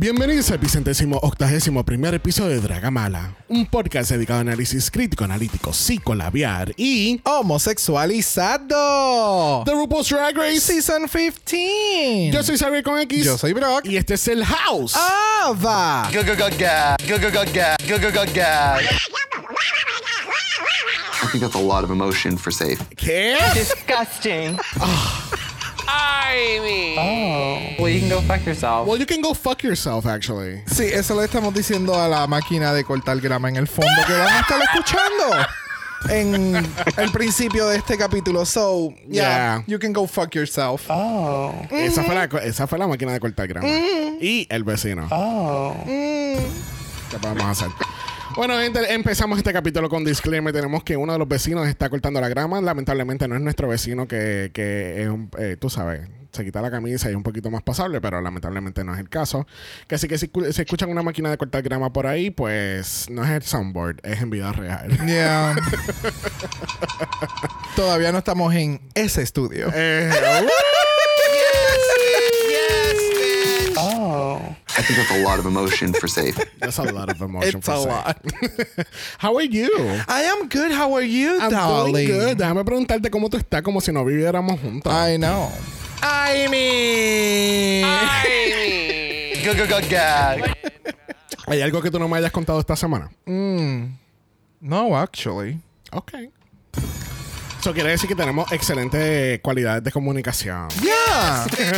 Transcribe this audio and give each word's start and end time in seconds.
Bienvenidos 0.00 0.48
al 0.52 0.58
vicentésimo 0.58 1.16
octagésimo 1.16 1.84
primer 1.84 2.14
episodio 2.14 2.50
de 2.50 2.60
Dragamala, 2.60 3.34
un 3.48 3.66
podcast 3.66 4.12
dedicado 4.12 4.38
a 4.38 4.42
análisis 4.42 4.92
crítico, 4.92 5.24
analítico, 5.24 5.72
psicolabiar 5.72 6.72
y 6.76 7.20
homosexualizado. 7.24 9.64
The 9.64 9.72
RuPaul's 9.72 10.08
Drag 10.08 10.36
Race 10.36 10.60
Season 10.60 11.08
15. 11.08 12.30
Yo 12.32 12.44
soy 12.44 12.56
Xavier 12.56 12.84
con 12.84 13.00
X. 13.00 13.24
Yo 13.24 13.36
soy 13.36 13.52
Brock. 13.54 13.86
Y 13.86 13.96
este 13.96 14.14
es 14.14 14.28
el 14.28 14.44
House. 14.44 14.94
Ava. 15.42 16.08
Go 16.14 16.22
go 16.22 16.36
go 16.36 16.46
ga. 16.56 16.96
Go 17.08 17.18
go 17.18 17.32
go 17.32 17.42
ga. 17.52 17.76
Go 17.88 17.98
go 17.98 18.12
go 18.12 18.24
ga. 18.32 18.76
I 21.20 21.26
think 21.32 21.42
that's 21.42 21.56
a 21.56 21.58
lot 21.58 21.82
of 21.82 21.90
emotion 21.90 22.36
for 22.38 22.52
safe. 22.52 22.78
¿Qué? 22.96 23.36
disgusting. 23.52 24.56
I 25.90 26.60
mean. 26.62 26.98
Oh. 26.98 27.82
Well, 27.82 27.90
you 27.92 28.00
can 28.00 28.08
go 28.10 28.20
fuck 28.20 28.44
yourself. 28.44 28.86
Well, 28.86 28.98
you 28.98 29.06
can 29.06 29.22
go 29.22 29.32
fuck 29.34 29.62
yourself, 29.62 30.04
actually. 30.06 30.62
Sí, 30.66 30.84
eso 30.92 31.14
le 31.14 31.24
estamos 31.24 31.54
diciendo 31.54 31.94
a 31.94 32.06
la 32.08 32.26
máquina 32.26 32.72
de 32.74 32.84
cortar 32.84 33.18
grama 33.20 33.48
en 33.48 33.56
el 33.56 33.66
fondo 33.66 33.90
que 34.06 34.12
van 34.12 34.28
a 34.28 34.40
estar 34.40 34.60
escuchando 34.60 35.46
en 36.10 36.54
el 36.96 37.10
principio 37.12 37.66
de 37.68 37.78
este 37.78 37.96
capítulo. 37.96 38.44
So, 38.44 38.90
yeah, 39.08 39.56
Yeah. 39.58 39.64
you 39.66 39.78
can 39.78 39.92
go 39.92 40.06
fuck 40.06 40.34
yourself. 40.34 40.82
oh. 40.90 41.54
Esa, 41.70 42.02
fue 42.04 42.14
la, 42.14 42.24
esa 42.42 42.66
fue 42.66 42.78
la 42.78 42.86
máquina 42.86 43.12
de 43.12 43.20
cortar 43.20 43.48
grama. 43.48 43.66
Y 43.68 44.46
el 44.50 44.64
vecino. 44.64 45.08
Oh. 45.10 45.74
¿Qué 45.86 47.18
podemos 47.20 47.44
hacer? 47.44 47.68
Bueno, 48.36 48.58
gente, 48.58 48.92
empezamos 48.92 49.38
este 49.38 49.52
capítulo 49.52 49.88
con 49.88 50.04
disclaimer. 50.04 50.52
Tenemos 50.52 50.84
que 50.84 50.96
uno 50.96 51.12
de 51.12 51.18
los 51.18 51.28
vecinos 51.28 51.66
está 51.66 51.88
cortando 51.88 52.20
la 52.20 52.28
grama. 52.28 52.60
Lamentablemente 52.60 53.26
no 53.26 53.34
es 53.34 53.40
nuestro 53.40 53.68
vecino 53.68 54.06
que, 54.06 54.50
que 54.52 55.02
es 55.02 55.08
un, 55.08 55.30
eh, 55.38 55.56
tú 55.58 55.70
sabes, 55.70 56.08
se 56.30 56.44
quita 56.44 56.60
la 56.60 56.70
camisa 56.70 57.08
y 57.08 57.10
es 57.10 57.16
un 57.16 57.22
poquito 57.22 57.50
más 57.50 57.62
pasable, 57.62 58.00
pero 58.00 58.20
lamentablemente 58.20 58.84
no 58.84 58.94
es 58.94 59.00
el 59.00 59.08
caso. 59.08 59.46
Que 59.86 59.96
así 59.96 60.08
que 60.08 60.18
si, 60.18 60.30
si 60.52 60.62
escuchan 60.62 60.90
una 60.90 61.02
máquina 61.02 61.30
de 61.30 61.38
cortar 61.38 61.62
grama 61.62 61.92
por 61.92 62.06
ahí, 62.06 62.30
pues 62.30 63.08
no 63.10 63.24
es 63.24 63.30
el 63.30 63.42
soundboard, 63.42 64.00
es 64.04 64.20
en 64.20 64.30
vida 64.30 64.52
real. 64.52 64.90
Yeah. 65.06 65.56
Todavía 67.76 68.12
no 68.12 68.18
estamos 68.18 68.54
en 68.54 68.80
ese 68.94 69.22
estudio. 69.22 69.70
Eh, 69.74 70.10
Oh. 73.80 74.40
I 74.76 74.82
think 74.82 74.98
that's 74.98 75.10
a 75.10 75.22
lot 75.22 75.38
of 75.38 75.46
emotion 75.46 75.92
for 75.92 76.08
safe. 76.08 76.36
that's 76.58 76.78
a 76.78 76.84
lot 76.92 77.10
of 77.10 77.20
emotion. 77.20 77.58
It's 77.58 77.66
for 77.66 77.74
a 77.74 77.80
lot. 77.80 78.18
How 79.18 79.36
are 79.36 79.42
you? 79.42 79.70
I 80.08 80.22
am 80.22 80.48
good. 80.48 80.72
How 80.72 80.92
are 80.94 81.02
you, 81.02 81.40
I'm 81.40 81.50
darling? 81.50 82.06
good. 82.06 82.38
Déjame 82.38 82.64
preguntarte 82.64 83.10
cómo 83.10 83.28
tú 83.28 83.36
estás, 83.38 83.62
como 83.62 83.80
si 83.80 83.92
no 83.92 84.04
viviéramos 84.04 84.60
juntos. 84.60 84.92
I 84.92 85.16
know. 85.16 85.50
I 86.02 86.48
mean. 86.48 87.84
Go 89.44 89.54
go 89.54 89.66
go 89.66 89.80
ga. 89.88 90.36
¿Hay 91.46 91.62
algo 91.62 91.80
que 91.80 91.90
tú 91.90 91.98
no 91.98 92.08
me 92.08 92.18
hayas 92.18 92.30
contado 92.30 92.60
esta 92.60 92.76
semana? 92.76 93.10
No, 94.60 94.96
actually. 94.96 95.60
Ok. 95.92 96.12
Eso 97.60 97.72
quiere 97.72 97.90
decir 97.90 98.08
que 98.08 98.14
tenemos 98.14 98.52
excelentes 98.52 99.40
cualidades 99.40 99.82
de 99.82 99.90
comunicación. 99.90 100.68
Yeah, 100.82 100.94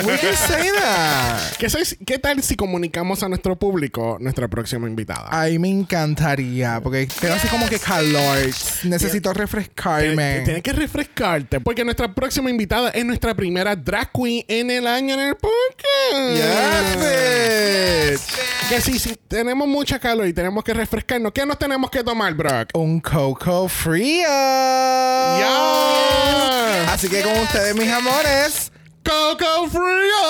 we 0.04 0.18
can 0.18 0.36
say 0.36 0.70
that. 0.80 1.56
¿Qué, 1.58 1.68
sabes- 1.70 1.96
qué 2.06 2.18
tal 2.18 2.42
si 2.42 2.56
comunicamos 2.56 3.22
a 3.22 3.28
nuestro 3.28 3.56
público 3.58 4.16
nuestra 4.20 4.48
próxima 4.48 4.88
invitada? 4.88 5.28
Ay, 5.30 5.58
me 5.58 5.68
encantaría, 5.68 6.80
porque 6.82 7.06
tengo 7.20 7.34
así 7.34 7.48
como 7.48 7.68
que 7.68 7.78
calor. 7.78 8.38
Necesito 8.84 9.32
refrescarme. 9.32 10.40
tienes 10.44 10.62
que 10.62 10.72
refrescarte 10.72 11.60
porque 11.60 11.84
nuestra 11.84 12.14
próxima 12.14 12.50
invitada 12.50 12.90
es 12.90 13.04
nuestra 13.04 13.34
primera 13.34 13.76
drag 13.76 14.10
queen 14.12 14.44
en 14.48 14.70
el 14.70 14.86
año 14.86 15.14
en 15.14 15.20
el 15.20 15.34
podcast. 15.36 16.34
Yes, 16.34 16.96
bitch. 16.96 18.20
Que 18.68 18.80
sí, 18.80 18.98
sí, 18.98 19.16
tenemos 19.28 19.66
mucha 19.66 19.98
calor 19.98 20.26
y 20.26 20.32
tenemos 20.32 20.62
que 20.64 20.72
refrescarnos. 20.74 21.32
¿Qué 21.32 21.44
nos 21.44 21.58
tenemos 21.58 21.90
que 21.90 22.04
tomar, 22.04 22.32
Brock? 22.34 22.70
Un 22.74 23.00
coco 23.00 23.68
frío. 23.68 24.28
¡Ya! 25.50 26.92
Así 26.92 27.08
que 27.08 27.22
con 27.22 27.32
ustedes, 27.38 27.74
mis 27.74 27.90
amores. 27.90 28.72
¡Coco 29.10 29.66
Frío! 29.68 30.22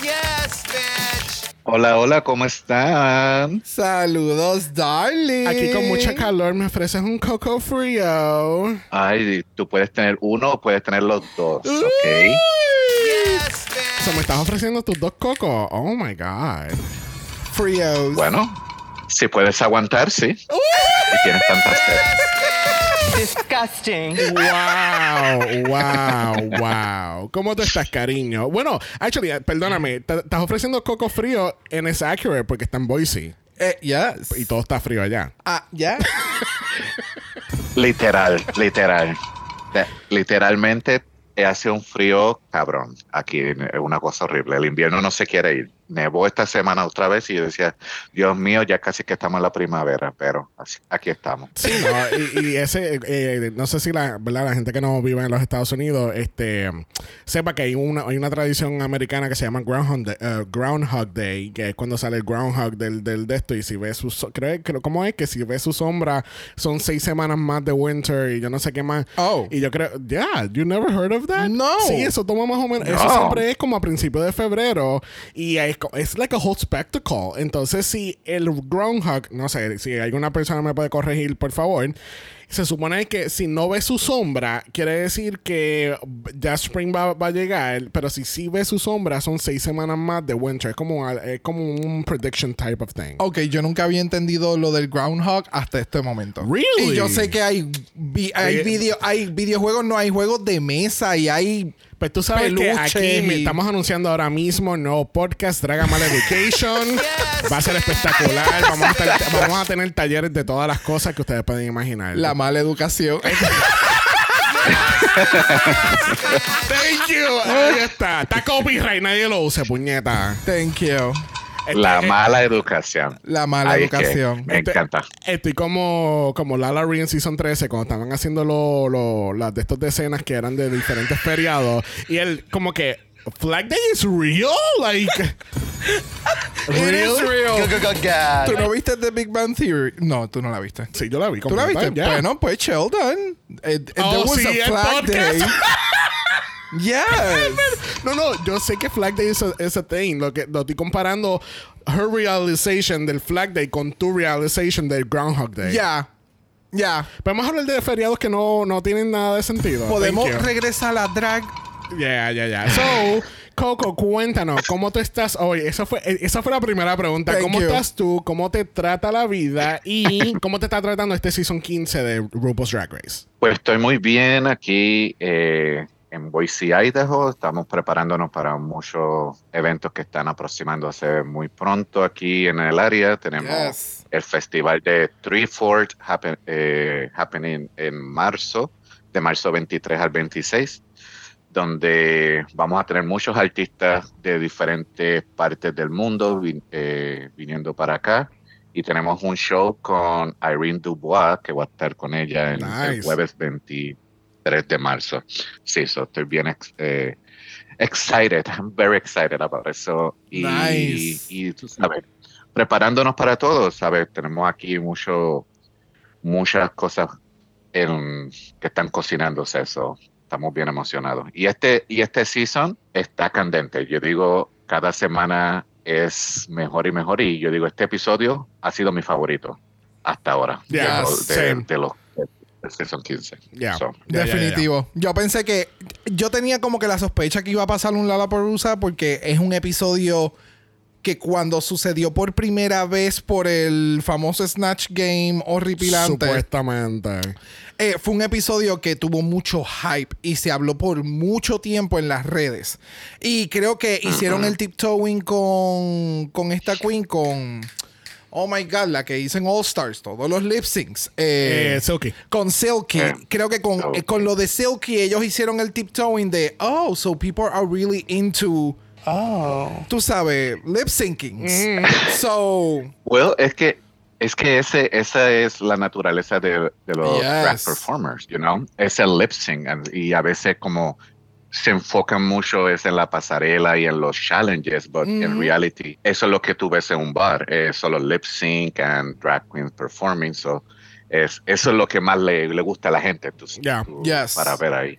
Yes, 0.00 0.62
bitch. 0.68 1.50
Hola, 1.64 1.98
hola, 1.98 2.22
¿cómo 2.22 2.44
están? 2.44 3.60
Saludos, 3.64 4.72
darling. 4.72 5.48
Aquí 5.48 5.72
con 5.72 5.88
mucha 5.88 6.14
calor 6.14 6.54
me 6.54 6.66
ofreces 6.66 7.02
un 7.02 7.18
Coco 7.18 7.58
Frío. 7.58 8.78
Ay, 8.92 9.44
tú 9.56 9.68
puedes 9.68 9.92
tener 9.92 10.16
uno 10.20 10.52
o 10.52 10.60
puedes 10.60 10.84
tener 10.84 11.02
los 11.02 11.24
dos, 11.36 11.66
¿ok? 11.66 12.04
Yes, 12.04 13.66
bitch. 13.66 14.04
So, 14.04 14.12
me 14.12 14.20
estás 14.20 14.38
ofreciendo 14.38 14.82
tus 14.82 15.00
dos 15.00 15.14
cocos. 15.18 15.66
Oh 15.72 15.96
my 15.96 16.14
God. 16.14 16.70
Fríos. 17.54 18.14
Bueno, 18.14 18.54
si 19.08 19.26
puedes 19.26 19.60
aguantar, 19.60 20.12
sí. 20.12 20.26
Y 20.28 21.22
tienes 21.24 21.42
tantas 21.48 21.76
sed. 21.76 21.96
Disgusting. 23.16 24.16
Wow, 24.34 25.68
wow, 25.68 26.58
wow. 26.58 27.30
¿Cómo 27.30 27.54
tú 27.56 27.62
estás, 27.62 27.88
cariño? 27.90 28.48
Bueno, 28.48 28.78
actually, 28.98 29.30
eh, 29.30 29.40
perdóname, 29.40 29.96
estás 29.96 30.40
ofreciendo 30.42 30.82
coco 30.82 31.08
frío 31.08 31.56
en 31.70 31.86
es 31.86 32.02
accurate 32.02 32.44
porque 32.44 32.64
está 32.64 32.76
en 32.78 32.86
Boise 32.86 33.34
Eh, 33.58 33.78
yes. 33.80 34.36
y 34.38 34.44
todo 34.44 34.60
está 34.60 34.80
frío 34.80 35.02
allá. 35.02 35.32
Ah, 35.44 35.66
ya. 35.72 35.98
Literal, 37.76 38.42
literal. 38.56 39.16
De- 39.72 39.86
literalmente 40.10 41.02
hace 41.44 41.70
un 41.70 41.82
frío 41.82 42.40
cabrón. 42.50 42.94
Aquí 43.12 43.40
es 43.40 43.56
una 43.80 43.98
cosa 44.00 44.24
horrible. 44.26 44.56
El 44.56 44.66
invierno 44.66 45.00
no 45.00 45.10
se 45.10 45.26
quiere 45.26 45.54
ir. 45.54 45.70
Nevó 45.92 46.26
esta 46.26 46.46
semana 46.46 46.84
otra 46.86 47.06
vez 47.08 47.28
y 47.30 47.34
yo 47.34 47.44
decía, 47.44 47.76
Dios 48.12 48.36
mío, 48.36 48.62
ya 48.62 48.78
casi 48.78 49.04
que 49.04 49.12
estamos 49.12 49.38
en 49.38 49.42
la 49.42 49.52
primavera, 49.52 50.12
pero 50.16 50.50
así- 50.56 50.78
aquí 50.88 51.10
estamos. 51.10 51.50
Sí, 51.54 51.70
no, 51.82 52.40
y, 52.40 52.46
y 52.52 52.56
ese, 52.56 52.98
eh, 53.06 53.50
no 53.54 53.66
sé 53.66 53.78
si 53.80 53.92
la, 53.92 54.16
¿verdad? 54.20 54.46
la 54.46 54.54
gente 54.54 54.72
que 54.72 54.80
no 54.80 55.02
vive 55.02 55.22
en 55.22 55.30
los 55.30 55.40
Estados 55.42 55.70
Unidos 55.72 56.12
este, 56.14 56.70
sepa 57.24 57.54
que 57.54 57.62
hay 57.62 57.74
una, 57.74 58.02
hay 58.02 58.16
una 58.16 58.30
tradición 58.30 58.80
americana 58.82 59.28
que 59.28 59.34
se 59.34 59.44
llama 59.44 59.60
Groundhog 59.60 60.04
Day, 60.04 60.16
eh, 60.20 60.44
Groundhog 60.50 61.12
Day, 61.12 61.50
que 61.50 61.68
es 61.70 61.74
cuando 61.74 61.98
sale 61.98 62.16
el 62.16 62.22
Groundhog 62.22 62.76
del, 62.76 63.04
del 63.04 63.26
de 63.26 63.36
esto 63.36 63.54
y 63.54 63.62
si 63.62 63.76
ves 63.76 63.98
su, 63.98 64.08
creo, 64.32 64.62
creo, 64.62 64.80
¿cómo 64.80 65.04
es? 65.04 65.14
Que 65.14 65.26
si 65.26 65.42
ves 65.44 65.62
su 65.62 65.72
sombra 65.72 66.24
son 66.56 66.80
seis 66.80 67.02
semanas 67.02 67.36
más 67.36 67.64
de 67.64 67.72
winter 67.72 68.32
y 68.32 68.40
yo 68.40 68.48
no 68.50 68.58
sé 68.58 68.72
qué 68.72 68.82
más. 68.82 69.04
Oh. 69.16 69.46
Y 69.50 69.60
yo 69.60 69.70
creo, 69.70 69.90
yeah, 70.06 70.48
you 70.52 70.64
never 70.64 70.90
heard 70.90 71.12
of 71.12 71.26
that? 71.26 71.48
No. 71.48 71.68
Sí, 71.86 72.02
eso 72.02 72.24
toma 72.24 72.46
más 72.46 72.58
o 72.64 72.68
menos, 72.68 72.88
eso 72.88 73.04
No. 73.04 73.10
siempre 73.10 73.50
es 73.50 73.56
como 73.56 73.76
a 73.76 73.80
principios 73.80 74.24
de 74.24 74.32
febrero 74.32 75.02
y 75.34 75.56
es, 75.58 75.76
es 75.94 76.16
like 76.18 76.34
a 76.34 76.38
whole 76.38 76.58
spectacle. 76.58 77.32
Entonces, 77.36 77.86
si 77.86 78.18
el 78.24 78.48
groundhog, 78.68 79.30
no 79.30 79.48
sé, 79.48 79.78
si 79.78 79.98
alguna 79.98 80.32
persona 80.32 80.62
me 80.62 80.74
puede 80.74 80.90
corregir, 80.90 81.36
por 81.36 81.52
favor, 81.52 81.92
se 82.48 82.66
supone 82.66 83.06
que 83.06 83.30
si 83.30 83.46
no 83.46 83.66
ves 83.70 83.84
su 83.84 83.98
sombra, 83.98 84.62
quiere 84.72 84.92
decir 85.00 85.38
que 85.38 85.96
ya 86.38 86.52
Spring 86.52 86.94
va, 86.94 87.14
va 87.14 87.28
a 87.28 87.30
llegar, 87.30 87.88
pero 87.92 88.10
si 88.10 88.24
sí 88.26 88.48
ves 88.48 88.68
su 88.68 88.78
sombra, 88.78 89.22
son 89.22 89.38
seis 89.38 89.62
semanas 89.62 89.96
más 89.96 90.26
de 90.26 90.34
Winter. 90.34 90.70
Es 90.72 90.76
como, 90.76 91.08
es 91.08 91.40
como 91.40 91.64
un 91.74 92.04
prediction 92.04 92.52
type 92.52 92.84
of 92.84 92.92
thing. 92.92 93.14
Ok, 93.20 93.38
yo 93.48 93.62
nunca 93.62 93.84
había 93.84 94.02
entendido 94.02 94.58
lo 94.58 94.70
del 94.70 94.88
Groundhog 94.88 95.44
hasta 95.50 95.80
este 95.80 96.02
momento. 96.02 96.42
Really? 96.42 96.92
Y 96.92 96.94
yo 96.94 97.08
sé 97.08 97.30
que 97.30 97.40
hay, 97.40 97.72
vi- 97.94 98.32
hay, 98.34 98.56
Eh, 98.56 98.62
video, 98.64 98.98
hay 99.00 99.26
videojuegos, 99.30 99.82
no 99.82 99.96
hay 99.96 100.10
juegos 100.10 100.44
de 100.44 100.60
mesa 100.60 101.16
y 101.16 101.30
hay. 101.30 101.74
Pues 102.02 102.12
tú 102.12 102.20
sabes 102.20 102.48
que 102.48 102.56
Peluche 102.56 102.72
aquí 102.80 103.22
me- 103.24 103.36
y- 103.36 103.38
estamos 103.44 103.64
anunciando 103.64 104.08
ahora 104.10 104.28
mismo 104.28 104.74
el 104.74 104.82
nuevo 104.82 105.04
podcast 105.04 105.62
Dragon 105.62 105.88
Ball 105.88 106.02
Education. 106.02 106.96
Va 107.52 107.58
a 107.58 107.62
ser 107.62 107.76
espectacular. 107.76 108.44
Vamos 108.60 108.88
a, 108.90 108.94
tener, 108.94 109.14
vamos 109.40 109.58
a 109.60 109.64
tener 109.64 109.92
talleres 109.92 110.32
de 110.32 110.42
todas 110.42 110.66
las 110.66 110.80
cosas 110.80 111.14
que 111.14 111.20
ustedes 111.22 111.44
pueden 111.44 111.64
imaginar. 111.68 112.16
La 112.16 112.34
mala 112.34 112.58
educación. 112.58 113.20
Thank 116.68 117.08
you. 117.08 117.40
Ahí 117.44 117.78
está. 117.84 118.22
Está 118.22 118.42
copyright, 118.42 119.00
nadie 119.00 119.28
lo 119.28 119.40
use, 119.42 119.64
puñeta. 119.64 120.34
Thank 120.44 120.78
you. 120.80 121.12
La 121.74 121.96
Este, 121.96 122.06
mala 122.08 122.42
educación. 122.42 123.20
La 123.22 123.46
mala 123.46 123.72
Ahí 123.72 123.84
es 123.84 123.90
que 123.90 123.96
educación. 123.96 124.44
Me 124.46 124.58
Este- 124.58 124.70
encanta. 124.72 125.04
Estoy 125.26 125.52
como, 125.52 126.32
como 126.36 126.56
Lala 126.56 126.84
Ree 126.84 127.00
en 127.00 127.06
Season 127.08 127.36
13, 127.36 127.68
cuando 127.68 127.84
estaban 127.84 128.12
haciendo 128.12 128.44
lo, 128.44 128.88
lo- 128.88 129.32
las 129.32 129.54
de 129.54 129.60
estos 129.62 129.78
decenas 129.78 130.22
que 130.22 130.34
eran 130.34 130.56
de 130.56 130.68
diferentes 130.70 131.18
feriados. 131.20 131.84
Y 132.08 132.16
él, 132.18 132.44
como 132.50 132.72
que, 132.72 132.98
Flag 133.38 133.68
Day 133.68 133.78
is 133.92 134.02
real? 134.02 134.50
Like, 134.80 135.08
It 136.68 136.94
is 136.94 137.08
Go, 137.08 137.20
real. 137.30 137.68
go. 137.80 138.52
¿Tú 138.52 138.58
no 138.60 138.70
viste 138.70 138.96
The 138.96 139.10
Big 139.12 139.28
Bang 139.28 139.54
Theory? 139.54 139.94
No, 139.98 140.28
tú 140.28 140.42
no 140.42 140.50
la 140.50 140.58
viste. 140.58 140.88
Sí, 140.92 141.08
yo 141.08 141.20
la 141.20 141.30
vi. 141.30 141.40
¿Tú 141.40 141.54
la 141.54 141.66
viste? 141.66 141.92
ya. 141.94 142.08
Bueno, 142.08 142.38
pues 142.40 142.58
Sheldon. 142.58 143.36
It, 143.64 143.90
it- 143.90 143.92
Oh, 144.02 144.10
there 144.10 144.22
was 144.24 144.32
sí, 144.40 144.46
a 144.46 144.50
el 144.50 144.62
flag 144.72 144.86
podcast. 145.02 145.08
day. 145.38 145.42
yes. 146.78 147.04
No, 148.04 148.14
no, 148.14 148.44
yo 148.44 148.58
sé 148.58 148.76
que 148.76 148.90
Flag 148.90 149.14
Day 149.14 149.28
es 149.28 149.42
a, 149.42 149.52
es 149.58 149.76
a 149.76 149.82
thing. 149.82 150.16
Lo 150.18 150.32
que 150.32 150.46
lo 150.46 150.60
estoy 150.60 150.74
comparando 150.74 151.40
her 151.86 152.08
realization 152.08 153.06
del 153.06 153.20
Flag 153.20 153.52
Day 153.52 153.68
con 153.68 153.92
tu 153.92 154.16
realization 154.16 154.88
del 154.88 155.04
Groundhog 155.04 155.54
Day. 155.54 155.72
Ya. 155.72 156.08
Ya. 156.72 157.06
Podemos 157.22 157.46
hablar 157.46 157.66
de 157.66 157.80
feriados 157.80 158.18
que 158.18 158.28
no, 158.28 158.64
no 158.66 158.82
tienen 158.82 159.10
nada 159.10 159.36
de 159.36 159.42
sentido. 159.42 159.86
Podemos 159.88 160.30
regresar 160.42 160.90
a 160.90 161.06
la 161.06 161.08
drag. 161.08 161.44
Ya, 161.98 162.32
ya, 162.32 162.46
ya. 162.48 162.70
So, 162.70 163.22
Coco, 163.54 163.94
cuéntanos, 163.94 164.62
¿cómo 164.66 164.90
tú 164.90 164.98
estás 164.98 165.36
hoy? 165.38 165.60
Esa 165.60 165.84
fue, 165.84 166.00
eh, 166.04 166.18
esa 166.22 166.42
fue 166.42 166.52
la 166.52 166.60
primera 166.60 166.96
pregunta. 166.96 167.32
Thank 167.32 167.42
¿Cómo 167.42 167.60
you. 167.60 167.66
estás 167.66 167.94
tú? 167.94 168.22
¿Cómo 168.24 168.50
te 168.50 168.64
trata 168.64 169.12
la 169.12 169.26
vida? 169.26 169.80
¿Y 169.84 170.32
cómo 170.40 170.58
te 170.58 170.66
está 170.66 170.80
tratando 170.80 171.14
este 171.14 171.30
Season 171.30 171.60
15 171.60 172.02
de 172.02 172.28
RuPaul's 172.32 172.70
Drag 172.70 172.90
Race? 172.90 173.26
Pues 173.38 173.54
estoy 173.54 173.78
muy 173.78 173.98
bien 173.98 174.46
aquí 174.46 175.14
eh, 175.20 175.86
en 176.12 176.30
Boise, 176.30 176.66
Idaho. 176.66 177.30
Estamos 177.30 177.66
preparándonos 177.66 178.30
para 178.30 178.56
muchos 178.58 179.44
eventos 179.50 179.92
que 179.92 180.02
están 180.02 180.28
aproximándose 180.28 181.22
muy 181.22 181.48
pronto 181.48 182.04
aquí 182.04 182.46
en 182.46 182.58
el 182.60 182.78
área. 182.78 183.16
Tenemos 183.16 183.50
Yes. 183.50 184.06
el 184.10 184.22
festival 184.22 184.80
de 184.82 185.08
Three 185.22 185.46
Fort 185.46 185.94
happen- 186.06 186.38
eh, 186.46 187.10
happening 187.14 187.66
en 187.76 187.98
marzo, 187.98 188.70
de 189.10 189.20
marzo 189.22 189.50
23 189.50 189.98
al 190.00 190.10
26, 190.10 190.82
donde 191.50 192.44
vamos 192.54 192.78
a 192.80 192.84
tener 192.84 193.04
muchos 193.04 193.34
artistas 193.36 194.14
de 194.22 194.38
diferentes 194.38 195.22
partes 195.34 195.74
del 195.74 195.88
mundo 195.88 196.40
vin- 196.40 196.62
eh, 196.70 197.30
viniendo 197.36 197.72
para 197.74 197.94
acá. 197.94 198.30
Y 198.74 198.82
tenemos 198.82 199.22
un 199.22 199.34
show 199.36 199.78
con 199.80 200.34
Irene 200.42 200.78
Dubois, 200.78 201.38
que 201.42 201.52
va 201.52 201.64
a 201.64 201.66
estar 201.66 201.96
con 201.96 202.12
ella 202.14 202.52
el 202.54 202.60
Nice. 202.60 203.02
jueves 203.02 203.34
23 204.44 204.68
de 204.68 204.78
marzo. 204.78 205.22
Sí, 205.64 205.86
so 205.86 206.04
estoy 206.04 206.24
bien 206.24 206.54
eh, 206.78 207.16
excited. 207.78 208.44
I'm 208.58 208.74
very 208.74 208.96
excited 208.96 209.40
about 209.40 209.66
eso. 209.66 210.16
Y, 210.30 210.44
Nice. 210.44 211.26
y 211.28 211.52
tú 211.52 211.68
sabes, 211.68 212.04
preparándonos 212.52 213.14
para 213.14 213.36
todo, 213.36 213.70
¿sabes? 213.70 214.08
Tenemos 214.12 214.48
aquí 214.48 214.78
mucho, 214.78 215.46
muchas 216.22 216.70
cosas 216.70 217.08
en- 217.72 218.30
que 218.60 218.66
están 218.66 218.88
cocinándose 218.88 219.60
eso. 219.60 219.98
Estamos 220.22 220.52
bien 220.54 220.68
emocionados. 220.68 221.28
Y 221.34 221.46
este, 221.46 221.84
y 221.88 222.00
este 222.00 222.24
season 222.24 222.78
está 222.92 223.30
candente. 223.30 223.86
Yo 223.86 224.00
digo, 224.00 224.50
cada 224.66 224.92
semana 224.92 225.66
es 225.84 226.48
mejor 226.48 226.86
y 226.86 226.92
mejor. 226.92 227.20
Y 227.20 227.38
yo 227.38 227.50
digo, 227.50 227.66
este 227.66 227.84
episodio 227.84 228.48
ha 228.60 228.70
sido 228.70 228.92
mi 228.92 229.02
favorito 229.02 229.58
hasta 230.04 230.32
ahora. 230.32 230.62
Yeah, 230.68 231.04
de, 231.28 231.54
de- 231.54 231.64
de 231.64 231.78
los 231.78 231.92
season 232.70 233.02
15. 233.02 233.36
Yeah. 233.52 233.76
So, 233.78 233.92
Ya, 234.06 234.20
ya, 234.20 234.26
ya, 234.26 234.26
ya. 234.26 234.34
Definitivo. 234.40 234.88
Yo 234.94 235.12
pensé 235.14 235.44
que. 235.44 235.68
Yo 236.06 236.30
tenía 236.30 236.60
como 236.60 236.78
que 236.78 236.86
la 236.88 236.98
sospecha 236.98 237.42
que 237.42 237.50
iba 237.50 237.62
a 237.62 237.66
pasar 237.66 237.94
un 237.94 238.06
Lollapalooza 238.08 238.78
porque 238.78 239.20
es 239.24 239.38
un 239.38 239.52
episodio 239.52 240.32
que 241.02 241.18
cuando 241.18 241.60
sucedió 241.60 242.14
por 242.14 242.32
primera 242.32 242.86
vez 242.86 243.20
por 243.20 243.48
el 243.48 244.00
famoso 244.04 244.46
Snatch 244.46 244.86
Game 244.90 245.42
horripilante. 245.46 246.12
Supuestamente. 246.26 247.34
eh, 247.78 247.96
fue 248.00 248.14
un 248.14 248.22
episodio 248.22 248.80
que 248.80 248.94
tuvo 248.94 249.20
mucho 249.20 249.64
hype 249.64 250.14
y 250.22 250.36
se 250.36 250.52
habló 250.52 250.78
por 250.78 251.02
mucho 251.02 251.58
tiempo 251.60 251.98
en 251.98 252.06
las 252.06 252.24
redes. 252.24 252.78
Y 253.20 253.48
creo 253.48 253.78
que 253.78 253.98
hicieron 254.00 254.44
el 254.44 254.56
tiptoeing 254.56 255.22
con, 255.22 256.28
con 256.28 256.52
esta 256.52 256.76
queen, 256.76 257.02
con. 257.02 257.62
Oh 258.34 258.46
my 258.46 258.64
god, 258.64 258.88
la 258.88 259.04
que 259.04 259.18
hizo 259.18 259.36
en 259.36 259.46
All 259.46 259.60
Stars, 259.60 260.00
todos 260.00 260.28
los 260.28 260.42
lip 260.42 260.64
syncs. 260.64 261.10
Eh, 261.18 261.74
Eh, 261.76 261.80
Silky. 261.82 262.14
con 262.30 262.50
Silky. 262.50 262.98
Eh, 263.00 263.14
Creo 263.28 263.48
que 263.50 263.60
con, 263.60 263.94
eh, 263.94 264.02
con 264.04 264.24
lo 264.24 264.34
de 264.34 264.46
Silky 264.48 265.00
ellos 265.02 265.22
hicieron 265.22 265.60
el 265.60 265.70
tiptoeing 265.72 266.30
de, 266.30 266.56
oh, 266.60 266.96
so 266.96 267.14
people 267.14 267.44
are 267.52 267.66
really 267.66 268.04
into, 268.08 268.74
Oh. 269.06 269.70
tú 269.88 270.00
sabes, 270.00 270.56
lip 270.64 270.88
syncing. 270.88 271.46
So, 272.18 272.82
Well, 273.04 273.34
es 273.38 273.54
que 273.54 273.78
es 274.20 274.36
que 274.36 274.58
ese 274.60 274.88
esa 274.92 275.30
es 275.32 275.60
la 275.60 275.76
naturaleza 275.76 276.38
de, 276.40 276.70
de 276.86 276.94
los 276.94 277.16
Yes. 277.16 277.24
drag 277.42 277.58
performers, 277.64 278.26
you 278.28 278.38
know, 278.38 278.64
es 278.78 278.98
el 279.00 279.18
lip 279.18 279.32
sync 279.32 279.66
and- 279.66 279.90
y 279.92 280.12
a 280.12 280.22
veces 280.22 280.56
como 280.60 280.96
se 281.52 281.70
enfocan 281.70 282.22
mucho 282.22 282.68
es 282.68 282.84
en 282.86 282.96
la 282.96 283.08
pasarela 283.08 283.78
y 283.78 283.84
en 283.86 284.00
los 284.00 284.16
challenges, 284.16 284.90
but 284.90 285.06
en 285.06 285.38
reality 285.38 285.98
eso 286.02 286.26
es 286.26 286.32
lo 286.32 286.40
que 286.40 286.54
tú 286.54 286.68
ves 286.70 286.90
en 286.90 286.98
un 286.98 287.12
bar, 287.12 287.44
es 287.52 287.76
solo 287.76 287.98
lip 287.98 288.24
sync 288.24 288.80
and 288.80 289.20
drag 289.20 289.44
queens 289.52 289.70
performing, 289.72 290.32
so 290.34 290.64
es 291.10 291.42
eso 291.46 291.70
es 291.70 291.76
lo 291.76 291.86
que 291.86 292.00
más 292.00 292.18
le, 292.18 292.48
le 292.48 292.62
gusta 292.62 292.88
a 292.88 292.92
la 292.92 293.00
gente, 293.02 293.30
tú- 293.32 293.44
Yeah. 293.60 293.84
tú- 293.84 294.02
Yes. 294.02 294.34
para 294.34 294.56
ver 294.56 294.72
ahí. 294.72 294.98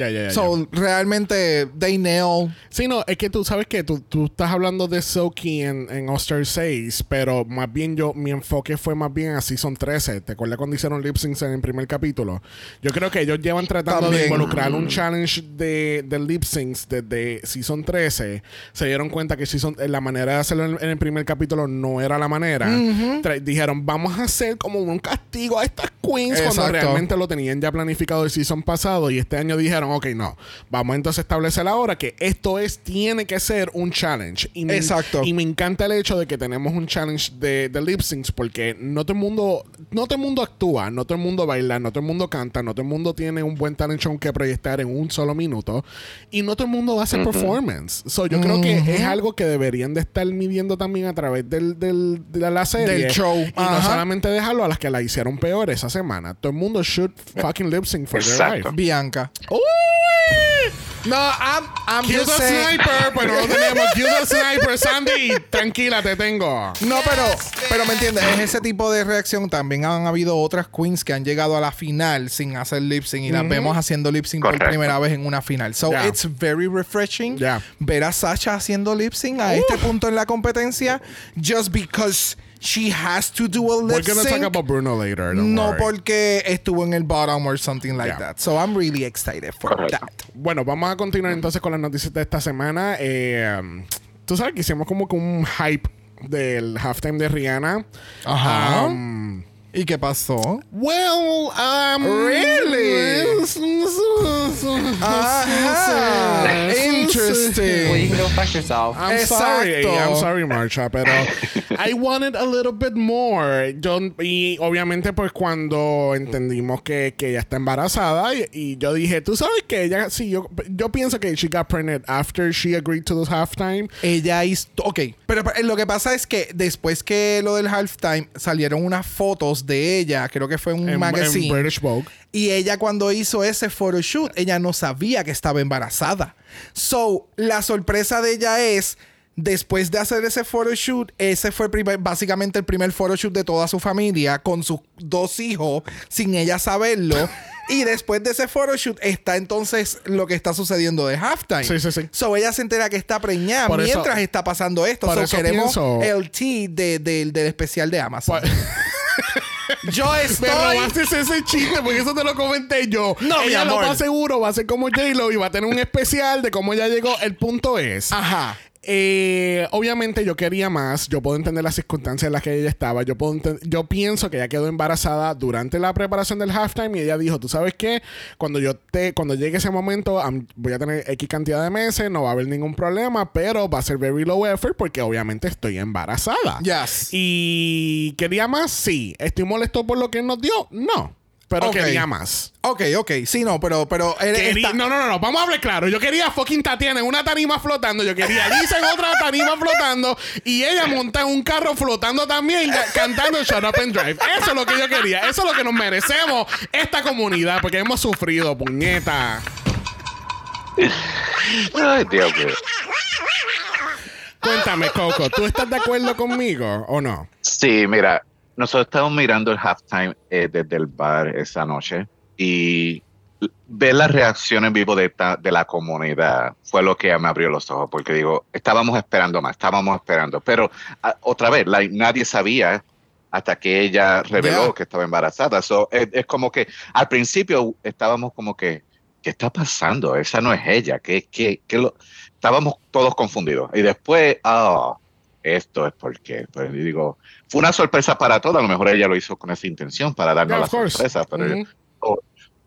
Ya, 0.00 0.08
ya, 0.08 0.30
ya, 0.30 0.42
realmente, 0.72 1.66
they 1.78 1.98
nail. 1.98 2.50
Sí, 2.70 2.88
no, 2.88 3.04
es 3.06 3.18
que 3.18 3.28
tú 3.28 3.44
sabes 3.44 3.66
que 3.66 3.84
tú, 3.84 4.00
tú 4.00 4.24
estás 4.24 4.50
hablando 4.50 4.88
de 4.88 5.02
Silky 5.02 5.60
en, 5.62 5.86
en 5.90 6.08
All 6.08 6.16
Star 6.16 6.46
6, 6.46 7.04
pero 7.06 7.44
más 7.44 7.70
bien 7.70 7.96
yo, 7.96 8.14
mi 8.14 8.30
enfoque 8.30 8.78
fue 8.78 8.94
más 8.94 9.12
bien 9.12 9.32
a 9.32 9.42
Season 9.42 9.76
13. 9.76 10.22
¿Te 10.22 10.32
acuerdas 10.32 10.56
cuando 10.56 10.74
hicieron 10.74 11.02
lip 11.02 11.16
syncs 11.18 11.42
en 11.42 11.52
el 11.52 11.60
primer 11.60 11.86
capítulo? 11.86 12.42
Yo 12.80 12.92
creo 12.92 13.10
que 13.10 13.20
ellos 13.20 13.40
llevan 13.40 13.66
tratando 13.66 14.06
de 14.06 14.18
También. 14.20 14.32
involucrar 14.32 14.72
un 14.72 14.88
challenge 14.88 15.42
de, 15.42 16.02
de 16.06 16.18
lip 16.18 16.44
syncs 16.44 16.88
desde 16.88 17.46
Season 17.46 17.84
13. 17.84 18.42
Se 18.72 18.86
dieron 18.86 19.10
cuenta 19.10 19.36
que 19.36 19.44
season, 19.44 19.76
eh, 19.78 19.86
la 19.88 20.00
manera 20.00 20.32
de 20.32 20.38
hacerlo 20.38 20.64
en, 20.64 20.78
en 20.80 20.88
el 20.88 20.96
primer 20.96 21.26
capítulo 21.26 21.66
no 21.68 22.00
era 22.00 22.18
la 22.18 22.26
manera. 22.28 22.70
Dijeron, 23.42 23.84
vamos 23.84 24.18
a 24.18 24.24
hacer 24.24 24.56
como 24.56 24.78
un 24.78 24.98
castigo 24.98 25.58
a 25.58 25.64
estas 25.64 25.90
queens 26.02 26.40
cuando 26.40 26.62
Exacto. 26.62 26.72
realmente 26.72 27.16
lo 27.18 27.28
tenían 27.28 27.60
ya 27.60 27.70
planificado 27.70 28.24
el 28.24 28.30
season 28.30 28.62
pasado 28.62 29.10
y 29.10 29.18
este 29.18 29.36
año 29.36 29.56
dijeron, 29.58 29.89
ok, 29.96 30.06
no, 30.14 30.36
vamos 30.70 30.96
entonces 30.96 31.18
a 31.18 31.22
establecer 31.22 31.66
ahora 31.68 31.96
que 31.96 32.14
esto 32.20 32.58
es, 32.58 32.78
tiene 32.78 33.26
que 33.26 33.38
ser 33.40 33.70
un 33.74 33.90
challenge. 33.90 34.50
Y 34.54 34.64
me, 34.64 34.76
Exacto. 34.76 35.22
Y 35.24 35.32
me 35.32 35.42
encanta 35.42 35.86
el 35.86 35.92
hecho 35.92 36.18
de 36.18 36.26
que 36.26 36.38
tenemos 36.38 36.72
un 36.72 36.86
challenge 36.86 37.32
de, 37.38 37.68
de 37.68 37.80
lip 37.82 38.00
syncs 38.00 38.32
porque 38.32 38.76
no 38.78 39.04
todo 39.04 39.12
el 39.14 39.18
mundo, 39.20 39.64
no 39.90 40.06
todo 40.06 40.14
el 40.16 40.20
mundo 40.20 40.42
actúa, 40.42 40.90
no 40.90 41.04
todo 41.04 41.16
el 41.16 41.24
mundo 41.24 41.46
baila, 41.46 41.78
no 41.78 41.90
todo 41.90 42.00
el 42.00 42.06
mundo 42.06 42.28
canta, 42.28 42.62
no 42.62 42.72
todo 42.74 42.82
el 42.82 42.88
mundo 42.88 43.14
tiene 43.14 43.42
un 43.42 43.54
buen 43.54 43.74
talent 43.74 44.00
show 44.00 44.18
que 44.18 44.32
proyectar 44.32 44.80
en 44.80 44.88
un 44.96 45.10
solo 45.10 45.34
minuto 45.34 45.84
y 46.30 46.42
no 46.42 46.56
todo 46.56 46.66
el 46.66 46.72
mundo 46.72 47.00
hace 47.00 47.18
performance. 47.18 48.02
So, 48.06 48.26
yo 48.26 48.40
creo 48.40 48.60
que 48.60 48.78
es 48.78 49.02
algo 49.02 49.34
que 49.34 49.44
deberían 49.44 49.94
de 49.94 50.00
estar 50.00 50.26
midiendo 50.26 50.76
también 50.76 51.06
a 51.06 51.14
través 51.14 51.48
del, 51.48 51.78
del- 51.78 52.22
de 52.30 52.50
la 52.50 52.64
serie. 52.66 52.94
Del 53.06 53.10
show. 53.10 53.36
Y 53.38 53.52
no 53.56 53.62
Ajá. 53.62 53.82
solamente 53.90 54.28
dejarlo 54.28 54.64
a 54.64 54.68
las 54.68 54.78
que 54.78 54.90
la 54.90 55.02
hicieron 55.02 55.38
peor 55.38 55.70
esa 55.70 55.90
semana. 55.90 56.34
Todo 56.34 56.50
el 56.52 56.58
mundo 56.58 56.82
should 56.82 57.10
fucking 57.40 57.70
lip 57.70 57.84
sync 57.84 58.06
for 58.08 58.20
their 58.20 58.32
Exacto. 58.32 58.56
life. 58.68 58.70
Bianca. 58.74 59.30
No, 61.06 61.16
I'm, 61.16 61.64
I'm 61.86 62.04
Kill 62.04 62.20
just 62.26 62.36
the 62.36 62.42
saying- 62.46 62.76
sniper, 62.78 63.12
pero 63.18 63.34
no 63.34 63.46
tenemos. 63.46 63.86
Kill 63.94 64.04
the 64.20 64.26
sniper, 64.26 64.76
Sandy. 64.78 65.30
Tranquila, 65.48 66.02
te 66.02 66.14
tengo. 66.14 66.72
No, 66.82 66.96
pero, 67.08 67.24
pero 67.70 67.86
me 67.86 67.94
entiendes, 67.94 68.22
es 68.34 68.38
ese 68.40 68.60
tipo 68.60 68.92
de 68.92 69.04
reacción. 69.04 69.48
También 69.48 69.86
han 69.86 70.06
habido 70.06 70.36
otras 70.38 70.68
queens 70.68 71.02
que 71.02 71.14
han 71.14 71.24
llegado 71.24 71.56
a 71.56 71.60
la 71.60 71.72
final 71.72 72.28
sin 72.28 72.56
hacer 72.58 72.82
lip 72.82 73.04
sync 73.04 73.24
y 73.24 73.30
las 73.32 73.48
vemos 73.48 73.76
haciendo 73.78 74.12
lip 74.12 74.26
sync 74.26 74.42
por 74.42 74.50
Correcto. 74.52 74.68
primera 74.68 74.98
vez 74.98 75.12
en 75.12 75.24
una 75.24 75.40
final. 75.40 75.74
So 75.74 75.90
Yeah. 75.90 76.06
it's 76.06 76.26
very 76.38 76.66
refreshing 76.68 77.38
Yeah. 77.38 77.62
ver 77.78 78.04
a 78.04 78.12
Sasha 78.12 78.54
haciendo 78.54 78.94
lip 78.94 79.14
sync 79.14 79.40
a 79.40 79.54
este 79.54 79.78
punto 79.78 80.06
en 80.06 80.14
la 80.14 80.26
competencia 80.26 81.00
just 81.40 81.70
because 81.72 82.36
she 82.60 82.90
has 82.90 83.30
to 83.32 83.48
do 83.48 83.62
a 83.72 83.78
We're 83.78 83.96
lip 83.96 84.06
gonna 84.06 84.22
talk 84.22 84.32
sync. 84.32 84.44
about 84.44 84.66
Bruno 84.66 84.94
later. 84.96 85.34
don't 85.34 85.54
No 85.54 85.70
worry. 85.70 85.78
porque 85.80 86.42
estuvo 86.46 86.84
en 86.84 86.92
el 86.92 87.02
bottom 87.04 87.46
or 87.46 87.58
something 87.58 87.96
like 87.96 88.10
Yeah. 88.10 88.18
that. 88.18 88.38
So 88.38 88.56
I'm 88.58 88.76
really 88.76 89.04
excited 89.04 89.52
for 89.58 89.70
Correcto. 89.70 89.98
that. 89.98 90.12
Bueno, 90.34 90.64
vamos 90.64 90.90
a 90.92 90.96
continuar 90.96 91.32
entonces 91.32 91.60
con 91.60 91.72
las 91.72 91.80
noticias 91.80 92.12
de 92.12 92.20
esta 92.20 92.40
semana. 92.40 92.96
Eh, 93.00 93.56
um, 93.58 93.84
Tú 94.26 94.36
sabes 94.36 94.52
que 94.54 94.60
hicimos 94.60 94.86
como 94.86 95.08
que 95.08 95.16
un 95.16 95.44
hype 95.44 95.88
del 96.28 96.76
halftime 96.78 97.18
de 97.18 97.28
Rihanna. 97.28 97.84
Ajá. 98.24 98.84
Um, 98.86 99.42
¿Y 99.72 99.84
qué 99.84 99.98
pasó? 99.98 100.60
well, 100.72 101.52
um, 101.56 102.04
Really? 102.26 103.44
Ajá. 105.00 106.44
Well, 106.44 106.74
you 106.74 107.00
Interesting. 107.02 108.08
can 108.08 108.16
go 108.18 108.28
fuck 108.30 108.52
yourself. 108.54 108.96
I'm 108.98 109.18
sorry, 109.26 109.74
Exacto. 109.74 109.98
I'm 109.98 110.16
sorry, 110.16 110.44
Marsha, 110.44 110.90
pero 110.90 111.10
I 111.78 111.92
wanted 111.94 112.36
a 112.36 112.44
little 112.44 112.72
bit 112.72 112.94
more. 112.94 113.72
Yo, 113.80 114.00
y 114.20 114.56
obviamente, 114.60 115.12
pues 115.12 115.32
cuando 115.32 116.14
entendimos 116.14 116.82
que, 116.82 117.14
que 117.16 117.30
ella 117.30 117.40
está 117.40 117.56
embarazada, 117.56 118.34
y, 118.34 118.46
y 118.52 118.76
yo 118.76 118.92
dije, 118.94 119.20
tú 119.20 119.36
sabes 119.36 119.62
que 119.66 119.84
ella, 119.84 120.10
sí, 120.10 120.30
yo, 120.30 120.48
yo 120.68 120.90
pienso 120.90 121.18
que 121.20 121.34
she 121.34 121.48
got 121.48 121.68
pregnant 121.68 122.04
after 122.08 122.52
she 122.52 122.74
agreed 122.74 123.04
to 123.04 123.14
the 123.24 123.30
halftime. 123.30 123.88
Ella 124.02 124.44
hizo. 124.44 124.68
Ok, 124.84 125.00
pero 125.26 125.44
pero 125.44 125.62
lo 125.66 125.76
que 125.76 125.86
pasa 125.86 126.14
es 126.14 126.26
que 126.26 126.48
después 126.54 127.02
que 127.02 127.40
lo 127.42 127.54
del 127.56 127.68
halftime 127.68 128.28
salieron 128.36 128.84
unas 128.84 129.06
fotos 129.06 129.59
de 129.66 129.98
ella, 129.98 130.28
creo 130.28 130.48
que 130.48 130.58
fue 130.58 130.72
un 130.72 130.88
en, 130.88 130.98
magazine. 130.98 131.46
en 131.46 131.52
British 131.52 131.80
Vogue. 131.80 132.04
Y 132.32 132.50
ella 132.50 132.78
cuando 132.78 133.10
hizo 133.12 133.42
ese 133.44 133.70
photoshoot, 133.70 134.32
ella 134.36 134.58
no 134.58 134.72
sabía 134.72 135.24
que 135.24 135.30
estaba 135.30 135.60
embarazada. 135.60 136.34
So, 136.72 137.28
la 137.36 137.62
sorpresa 137.62 138.20
de 138.22 138.32
ella 138.32 138.60
es, 138.60 138.98
después 139.36 139.90
de 139.90 139.98
hacer 139.98 140.24
ese 140.24 140.44
photoshoot, 140.44 141.12
ese 141.18 141.50
fue 141.52 141.70
primer- 141.70 141.98
básicamente 141.98 142.58
el 142.58 142.64
primer 142.64 142.92
photoshoot 142.92 143.32
de 143.32 143.44
toda 143.44 143.66
su 143.68 143.80
familia 143.80 144.38
con 144.38 144.62
sus 144.62 144.80
dos 144.98 145.40
hijos, 145.40 145.82
sin 146.08 146.34
ella 146.34 146.58
saberlo. 146.58 147.16
y 147.68 147.84
después 147.84 148.22
de 148.24 148.32
ese 148.32 148.48
photoshoot 148.48 148.98
está 149.00 149.36
entonces 149.36 149.98
lo 150.04 150.26
que 150.26 150.34
está 150.34 150.52
sucediendo 150.52 151.06
de 151.06 151.16
halftime. 151.16 151.64
Sí, 151.64 151.78
sí, 151.78 151.92
sí. 151.92 152.08
So, 152.10 152.36
ella 152.36 152.52
se 152.52 152.62
entera 152.62 152.88
que 152.90 152.96
está 152.96 153.18
preñada 153.20 153.68
Por 153.68 153.80
eso- 153.80 153.92
mientras 153.94 154.18
está 154.18 154.42
pasando 154.44 154.84
esto. 154.86 155.06
por 155.06 155.16
So, 155.16 155.22
eso 155.22 155.36
queremos 155.36 155.64
pienso- 155.74 156.02
el 156.02 156.30
tea 156.30 156.68
de- 156.68 156.98
del- 156.98 157.32
del 157.32 157.46
especial 157.46 157.90
de 157.90 158.00
Amazon. 158.00 158.40
Pues- 158.40 158.52
Yo 159.92 160.12
Me 160.12 160.22
estoy... 160.22 160.48
robaste 160.48 161.02
ese 161.02 161.44
chiste 161.44 161.80
porque 161.82 161.98
eso 161.98 162.14
te 162.14 162.24
lo 162.24 162.34
comenté 162.34 162.88
yo. 162.88 163.16
No, 163.20 163.40
mi 163.40 163.48
ella 163.48 163.64
lo 163.64 163.80
más 163.80 163.98
seguro 163.98 164.40
va 164.40 164.48
a 164.48 164.52
ser 164.52 164.66
como 164.66 164.88
J-Lo 164.88 165.30
y 165.32 165.36
va 165.36 165.46
a 165.46 165.50
tener 165.50 165.68
un 165.70 165.78
especial 165.78 166.42
de 166.42 166.50
cómo 166.50 166.72
ella 166.72 166.88
llegó. 166.88 167.16
El 167.20 167.36
punto 167.36 167.78
es. 167.78 168.12
Ajá. 168.12 168.56
Eh, 168.82 169.68
obviamente 169.72 170.24
yo 170.24 170.36
quería 170.36 170.70
más. 170.70 171.08
Yo 171.08 171.20
puedo 171.20 171.36
entender 171.36 171.62
las 171.62 171.74
circunstancias 171.74 172.26
en 172.26 172.32
las 172.32 172.42
que 172.42 172.58
ella 172.58 172.68
estaba. 172.68 173.02
Yo 173.02 173.16
puedo 173.16 173.30
yo 173.62 173.84
pienso 173.84 174.30
que 174.30 174.38
ella 174.38 174.48
quedó 174.48 174.68
embarazada 174.68 175.34
durante 175.34 175.78
la 175.78 175.92
preparación 175.92 176.38
del 176.38 176.50
halftime 176.50 176.98
y 176.98 177.02
ella 177.02 177.18
dijo, 177.18 177.38
tú 177.38 177.48
sabes 177.48 177.74
qué, 177.74 178.02
cuando 178.38 178.58
yo 178.58 178.76
te, 178.76 179.12
cuando 179.12 179.34
llegue 179.34 179.58
ese 179.58 179.70
momento, 179.70 180.20
voy 180.56 180.72
a 180.72 180.78
tener 180.78 181.04
X 181.06 181.28
cantidad 181.28 181.62
de 181.62 181.70
meses, 181.70 182.10
no 182.10 182.22
va 182.22 182.30
a 182.30 182.32
haber 182.32 182.48
ningún 182.48 182.74
problema, 182.74 183.32
pero 183.32 183.68
va 183.68 183.80
a 183.80 183.82
ser 183.82 183.98
very 183.98 184.24
low 184.24 184.46
effort 184.46 184.76
porque 184.76 185.02
obviamente 185.02 185.48
estoy 185.48 185.78
embarazada. 185.78 186.58
Yes. 186.62 187.08
Y 187.12 188.12
quería 188.16 188.48
más, 188.48 188.70
sí. 188.70 189.14
Estoy 189.18 189.44
molesto 189.44 189.86
por 189.86 189.98
lo 189.98 190.10
que 190.10 190.22
nos 190.22 190.40
dio, 190.40 190.68
no. 190.70 191.19
Pero 191.50 191.72
quería 191.72 192.06
más. 192.06 192.52
Ok, 192.60 192.82
ok. 192.96 193.10
Sí, 193.26 193.42
no, 193.42 193.58
pero, 193.58 193.84
pero 193.88 194.14
Quería- 194.20 194.50
está- 194.68 194.72
No, 194.72 194.88
no, 194.88 194.98
no, 195.00 195.08
no. 195.08 195.18
Vamos 195.18 195.40
a 195.40 195.44
hablar 195.44 195.60
claro. 195.60 195.88
Yo 195.88 195.98
quería 195.98 196.30
fucking 196.30 196.62
Tatiana 196.62 197.00
en 197.00 197.06
una 197.06 197.24
tarima 197.24 197.58
flotando. 197.58 198.04
Yo 198.04 198.14
quería 198.14 198.44
a 198.44 198.48
Lisa 198.50 198.78
en 198.78 198.84
otra 198.84 199.12
tarima 199.18 199.56
flotando. 199.56 200.16
Y 200.44 200.62
ella 200.62 200.86
monta 200.86 201.22
en 201.22 201.26
un 201.26 201.42
carro 201.42 201.74
flotando 201.74 202.24
también, 202.28 202.70
ca- 202.70 202.86
cantando 202.94 203.42
Shut 203.42 203.64
Up 203.64 203.74
and 203.82 203.92
Drive. 203.92 204.16
Eso 204.38 204.50
es 204.50 204.54
lo 204.54 204.64
que 204.64 204.78
yo 204.78 204.88
quería. 204.88 205.28
Eso 205.28 205.42
es 205.42 205.50
lo 205.50 205.52
que 205.52 205.64
nos 205.64 205.72
merecemos 205.72 206.46
esta 206.70 207.02
comunidad. 207.02 207.60
Porque 207.60 207.78
hemos 207.80 208.00
sufrido, 208.00 208.56
puñeta. 208.56 209.42
Ay, 211.74 212.04
Dios 212.10 212.36
mío. 212.36 212.54
Cuéntame, 214.40 214.88
Coco. 214.90 215.28
¿Tú 215.30 215.44
estás 215.46 215.68
de 215.68 215.76
acuerdo 215.76 216.16
conmigo 216.16 216.84
o 216.88 217.00
no? 217.00 217.28
Sí, 217.40 217.86
mira, 217.88 218.22
nosotros 218.56 218.86
estábamos 218.86 219.14
mirando 219.16 219.50
el 219.52 219.58
halftime 219.58 220.14
eh, 220.28 220.48
desde 220.50 220.76
el 220.76 220.86
bar 220.86 221.28
esa 221.36 221.64
noche 221.64 222.06
y 222.36 223.02
ver 223.66 223.94
la 223.94 224.06
reacción 224.06 224.64
en 224.66 224.72
vivo 224.72 224.94
de, 224.94 225.06
esta- 225.06 225.36
de 225.36 225.50
la 225.50 225.64
comunidad 225.64 226.54
fue 226.62 226.82
lo 226.82 226.96
que 226.96 227.16
me 227.18 227.28
abrió 227.28 227.48
los 227.48 227.70
ojos, 227.70 227.88
porque 227.90 228.12
digo, 228.12 228.44
estábamos 228.52 228.98
esperando 228.98 229.40
más, 229.40 229.52
estábamos 229.52 229.96
esperando, 229.96 230.40
pero 230.40 230.70
ah, 231.02 231.16
otra 231.22 231.48
vez, 231.48 231.66
like, 231.66 231.94
nadie 231.96 232.24
sabía 232.24 232.84
hasta 233.30 233.56
que 233.58 233.80
ella 233.80 234.22
reveló 234.24 234.64
Yeah. 234.64 234.72
que 234.74 234.82
estaba 234.82 235.04
embarazada. 235.04 235.62
So, 235.62 235.88
es, 235.92 236.08
es 236.12 236.26
como 236.26 236.50
que 236.50 236.66
al 236.92 237.08
principio 237.08 237.74
estábamos 237.82 238.32
como 238.34 238.56
que, 238.56 238.82
¿qué 239.22 239.30
está 239.30 239.50
pasando? 239.50 240.16
Esa 240.16 240.40
no 240.40 240.52
es 240.52 240.60
ella, 240.66 240.98
¿qué, 240.98 241.28
qué, 241.30 241.62
qué 241.66 241.78
lo... 241.78 241.94
Estábamos 242.34 242.74
todos 242.90 243.14
confundidos. 243.14 243.70
Y 243.72 243.82
después, 243.82 244.38
ah, 244.44 244.94
esto 245.42 245.86
es 245.86 245.92
porque, 245.98 246.46
pues 246.52 246.72
digo, 246.72 247.18
fue 247.48 247.58
una 247.60 247.72
sorpresa 247.72 248.16
para 248.18 248.40
todos. 248.40 248.56
A 248.56 248.62
lo 248.62 248.68
mejor 248.68 248.88
ella 248.88 249.08
lo 249.08 249.16
hizo 249.16 249.36
con 249.36 249.50
esa 249.50 249.66
intención 249.66 250.14
para 250.14 250.34
darnos 250.34 250.70
Yeah, 250.70 250.80
la 250.82 250.90
sorpresa, 250.90 251.24
pero 251.24 251.64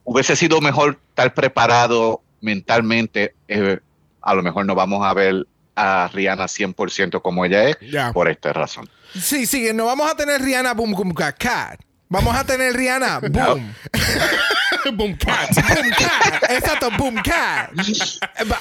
hubiese 0.03 0.35
sido 0.35 0.59
mejor 0.61 0.99
estar 1.09 1.33
preparado 1.33 2.21
mentalmente. 2.41 3.35
eh, 3.47 3.79
a 4.21 4.33
lo 4.33 4.41
mejor 4.43 4.65
no 4.65 4.73
vamos 4.73 5.05
a 5.05 5.13
ver 5.13 5.45
a 5.75 6.09
Rihanna 6.13 6.45
100% 6.45 7.21
como 7.21 7.43
ella 7.45 7.67
es 7.69 7.77
por 8.13 8.29
esta 8.29 8.53
razón. 8.53 8.89
Sí, 9.13 9.45
sí, 9.45 9.71
no 9.73 9.85
vamos 9.85 10.09
a 10.09 10.15
tener 10.15 10.41
Rihanna 10.41 10.73
Boom 10.73 10.91
Boom 10.93 11.13
Cat. 11.13 11.81
Vamos 12.09 12.35
a 12.35 12.43
tener 12.45 12.73
Rihanna 12.73 13.19
Boom. 13.19 13.73
Boom 14.95 15.15
cat. 15.17 15.49
Boom 15.55 15.89
Cat. 15.97 16.43
Exacto, 16.51 16.89
Boom 16.97 17.15
Cat. 17.23 17.71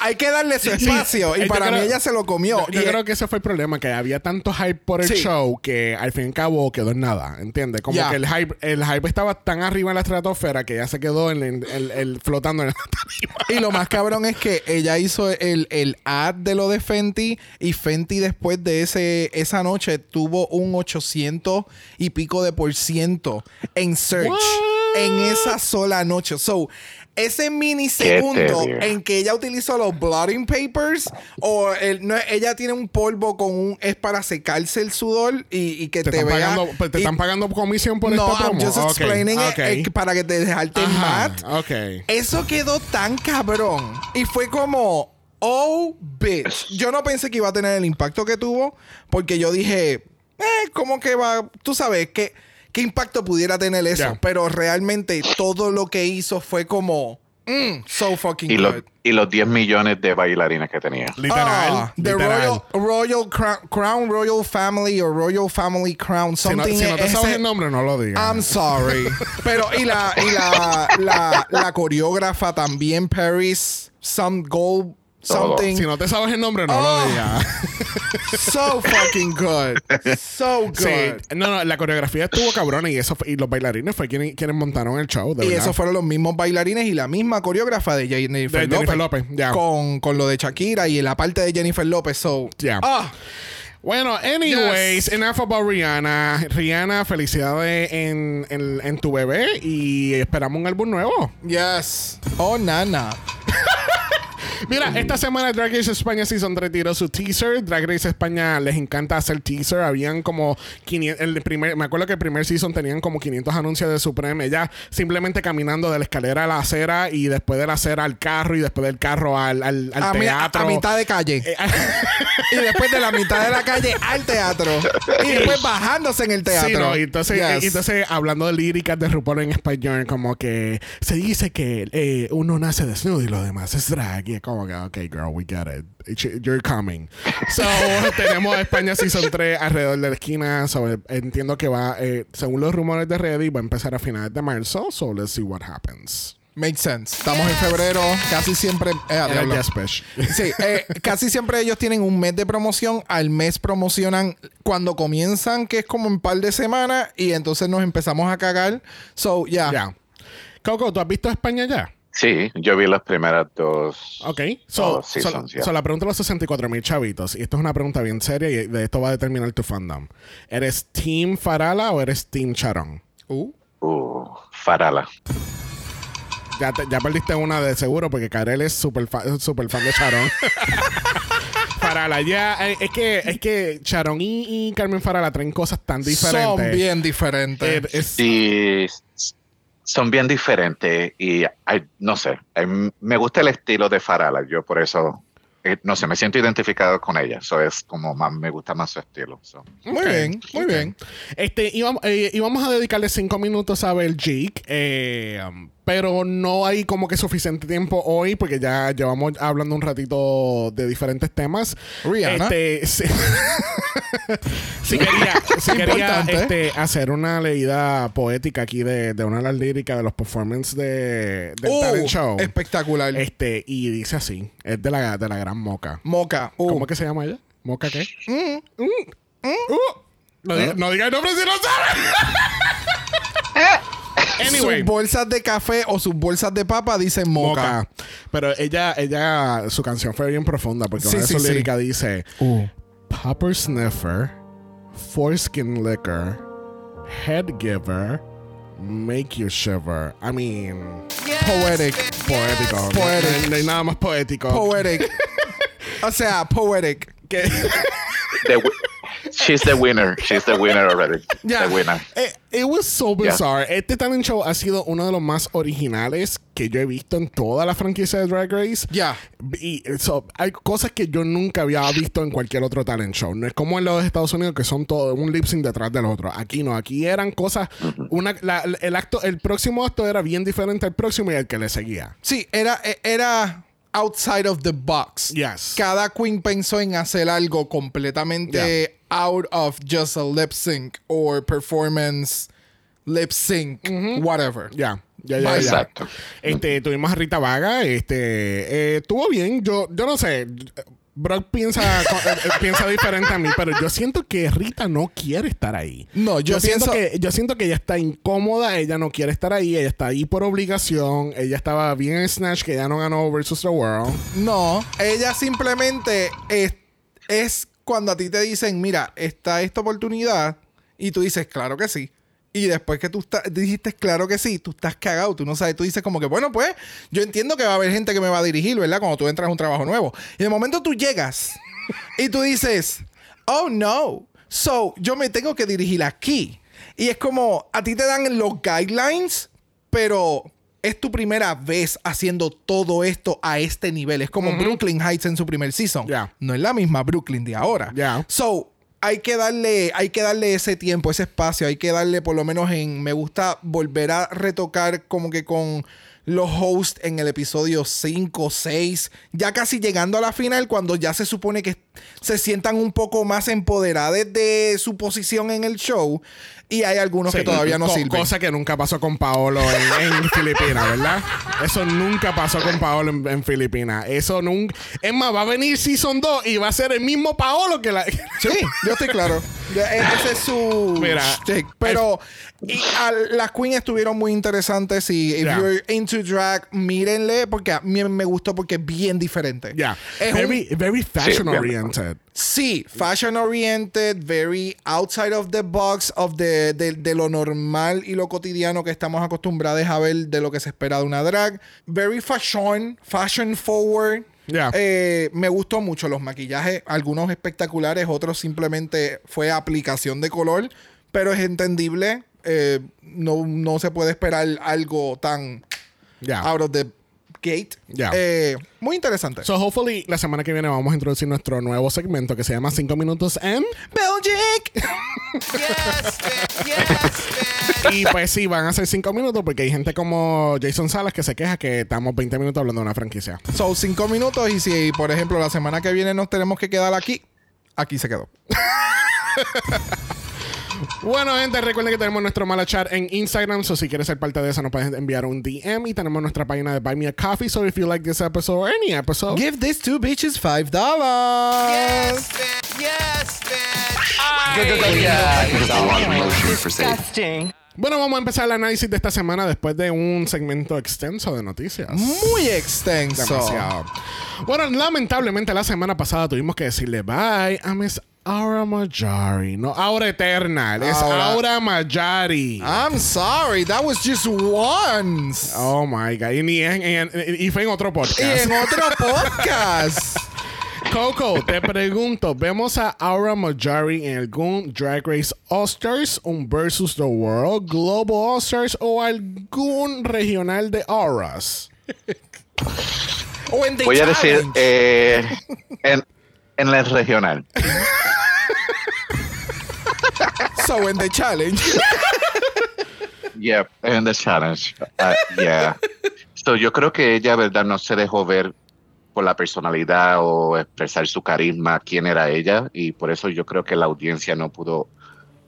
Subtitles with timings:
[0.00, 1.34] Hay que darle su espacio.
[1.34, 2.60] Eh, y para creo- mí ella se lo comió.
[2.68, 5.08] Yo, yo Y- creo que ese fue el problema, que había tanto hype por el
[5.08, 5.14] Sí.
[5.16, 7.82] show que al fin y al cabo quedó en nada, ¿entiendes?
[7.82, 11.00] Como que el hype, el hype estaba tan arriba en la estratosfera que ya se
[11.00, 13.34] quedó en, en- flotando en la tarima.
[13.48, 17.38] Y lo más cabrón es que ella hizo el, el ad de lo de Fenty
[17.58, 21.64] y Fenty después de ese esa noche tuvo un 800
[21.98, 24.38] y pico de por ciento en search What?
[24.96, 26.38] En esa sola noche.
[26.38, 26.68] So,
[27.14, 32.88] ese minisegundo en que ella utilizó los blotting papers o el- no, ella tiene un
[32.88, 36.46] polvo con un es para secarse el sudor y, y que Te, te, están, vea
[36.48, 38.64] pagando, pues, te y- están pagando comisión por no, esta I'm promo.
[38.72, 39.58] just explaining it, ok.
[39.58, 41.42] eh, para que te dejarte Ajá, mat.
[41.44, 41.70] ok.
[42.08, 43.92] Eso quedó tan cabrón.
[44.14, 46.68] Y fue como, oh, bitch.
[46.70, 48.74] Yo no pensé que iba a tener el impacto que tuvo,
[49.10, 49.92] porque yo dije,
[50.38, 51.46] eh, ¿cómo que va?
[51.62, 52.32] Tú sabes, ¿qué,
[52.72, 54.16] qué impacto pudiera tener eso?
[54.20, 58.82] Pero realmente todo lo que hizo fue como, mm, so fucking Y, good.
[59.02, 61.06] y los 10 millones de bailarines que tenía.
[61.16, 61.46] Literal.
[61.48, 62.62] Ah, the literal.
[62.72, 66.78] Royal, Royal Crown, Crown Royal Family o Royal Family Crown, Si no, something.
[66.78, 68.20] si no te ese- sabes el nombre, no lo digas.
[68.20, 69.08] I'm sorry.
[69.44, 74.94] Pero, y la, y la, la, la coreógrafa también, Paris, some gold.
[75.22, 75.76] Something.
[75.76, 76.98] si no te sabes el nombre, no Oh.
[77.04, 77.46] lo digas.
[78.38, 79.78] So fucking good.
[80.18, 80.76] So good.
[80.78, 84.34] Sí, no, no, la coreografía estuvo cabrona y eso fue- y los bailarines fue quienes,
[84.34, 85.62] quienes montaron el show, de Y verdad.
[85.64, 89.24] esos fueron los mismos bailarines y la misma coreógrafa de Jennifer, De Jennifer López.
[89.52, 92.16] Con, con lo de Shakira y la parte de Jennifer López.
[92.18, 92.80] So, Ya.
[92.82, 93.12] ah,
[93.82, 96.46] Bueno, anyways, enough about Rihanna.
[96.50, 101.30] Rihanna, felicidades en, en, en tu bebé y esperamos un álbum nuevo.
[101.46, 102.18] yes.
[102.38, 103.10] Oh, nana.
[104.72, 107.64] Mira, esta semana Drag Race España Season 3 tiró su teaser.
[107.64, 109.80] Drag Race España les encanta hacer teaser.
[109.80, 113.90] Habían como 500, el primer, me acuerdo que el primer season tenían como 500 anuncios
[113.90, 114.44] de Supreme.
[114.46, 118.18] Ella simplemente caminando de la escalera a la acera y después de la acera al
[118.18, 120.62] carro y después del carro al, al, al a, mi- a- teatro.
[120.62, 121.42] a mitad de calle.
[122.52, 124.70] y después de la mitad de la calle al teatro.
[125.24, 126.68] Y después bajándose en el teatro.
[126.68, 127.64] Sí, no, y entonces, Yes.
[127.64, 132.28] y entonces hablando de líricas de RuPaul en español, como que se dice que eh,
[132.30, 134.28] uno nace desnudo y lo demás es drag.
[134.28, 135.84] Y es como que, ok, girl, we get it.
[136.42, 137.08] You're coming.
[137.50, 137.62] So,
[138.16, 140.68] tenemos España Season 3 alrededor de la esquina.
[140.68, 144.32] So, entiendo que va, eh, según los rumores de Reddit, va a empezar a finales
[144.32, 144.90] de marzo.
[144.90, 146.36] So, let's see what happens.
[146.54, 147.16] Makes sense.
[147.16, 148.02] Estamos en febrero.
[148.30, 148.90] Casi siempre.
[149.08, 149.46] eh.
[149.48, 150.02] Yes.
[150.36, 153.02] Sí, eh, casi siempre ellos tienen un mes de promoción.
[153.08, 157.82] Al mes promocionan cuando comienzan, que es como un par de semanas, y entonces nos
[157.82, 158.82] empezamos a cagar.
[159.14, 159.72] So, ya.
[159.72, 159.96] Ya.
[160.62, 161.90] Coco, ¿tú has visto España ya?
[162.12, 164.20] Sí, yo vi las primeras dos.
[164.26, 165.62] Ok, so, sí, yeah.
[165.64, 168.50] so la pregunta de los 64 mil chavitos, y esto es una pregunta bien seria
[168.50, 170.08] y de esto va a determinar tu fandom.
[170.48, 173.00] ¿Eres Team Farala o eres Team Charon?
[173.28, 173.50] Uh.
[173.80, 175.08] Uh, Farala.
[176.60, 179.92] Ya, te- ya perdiste una de seguro porque Karel es súper fa- super fan de
[179.92, 180.28] Charon.
[181.80, 186.02] Farala, ya, eh, es que, es que Charon y, y Carmen Farala traen cosas tan
[186.02, 186.42] diferentes.
[186.66, 187.68] Son bien diferentes.
[187.68, 189.02] Eh, es- Y s-
[189.84, 192.38] son bien diferentes y ay, no sé,
[193.00, 195.22] me gusta el estilo de Farala, yo por eso,
[195.64, 198.90] eh, no sé, me siento identificado con ella, eso es como más, me gusta más
[198.90, 199.38] su estilo.
[199.42, 199.64] so.
[199.84, 200.96] muy bien, muy bien.
[201.36, 206.64] Este, íbamos, eh, íbamos a dedicarle cinco minutos a ver Jake, eh, um, pero no
[206.66, 211.76] hay como que suficiente tiempo hoy porque ya llevamos hablando un ratito de diferentes temas.
[212.04, 212.48] Rihanna.
[212.52, 213.08] Este,
[214.82, 216.34] Sí quería, sí quería Importante.
[216.66, 220.74] este, hacer una leída poética aquí de, de una de las líricas de los performances
[220.76, 222.36] de, del Uh, talent show.
[222.38, 223.16] espectacular.
[223.16, 226.00] Este, y dice así, es de la, de la gran Moca.
[226.04, 226.52] Moca.
[226.56, 226.68] Uh.
[226.68, 227.38] ¿Cómo es que se llama ella?
[227.64, 228.06] ¿Moca qué?
[228.26, 228.84] Mm.
[229.48, 230.00] Uh.
[230.42, 232.00] No, diga, no diga el nombre si no sabe.
[234.48, 234.78] Anyway.
[234.80, 237.78] Sus bolsas de café o sus bolsas de papa dicen moca.
[237.88, 237.88] Moca.
[238.30, 241.48] Pero ella, ella, su canción fue bien profunda porque Sí, una de sí, sus sí.
[241.50, 242.66] líricas dice Uh.
[243.22, 244.30] Popper Sniffer,
[245.12, 246.38] Foreskin Liquor,
[247.26, 248.20] Head Giver,
[248.80, 250.14] Make You Shiver.
[250.22, 251.04] I mean,
[251.46, 251.94] Poetic.
[252.26, 252.88] poético.
[252.90, 253.48] Poetic.
[253.50, 254.48] No, hay nada más poético.
[254.50, 255.08] Poetic.
[256.02, 257.12] o sea, poetic.
[257.28, 257.42] que
[259.30, 261.66] she's the winner, she's the winner already, Yeah.
[261.68, 262.00] the winner.
[262.16, 263.64] Eh, It was so bizarre.
[263.74, 267.28] Este talent show ha sido uno de los más originales que yo he visto en
[267.28, 268.86] toda la franquicia de Drag Race.
[268.90, 269.16] Ya.
[269.58, 273.34] Y so, hay cosas que yo nunca había visto en cualquier otro talent show.
[273.34, 276.04] No es como en los Estados Unidos que son todo un lip sync detrás del
[276.04, 276.30] otro.
[276.30, 277.70] Aquí no, aquí eran cosas.
[278.10, 281.56] Una, la- el acto, el próximo acto era bien diferente al próximo y al que
[281.58, 282.18] le seguía.
[282.20, 285.30] Sí, era, e- era outside of the box.
[285.30, 285.72] Yes.
[285.76, 292.48] Cada queen pensó en hacer algo completamente out of just a lip sync or performance
[293.04, 293.80] lip sync,
[294.22, 294.70] whatever.
[294.74, 295.56] Ya, ya, ya, ya.
[295.56, 296.08] Exacto.
[296.40, 299.62] Este, tuvimos a Rita Vaga, este, eh, estuvo bien.
[299.62, 300.46] Yo, yo no sé.
[301.14, 302.04] Brock piensa, eh,
[302.44, 306.08] eh, piensa diferente a mí, pero yo siento que Rita no quiere estar ahí.
[306.14, 309.52] No, yo siento pienso- que yo siento que ella está incómoda, ella no quiere estar
[309.52, 313.30] ahí, ella está ahí por obligación, ella estaba bien en Snatch que ya no ganó
[313.30, 314.10] versus the World.
[314.36, 316.72] No, ella simplemente es,
[317.28, 320.56] es cuando a ti te dicen, mira, está esta oportunidad
[320.98, 322.10] y tú dices, claro que sí.
[322.52, 325.84] Y después que tú dijiste claro que sí, tú estás cagado, tú no sabes, tú
[325.84, 326.74] dices como que, bueno, pues
[327.10, 328.98] yo entiendo que va a haber gente que me va a dirigir, ¿verdad?
[328.98, 330.12] Cuando tú entras a un trabajo nuevo.
[330.38, 331.54] Y de momento tú llegas
[332.18, 333.00] y tú dices,
[333.46, 336.60] oh no, so yo me tengo que dirigir aquí.
[336.96, 339.48] Y es como, a ti te dan los guidelines,
[339.88, 340.44] pero
[340.82, 344.20] es tu primera vez haciendo todo esto a este nivel.
[344.20, 346.06] Es como Brooklyn Heights en su primer season.
[346.40, 347.92] No es la misma Brooklyn de ahora.
[348.26, 352.36] So, hay que darle, hay que darle ese tiempo, ese espacio, hay que darle por
[352.36, 353.02] lo menos en.
[353.02, 355.84] Me gusta volver a retocar como que con
[356.24, 361.12] los hosts en el episodio 5, 6, ya casi llegando a la final, cuando ya
[361.14, 361.76] se supone que
[362.20, 366.20] se sientan un poco más empoderadas de su posición en el show.
[366.68, 368.08] Y hay algunos que todavía no Co- sirven.
[368.08, 371.22] Cosa que nunca pasó con Paolo en, en Filipinas, ¿verdad?
[371.62, 374.06] Eso nunca pasó con Paolo en, en Filipinas.
[374.08, 374.74] Eso nunca.
[375.02, 377.92] Es más, va a venir Season 2 y va a ser el mismo Paolo que
[377.92, 378.04] la.
[378.40, 378.48] Sí,
[378.86, 379.42] yo estoy claro.
[379.76, 379.80] E-
[380.18, 381.66] Ese es su Mira, shtick.
[381.78, 382.18] Pero
[382.66, 385.10] y, a- las queens estuvieron muy interesantes.
[385.10, 385.58] Y if Yeah.
[385.58, 389.74] you're into drag, mírenle porque a mí me gustó porque es bien diferente.
[389.76, 389.94] Ya.
[390.26, 391.81] Un- Very, very fashion bien.
[391.84, 392.16] Oriented.
[392.32, 398.14] Sí, fashion oriented, very outside of the box of the, de, de lo normal y
[398.14, 401.60] lo cotidiano que estamos acostumbrados a ver de lo que se espera de una drag.
[401.86, 404.24] Very fashion, fashion forward.
[404.46, 404.70] Ya.
[404.74, 410.68] Eh, me gustó mucho los maquillajes, algunos espectaculares, otros simplemente fue aplicación de color,
[411.12, 412.24] pero es entendible.
[412.44, 415.64] eh, no, no se puede esperar algo tan
[416.42, 416.86] out of the
[417.42, 417.70] gate.
[417.88, 418.10] Ya.
[418.14, 419.44] Eh, muy interesante.
[419.44, 422.70] So, hopefully, la semana que viene vamos a introducir nuestro nuevo segmento que se llama
[422.70, 423.64] 5 minutos en.
[423.92, 424.72] Belgic.
[425.52, 426.18] Yes.
[426.64, 427.94] Yes.
[427.94, 431.22] Y pues sí, van a ser 5 minutos porque hay gente como Jason Salas que
[431.22, 433.40] se queja que estamos 20 minutos hablando de una franquicia.
[433.54, 436.94] Son cinco minutos y si, por ejemplo, la semana que viene nos tenemos que quedar
[436.94, 437.22] aquí,
[437.76, 438.28] aquí se quedó.
[441.02, 443.64] Bueno, gente, recuerden que tenemos nuestro mala chat en Instagram.
[443.64, 445.86] So, si quieres ser parte de eso, nos puedes enviar un DM.
[445.86, 447.48] Y tenemos nuestra página de Buy Me a Coffee.
[447.48, 451.70] So, if you like this episode or any episode, Give these two bitches five dollars.
[451.70, 452.80] Yes, bitch.
[452.80, 454.18] Yes, bitch.
[454.18, 454.72] I.
[457.74, 461.42] Bueno, vamos a empezar el análisis de esta semana después de un segmento extenso de
[461.42, 461.88] noticias.
[461.90, 463.34] Muy extenso.
[463.34, 463.86] Demasiado.
[464.46, 469.56] Bueno, lamentablemente la semana pasada tuvimos que decirle bye a Miss Aura Majari.
[469.56, 470.82] No, Aura Eternal.
[470.82, 471.32] Es Aura.
[471.32, 472.60] Aura Majari.
[472.62, 475.52] I'm sorry, that was just once.
[475.56, 476.32] Oh my God.
[476.34, 478.46] Y, ni en- en- y fue en otro Y podcast.
[478.46, 480.16] en otro podcast.
[480.92, 487.02] Coco, te pregunto, ¿vemos a Aura Majari en algún Drag Race All-Stars, un Versus the
[487.04, 491.70] World, Global All-Stars o algún regional de Auras?
[493.50, 495.24] o en The Voy a decir eh,
[495.82, 496.04] en,
[496.62, 497.44] en el regional.
[500.66, 501.62] So en The Challenge.
[503.38, 504.74] Yeah, en the challenge.
[505.00, 505.76] Uh, yeah.
[506.34, 508.54] So, yo creo que ella, verdad, no se dejó ver
[509.14, 513.64] por la personalidad o expresar su carisma, quién era ella, y por eso yo creo
[513.64, 514.88] que la audiencia no pudo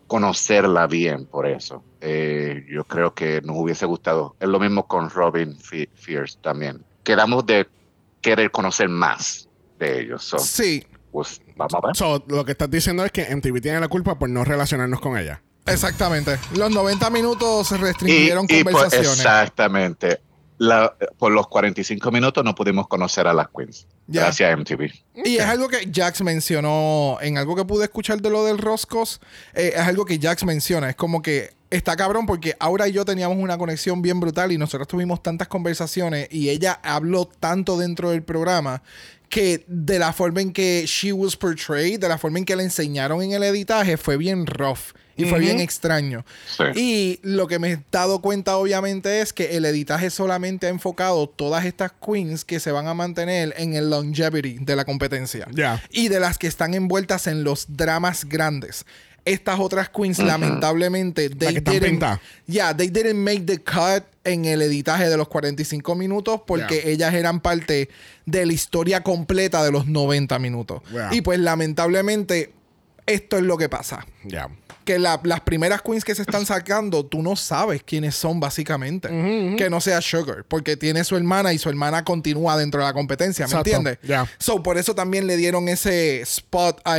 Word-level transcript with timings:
conocerla 0.09 0.87
bien 0.88 1.27
por 1.27 1.46
eso. 1.46 1.85
Eh, 2.00 2.66
yo 2.68 2.85
creo 2.85 3.14
que 3.14 3.40
nos 3.42 3.57
hubiese 3.57 3.87
gustado. 3.87 4.35
Es 4.40 4.48
lo 4.48 4.59
mismo 4.59 4.87
con 4.88 5.09
Robin 5.09 5.57
Fe- 5.59 5.88
Fierce 5.94 6.37
también. 6.42 6.85
Quedamos 7.05 7.46
de 7.46 7.68
querer 8.20 8.50
conocer 8.50 8.88
más 8.88 9.48
de 9.79 10.00
ellos. 10.00 10.24
So, 10.24 10.38
Sí, 10.38 10.85
pues, 11.14 11.40
vamos 11.57 11.72
a 11.74 11.87
ver. 11.87 11.96
So, 11.96 12.22
lo 12.29 12.44
que 12.44 12.53
estás 12.53 12.68
diciendo 12.70 13.05
es 13.05 13.12
que 13.12 13.22
MTV 13.35 13.61
tiene 13.62 13.81
la 13.81 13.88
culpa 13.88 14.18
por 14.18 14.29
no 14.29 14.44
relacionarnos 14.44 15.00
con 15.00 15.16
ella. 15.16 15.40
exactamente. 15.66 16.37
Los 16.57 16.70
90 16.70 17.09
minutos 17.11 17.70
Y, 17.72 17.77
restringieron 17.77 18.44
y 18.48 18.62
por- 18.64 18.72
conversaciones. 18.72 19.18
exactamente. 19.20 20.20
La- 20.59 20.94
por 21.18 21.33
los 21.33 21.48
45 21.48 22.11
minutos 22.12 22.44
no 22.44 22.55
pudimos 22.55 22.87
conocer 22.88 23.27
a 23.27 23.33
las 23.35 23.48
queens. 23.57 23.87
Gracias 24.07 24.48
a 24.50 24.53
MTV. 24.57 24.92
Y 25.24 25.37
es 25.37 25.44
algo 25.44 25.68
que 25.68 25.90
Jax 25.92 26.20
mencionó 26.22 27.18
en 27.20 27.38
algo 27.38 27.57
que 27.57 27.64
pude 27.64 27.85
escuchar 27.85 28.20
de 28.20 28.31
lo 28.31 28.44
del 28.44 28.59
Roscos. 28.59 29.20
eh, 29.55 29.72
es 29.74 29.81
algo 29.81 30.05
que 30.05 30.18
Jax 30.20 30.44
menciona. 30.44 30.90
Es 30.90 30.96
como 30.96 31.22
que 31.22 31.50
está 31.70 31.96
cabrón 31.96 32.27
porque 32.27 32.55
Aura 32.61 32.87
y 32.87 32.92
yo 32.92 33.05
teníamos 33.05 33.37
una 33.38 33.59
conexión 33.59 34.00
bien 34.03 34.20
brutal 34.20 34.53
y 34.53 34.59
nosotros 34.59 34.87
tuvimos 34.87 35.22
tantas 35.22 35.48
conversaciones 35.48 36.29
y 36.31 36.50
ella 36.50 36.79
habló 36.85 37.24
tanto 37.27 37.77
dentro 37.79 38.11
del 38.11 38.22
programa 38.22 38.83
que 39.35 39.64
de 39.66 39.99
la 39.99 40.12
forma 40.12 40.42
en 40.42 40.53
que 40.53 40.85
she 40.87 41.12
was 41.12 41.37
portrayed, 41.37 41.99
de 41.99 42.09
la 42.09 42.18
forma 42.18 42.38
en 42.38 42.44
que 42.44 42.55
la 42.55 42.62
enseñaron 42.62 43.20
en 43.20 43.33
el 43.33 43.42
editaje, 43.42 43.97
fue 43.97 44.16
bien 44.16 44.47
rough 44.47 44.94
y 45.16 45.25
fue 45.25 45.40
bien 45.40 45.59
extraño. 45.59 46.25
Sí. 46.57 46.64
Y 46.77 47.20
lo 47.23 47.49
que 47.49 47.59
me 47.59 47.73
he 47.73 47.79
dado 47.90 48.20
cuenta, 48.20 48.57
obviamente, 48.57 49.23
es 49.23 49.33
que 49.33 49.57
el 49.57 49.64
editaje 49.64 50.11
solamente 50.11 50.68
ha 50.68 50.70
enfocado 50.70 51.29
todas 51.29 51.64
estas 51.64 51.90
queens 51.90 52.44
que 52.44 52.61
se 52.61 52.70
van 52.70 52.87
a 52.87 52.94
mantener 52.94 53.55
en 53.57 53.75
el 53.75 53.90
longevity 53.90 54.59
de 54.61 54.77
la 54.77 54.85
competencia. 54.85 55.49
Ya. 55.51 55.83
Y 55.90 56.07
de 56.07 56.20
las 56.20 56.38
que 56.38 56.47
están 56.47 56.73
envueltas 56.73 57.27
en 57.27 57.42
los 57.42 57.66
dramas 57.77 58.27
grandes. 58.27 58.87
Estas 59.24 59.58
otras 59.58 59.88
queens, 59.88 60.18
lamentablemente, 60.18 61.30
they 61.30 61.52
que 61.52 61.58
están 61.58 61.80
didn't, 61.80 62.04
yeah, 62.46 62.76
they 62.76 62.88
didn't 62.88 63.16
make 63.16 63.40
the 63.46 63.58
cut 63.58 64.04
en 64.24 64.44
el 64.44 64.60
editaje 64.62 65.08
de 65.08 65.16
los 65.16 65.28
45 65.28 65.94
minutos 65.94 66.40
porque 66.46 66.90
ellas 66.90 67.14
eran 67.14 67.40
parte 67.40 67.88
de 68.26 68.46
la 68.46 68.52
historia 68.52 69.02
completa 69.02 69.62
de 69.64 69.70
los 69.72 69.87
90 69.87 70.38
minutos. 70.38 70.82
Y 71.10 71.20
pues 71.22 71.38
lamentablemente 71.38 72.52
esto 73.06 73.37
es 73.37 73.42
lo 73.42 73.58
que 73.58 73.68
pasa 73.68 74.06
Ya. 74.24 74.48
que 74.87 74.98
la- 74.98 75.20
las 75.24 75.40
primeras 75.40 75.82
queens 75.82 76.04
que 76.04 76.14
se 76.14 76.22
están 76.22 76.46
sacando, 76.46 77.04
tú 77.04 77.22
no 77.22 77.37
sabes 77.37 77.82
quiénes 77.82 78.14
son 78.14 78.40
básicamente. 78.40 79.08
Que 79.58 79.68
no 79.68 79.80
sea 79.82 80.00
Sugar, 80.00 80.44
porque 80.48 80.76
tiene 80.78 81.04
su 81.04 81.14
hermana 81.16 81.52
y 81.52 81.58
su 81.58 81.68
hermana 81.68 82.02
continúa 82.02 82.56
dentro 82.56 82.80
de 82.80 82.87
la 82.87 82.92
competencia, 82.94 83.46
¿me 83.46 83.50
Exacto, 83.50 83.70
entiendes? 83.70 83.98
ya. 84.02 84.26
So, 84.38 84.62
por 84.62 84.78
eso 84.78 84.94
también 84.94 85.26
le 85.26 85.37
dieron 85.37 85.68
ese 85.68 86.22
spot 86.22 86.80
a... 86.87 86.98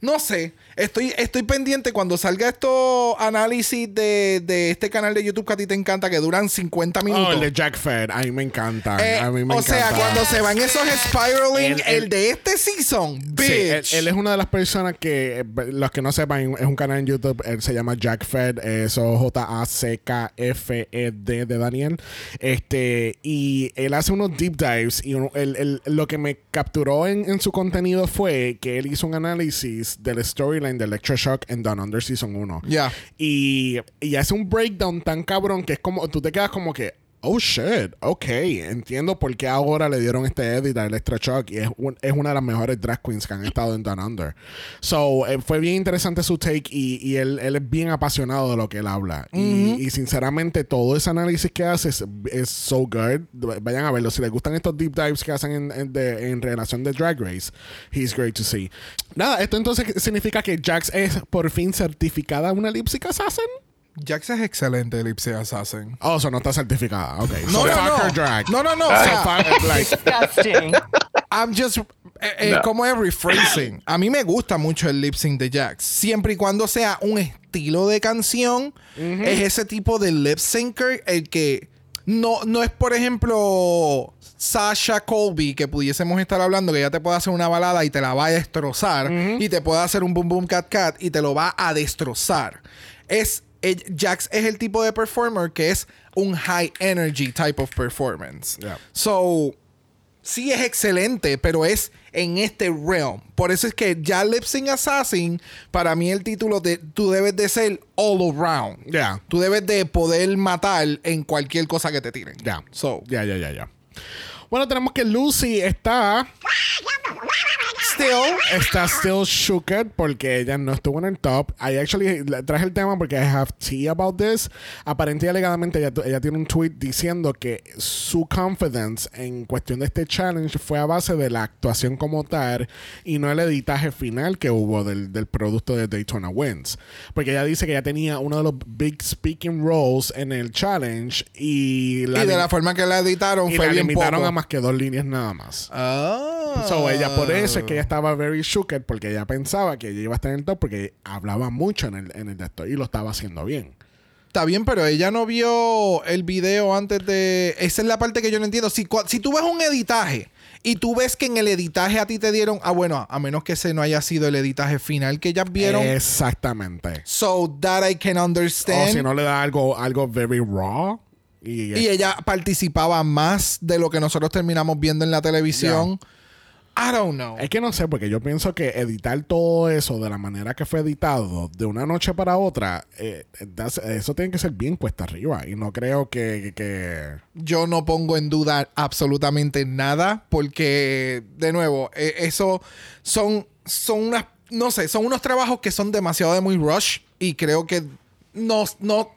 No 0.00 0.18
sé, 0.18 0.54
estoy, 0.76 1.12
estoy 1.16 1.42
pendiente 1.42 1.92
cuando 1.92 2.16
salga 2.16 2.48
estos 2.48 3.14
análisis 3.18 3.92
de, 3.94 4.40
de 4.44 4.70
este 4.70 4.90
canal 4.90 5.14
de 5.14 5.24
YouTube 5.24 5.46
que 5.46 5.52
a 5.52 5.56
ti 5.56 5.66
te 5.66 5.74
encanta, 5.74 6.10
que 6.10 6.18
duran 6.18 6.48
50 6.48 7.00
Oh, 7.00 7.04
minutos. 7.04 7.34
el 7.34 7.40
de 7.40 7.52
Jack 7.52 7.76
Fed. 7.76 8.10
A 8.10 8.22
mí 8.22 8.30
me 8.30 8.42
encanta. 8.42 8.96
Eh, 9.06 9.18
a 9.18 9.30
mí 9.30 9.44
me 9.44 9.54
o 9.54 9.58
encanta. 9.58 9.88
sea, 9.88 9.96
cuando 9.96 10.24
se 10.24 10.40
van 10.40 10.58
esos 10.58 10.82
spiraling, 11.06 11.72
El- 11.72 11.80
el, 11.86 12.02
el- 12.04 12.08
de 12.08 12.30
este 12.30 12.56
season, 12.58 13.18
bitch. 13.18 13.46
Sí, 13.46 13.52
él, 13.52 13.84
él 14.00 14.08
es 14.08 14.14
una 14.14 14.32
de 14.32 14.36
las 14.36 14.46
personas 14.46 14.94
que, 14.98 15.40
eh, 15.40 15.44
los 15.72 15.90
que 15.90 16.02
no 16.02 16.12
sepan, 16.12 16.54
es 16.58 16.66
un 16.66 16.76
canal 16.76 16.98
en 17.00 17.06
YouTube, 17.06 17.42
él 17.44 17.60
se 17.62 17.72
llama 17.74 17.94
Jack 17.98 18.24
Fed, 18.24 18.58
eso 18.58 19.16
J-A-C-K-F-E-D 19.18 21.46
de 21.46 21.58
Daniel. 21.58 21.96
Este, 22.38 23.18
y 23.22 23.72
él 23.76 23.94
hace 23.94 24.12
unos 24.12 24.36
deep 24.36 24.56
dives 24.56 25.04
y 25.04 25.14
uno- 25.14 25.30
él- 25.34 25.80
lo 25.84 26.06
que 26.06 26.18
me 26.18 26.38
capturó 26.50 27.06
en, 27.06 27.28
en 27.30 27.40
su 27.40 27.52
contenido 27.52 28.06
fue 28.06 28.58
que 28.60 28.78
él 28.78 28.86
hizo 28.86 29.06
un 29.06 29.14
análisis 29.14 30.02
del 30.02 30.24
storyline 30.24 30.63
de 30.72 30.84
Electroshock 30.84 31.44
en 31.48 31.62
Down 31.62 31.80
Under 31.80 32.02
Season 32.02 32.34
1. 32.34 32.62
Ya. 32.66 32.92
Y, 33.18 33.78
y 34.00 34.16
hace 34.16 34.34
un 34.34 34.48
breakdown 34.48 35.00
tan 35.02 35.22
cabrón 35.22 35.62
que 35.62 35.74
es 35.74 35.78
como, 35.78 36.08
tú 36.08 36.20
te 36.20 36.32
quedas 36.32 36.50
como 36.50 36.72
que, 36.72 36.94
oh 37.24 37.38
shit, 37.38 37.94
ok, 38.00 38.24
entiendo 38.28 39.18
por 39.18 39.36
qué 39.36 39.48
ahora 39.48 39.88
le 39.88 39.98
dieron 40.00 40.24
este 40.26 40.54
edit 40.56 40.76
a 40.76 40.86
Electra 40.86 41.16
Shock 41.20 41.50
y 41.50 41.58
es, 41.58 41.68
un- 41.76 41.96
es 42.02 42.12
una 42.12 42.30
de 42.30 42.34
las 42.34 42.42
mejores 42.42 42.80
drag 42.80 43.00
queens 43.02 43.26
que 43.26 43.34
han 43.34 43.44
estado 43.44 43.74
en 43.74 43.82
Down 43.82 43.98
Under. 43.98 44.34
So, 44.80 45.26
eh, 45.26 45.38
fue 45.44 45.58
bien 45.60 45.74
interesante 45.76 46.22
su 46.22 46.38
take 46.38 46.64
y, 46.70 46.98
y 47.06 47.16
él, 47.16 47.38
él 47.40 47.56
es 47.56 47.70
bien 47.70 47.88
apasionado 47.90 48.50
de 48.50 48.56
lo 48.56 48.68
que 48.68 48.78
él 48.78 48.86
habla. 48.86 49.28
y, 49.32 49.74
y 49.80 49.90
sinceramente, 49.90 50.64
todo 50.64 50.96
ese 50.96 51.10
análisis 51.10 51.50
que 51.50 51.64
hace 51.64 51.88
es, 51.88 52.04
es 52.30 52.48
so 52.50 52.80
good. 52.86 53.22
Vayan 53.62 53.84
a 53.84 53.90
verlo. 53.90 54.10
Si 54.10 54.20
les 54.22 54.30
gustan 54.30 54.54
estos 54.54 54.76
deep 54.76 54.94
dives 54.94 55.22
que 55.24 55.32
hacen 55.32 55.52
en, 55.52 55.72
en, 55.72 55.92
de- 55.92 56.30
en 56.30 56.42
relación 56.42 56.84
de 56.84 56.92
Drag 56.92 57.20
Race, 57.20 57.50
he's 57.92 58.14
great 58.14 58.34
to 58.34 58.42
see. 58.44 58.70
Nada, 59.14 59.38
esto 59.42 59.56
entonces 59.56 60.02
significa 60.02 60.42
que 60.42 60.58
Jax 60.62 60.90
es 60.94 61.20
por 61.30 61.50
fin 61.50 61.72
certificada 61.72 62.52
una 62.52 62.70
lipstick 62.70 63.06
assassin. 63.06 63.44
Jax 63.96 64.30
es 64.30 64.40
excelente, 64.40 65.02
Lipsy 65.04 65.30
Assassin. 65.30 65.96
Oh, 66.00 66.18
so 66.18 66.30
no 66.30 66.38
está 66.38 66.52
certificada. 66.52 67.18
Ok. 67.22 67.30
No, 67.46 67.60
so 67.60 67.66
no, 67.66 67.72
fuck 67.72 67.86
no. 67.86 68.04
her 68.04 68.12
drag. 68.12 68.50
No, 68.50 68.62
no, 68.62 68.74
no. 68.74 68.86
So 68.88 69.10
fuck 69.22 69.62
like, 69.68 69.88
Disgusting. 69.90 70.72
I'm 71.30 71.54
just. 71.54 71.78
eh, 71.78 71.82
eh, 72.38 72.50
No. 72.52 72.62
¿Cómo 72.62 72.84
es 72.86 72.96
rephrasing? 72.96 73.82
A 73.86 73.96
mí 73.98 74.10
me 74.10 74.22
gusta 74.24 74.58
mucho 74.58 74.88
el 74.88 75.00
lip 75.00 75.14
sync 75.14 75.38
de 75.40 75.50
Jax. 75.50 75.84
Siempre 75.84 76.32
y 76.32 76.36
cuando 76.36 76.66
sea 76.66 76.98
un 77.02 77.18
estilo 77.18 77.86
de 77.86 78.00
canción, 78.00 78.74
es 78.96 79.40
ese 79.40 79.64
tipo 79.64 79.98
de 79.98 80.10
lip 80.12 80.38
syncer 80.38 81.02
el 81.06 81.28
que. 81.28 81.68
No, 82.06 82.40
no 82.44 82.62
es, 82.62 82.70
por 82.70 82.92
ejemplo, 82.92 84.12
Sasha 84.36 85.00
Colby, 85.00 85.54
que 85.54 85.68
pudiésemos 85.68 86.20
estar 86.20 86.38
hablando, 86.40 86.72
que 86.72 86.80
ya 86.80 86.90
te 86.90 87.00
puede 87.00 87.16
hacer 87.16 87.32
una 87.32 87.48
balada 87.48 87.82
y 87.84 87.90
te 87.90 88.00
la 88.00 88.12
va 88.12 88.26
a 88.26 88.30
destrozar. 88.30 89.10
Y 89.38 89.48
te 89.48 89.62
puede 89.62 89.80
hacer 89.80 90.02
un 90.02 90.12
boom 90.12 90.28
boom 90.28 90.46
cat 90.46 90.68
cat 90.68 90.96
y 90.98 91.10
te 91.10 91.22
lo 91.22 91.32
va 91.34 91.54
a 91.56 91.72
destrozar. 91.72 92.60
Es. 93.08 93.42
Eh, 93.64 93.76
Jax 93.96 94.28
es 94.30 94.44
el 94.44 94.58
tipo 94.58 94.82
de 94.82 94.92
performer 94.92 95.50
que 95.50 95.70
es 95.70 95.86
un 96.14 96.34
high 96.34 96.70
energy 96.80 97.32
type 97.32 97.60
of 97.62 97.70
performance. 97.74 98.58
Yeah. 98.58 98.78
So, 98.92 99.54
sí 100.20 100.52
es 100.52 100.60
excelente, 100.60 101.38
pero 101.38 101.64
es 101.64 101.90
en 102.12 102.36
este 102.38 102.68
realm. 102.70 103.20
Por 103.34 103.50
eso 103.50 103.66
es 103.66 103.74
que 103.74 103.96
ya 104.00 104.22
Lip 104.24 104.44
Sync 104.44 104.68
Assassin, 104.68 105.40
para 105.70 105.96
mí 105.96 106.10
el 106.10 106.22
título 106.22 106.60
de 106.60 106.76
tú 106.76 107.10
debes 107.10 107.34
de 107.36 107.48
ser 107.48 107.80
all 107.94 108.36
around. 108.36 108.84
Ya. 108.86 109.20
Tú 109.28 109.40
debes 109.40 109.64
de 109.66 109.86
poder 109.86 110.36
matar 110.36 110.86
en 111.02 111.24
cualquier 111.24 111.66
cosa 111.66 111.90
que 111.90 112.00
te 112.00 112.12
tiren. 112.12 112.36
Ya. 112.44 112.62
So, 112.70 113.02
Ya, 113.06 113.24
ya, 113.24 113.36
ya, 113.36 113.50
ya. 113.50 113.70
Bueno, 114.50 114.68
tenemos 114.68 114.92
que 114.92 115.04
Lucy 115.04 115.60
está. 115.60 116.28
Still, 117.94 118.36
Está 118.56 118.86
still 118.88 119.24
shooked 119.24 119.92
porque 119.96 120.40
ella 120.40 120.58
no 120.58 120.72
estuvo 120.72 120.98
en 120.98 121.04
el 121.06 121.18
top. 121.18 121.52
I 121.60 121.76
actually 121.78 122.24
la- 122.24 122.42
traje 122.42 122.64
el 122.64 122.72
tema 122.72 122.96
porque 122.98 123.16
I 123.16 123.24
have 123.24 123.50
tea 123.58 123.90
about 123.90 124.16
this. 124.16 124.50
Aparentemente 124.84 125.28
alegadamente 125.30 125.78
ella, 125.78 125.92
ella 126.04 126.20
tiene 126.20 126.38
un 126.38 126.46
tweet 126.46 126.70
diciendo 126.76 127.32
que 127.32 127.62
su 127.78 128.26
confidence 128.26 129.08
en 129.14 129.44
cuestión 129.44 129.78
de 129.80 129.86
este 129.86 130.06
challenge 130.06 130.58
fue 130.58 130.78
a 130.78 130.86
base 130.86 131.14
de 131.16 131.30
la 131.30 131.44
actuación 131.44 131.96
como 131.96 132.24
tal 132.24 132.68
y 133.04 133.18
no 133.18 133.30
el 133.30 133.38
editaje 133.38 133.92
final 133.92 134.38
que 134.38 134.50
hubo 134.50 134.84
del, 134.84 135.12
del 135.12 135.26
producto 135.26 135.76
de 135.76 135.86
Daytona 135.88 136.28
Wins. 136.28 136.78
Porque 137.14 137.30
ella 137.30 137.44
dice 137.44 137.66
que 137.66 137.72
ella 137.72 137.82
tenía 137.82 138.18
uno 138.18 138.36
de 138.38 138.42
los 138.42 138.54
big 138.66 139.02
speaking 139.02 139.64
roles 139.64 140.12
en 140.16 140.32
el 140.32 140.50
challenge 140.50 141.24
y 141.34 142.04
y 142.04 142.06
de 142.06 142.36
la 142.36 142.48
forma 142.48 142.74
que 142.74 142.84
la 142.86 142.98
editaron 142.98 143.50
y 143.50 143.56
fue 143.56 143.66
la 143.66 143.72
bien 143.72 143.86
limitaron 143.86 144.20
poco. 144.20 144.26
a 144.28 144.32
más 144.32 144.46
que 144.46 144.58
dos 144.58 144.74
líneas 144.74 145.04
nada 145.04 145.32
más. 145.34 145.70
Ah. 145.72 146.64
So, 146.68 146.88
ella 146.90 147.14
por 147.16 147.30
eso 147.30 147.58
es 147.58 147.64
que 147.64 147.74
ella 147.74 147.82
estaba 147.84 148.14
very 148.14 148.42
shooked 148.42 148.82
porque 148.82 149.10
ella 149.10 149.26
pensaba 149.26 149.78
que 149.78 149.90
ella 149.90 150.00
iba 150.00 150.14
a 150.14 150.16
estar 150.16 150.32
en 150.32 150.40
el 150.40 150.44
top 150.44 150.58
porque 150.58 150.94
hablaba 151.04 151.50
mucho 151.50 151.86
en 151.86 151.94
el, 151.94 152.12
en 152.16 152.28
el 152.28 152.40
esto 152.40 152.66
y 152.66 152.72
lo 152.74 152.84
estaba 152.84 153.10
haciendo 153.10 153.44
bien. 153.44 153.74
Está 154.26 154.44
bien, 154.46 154.64
pero 154.64 154.84
ella 154.84 155.12
no 155.12 155.26
vio 155.26 156.02
el 156.06 156.24
video 156.24 156.74
antes 156.74 157.06
de... 157.06 157.54
Esa 157.60 157.82
es 157.82 157.86
la 157.86 158.00
parte 158.00 158.20
que 158.20 158.32
yo 158.32 158.40
no 158.40 158.44
entiendo. 158.44 158.68
Si, 158.68 158.84
si 159.06 159.20
tú 159.20 159.32
ves 159.32 159.42
un 159.44 159.60
editaje 159.60 160.28
y 160.64 160.74
tú 160.74 160.96
ves 160.96 161.14
que 161.14 161.26
en 161.26 161.36
el 161.36 161.46
editaje 161.46 162.00
a 162.00 162.06
ti 162.06 162.18
te 162.18 162.32
dieron... 162.32 162.58
Ah, 162.64 162.72
bueno, 162.72 163.06
a 163.08 163.18
menos 163.20 163.44
que 163.44 163.52
ese 163.52 163.72
no 163.74 163.80
haya 163.80 164.02
sido 164.02 164.26
el 164.26 164.34
editaje 164.34 164.80
final 164.80 165.20
que 165.20 165.28
ellas 165.28 165.44
vieron. 165.52 165.82
Exactamente. 165.84 167.02
So 167.04 167.56
that 167.60 167.88
I 167.88 167.94
can 167.94 168.18
O 168.18 168.24
understand. 168.24 168.90
si 168.92 169.02
no 169.04 169.14
le 169.14 169.22
da 169.22 169.40
algo, 169.40 169.78
algo 169.78 170.08
very 170.08 170.40
raw. 170.40 170.98
Y, 171.40 171.72
Y 171.74 171.88
ella 171.88 172.16
participaba 172.24 173.04
más 173.04 173.58
de 173.60 173.78
lo 173.78 173.88
que 173.88 174.00
nosotros 174.00 174.32
terminamos 174.32 174.80
viendo 174.80 175.04
en 175.04 175.12
la 175.12 175.22
televisión. 175.22 176.00
I 176.76 176.90
don't 176.92 177.14
know. 177.14 177.36
es 177.38 177.48
que 177.50 177.60
no 177.60 177.72
sé, 177.72 177.86
porque 177.86 178.08
yo 178.08 178.20
pienso 178.20 178.52
que 178.54 178.70
editar 178.70 179.22
todo 179.22 179.70
eso 179.70 179.98
de 180.00 180.10
la 180.10 180.18
manera 180.18 180.54
que 180.54 180.64
fue 180.66 180.80
editado 180.80 181.48
de 181.56 181.66
una 181.66 181.86
noche 181.86 182.12
para 182.14 182.36
otra, 182.36 182.84
eh, 182.98 183.26
that's- 183.54 183.78
eso 183.78 184.12
tiene 184.14 184.32
que 184.32 184.38
ser 184.38 184.50
bien 184.50 184.76
cuesta 184.76 185.04
arriba. 185.04 185.46
Y 185.46 185.54
no 185.54 185.72
creo 185.72 186.08
que- 186.10 186.40
que- 186.42 186.54
que 186.54 187.16
Yo 187.34 187.68
no 187.68 187.84
pongo 187.84 188.16
en 188.16 188.28
duda 188.28 188.68
absolutamente 188.74 189.64
nada 189.64 190.26
porque, 190.30 191.22
de 191.36 191.52
nuevo, 191.52 191.90
eh, 191.94 192.14
eso 192.18 192.60
son, 193.02 193.46
son 193.64 194.00
unas, 194.08 194.24
no 194.50 194.70
sé, 194.72 194.88
son 194.88 195.06
unos 195.06 195.22
trabajos 195.22 195.60
que 195.60 195.70
son 195.70 195.92
demasiado 195.92 196.34
de 196.34 196.40
muy 196.40 196.56
rush 196.56 196.98
y 197.20 197.34
creo 197.34 197.66
que 197.68 197.84
no, 198.32 198.64
no, 198.80 199.10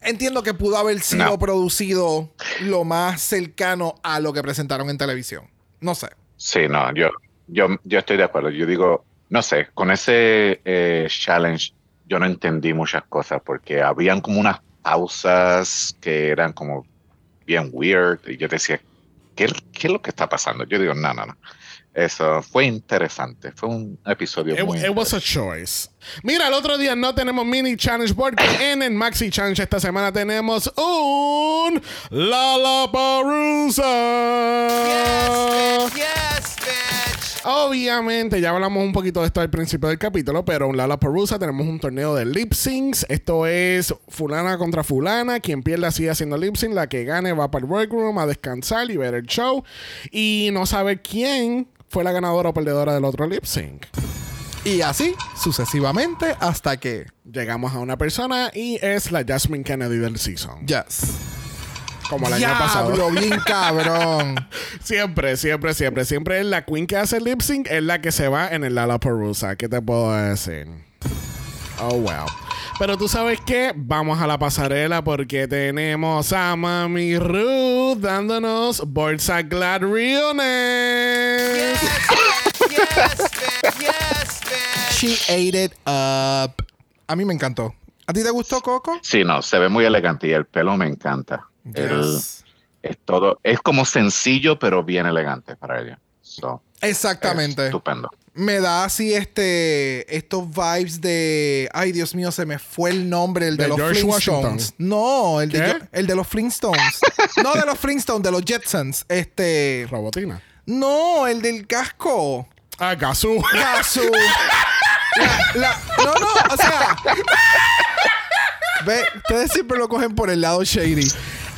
entiendo 0.00 0.42
que 0.42 0.54
pudo 0.54 0.78
haber 0.78 1.00
sido 1.00 1.24
No. 1.26 1.38
producido 1.38 2.30
lo 2.62 2.84
más 2.84 3.20
cercano 3.20 3.96
a 4.02 4.20
lo 4.20 4.32
que 4.32 4.42
presentaron 4.42 4.88
en 4.88 4.96
televisión. 4.96 5.44
No 5.80 5.94
sé. 5.94 6.08
Sí, 6.36 6.68
no, 6.68 6.92
yo, 6.94 7.10
yo, 7.46 7.68
yo 7.84 7.98
estoy 7.98 8.16
de 8.16 8.24
acuerdo. 8.24 8.50
Yo 8.50 8.66
digo, 8.66 9.06
no 9.28 9.42
sé, 9.42 9.68
con 9.74 9.90
ese 9.90 10.60
eh, 10.64 11.06
challenge 11.08 11.72
yo 12.04 12.18
no 12.18 12.26
entendí 12.26 12.74
muchas 12.74 13.04
cosas 13.08 13.40
porque 13.44 13.80
habían 13.82 14.20
como 14.20 14.38
unas 14.40 14.60
pausas 14.82 15.96
que 16.00 16.28
eran 16.28 16.52
como 16.52 16.86
bien 17.46 17.70
weird 17.72 18.20
y 18.26 18.36
yo 18.36 18.48
decía, 18.48 18.80
¿qué, 19.34 19.46
qué 19.72 19.86
es 19.88 19.92
lo 19.92 20.02
que 20.02 20.10
está 20.10 20.28
pasando? 20.28 20.64
Yo 20.66 20.78
digo, 20.78 20.94
no, 20.94 21.14
no, 21.14 21.26
no. 21.26 21.34
Eso 21.94 22.42
fue 22.42 22.64
interesante, 22.64 23.52
fue 23.52 23.68
un 23.68 23.96
episodio 24.04 24.54
It, 24.54 24.64
muy 24.64 24.78
it 24.78 24.90
was 24.92 25.14
a 25.14 25.20
choice. 25.20 25.88
Mira, 26.24 26.48
el 26.48 26.54
otro 26.54 26.76
día 26.76 26.96
no 26.96 27.14
tenemos 27.14 27.46
mini 27.46 27.76
challenge 27.76 28.12
porque 28.14 28.44
en 28.72 28.82
el 28.82 28.90
maxi 28.90 29.30
challenge 29.30 29.62
esta 29.62 29.78
semana 29.78 30.12
tenemos 30.12 30.72
un 30.76 31.80
Lollapalooza. 32.10 33.84
Yes, 35.94 36.56
bitch. 36.56 37.44
Obviamente, 37.44 38.40
ya 38.40 38.50
hablamos 38.50 38.82
un 38.82 38.92
poquito 38.92 39.20
de 39.20 39.26
esto 39.26 39.40
al 39.40 39.50
principio 39.50 39.88
del 39.88 39.98
capítulo, 39.98 40.44
pero 40.44 40.70
en 40.70 40.76
Lollapalooza 40.76 41.38
tenemos 41.38 41.64
un 41.64 41.78
torneo 41.78 42.16
de 42.16 42.24
lip 42.26 42.54
syncs. 42.54 43.06
Esto 43.08 43.46
es 43.46 43.94
fulana 44.08 44.58
contra 44.58 44.82
fulana. 44.82 45.38
Quien 45.38 45.62
pierda 45.62 45.92
sigue 45.92 46.10
haciendo 46.10 46.36
lip 46.38 46.56
sync. 46.56 46.74
La 46.74 46.88
que 46.88 47.04
gane 47.04 47.32
va 47.32 47.52
para 47.52 47.64
el 47.64 47.70
workroom 47.70 48.18
a 48.18 48.26
descansar 48.26 48.90
y 48.90 48.96
ver 48.96 49.14
el 49.14 49.26
show. 49.26 49.62
Y 50.10 50.48
no 50.52 50.66
saber 50.66 51.00
quién 51.00 51.68
fue 51.94 52.02
la 52.02 52.10
ganadora 52.10 52.48
o 52.48 52.52
perdedora 52.52 52.92
del 52.92 53.04
otro 53.04 53.24
lip 53.24 53.44
sync. 53.44 53.86
Y 54.64 54.80
así 54.80 55.14
sucesivamente 55.40 56.34
hasta 56.40 56.76
que. 56.76 57.06
Llegamos 57.24 57.72
a 57.72 57.78
una 57.78 57.96
persona 57.96 58.50
y 58.52 58.80
es 58.82 59.12
la 59.12 59.24
Jasmine 59.24 59.62
Kennedy 59.62 59.98
del 59.98 60.18
season. 60.18 60.66
Yes. 60.66 61.12
Como 62.10 62.26
el 62.26 62.32
año 62.32 62.48
pasado. 62.58 63.10
Bien 63.12 63.38
cabrón. 63.46 64.34
Siempre, 64.82 65.36
siempre, 65.36 65.72
siempre. 65.72 66.04
Siempre 66.04 66.40
es 66.40 66.46
la 66.46 66.64
queen 66.64 66.88
que 66.88 66.96
hace 66.96 67.20
lip 67.20 67.40
sync, 67.40 67.68
es 67.70 67.84
la 67.84 68.00
que 68.00 68.10
se 68.10 68.26
va 68.26 68.48
en 68.48 68.64
el 68.64 68.74
Lollapalooza. 68.74 69.54
¿Qué 69.54 69.68
te 69.68 69.80
puedo 69.80 70.12
decir? 70.12 70.66
Oh, 71.78 71.94
well. 71.94 72.26
Pero 72.78 72.98
tú 72.98 73.06
sabes 73.08 73.40
qué? 73.40 73.72
Vamos 73.76 74.20
a 74.20 74.26
la 74.26 74.38
pasarela 74.38 75.02
porque 75.04 75.46
tenemos 75.46 76.32
a 76.32 76.56
Mami 76.56 77.16
Ruth 77.18 77.98
dándonos 77.98 78.82
Bolsa 78.86 79.42
Glad 79.42 79.82
Realness. 79.82 81.80
Yes. 82.70 83.30
Yes, 83.78 84.40
bitch. 84.42 84.90
She 84.90 85.14
ate 85.32 85.64
it 85.64 85.72
up. 85.86 86.52
A 87.06 87.14
mí 87.16 87.24
me 87.24 87.32
encantó. 87.34 87.74
¿A 88.06 88.12
ti 88.12 88.22
te 88.22 88.30
gustó, 88.30 88.60
Coco? 88.60 88.98
Sí, 89.02 89.22
no, 89.24 89.40
se 89.40 89.58
ve 89.58 89.68
muy 89.68 89.84
elegante 89.84 90.26
y 90.26 90.32
el 90.32 90.44
pelo 90.44 90.76
me 90.76 90.86
encanta. 90.86 91.46
El- 91.74 92.12
Yes. 92.12 92.44
es 92.82 92.98
todo, 93.04 93.38
es 93.44 93.60
como 93.60 93.84
sencillo, 93.84 94.58
pero 94.58 94.82
bien 94.84 95.06
elegante 95.06 95.54
para 95.56 95.80
ella. 95.80 95.98
So, 96.22 96.60
Exactamente. 96.80 97.66
Estupendo. 97.66 98.10
Me 98.36 98.58
da 98.60 98.84
así 98.84 99.14
este 99.14 100.16
estos 100.16 100.48
vibes 100.50 101.00
de 101.00 101.68
ay 101.72 101.92
Dios 101.92 102.14
mío 102.16 102.32
se 102.32 102.44
me 102.44 102.58
fue 102.58 102.90
el 102.90 103.08
nombre 103.08 103.46
el 103.46 103.56
de, 103.56 103.62
¿De 103.64 103.68
los 103.68 103.76
George 103.78 104.00
Flintstones. 104.00 104.44
Washington? 104.44 104.74
No, 104.78 105.40
el 105.40 105.50
de, 105.50 105.80
el 105.92 106.06
de 106.08 106.14
los 106.16 106.26
Flintstones. 106.26 106.98
no 107.42 107.54
de 107.54 107.64
los 107.64 107.78
Flintstones, 107.78 108.22
de 108.24 108.30
los 108.32 108.42
Jetsons. 108.44 109.04
Este, 109.08 109.86
Robotina. 109.90 110.42
no, 110.66 111.26
el 111.28 111.42
del 111.42 111.66
casco. 111.68 112.48
Ah. 112.78 112.96
La- 113.54 113.82
la- 115.54 115.80
no, 115.98 116.14
no, 116.14 116.26
o 116.52 116.56
sea. 116.56 116.96
Ve, 118.84 119.00
ustedes 119.16 119.52
siempre 119.52 119.78
lo 119.78 119.88
cogen 119.88 120.14
por 120.14 120.28
el 120.28 120.40
lado 120.40 120.64
shady. 120.64 121.08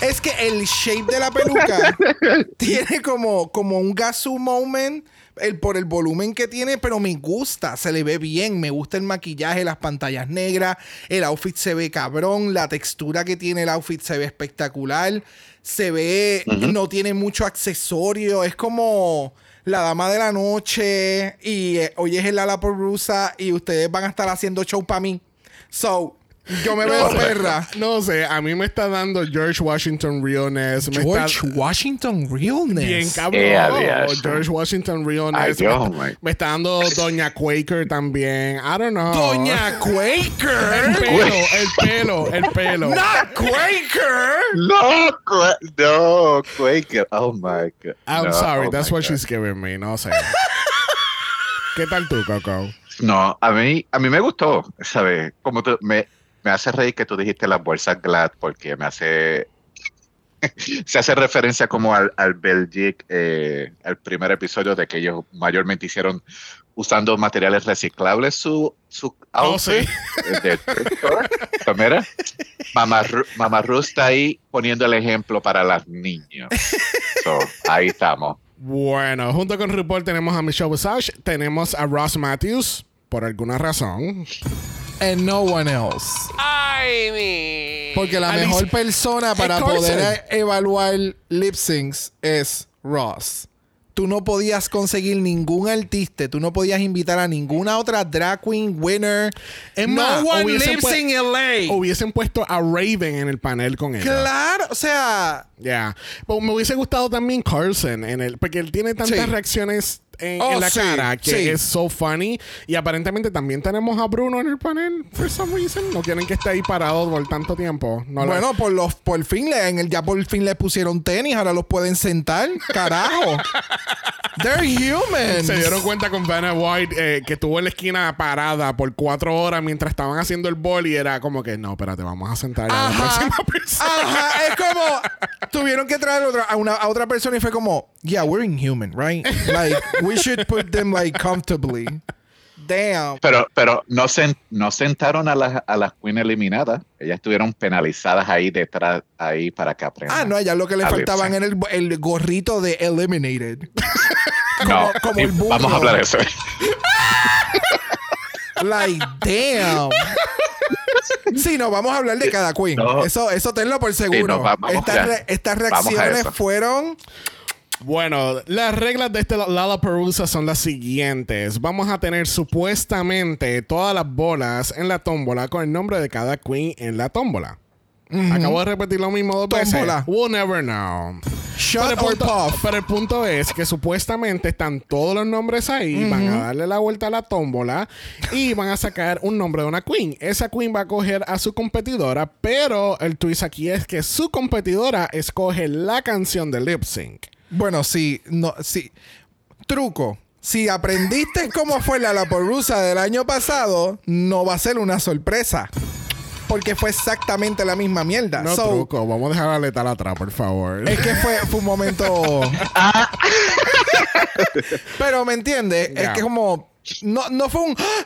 Es 0.01 0.21
que 0.21 0.31
el 0.47 0.65
shape 0.65 1.11
de 1.11 1.21
la 1.21 1.31
peluca 1.31 1.97
tiene 2.59 3.01
como, 3.03 3.51
como 3.51 3.79
un 3.79 3.95
Gasu 3.95 4.39
moment 4.39 5.07
el, 5.37 5.59
por 5.59 5.77
el 5.77 5.85
volumen 5.85 6.35
que 6.35 6.49
tiene, 6.49 6.79
pero 6.79 7.01
me 7.01 7.15
gusta, 7.15 7.77
se 7.77 7.93
le 7.93 8.03
ve 8.03 8.19
bien, 8.19 8.61
me 8.61 8.71
gusta 8.71 8.97
el 8.97 9.03
maquillaje, 9.03 9.65
las 9.65 9.79
pantallas 9.79 10.29
negras, 10.29 10.77
el 11.09 11.25
outfit 11.25 11.57
se 11.57 11.75
ve 11.75 11.91
cabrón, 11.91 12.55
la 12.55 12.69
textura 12.69 13.25
que 13.25 13.37
tiene 13.37 13.63
el 13.63 13.69
outfit 13.71 14.01
se 14.01 14.19
ve 14.19 14.25
espectacular, 14.27 15.23
se 15.63 15.91
ve, 15.91 16.45
no 16.47 16.89
tiene 16.89 17.15
mucho 17.15 17.47
accesorio, 17.47 18.45
es 18.45 18.55
como 18.55 19.35
la 19.65 19.81
dama 19.81 20.11
de 20.11 20.19
la 20.19 20.33
noche 20.33 21.37
y 21.43 21.79
eh, 21.79 21.93
hoy 21.97 22.17
es 22.17 22.25
el 22.25 22.39
ala 22.39 22.61
por 22.61 22.77
rusa 22.77 23.35
y 23.37 23.53
ustedes 23.53 23.91
van 23.91 24.05
a 24.05 24.09
estar 24.09 24.29
haciendo 24.29 24.63
show 24.63 24.85
para 24.85 25.01
mí. 25.01 25.21
So, 25.69 26.16
yo 26.65 26.77
me 26.77 26.87
veo 26.87 27.09
perra. 27.11 27.67
No 27.77 28.01
sé, 28.03 28.25
a 28.25 28.41
mí 28.41 28.55
me 28.55 28.67
está 28.67 28.89
dando 28.89 29.25
George 29.27 29.63
Washington 29.63 30.23
Realness. 30.25 30.89
Me 30.91 31.03
George 31.03 31.39
está... 31.47 31.59
Washington 31.59 32.29
Realness. 32.31 32.87
Bien 32.87 33.11
cabrón. 33.11 33.43
Eh, 33.43 33.57
adiós. 33.57 34.23
George 34.23 34.49
Washington 34.51 35.05
Realness. 35.07 35.41
Ay, 35.43 35.49
me, 35.51 35.55
Dios, 35.57 35.85
está, 35.87 36.05
my- 36.05 36.17
me 36.21 36.31
está 36.31 36.47
dando 36.51 36.81
Doña 36.97 37.33
Quaker 37.35 37.87
también. 37.89 38.59
I 38.65 38.79
don't 38.79 38.93
know. 38.95 39.13
Doña 39.13 39.69
El 39.69 39.79
Quaker. 39.79 40.97
pelo, 40.99 41.35
el 41.53 41.69
pelo, 41.79 42.33
el 42.33 42.45
pelo. 42.53 42.89
Not 42.91 43.35
Quaker. 43.35 44.37
No, 44.55 45.11
Qua- 45.25 45.59
no, 45.79 46.43
Quaker. 46.57 47.07
Oh 47.13 47.33
my 47.33 47.73
God. 47.83 47.95
I'm 48.07 48.25
No, 48.27 48.33
sorry, 48.33 48.69
oh 48.69 48.71
that's 48.71 48.91
what 48.93 49.03
God. 49.03 49.09
she's 49.09 49.25
giving 49.25 49.61
me. 49.61 49.77
No 49.77 49.97
sé. 49.97 50.11
¿Qué 51.77 51.87
tal 51.87 52.09
tú, 52.09 52.23
Coco? 52.25 52.71
No, 53.01 53.37
a 53.41 53.51
mí, 53.53 53.85
a 53.93 53.99
mí 53.99 54.09
me 54.09 54.21
gustó, 54.21 54.65
¿sabes? 54.81 55.33
Como 55.43 55.63
tú, 55.63 55.77
me, 55.83 56.09
me 56.47 56.53
hace 56.53 56.71
reír 56.71 56.95
que 56.95 57.05
tú 57.05 57.17
dijiste 57.17 57.49
las 57.49 57.61
bolsas 57.61 58.01
Glad 58.01 58.31
porque 58.39 58.77
me 58.77 58.85
hace. 58.87 59.49
Se 60.87 60.99
hace 61.01 61.15
referencia 61.17 61.67
como 61.67 61.93
al, 61.93 62.13
al 62.17 62.35
Belgic, 62.35 63.05
eh, 63.09 63.73
el 63.83 63.97
primer 63.97 64.31
episodio 64.31 64.77
de 64.77 64.87
que 64.87 64.99
ellos 64.99 65.25
mayormente 65.33 65.87
hicieron 65.87 66.23
usando 66.77 67.17
materiales 67.17 67.65
reciclables 67.65 68.37
su, 68.37 68.73
su 68.89 69.09
Oh, 69.33 69.55
outfit. 69.55 69.89
de- 70.45 70.59
Pues 71.65 71.77
mira, 71.77 72.07
Mamá, 72.75 73.03
Ru- 73.03 73.27
Mamá 73.37 73.63
Ru 73.63 73.81
está 73.81 74.07
ahí 74.07 74.39
poniendo 74.53 74.85
el 74.87 74.95
ejemplo 74.95 75.43
para 75.43 75.65
las 75.65 75.89
niños. 75.89 76.49
So, 77.25 77.39
ahí 77.69 77.89
estamos. 77.89 78.37
Bueno, 78.59 79.33
junto 79.33 79.59
con 79.59 79.71
RuPaul 79.71 80.05
tenemos 80.05 80.37
a 80.37 80.43
Michelle 80.43 80.71
Visage, 80.71 81.11
tenemos 81.25 81.75
a 81.75 81.87
Ross 81.87 82.17
Matthews, 82.17 82.87
por 83.09 83.25
alguna 83.25 83.59
razón. 83.59 84.27
And 85.01 85.25
no 85.27 85.43
one 85.43 85.71
else. 85.71 86.07
I 86.39 87.11
mean. 87.13 87.95
Porque 87.95 88.19
la 88.21 88.31
Alice- 88.31 88.47
mejor 88.47 88.69
persona 88.71 89.35
para 89.35 89.59
Carson. 89.59 89.77
poder 89.77 90.25
e- 90.31 90.39
evaluar 90.39 90.95
lip 91.29 91.55
syncs 91.55 92.13
es 92.23 92.67
Ross. 92.83 93.49
Tú 93.95 94.07
no 94.07 94.23
podías 94.25 94.69
conseguir 94.69 95.17
ningún 95.17 95.71
artista, 95.71 96.29
tú 96.29 96.39
no 96.39 96.53
podías 96.53 96.81
invitar 96.81 97.19
a 97.19 97.27
ninguna 97.29 97.79
otra 97.79 98.05
drag 98.05 98.43
queen 98.43 98.77
winner. 98.79 99.31
Es 99.75 99.89
no 99.89 99.95
más, 99.95 100.23
one 100.23 100.45
lives 100.53 100.85
pu- 100.85 100.99
in 101.01 101.09
LA. 101.17 101.73
Hubiesen 101.75 102.13
puesto 102.13 102.45
a 102.47 102.59
Raven 102.61 103.15
en 103.15 103.29
el 103.29 103.39
panel 103.39 103.75
con 103.79 103.95
ella. 103.95 104.05
Claro, 104.05 104.67
o 104.71 104.75
sea, 104.75 105.47
Ya. 105.59 105.97
Pero 106.27 106.41
me 106.43 106.53
hubiese 106.53 106.75
gustado 106.75 107.09
también 107.09 107.41
Carson 107.41 108.05
en 108.05 108.21
el, 108.21 108.37
porque 108.37 108.59
él 108.59 108.71
tiene 108.71 108.93
tantas 108.95 109.19
Sí. 109.19 109.25
reacciones 109.31 110.03
en, 110.19 110.41
Oh, 110.41 110.53
en 110.53 110.61
la 110.61 110.71
sí, 110.71 110.81
cara 110.81 111.17
que 111.17 111.31
sí. 111.31 111.49
es 111.49 111.61
so 111.63 111.89
funny. 111.89 112.39
Y 112.67 112.75
aparentemente 112.75 113.31
también 113.31 113.63
tenemos 113.63 113.99
a 114.01 114.07
Bruno 114.07 114.41
en 114.41 114.49
el 114.49 114.59
panel. 114.59 115.05
For 115.13 115.29
some 115.31 115.55
reason. 115.55 115.85
No 115.93 116.03
quieren 116.03 116.27
que 116.27 116.35
esté 116.35 116.51
ahí 116.51 116.63
parado 116.63 117.09
por 117.11 117.27
tanto 117.29 117.55
tiempo. 117.57 118.05
No 118.09 118.27
bueno, 118.27 118.55
por 118.55 118.73
los 118.73 118.95
por 118.95 119.25
fin 119.25 119.51
le, 119.51 119.69
en 119.69 119.79
el 119.79 119.89
ya 119.91 120.03
por 120.03 120.25
fin 120.27 120.45
le 120.45 120.55
pusieron 120.55 121.03
tenis, 121.03 121.35
ahora 121.37 121.53
los 121.53 121.67
pueden 121.67 121.97
sentar. 121.97 122.49
Carajo. 122.73 123.37
They're 124.43 124.63
human. 124.67 125.45
Se 125.45 125.57
dieron 125.57 125.81
cuenta 125.81 126.11
con 126.11 126.27
Vanna 126.27 126.53
White 126.53 126.95
eh, 126.99 127.23
que 127.27 127.35
estuvo 127.35 127.59
en 127.59 127.65
la 127.65 127.71
esquina 127.71 128.15
parada 128.19 128.77
por 128.77 128.95
cuatro 128.95 129.35
horas 129.35 129.63
mientras 129.63 129.91
estaban 129.91 130.19
haciendo 130.19 130.49
el 130.51 130.55
bol 130.55 130.87
y 130.87 130.95
era 130.95 131.21
como 131.21 131.43
que 131.43 131.57
no, 131.57 131.71
espérate, 131.73 132.03
vamos 132.03 132.31
a 132.31 132.37
sentar 132.37 132.71
a 132.71 132.91
la 132.91 132.97
próxima 132.97 133.37
persona. 133.47 133.91
Ajá, 134.03 134.47
es 134.49 134.57
como 134.57 135.01
tuvieron 135.51 135.87
que 135.87 135.99
traer 135.99 136.25
otra- 136.25 136.43
a, 136.45 136.57
una, 136.57 136.75
a 136.75 136.89
otra 136.89 137.07
persona 137.07 137.39
y 137.39 137.41
fue 137.41 137.51
como, 137.51 137.89
yeah, 138.03 138.25
we're 138.25 138.45
inhuman, 138.45 138.93
right? 138.95 139.27
Like, 139.47 139.77
we 140.07 140.17
should 140.17 140.47
put 140.47 140.71
them 140.71 140.93
like 140.93 141.19
comfortably. 141.19 141.87
Damn. 142.67 143.19
Pero, 143.21 143.47
pero 143.55 143.85
no, 143.87 144.05
sen- 144.09 144.37
no 144.51 144.71
sentaron 144.71 145.29
a 145.29 145.35
las, 145.37 145.63
a 145.67 145.77
las 145.77 145.93
queen 146.03 146.19
eliminadas. 146.19 146.83
Ellas 146.99 147.17
estuvieron 147.17 147.53
penalizadas 147.53 148.29
ahí 148.29 148.51
detrás, 148.51 149.03
ahí 149.19 149.51
para 149.53 149.75
que 149.77 149.85
aprendan. 149.85 150.19
Ah, 150.21 150.25
no, 150.25 150.41
ya 150.41 150.55
lo 150.57 150.67
que 150.67 150.77
le 150.77 150.85
a 150.85 150.89
faltaban 150.91 151.33
era 151.35 151.47
el, 151.47 151.57
el 151.71 151.99
gorrito 151.99 152.61
de 152.61 152.73
Eliminated. 152.81 153.69
No, 154.67 154.91
como 155.03 155.21
y 155.21 155.25
el 155.25 155.33
burro. 155.33 155.51
vamos 155.51 155.71
a 155.71 155.77
hablar 155.77 155.97
de 155.97 156.01
eso. 156.03 156.17
Like, 158.63 159.05
damn. 159.21 159.91
Sí, 161.37 161.59
no, 161.59 161.71
vamos 161.71 161.93
a 161.93 161.99
hablar 161.99 162.17
de 162.19 162.31
cada 162.33 162.55
queen. 162.55 162.77
No. 162.77 163.05
Eso, 163.05 163.31
eso 163.31 163.53
tenlo 163.53 163.79
por 163.79 163.93
seguro. 163.93 164.37
no, 164.39 164.43
va- 164.43 164.57
vamos 164.59 164.77
estas, 164.79 165.07
re- 165.07 165.25
reacciones 165.59 166.27
fueron. 166.33 166.97
Bueno, 167.81 168.41
las 168.47 168.75
reglas 168.75 169.13
de 169.13 169.21
este 169.21 169.37
Lollapalooza 169.37 170.27
son 170.27 170.47
las 170.47 170.59
siguientes. 170.59 171.61
Vamos 171.61 171.89
a 171.89 172.01
tener 172.01 172.27
supuestamente 172.27 173.61
todas 173.63 173.95
las 173.95 174.07
bolas 174.11 174.73
en 174.77 174.89
la 174.89 174.99
tómbola 174.99 175.49
con 175.49 175.63
el 175.63 175.71
nombre 175.73 176.01
de 176.01 176.09
cada 176.09 176.37
queen 176.37 176.75
en 176.79 176.97
la 176.97 177.09
tómbola. 177.11 177.59
Acabo 178.33 178.61
de 178.61 178.65
repetir 178.67 179.01
lo 179.01 179.11
mismo 179.11 179.35
dos 179.37 179.49
Tómbola. 179.49 179.97
veces. 179.97 180.05
We'll 180.07 180.31
never 180.31 180.63
know. 180.63 181.21
Shut 181.59 181.83
Pero 181.89 181.93
el, 181.93 181.99
or 181.99 182.17
punto, 182.19 182.27
puff. 182.51 182.63
pero 182.63 182.77
el 182.77 182.85
punto 182.85 183.27
es 183.27 183.53
que 183.53 183.67
supuestamente 183.67 184.49
están 184.51 184.81
todos 184.81 185.15
los 185.15 185.27
nombres 185.27 185.69
ahí, 185.71 186.09
van 186.09 186.29
a 186.29 186.37
darle 186.45 186.67
la 186.67 186.79
vuelta 186.79 187.07
a 187.09 187.11
la 187.11 187.23
tómbola 187.23 187.89
y 188.31 188.55
van 188.55 188.69
a 188.69 188.77
sacar 188.77 189.19
un 189.23 189.37
nombre 189.39 189.63
de 189.63 189.69
una 189.69 189.81
queen. 189.81 190.17
Esa 190.21 190.49
queen 190.49 190.73
va 190.75 190.81
a 190.81 190.87
coger 190.87 191.25
a 191.27 191.39
su 191.39 191.53
competidora, 191.55 192.27
pero 192.41 192.99
el 193.01 193.17
twist 193.19 193.43
aquí 193.43 193.71
es 193.71 193.87
que 193.87 194.03
su 194.03 194.31
competidora 194.31 195.09
escoge 195.13 195.67
la 195.67 196.03
canción 196.03 196.51
de 196.51 196.61
lip 196.61 196.85
sync. 196.85 197.27
Bueno, 197.51 197.85
sí, 197.85 198.23
no, 198.27 198.55
sí. 198.61 198.93
Truco. 199.67 200.19
Si 200.41 200.69
aprendiste 200.69 201.49
cómo 201.49 201.81
fue 201.81 201.99
la 201.99 202.13
Laporusa 202.13 202.81
del 202.81 202.99
año 202.99 203.27
pasado, 203.27 203.99
no 204.07 204.45
va 204.45 204.55
a 204.55 204.59
ser 204.59 204.79
una 204.79 205.01
sorpresa. 205.01 205.69
Porque 206.47 206.77
fue 206.77 206.91
exactamente 206.91 207.65
la 207.65 207.75
misma 207.75 208.05
mierda. 208.05 208.43
No 208.43 208.55
So, 208.55 208.69
truco, 208.69 209.07
vamos 209.07 209.31
a 209.31 209.35
dejar 209.35 209.49
a 209.49 209.59
letal 209.59 209.89
atrás, 209.89 210.15
por 210.15 210.31
favor. 210.31 210.89
Es 210.89 211.01
que 211.01 211.15
fue, 211.17 211.39
fue 211.49 211.59
un 211.59 211.65
momento. 211.65 212.05
Pero 214.99 215.25
me 215.25 215.35
entiendes, 215.35 215.91
es 215.95 216.09
que 216.11 216.21
como. 216.21 216.71
No, 217.03 217.29
no 217.31 217.49
fue 217.49 217.63
un 217.63 217.75
¡Ah! 217.79 218.05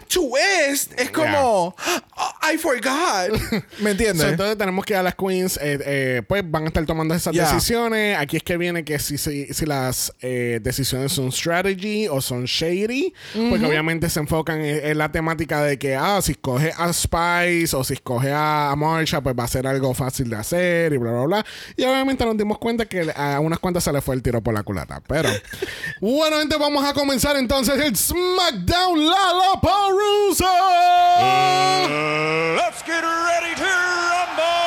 es 0.97 1.11
como 1.11 1.75
¡Ah! 2.16 2.53
I 2.53 2.57
forgot. 2.59 3.31
¿Me 3.81 3.90
entiendes? 3.93 4.23
So, 4.23 4.29
entonces 4.29 4.57
tenemos 4.59 4.85
que 4.85 4.97
a 4.97 5.03
las 5.03 5.14
queens, 5.14 5.57
eh, 5.62 5.79
eh, 5.85 6.23
pues 6.27 6.43
van 6.51 6.64
a 6.64 6.66
estar 6.69 6.85
tomando 6.87 7.14
esas 7.14 7.35
Ya. 7.35 7.45
decisiones. 7.53 8.16
Aquí 8.19 8.38
es 8.38 8.43
que 8.43 8.57
viene 8.57 8.85
que 8.85 8.99
si, 8.99 9.19
si, 9.19 9.47
si 9.53 9.66
las 9.66 10.12
eh, 10.21 10.59
decisiones 10.62 11.12
son 11.12 11.31
strategy 11.33 12.09
o 12.09 12.21
son 12.21 12.45
shady, 12.45 13.12
porque 13.51 13.66
obviamente 13.66 14.09
se 14.09 14.21
enfocan 14.21 14.61
en, 14.61 14.85
en 14.87 14.99
la 14.99 15.12
temática 15.12 15.62
de 15.62 15.79
que, 15.79 15.95
ah, 15.95 16.21
si 16.23 16.33
escoge 16.33 16.73
a 16.77 16.93
Spice 16.93 17.77
o 17.77 17.85
si 17.85 17.95
escoge 17.95 18.33
a, 18.33 18.71
a 18.71 18.77
Marsha, 18.77 19.21
pues 19.21 19.35
va 19.38 19.45
a 19.45 19.49
ser 19.49 19.66
algo 19.66 19.95
fácil 19.95 20.31
de 20.31 20.37
hacer 20.37 20.93
y 20.93 20.97
bla, 20.99 21.12
bla, 21.12 21.25
bla. 21.25 21.47
Y 21.77 21.85
obviamente 21.85 22.25
nos 22.25 22.37
dimos 22.37 22.59
cuenta 22.59 22.87
que 22.87 23.12
a 23.14 23.38
unas 23.40 23.59
cuantas 23.59 23.85
se 23.85 23.93
le 23.93 24.01
fue 24.01 24.14
el 24.14 24.23
tiro 24.23 24.43
por 24.43 24.55
la 24.55 24.62
culata. 24.62 25.01
Pero, 25.07 25.29
bueno, 26.01 26.38
gente, 26.38 26.57
vamos 26.57 26.85
a 26.85 26.93
comenzar 26.95 27.37
entonces 27.37 27.79
el 27.81 27.97
SmackDown 27.97 28.69
Lollapalooza. 28.74 30.54
Let's 32.56 32.83
get 32.83 33.02
ready 33.02 33.54
to 33.56 33.64
rumble. 34.11 34.61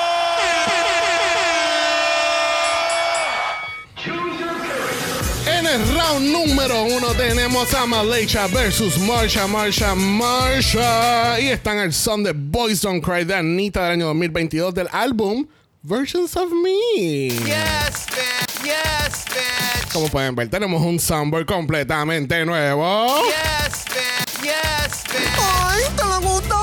En 5.47 5.65
el 5.65 5.81
round 5.95 6.27
número 6.31 6.83
uno 6.83 7.13
tenemos 7.13 7.73
a 7.73 7.85
Malaysia 7.85 8.47
versus 8.47 8.97
Marsha, 8.99 9.47
Marsha, 9.47 9.95
Marsha. 9.95 11.39
Y 11.39 11.49
están 11.49 11.79
el 11.79 11.93
son 11.93 12.23
de 12.23 12.33
Boys 12.33 12.81
Don't 12.81 13.03
Cry 13.03 13.23
de 13.23 13.35
Anita 13.35 13.83
del 13.83 13.91
año 13.93 14.07
2022 14.07 14.73
del 14.73 14.89
álbum 14.91 15.45
Versions 15.83 16.35
of 16.35 16.51
Me. 16.51 17.29
Yes, 17.29 18.05
bitch. 18.07 18.63
Yes, 18.65 19.25
bitch. 19.25 19.72
Como 19.93 20.07
pueden 20.09 20.35
ver, 20.35 20.49
tenemos 20.49 20.81
un 20.81 20.99
soundboard 20.99 21.45
completamente 21.45 22.43
nuevo. 22.45 23.07
Yes, 23.27 23.85
bitch. 23.85 24.41
Yes, 24.43 25.03
bitch. 25.03 25.39
¡Ay, 25.39 25.83
te 25.95 26.03
lo 26.03 26.19
gustó! 26.21 26.59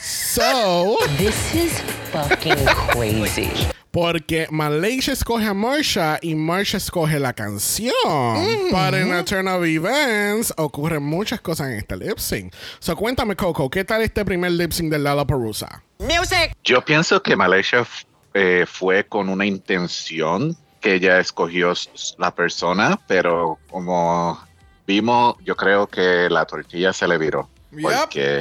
So, 0.00 0.96
This 1.18 1.54
is 1.54 1.82
fucking 2.10 2.56
crazy. 2.92 3.50
porque 3.90 4.48
Malaysia 4.50 5.12
escoge 5.12 5.44
a 5.46 5.54
Marsha 5.54 6.18
y 6.22 6.34
Marsha 6.34 6.78
escoge 6.78 7.20
la 7.20 7.32
canción. 7.34 7.92
Pero 8.72 8.96
en 8.96 9.12
a 9.12 9.24
Turn 9.24 9.46
of 9.46 9.62
Events 9.64 10.52
ocurren 10.56 11.02
muchas 11.02 11.40
cosas 11.40 11.68
en 11.68 11.74
este 11.74 11.96
lip 11.96 12.18
sync. 12.18 12.52
So, 12.80 12.96
cuéntame, 12.96 13.36
Coco, 13.36 13.68
¿qué 13.70 13.84
tal 13.84 14.00
este 14.02 14.24
primer 14.24 14.52
lip 14.52 14.72
sync 14.72 14.90
del 14.90 15.04
Lollapalooza? 15.04 15.82
Yo 16.64 16.84
pienso 16.84 17.22
que 17.22 17.36
Malaysia 17.36 17.86
eh, 18.32 18.64
fue 18.66 19.04
con 19.06 19.28
una 19.28 19.46
intención 19.46 20.56
que 20.84 20.96
ella 20.96 21.18
escogió 21.18 21.72
la 22.18 22.30
persona, 22.34 23.00
pero 23.08 23.58
como 23.70 24.38
vimos, 24.86 25.34
yo 25.42 25.56
creo 25.56 25.86
que 25.86 26.28
la 26.28 26.44
tortilla 26.44 26.92
se 26.92 27.08
le 27.08 27.16
viró. 27.16 27.48
Yep. 27.72 27.82
Porque 27.82 28.40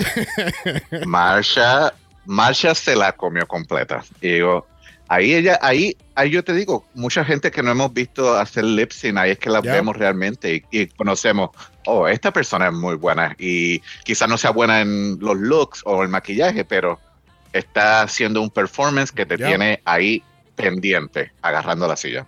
Marsha, 1.05 1.93
Marsha 2.25 2.75
se 2.75 2.97
la 2.97 3.13
comió 3.13 3.47
completa. 3.47 4.03
Y 4.19 4.33
digo, 4.33 4.67
ahí 5.07 5.33
ella, 5.33 5.57
ahí, 5.61 5.95
ahí 6.15 6.31
yo 6.31 6.43
te 6.43 6.53
digo, 6.53 6.85
mucha 6.93 7.23
gente 7.23 7.49
que 7.49 7.63
no 7.63 7.71
hemos 7.71 7.93
visto 7.93 8.37
hacer 8.37 8.65
lip 8.65 8.91
sync, 8.91 9.17
ahí 9.19 9.31
es 9.31 9.39
que 9.39 9.49
la 9.49 9.61
Yep. 9.61 9.71
vemos 9.71 9.95
realmente 9.95 10.55
y, 10.55 10.81
y 10.81 10.87
conocemos, 10.87 11.51
oh, 11.85 12.09
esta 12.09 12.33
persona 12.33 12.67
es 12.67 12.73
muy 12.73 12.95
buena 12.95 13.37
y 13.39 13.79
quizás 14.03 14.27
no 14.27 14.37
sea 14.37 14.51
buena 14.51 14.81
en 14.81 15.17
los 15.21 15.37
looks 15.37 15.81
o 15.85 16.03
el 16.03 16.09
maquillaje, 16.09 16.65
pero 16.65 16.99
está 17.53 18.01
haciendo 18.01 18.41
un 18.41 18.49
performance 18.49 19.13
que 19.13 19.25
te 19.25 19.37
Yep. 19.37 19.47
tiene 19.47 19.81
ahí 19.85 20.21
pendiente, 20.55 21.31
agarrando 21.41 21.87
la 21.87 21.95
silla. 21.95 22.27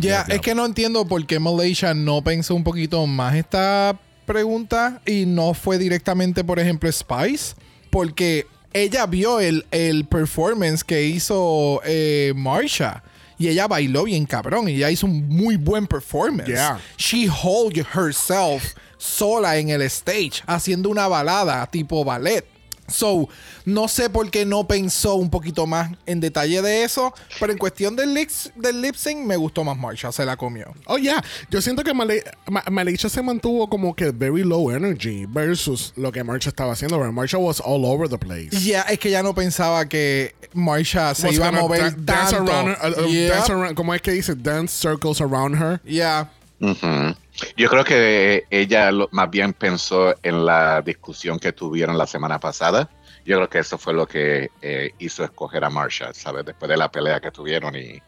Ya, 0.00 0.26
es 0.28 0.40
que 0.40 0.54
no 0.54 0.64
entiendo 0.64 1.06
por 1.06 1.26
qué 1.26 1.38
Malaysia 1.38 1.94
no 1.94 2.22
pensó 2.22 2.54
un 2.54 2.64
poquito 2.64 3.06
más 3.06 3.34
esta 3.34 3.98
pregunta 4.26 5.00
y 5.06 5.26
no 5.26 5.54
fue 5.54 5.78
directamente, 5.78 6.44
por 6.44 6.58
ejemplo, 6.58 6.90
Spice. 6.90 7.54
Porque 7.90 8.46
ella 8.72 9.06
vio 9.06 9.40
el, 9.40 9.66
el 9.70 10.04
performance 10.04 10.82
que 10.82 11.04
hizo 11.04 11.80
eh, 11.84 12.32
Marsha. 12.34 13.02
Y 13.38 13.48
ella 13.48 13.66
bailó 13.66 14.04
bien 14.04 14.26
cabrón. 14.26 14.68
Y 14.68 14.76
ella 14.76 14.90
hizo 14.90 15.06
un 15.06 15.28
muy 15.28 15.56
buen 15.56 15.86
performance. 15.86 16.48
Yeah. 16.48 16.80
She 16.96 17.28
hold 17.28 17.76
herself 17.94 18.74
sola 18.96 19.58
en 19.58 19.68
el 19.70 19.82
stage, 19.82 20.42
haciendo 20.46 20.88
una 20.88 21.08
balada 21.08 21.66
tipo 21.66 22.04
ballet. 22.04 22.44
So, 22.86 23.28
no 23.64 23.88
sé 23.88 24.10
por 24.10 24.30
qué 24.30 24.44
no 24.44 24.66
pensó 24.68 25.14
un 25.14 25.30
poquito 25.30 25.66
más 25.66 25.90
en 26.06 26.20
detalle 26.20 26.60
de 26.60 26.84
eso, 26.84 27.14
pero 27.40 27.50
en 27.52 27.58
cuestión 27.58 27.96
del 27.96 28.12
lip, 28.12 28.28
del 28.56 28.82
lip 28.82 28.94
sync 28.94 29.24
me 29.24 29.36
gustó 29.36 29.64
más 29.64 29.76
Marsha, 29.78 30.12
se 30.12 30.24
la 30.26 30.36
comió. 30.36 30.72
Oh, 30.86 30.98
yeah. 30.98 31.22
Yo 31.50 31.62
siento 31.62 31.82
que 31.82 31.94
Male- 31.94 32.24
Ma- 32.50 32.62
se 32.96 33.22
mantuvo 33.22 33.68
como 33.68 33.94
que 33.94 34.10
very 34.10 34.42
low 34.44 34.70
energy 34.70 35.26
versus 35.26 35.92
lo 35.96 36.12
que 36.12 36.22
Marsha 36.22 36.50
estaba 36.50 36.72
haciendo. 36.72 36.98
Pero 36.98 37.12
Marsha 37.12 37.38
was 37.38 37.60
all 37.64 37.84
over 37.84 38.08
the 38.08 38.18
place. 38.18 38.50
Ya, 38.64 38.82
es 38.82 38.98
que 38.98 39.10
ya 39.10 39.22
no 39.22 39.34
pensaba 39.34 39.88
que 39.88 40.34
Marsha 40.52 41.14
se 41.14 41.26
Was 41.28 41.36
iba 41.36 41.48
a 41.48 41.52
mover 41.52 41.80
da- 42.04 42.14
dance 42.16 42.34
tanto. 42.36 42.52
around 42.52 42.68
her, 42.68 42.76
uh, 42.98 43.04
uh, 43.04 43.08
Yep. 43.08 43.30
dance 43.34 43.52
around- 43.52 43.74
¿Cómo 43.76 43.94
es 43.94 44.02
que 44.02 44.12
dice? 44.12 44.34
Dance 44.34 44.72
circles 44.76 45.20
around 45.20 45.54
her. 45.56 45.80
Yeah. 45.84 46.30
Yo 47.56 47.68
creo 47.68 47.84
que 47.84 48.44
ella 48.50 48.90
lo- 48.92 49.08
más 49.12 49.30
bien 49.30 49.52
pensó 49.52 50.14
en 50.22 50.44
la 50.46 50.82
discusión 50.82 51.38
que 51.38 51.52
tuvieron 51.52 51.98
la 51.98 52.06
semana 52.06 52.38
pasada. 52.38 52.88
Yo 53.24 53.36
creo 53.36 53.48
que 53.48 53.58
eso 53.58 53.78
fue 53.78 53.94
lo 53.94 54.06
que 54.06 54.50
eh, 54.62 54.90
hizo 54.98 55.24
escoger 55.24 55.64
a 55.64 55.70
Marsha, 55.70 56.12
¿sabes? 56.14 56.44
Después 56.44 56.68
de 56.68 56.76
la 56.76 56.90
pelea 56.90 57.20
que 57.20 57.30
tuvieron 57.30 57.74
y 57.76 58.00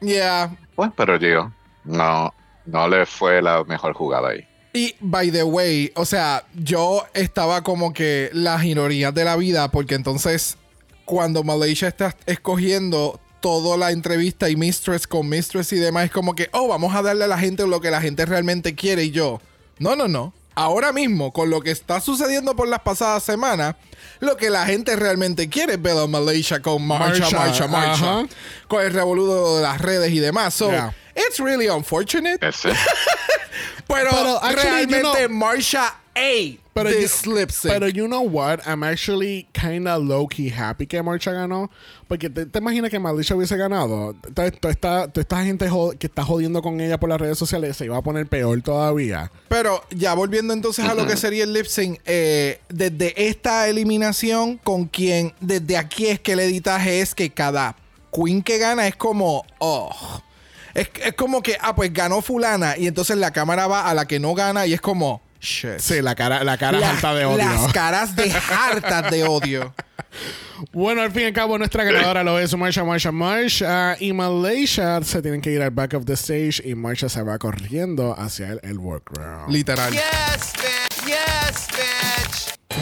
Yeah. 0.00 0.56
pues, 0.74 0.90
pero 0.96 1.16
yo 1.16 1.52
no, 1.84 2.34
no 2.66 2.88
le 2.88 3.06
fue 3.06 3.40
la 3.40 3.62
mejor 3.64 3.92
jugada 3.94 4.30
ahí. 4.30 4.44
Y, 4.74 4.96
by 5.00 5.30
the 5.30 5.44
way, 5.44 5.92
o 5.94 6.04
sea, 6.04 6.44
yo 6.54 7.04
estaba 7.14 7.62
como 7.62 7.92
que 7.92 8.30
las 8.32 8.64
ironías 8.64 9.14
de 9.14 9.24
la 9.24 9.36
vida, 9.36 9.68
porque 9.70 9.94
entonces, 9.94 10.56
cuando 11.04 11.44
Malaysia 11.44 11.86
está 11.88 12.16
escogiendo 12.26 13.20
toda 13.42 13.76
la 13.76 13.90
entrevista 13.90 14.48
y 14.48 14.56
Mistress 14.56 15.06
con 15.06 15.28
Mistress 15.28 15.72
y 15.74 15.76
demás, 15.76 16.06
es 16.06 16.10
como 16.10 16.34
que, 16.34 16.48
oh, 16.52 16.68
vamos 16.68 16.94
a 16.94 17.02
darle 17.02 17.24
a 17.24 17.28
la 17.28 17.36
gente 17.38 17.66
lo 17.66 17.82
que 17.82 17.90
la 17.90 18.00
gente 18.00 18.24
realmente 18.24 18.74
quiere. 18.74 19.04
Y 19.04 19.10
yo, 19.10 19.42
no, 19.78 19.94
no, 19.94 20.08
no. 20.08 20.32
Ahora 20.54 20.92
mismo, 20.92 21.32
con 21.32 21.48
lo 21.50 21.60
que 21.60 21.70
está 21.70 22.00
sucediendo 22.00 22.54
por 22.54 22.68
las 22.68 22.80
pasadas 22.80 23.22
semanas, 23.22 23.74
lo 24.20 24.36
que 24.36 24.50
la 24.50 24.66
gente 24.66 24.94
realmente 24.96 25.48
quiere 25.48 25.74
es 25.74 25.82
ver 25.82 25.96
a 25.98 26.06
Malaysia 26.06 26.60
con 26.60 26.86
marcha, 26.86 27.28
Marcha, 27.30 27.66
marcha. 27.66 28.26
Con 28.68 28.82
el 28.84 28.92
revoludo 28.92 29.56
de 29.56 29.62
las 29.62 29.80
redes 29.80 30.12
y 30.12 30.18
demás. 30.20 30.54
So, 30.54 30.70
Yeah. 30.70 30.94
it's 31.16 31.38
really 31.40 31.68
unfortunate. 31.68 32.38
Ese. 32.46 32.70
Pero, 33.88 34.10
Pero, 34.10 34.42
actually, 34.42 34.82
you 34.82 34.88
realmente 34.88 35.28
know- 35.28 35.28
Marsha 35.28 35.94
A. 36.14 36.58
Pero 36.74 36.88
this 36.90 37.22
you, 37.24 37.34
lip 37.34 37.50
sync. 37.50 37.72
pero 37.72 37.86
you 37.86 38.06
know 38.06 38.22
what? 38.22 38.60
I'm 38.66 38.82
actually 38.82 39.46
kind 39.52 39.86
of 39.86 40.04
low-key 40.04 40.48
happy 40.48 40.86
que 40.86 41.02
Marcha 41.02 41.30
ganó. 41.32 41.70
Porque 42.08 42.30
te, 42.30 42.46
te 42.46 42.58
imaginas 42.58 42.90
que 42.90 42.98
Malaysia 42.98 43.36
hubiese 43.36 43.56
ganado. 43.58 44.14
Toda 44.34 44.50
toda 44.50 44.72
esta, 44.72 45.44
gente 45.44 45.68
que 45.98 46.06
está 46.06 46.24
jodiendo 46.24 46.62
con 46.62 46.80
ella 46.80 46.98
por 46.98 47.10
las 47.10 47.20
redes 47.20 47.36
sociales 47.36 47.76
se 47.76 47.84
iba 47.84 47.96
a 47.98 48.02
poner 48.02 48.26
peor 48.26 48.62
todavía. 48.62 49.30
Pero 49.48 49.84
ya 49.90 50.14
volviendo 50.14 50.54
entonces 50.54 50.86
a 50.86 50.94
lo 50.94 51.06
que 51.06 51.16
sería 51.16 51.44
el 51.44 51.52
lip 51.52 51.66
sync, 51.66 52.00
eh, 52.06 52.60
desde 52.70 53.28
esta 53.28 53.68
eliminación, 53.68 54.56
con 54.58 54.86
quien, 54.86 55.34
desde 55.40 55.76
aquí 55.76 56.06
es 56.06 56.20
que 56.20 56.32
el 56.32 56.40
editaje 56.40 57.00
es 57.00 57.14
que 57.14 57.30
cada 57.30 57.76
queen 58.10 58.42
que 58.42 58.56
gana 58.58 58.86
es 58.88 58.96
como, 58.96 59.44
oh. 59.58 60.22
Es, 60.74 60.90
es 61.04 61.12
como 61.14 61.42
que, 61.42 61.56
ah, 61.60 61.74
pues 61.74 61.92
ganó 61.92 62.22
fulana 62.22 62.76
y 62.76 62.86
entonces 62.86 63.16
la 63.16 63.30
cámara 63.30 63.66
va 63.66 63.88
a 63.88 63.94
la 63.94 64.06
que 64.06 64.18
no 64.20 64.34
gana 64.34 64.66
y 64.66 64.72
es 64.74 64.80
como, 64.80 65.22
shit. 65.40 65.78
Sí, 65.78 66.00
la 66.02 66.14
cara, 66.14 66.44
la 66.44 66.56
cara 66.58 66.78
Las- 66.80 66.90
alta 66.94 67.14
de 67.14 67.24
odio. 67.24 67.36
Las 67.38 67.72
caras 67.72 68.16
de 68.16 68.32
hartas 68.32 69.10
de 69.10 69.24
odio. 69.24 69.74
Bueno, 70.72 71.02
al 71.02 71.10
fin 71.10 71.22
y 71.22 71.24
al 71.26 71.32
cabo, 71.32 71.58
nuestra 71.58 71.82
ganadora 71.84 72.22
lo 72.22 72.38
es 72.38 72.54
Marsha, 72.56 72.84
Marsha, 72.84 73.10
Marsha. 73.10 73.96
Y 73.98 74.12
Malaysia 74.12 75.00
se 75.02 75.20
tienen 75.22 75.40
que 75.40 75.50
ir 75.50 75.60
al 75.62 75.70
back 75.70 75.94
of 75.94 76.04
the 76.04 76.12
stage 76.12 76.62
y 76.64 76.74
Marsha 76.74 77.08
se 77.08 77.22
va 77.22 77.38
corriendo 77.38 78.14
hacia 78.16 78.48
el, 78.52 78.60
el 78.62 78.78
workroom. 78.78 79.50
Literal. 79.50 79.92
Yes, 79.92 80.52
bitch. 80.54 81.06
Yes, 81.06 81.66
bitch. 81.68 82.21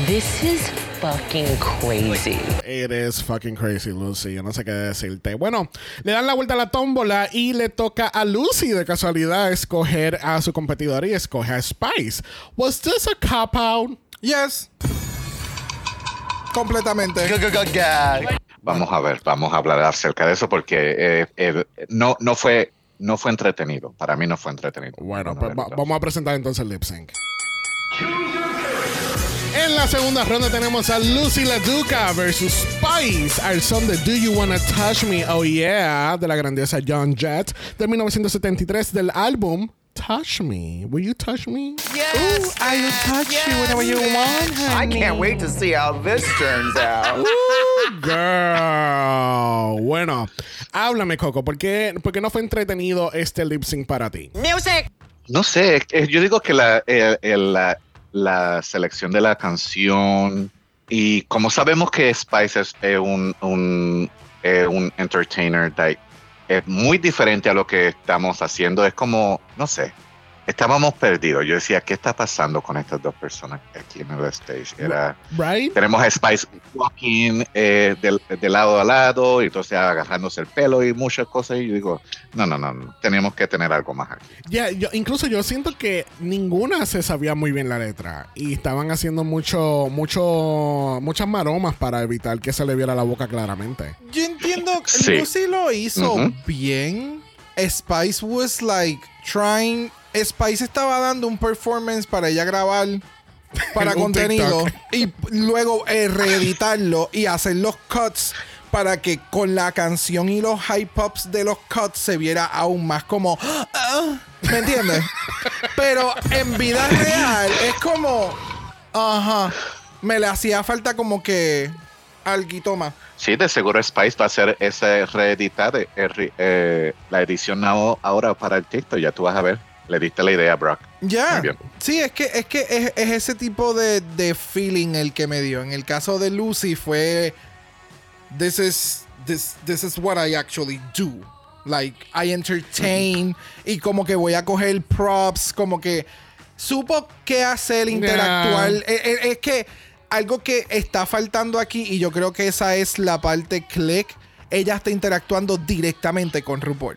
This 0.07 0.43
is 0.43 0.69
fucking 1.01 1.47
crazy. 1.59 2.39
It 2.65 2.91
is 2.91 3.23
fucking 3.23 3.55
crazy, 3.57 3.91
Lucy. 3.93 4.35
Yo 4.35 4.43
no 4.43 4.53
sé 4.53 4.65
qué 4.65 4.73
decirte. 4.73 5.35
Bueno, 5.35 5.69
le 6.05 6.13
dan 6.13 6.27
la 6.27 6.35
vuelta 6.35 6.55
a 6.55 6.57
la 6.57 6.71
tómbola 6.71 7.29
y 7.33 7.53
le 7.53 7.69
toca 7.69 8.07
a 8.07 8.25
Lucy 8.25 8.69
de 8.69 8.85
casualidad 8.85 9.53
escoger 9.53 10.19
a 10.23 10.41
su 10.43 10.53
competidor 10.53 11.05
y 11.05 11.13
escoge 11.13 11.53
a 11.53 11.63
Spice. 11.63 12.23
Was 12.57 12.81
this 12.81 13.09
a 13.09 13.15
cop 13.27 13.55
out? 13.57 13.99
Yes. 14.21 14.71
Completamente. 16.55 17.21
Vamos 18.63 18.89
a 18.93 19.01
ver, 19.01 19.21
vamos 19.25 19.53
a 19.53 19.57
hablar 19.57 19.81
acerca 19.83 20.27
de 20.27 20.33
eso 20.33 20.49
porque 20.49 20.77
eh, 20.99 21.27
eh, 21.37 21.65
no, 21.89 22.17
no 22.21 22.35
fue 22.35 22.73
no 22.99 23.17
fue 23.17 23.31
entretenido. 23.31 23.93
Para 23.93 24.17
mí 24.17 24.27
no 24.27 24.37
fue 24.37 24.53
entretenido. 24.53 24.95
Bueno, 24.99 25.35
Vamos 25.35 25.37
a 25.37 25.41
pues 25.41 25.51
entonces. 25.53 25.77
vamos 25.77 25.97
a 25.97 26.01
presentar 26.01 26.35
entonces 26.35 26.63
el 26.63 26.69
lip 26.69 26.83
sync. 26.85 27.13
En 29.55 29.75
la 29.75 29.87
segunda 29.87 30.25
ronda 30.25 30.49
tenemos 30.51 30.89
a 30.91 30.99
Lucy 30.99 31.45
LaDuca 31.45 32.13
versus 32.13 32.53
Spice 32.53 33.41
al 33.43 33.61
son 33.61 33.87
de 33.87 33.97
Do 33.99 34.13
You 34.15 34.33
Wanna 34.33 34.59
Touch 34.59 35.03
Me? 35.05 35.25
Oh 35.29 35.45
Yeah, 35.45 36.17
de 36.19 36.29
la 36.29 36.37
grandiosa 36.37 36.79
John 36.87 37.15
Jett 37.17 37.53
de 37.79 37.87
1973 37.89 38.93
del 38.93 39.11
álbum 39.13 39.69
Touch 39.95 40.41
Me. 40.41 40.87
Will 40.89 41.05
you 41.05 41.15
touch 41.15 41.47
me? 41.47 41.75
Yes, 41.95 42.55
I 42.61 42.81
will 42.81 42.93
touch 43.07 43.29
you 43.31 43.61
whenever 43.61 43.83
you 43.83 43.97
want, 44.15 44.57
I 44.71 44.85
honey. 44.85 45.01
can't 45.01 45.19
wait 45.19 45.39
to 45.41 45.49
see 45.49 45.73
how 45.75 45.93
this 46.03 46.25
turns 46.39 46.77
out. 46.77 47.27
Girl. 48.01 49.81
Bueno, 49.85 50.29
háblame, 50.73 51.17
Coco. 51.17 51.45
¿Por 51.45 51.59
qué, 51.59 51.93
por 52.03 52.13
qué 52.13 52.21
no 52.21 52.31
fue 52.31 52.41
entretenido 52.41 53.13
este 53.13 53.45
lip 53.45 53.65
sync 53.65 53.87
para 53.87 54.11
ti? 54.11 54.31
No 55.29 55.43
sé, 55.43 55.83
yo 56.09 56.21
digo 56.23 56.41
que 56.41 56.55
la, 56.55 56.83
el- 56.87 57.19
el- 57.23 57.53
la, 57.53 57.79
la 58.13 58.63
selección 58.63 59.11
de 59.11 59.21
la 59.21 59.37
canción 59.37 60.51
y 60.91 61.23
como 61.23 61.51
sabemos 61.51 61.91
que 61.91 62.13
Spice 62.13 62.61
es 62.61 62.75
eh, 62.83 62.99
un, 62.99 63.35
un, 63.41 64.11
eh, 64.43 64.67
un 64.67 64.93
entertainer, 64.97 65.73
es 66.49 66.67
muy 66.67 66.99
diferente 66.99 67.49
a 67.49 67.55
lo 67.55 67.65
que 67.65 67.89
estamos 67.89 68.43
haciendo. 68.43 68.85
Es 68.85 68.93
como, 68.93 69.41
no 69.57 69.69
sé, 69.69 69.93
estábamos 70.51 70.95
perdidos. 70.95 71.45
Yo 71.47 71.55
decía, 71.55 71.81
¿qué 71.81 71.95
está 71.95 72.15
pasando 72.15 72.61
con 72.61 72.77
estas 72.77 73.01
dos 73.03 73.15
personas 73.15 73.61
aquí 73.79 74.01
en 74.01 74.11
el 74.11 74.25
stage? 74.27 74.75
Era, 74.79 75.17
Right? 75.37 75.73
tenemos 75.73 76.01
a 76.03 76.11
Spice 76.11 76.47
walking 76.75 77.45
eh, 77.55 77.97
del- 78.01 78.21
de, 78.29 78.49
lado 78.49 78.81
a 78.81 78.85
lado 78.85 79.43
y 79.43 79.47
entonces 79.47 79.73
agarrándose 79.79 80.41
el 80.43 80.47
pelo 80.47 80.83
y 80.85 80.93
muchas 80.93 81.27
cosas. 81.27 81.59
Y 81.59 81.69
yo 81.69 81.75
digo, 81.75 82.01
no, 82.35 82.47
no, 82.47 82.59
no, 82.59 82.73
no, 82.73 82.95
tenemos 83.01 83.35
que 83.35 83.47
tener 83.47 83.73
algo 83.73 83.95
más 83.95 84.11
aquí. 84.13 84.27
Ya, 84.49 84.71
yo, 84.71 84.89
incluso 84.93 85.27
yo 85.27 85.43
siento 85.43 85.77
que 85.77 86.07
ninguna 86.21 86.87
se 86.87 87.03
sabía 87.03 87.35
muy 87.35 87.53
bien 87.53 87.69
la 87.69 87.79
letra 87.79 88.29
y 88.35 88.53
estaban 88.53 88.91
haciendo 88.91 89.25
mucho, 89.25 89.89
mucho, 89.91 90.99
muchas 91.03 91.27
maromas 91.29 91.75
para 91.75 92.03
evitar 92.03 92.41
que 92.41 92.53
se 92.53 92.65
le 92.65 92.75
viera 92.75 92.95
la 92.95 93.03
boca 93.03 93.27
claramente. 93.29 93.95
Yo 94.13 94.25
entiendo 94.25 94.83
que 94.83 94.91
Sí. 94.91 95.19
Lucy 95.19 95.47
lo 95.49 95.73
hizo 95.73 96.15
Ujú. 96.15 96.33
bien. 96.47 97.23
Spice 97.69 98.25
was 98.25 98.63
like 98.63 99.01
trying. 99.25 99.91
Spice 100.15 100.65
estaba 100.65 100.99
dando 100.99 101.27
un 101.27 101.39
performance 101.39 102.07
para 102.07 102.29
ella 102.29 102.45
grabar 102.45 102.89
para 103.75 103.95
contenido 103.95 104.65
TikTok. 104.65 104.93
y 105.31 105.37
luego 105.37 105.87
eh, 105.87 106.09
reeditarlo 106.09 107.11
y 107.13 107.27
hacer 107.27 107.57
los 107.57 107.77
cuts 107.77 108.35
para 108.71 109.01
que 109.03 109.19
con 109.31 109.55
la 109.55 109.73
canción 109.73 110.29
y 110.29 110.41
los 110.41 110.61
hype 110.63 111.01
ups 111.01 111.33
de 111.33 111.45
los 111.45 111.59
cuts 111.59 111.99
se 111.99 112.17
viera 112.17 112.45
aún 112.45 112.87
más 112.87 113.03
como 113.05 113.37
ah, 113.43 114.17
¿me 114.43 114.59
entiendes? 114.59 115.05
Pero 115.77 116.15
en 116.31 116.57
vida 116.57 116.87
real 116.89 117.51
es 117.65 117.75
como 117.83 118.33
ajá, 118.93 119.53
me 120.03 120.21
le 120.21 120.27
hacía 120.27 120.63
falta 120.63 120.95
como 120.95 121.23
que 121.23 121.71
alguito 122.25 122.77
más. 122.77 122.93
Sí, 123.17 123.37
de 123.37 123.49
seguro 123.49 123.83
Spice 123.83 124.17
va 124.19 124.25
a 124.25 124.27
hacer 124.27 124.57
ese 124.61 125.07
reeditar 125.07 125.77
eh, 125.77 125.89
eh, 126.39 126.95
la 127.11 127.23
edición 127.23 127.65
ahora 127.65 128.35
para 128.35 128.57
el 128.57 128.65
TikTok. 128.65 128.99
Ya 128.99 129.13
tú 129.13 129.25
vas 129.25 129.37
a 129.37 129.43
ver. 129.43 129.59
Le 129.91 129.99
diste 129.99 130.23
la 130.23 130.31
idea 130.31 130.53
a 130.53 130.57
Brock. 130.57 130.79
Ya. 131.01 131.43
Sí, 131.81 131.99
es 131.99 132.13
que 132.13 132.31
es 132.33 132.47
que 132.47 132.61
es, 132.61 132.93
es 132.95 133.11
ese 133.11 133.35
tipo 133.35 133.75
de, 133.75 134.01
de 134.01 134.37
feeling 134.37 134.95
el 134.95 135.13
que 135.13 135.27
me 135.27 135.41
dio. 135.41 135.63
En 135.63 135.73
el 135.73 135.85
caso 135.85 136.21
de 136.21 136.31
Lucy 136.31 136.77
fue 136.77 137.35
this 138.39 138.61
is 138.61 139.05
this 139.27 139.57
this 139.67 139.83
is 139.83 139.99
what 139.99 140.17
I 140.17 140.37
actually 140.37 140.81
do. 140.97 141.11
Like 141.65 142.07
I 142.15 142.31
entertain 142.31 143.35
y 143.65 143.79
como 143.79 144.05
que 144.05 144.15
voy 144.15 144.35
a 144.35 144.45
coger 144.45 144.81
props, 144.81 145.53
como 145.53 145.81
que 145.81 146.07
supo 146.57 147.09
qué 147.25 147.43
hacer, 147.43 147.89
interactuar. 147.89 148.71
Yeah. 148.71 148.81
Eh, 148.87 149.01
eh, 149.05 149.19
Es, 149.33 149.39
que 149.39 149.67
algo 150.09 150.39
que 150.39 150.67
está 150.71 151.05
faltando 151.05 151.59
aquí 151.59 151.83
y 151.83 151.99
yo 151.99 152.13
creo 152.13 152.33
que 152.33 152.47
esa 152.47 152.77
es 152.77 153.01
la 153.01 153.21
parte 153.21 153.67
click. 153.67 154.07
Ella 154.51 154.77
está 154.77 154.91
interactuando 154.91 155.57
directamente 155.57 156.43
con 156.43 156.61
RuPaul. 156.61 156.97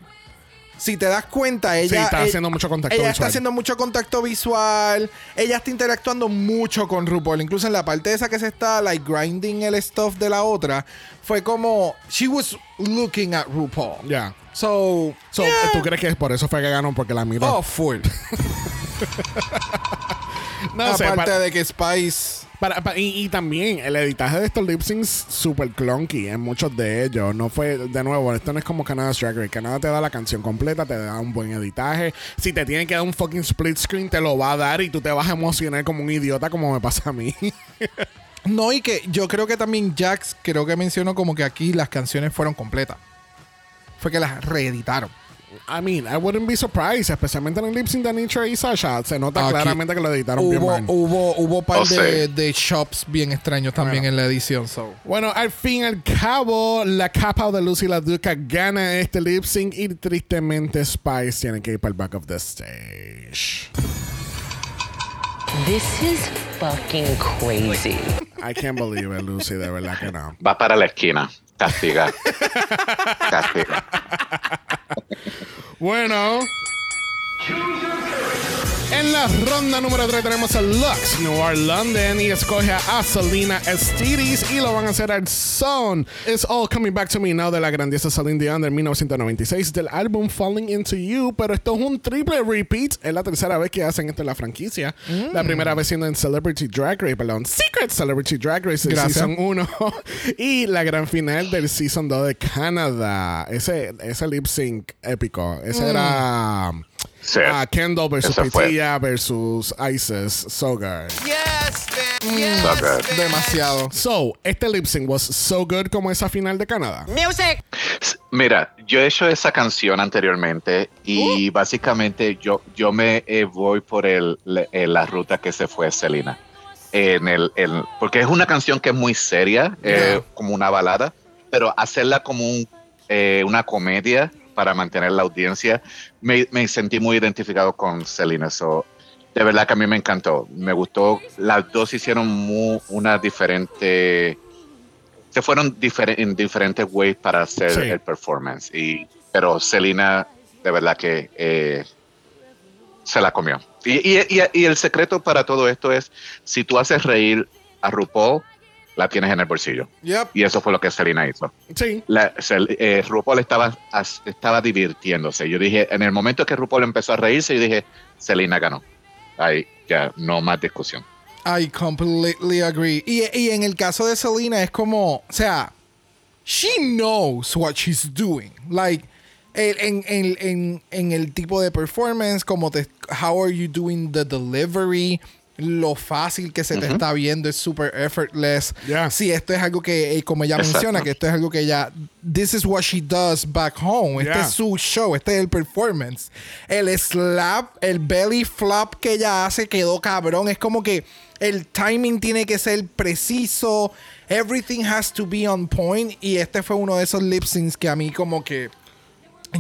Si 0.84 0.98
te 0.98 1.06
das 1.06 1.24
cuenta, 1.28 1.80
ella 1.80 1.90
Sí, 1.90 1.96
está 2.04 2.24
eh, 2.24 2.28
haciendo 2.28 2.50
mucho 2.50 2.68
contacto 2.68 2.94
Ella 2.94 3.04
visual. 3.04 3.14
está 3.14 3.28
haciendo 3.28 3.52
mucho 3.54 3.78
contacto 3.78 4.22
visual. 4.22 5.10
Ella 5.34 5.56
está 5.56 5.72
interactuando 5.72 6.28
mucho 6.28 6.90
con 6.90 7.08
RuPaul. 7.08 7.42
Incluso 7.42 7.68
en 7.68 7.74
la 7.74 7.86
parte 7.86 8.12
esa 8.14 8.28
que 8.28 8.38
se 8.38 8.48
está 8.48 8.82
like 8.82 9.06
grinding 9.10 9.64
el 9.64 9.82
stuff 9.82 10.18
de 10.18 10.30
la 10.30 10.44
otra, 10.44 10.86
fue 11.22 11.42
como 11.42 11.96
she 12.10 12.28
was 12.28 12.58
looking 12.80 13.34
at 13.34 13.46
RuPaul. 13.48 14.06
Ya. 14.10 14.36
So, 14.52 15.16
So, 15.32 15.44
yeah. 15.44 15.54
¿Tú 15.72 15.82
crees 15.82 16.02
que 16.02 16.14
por 16.18 16.34
eso 16.34 16.50
fue 16.50 16.62
que 16.62 16.70
ganó? 16.70 16.94
Porque 16.94 17.14
la 17.14 17.24
miró. 17.24 17.60
Oh, 17.60 17.64
full. 17.64 18.00
no 20.76 20.98
sé, 20.98 21.06
Aparte 21.06 21.32
para- 21.32 21.40
de 21.40 21.50
que 21.52 21.64
Spice. 21.64 22.46
Y, 22.96 23.30
también 23.30 23.80
el 23.80 23.96
editaje 23.96 24.40
de 24.40 24.46
estos 24.46 24.66
lip 24.66 24.82
syncs 24.82 25.26
super 25.28 25.70
clunky 25.70 26.28
en 26.28 26.40
muchos 26.40 26.76
de 26.76 27.06
ellos. 27.06 27.36
No 27.36 27.50
fue, 27.50 27.78
de 27.78 28.04
nuevo, 28.04 28.34
esto 28.34 28.54
no 28.54 28.60
es 28.60 28.66
como 28.66 28.84
Canada's 28.84 29.20
Drag 29.20 29.36
Race. 29.36 29.50
Canadá 29.50 29.80
te 29.80 29.88
da 29.88 30.00
la 30.00 30.10
canción 30.10 30.42
completa, 30.42 30.86
te 30.86 30.98
da 30.98 31.20
un 31.20 31.34
buen 31.34 31.52
editaje. 31.52 32.14
Si 32.38 32.54
te 32.54 32.66
tiene 32.66 32.88
que 32.88 32.94
dar 32.94 33.04
un 33.04 33.14
fucking 33.14 33.42
split 33.42 33.78
screen, 33.78 34.10
te 34.10 34.22
lo 34.22 34.38
va 34.38 34.54
a 34.54 34.58
dar 34.58 34.82
y 34.82 34.90
tú 34.90 35.02
te 35.02 35.12
vas 35.12 35.28
a 35.28 35.34
emocionar 35.34 35.84
como 35.84 36.04
un 36.04 36.12
idiota, 36.12 36.50
como 36.50 36.74
me 36.74 36.80
pasa 36.80 37.10
a 37.10 37.14
mí. 37.14 37.36
No, 38.46 38.74
y 38.74 38.82
que 38.82 39.02
yo 39.08 39.28
creo 39.28 39.48
que 39.48 39.56
también 39.56 39.96
Jax, 39.96 40.36
creo 40.42 40.66
que 40.66 40.76
mencionó 40.76 41.16
como 41.16 41.34
que 41.34 41.46
aquí 41.46 41.72
las 41.72 41.88
canciones 41.88 42.34
fueron 42.34 42.54
completas. 42.54 42.98
Fue 44.00 44.12
que 44.12 44.20
las 44.20 44.44
reeditaron. 44.44 45.10
I 45.68 45.82
mean, 45.82 46.08
I 46.08 46.18
wouldn't 46.18 46.48
be 46.48 46.56
surprised, 46.56 47.10
especialmente 47.10 47.60
en 47.60 47.68
el 47.68 47.74
lip 47.74 47.88
sync 47.88 48.04
de 48.04 48.14
Nitra 48.14 48.48
y 48.48 48.56
Sasha. 48.56 49.04
Se 49.04 49.18
nota 49.20 49.42
Aquí 49.44 49.52
claramente 49.54 49.94
que 49.96 50.02
lo 50.02 50.14
editaron 50.14 50.50
bien 50.50 50.62
Hubo, 50.62 50.72
mal. 50.72 50.84
hubo, 50.88 51.36
hubo 51.38 51.62
par 51.62 51.80
Oh, 51.82 51.86
de, 51.86 52.26
sí. 52.28 52.34
de 52.34 52.52
shops 52.54 53.06
bien 53.08 53.32
extraños 53.32 53.74
también 53.74 54.06
en 54.06 54.16
la 54.16 54.26
edición. 54.26 54.68
So. 54.68 54.94
Bueno, 55.04 55.32
al 55.36 55.52
fin 55.52 55.82
y 55.82 55.84
al 55.84 56.02
cabo, 56.04 56.84
la 56.86 57.10
capa 57.10 57.52
de 57.52 57.62
Lucy 57.62 57.88
la 57.88 58.02
Duca 58.02 58.36
gana 58.38 58.96
este 59.00 59.22
lip 59.22 59.44
sync 59.44 59.74
y 59.76 59.90
tristemente 59.90 60.84
Spice 60.86 61.40
tiene 61.42 61.62
que 61.62 61.72
ir 61.74 61.80
para 61.80 61.90
el 61.92 61.98
back 61.98 62.14
of 62.16 62.26
the 62.26 62.36
stage. 62.36 63.70
This 65.66 65.84
is 66.02 66.20
fucking 66.60 67.16
crazy. 67.18 67.98
I 68.42 68.54
can't 68.54 68.78
believe 68.78 69.12
it, 69.16 69.22
Lucy, 69.22 69.54
de 69.56 69.70
verdad 69.70 69.98
que 70.00 70.12
no. 70.12 70.36
Va 70.46 70.58
para 70.58 70.76
la 70.76 70.86
esquina. 70.86 71.30
Castiga. 71.58 72.12
Castiga. 73.30 73.84
Bueno. 75.80 76.40
En 78.92 79.12
la 79.12 79.28
ronda 79.28 79.82
número 79.82 80.08
3 80.08 80.24
tenemos 80.24 80.56
a 80.56 80.62
Lux 80.62 81.20
Noir 81.20 81.58
London 81.58 82.22
y 82.22 82.26
escoge 82.28 82.72
a 82.72 83.04
Selena 83.04 83.58
Estiris 83.58 84.50
y 84.52 84.62
lo 84.62 84.72
van 84.72 84.86
a 84.86 84.92
hacer 84.92 85.12
al 85.12 85.28
son. 85.28 86.08
It's 86.26 86.46
All 86.48 86.70
Coming 86.70 86.94
Back 86.94 87.10
to 87.10 87.20
Me 87.20 87.34
Now 87.34 87.52
de 87.52 87.60
la 87.60 87.72
grandiosa 87.72 88.10
Celine 88.12 88.40
Dion 88.40 88.62
del 88.62 88.72
1996 88.72 89.74
del 89.74 89.88
álbum 89.90 90.30
Falling 90.30 90.70
Into 90.70 90.96
You, 90.96 91.34
pero 91.36 91.54
esto 91.54 91.76
es 91.76 91.82
un 91.82 92.00
triple 92.00 92.44
repeat. 92.48 92.94
Es 93.02 93.14
la 93.14 93.24
tercera 93.24 93.58
vez 93.58 93.72
que 93.72 93.84
hacen 93.84 94.10
esto 94.10 94.22
en 94.22 94.28
la 94.28 94.36
franquicia. 94.36 94.96
La 95.34 95.44
primera 95.44 95.74
vez 95.74 95.88
siendo 95.88 96.06
en 96.06 96.16
Celebrity 96.16 96.68
Drag 96.68 97.02
Race, 97.02 97.18
perdón, 97.18 97.46
Secret 97.46 97.90
Celebrity 97.90 98.38
Drag 98.38 98.66
Race 98.66 98.88
del. 98.88 99.00
Season 99.00 99.36
1 99.38 99.68
y 100.38 100.68
la 100.68 100.84
gran 100.84 101.08
final 101.08 101.50
del 101.50 101.68
Season 101.68 102.08
2 102.08 102.28
de 102.28 102.36
Canadá. 102.36 103.48
Ese, 103.50 103.94
ese 104.02 104.28
lip 104.28 104.46
sync 104.46 104.92
épico. 105.02 105.60
Ese 105.66 105.90
era 105.90 106.72
Sí. 107.24 107.40
ah, 107.46 107.66
Kendall 107.66 108.10
versus. 108.10 108.36
Pitilla 108.36 109.00
versus 109.00 109.74
Isis 109.92 110.46
Sogar. 110.50 111.08
Yes, 111.26 111.88
bitch. 111.88 112.38
Yes, 112.38 112.62
So 112.62 112.76
good. 112.76 113.04
Mm. 113.06 113.18
Demasiado. 113.18 113.90
So, 113.94 114.34
este 114.44 114.68
lip 114.70 114.86
sync 114.86 115.10
was 115.10 115.22
so 115.24 115.66
good 115.66 115.88
como 115.90 116.12
esa 116.12 116.28
final 116.30 116.58
de 116.58 116.66
Canadá. 116.66 117.06
Music! 117.08 117.64
Mira, 118.32 118.74
yo 118.88 119.00
he 119.00 119.08
hecho 119.08 119.28
esa 119.28 119.52
canción 119.52 120.00
anteriormente 120.00 120.90
y 121.04 121.50
básicamente 121.50 122.38
yo, 122.42 122.62
yo 122.76 122.92
me 122.92 123.24
eh, 123.28 123.44
voy 123.46 123.80
por 123.82 124.06
el, 124.06 124.38
le- 124.46 124.68
eh, 124.72 124.88
la 124.88 125.06
ruta 125.06 125.38
que 125.38 125.52
se 125.52 125.68
fue 125.68 125.92
Selena. 125.92 126.38
En 126.92 127.28
el, 127.28 127.52
el- 127.56 127.84
porque 128.00 128.20
es 128.20 128.28
una 128.28 128.46
canción 128.46 128.80
que 128.80 128.90
es 128.90 128.96
muy 128.96 129.14
seria, 129.14 129.78
eh, 129.84 130.22
como 130.34 130.54
una 130.54 130.70
balada, 130.70 131.14
pero 131.52 131.74
hacerla 131.78 132.22
como 132.24 132.44
un, 132.46 132.68
eh, 133.10 133.44
una 133.46 133.64
comedia 133.64 134.32
para 134.54 134.74
mantener 134.74 135.12
la 135.12 135.24
audiencia, 135.24 135.82
me, 136.22 136.48
me 136.52 136.68
sentí 136.68 137.00
muy 137.00 137.18
identificado 137.18 137.74
con 137.74 138.06
Selena. 138.06 138.50
So, 138.50 138.86
de 139.34 139.44
verdad 139.44 139.66
que 139.68 139.74
a 139.74 139.76
mí 139.76 139.88
me 139.88 139.96
encantó. 139.98 140.48
Me 140.52 140.74
gustó. 140.74 141.20
Las 141.38 141.72
dos 141.72 141.94
hicieron 141.94 142.28
mu- 142.28 142.80
una 142.90 143.18
diferente 143.18 144.38
se 145.30 145.42
fueron 145.42 145.80
diferen- 145.80 146.20
en 146.20 146.36
diferentes 146.36 146.86
ways 146.92 147.16
para 147.16 147.42
hacer 147.42 147.72
Sí. 147.72 147.82
el 147.90 148.00
performance. 148.00 148.70
Y, 148.72 149.08
pero 149.32 149.60
Selena, 149.60 150.28
de 150.64 150.70
verdad 150.70 150.96
que 150.96 151.32
eh, 151.36 151.84
se 153.04 153.20
la 153.20 153.32
comió. 153.32 153.60
Y, 153.84 153.94
y- 154.18 154.28
y- 154.30 154.42
y 154.62 154.66
el 154.66 154.78
secreto 154.78 155.24
para 155.24 155.44
todo 155.44 155.68
esto 155.68 155.92
es, 155.92 156.12
si 156.44 156.64
tú 156.64 156.78
haces 156.78 157.02
reír 157.02 157.48
a 157.82 157.90
RuPaul, 157.90 158.44
la 158.96 159.10
tienes 159.10 159.32
en 159.32 159.40
el 159.40 159.46
bolsillo. 159.46 159.88
Yep. 160.04 160.30
Y 160.34 160.44
eso 160.44 160.62
fue 160.62 160.72
lo 160.72 160.80
que 160.80 160.92
Selena 160.92 161.28
hizo. 161.28 161.52
Sí. 161.76 162.04
La, 162.08 162.34
eh, 162.50 163.04
RuPaul 163.08 163.40
estaba, 163.40 163.78
estaba 164.26 164.62
divirtiéndose. 164.62 165.50
Yo 165.50 165.58
dije, 165.60 165.88
en 165.94 166.02
el 166.02 166.12
momento 166.12 166.46
que 166.46 166.56
RuPaul 166.56 166.84
empezó 166.84 167.14
a 167.14 167.18
reírse, 167.18 167.56
yo 167.56 167.62
dije, 167.62 167.86
Selena 168.18 168.60
ganó. 168.60 168.84
Ahí 169.38 169.66
ya, 169.88 170.12
no 170.16 170.42
más 170.42 170.62
discusión. 170.62 171.04
I 171.46 171.68
completely 171.68 172.62
agree. 172.62 173.04
Y, 173.06 173.24
y 173.38 173.50
en 173.50 173.64
el 173.64 173.76
caso 173.76 174.06
de 174.06 174.16
Selena 174.16 174.64
es 174.64 174.72
como, 174.72 175.16
o 175.16 175.24
sea, 175.30 175.74
she 176.46 176.70
knows 176.78 177.56
what 177.56 177.74
she's 177.74 178.14
doing. 178.14 178.52
Like, 178.70 179.06
en, 179.54 180.04
en, 180.08 180.38
en, 180.40 180.82
en 180.92 181.12
el 181.12 181.34
tipo 181.34 181.62
de 181.62 181.72
performance, 181.72 182.44
como 182.44 182.72
te, 182.72 182.88
how 183.22 183.44
are 183.44 183.52
you 183.52 183.68
doing 183.68 184.12
the 184.12 184.24
delivery, 184.24 185.20
lo 185.58 185.94
fácil 185.94 186.52
que 186.52 186.64
se 186.64 186.78
te 186.78 186.88
está 186.88 187.14
viendo 187.14 187.48
es 187.48 187.56
super 187.56 187.92
effortless. 187.96 188.74
Yeah. 188.88 189.12
Si 189.12 189.32
esto 189.32 189.54
es 189.54 189.62
algo 189.62 189.82
que, 189.82 190.18
eh, 190.18 190.24
como 190.24 190.44
ella 190.44 190.56
Exacto. 190.56 190.74
menciona, 190.80 191.02
que 191.02 191.12
esto 191.12 191.28
es 191.28 191.34
algo 191.34 191.50
que 191.52 191.60
ella, 191.60 191.92
this 192.34 192.54
is 192.56 192.66
what 192.66 192.82
she 192.82 193.00
does 193.02 193.46
back 193.52 193.76
home. 193.82 194.20
Este 194.24 194.34
Yeah. 194.34 194.48
es 194.48 194.54
su 194.54 194.76
show, 194.78 195.16
este 195.16 195.36
es 195.36 195.42
el 195.42 195.50
performance. 195.50 196.32
El 196.68 196.90
slap, 196.98 197.78
el 197.82 198.00
belly 198.00 198.46
flop 198.46 198.96
que 199.00 199.14
ella 199.14 199.46
hace 199.46 199.68
quedó 199.68 200.02
cabrón. 200.02 200.50
Es 200.50 200.58
como 200.58 200.82
que 200.82 201.06
el 201.40 201.68
timing 201.68 202.20
tiene 202.20 202.46
que 202.46 202.58
ser 202.58 202.88
preciso. 202.88 203.92
Everything 204.30 204.84
has 204.86 205.14
to 205.14 205.28
be 205.28 205.48
on 205.48 205.68
point. 205.68 206.14
Y 206.20 206.38
este 206.38 206.64
fue 206.64 206.76
uno 206.76 206.96
de 206.96 207.04
esos 207.04 207.22
lip 207.22 207.44
syncs 207.44 207.78
que 207.78 207.90
a 207.90 207.96
mí 207.96 208.10
como 208.12 208.44
que... 208.44 208.70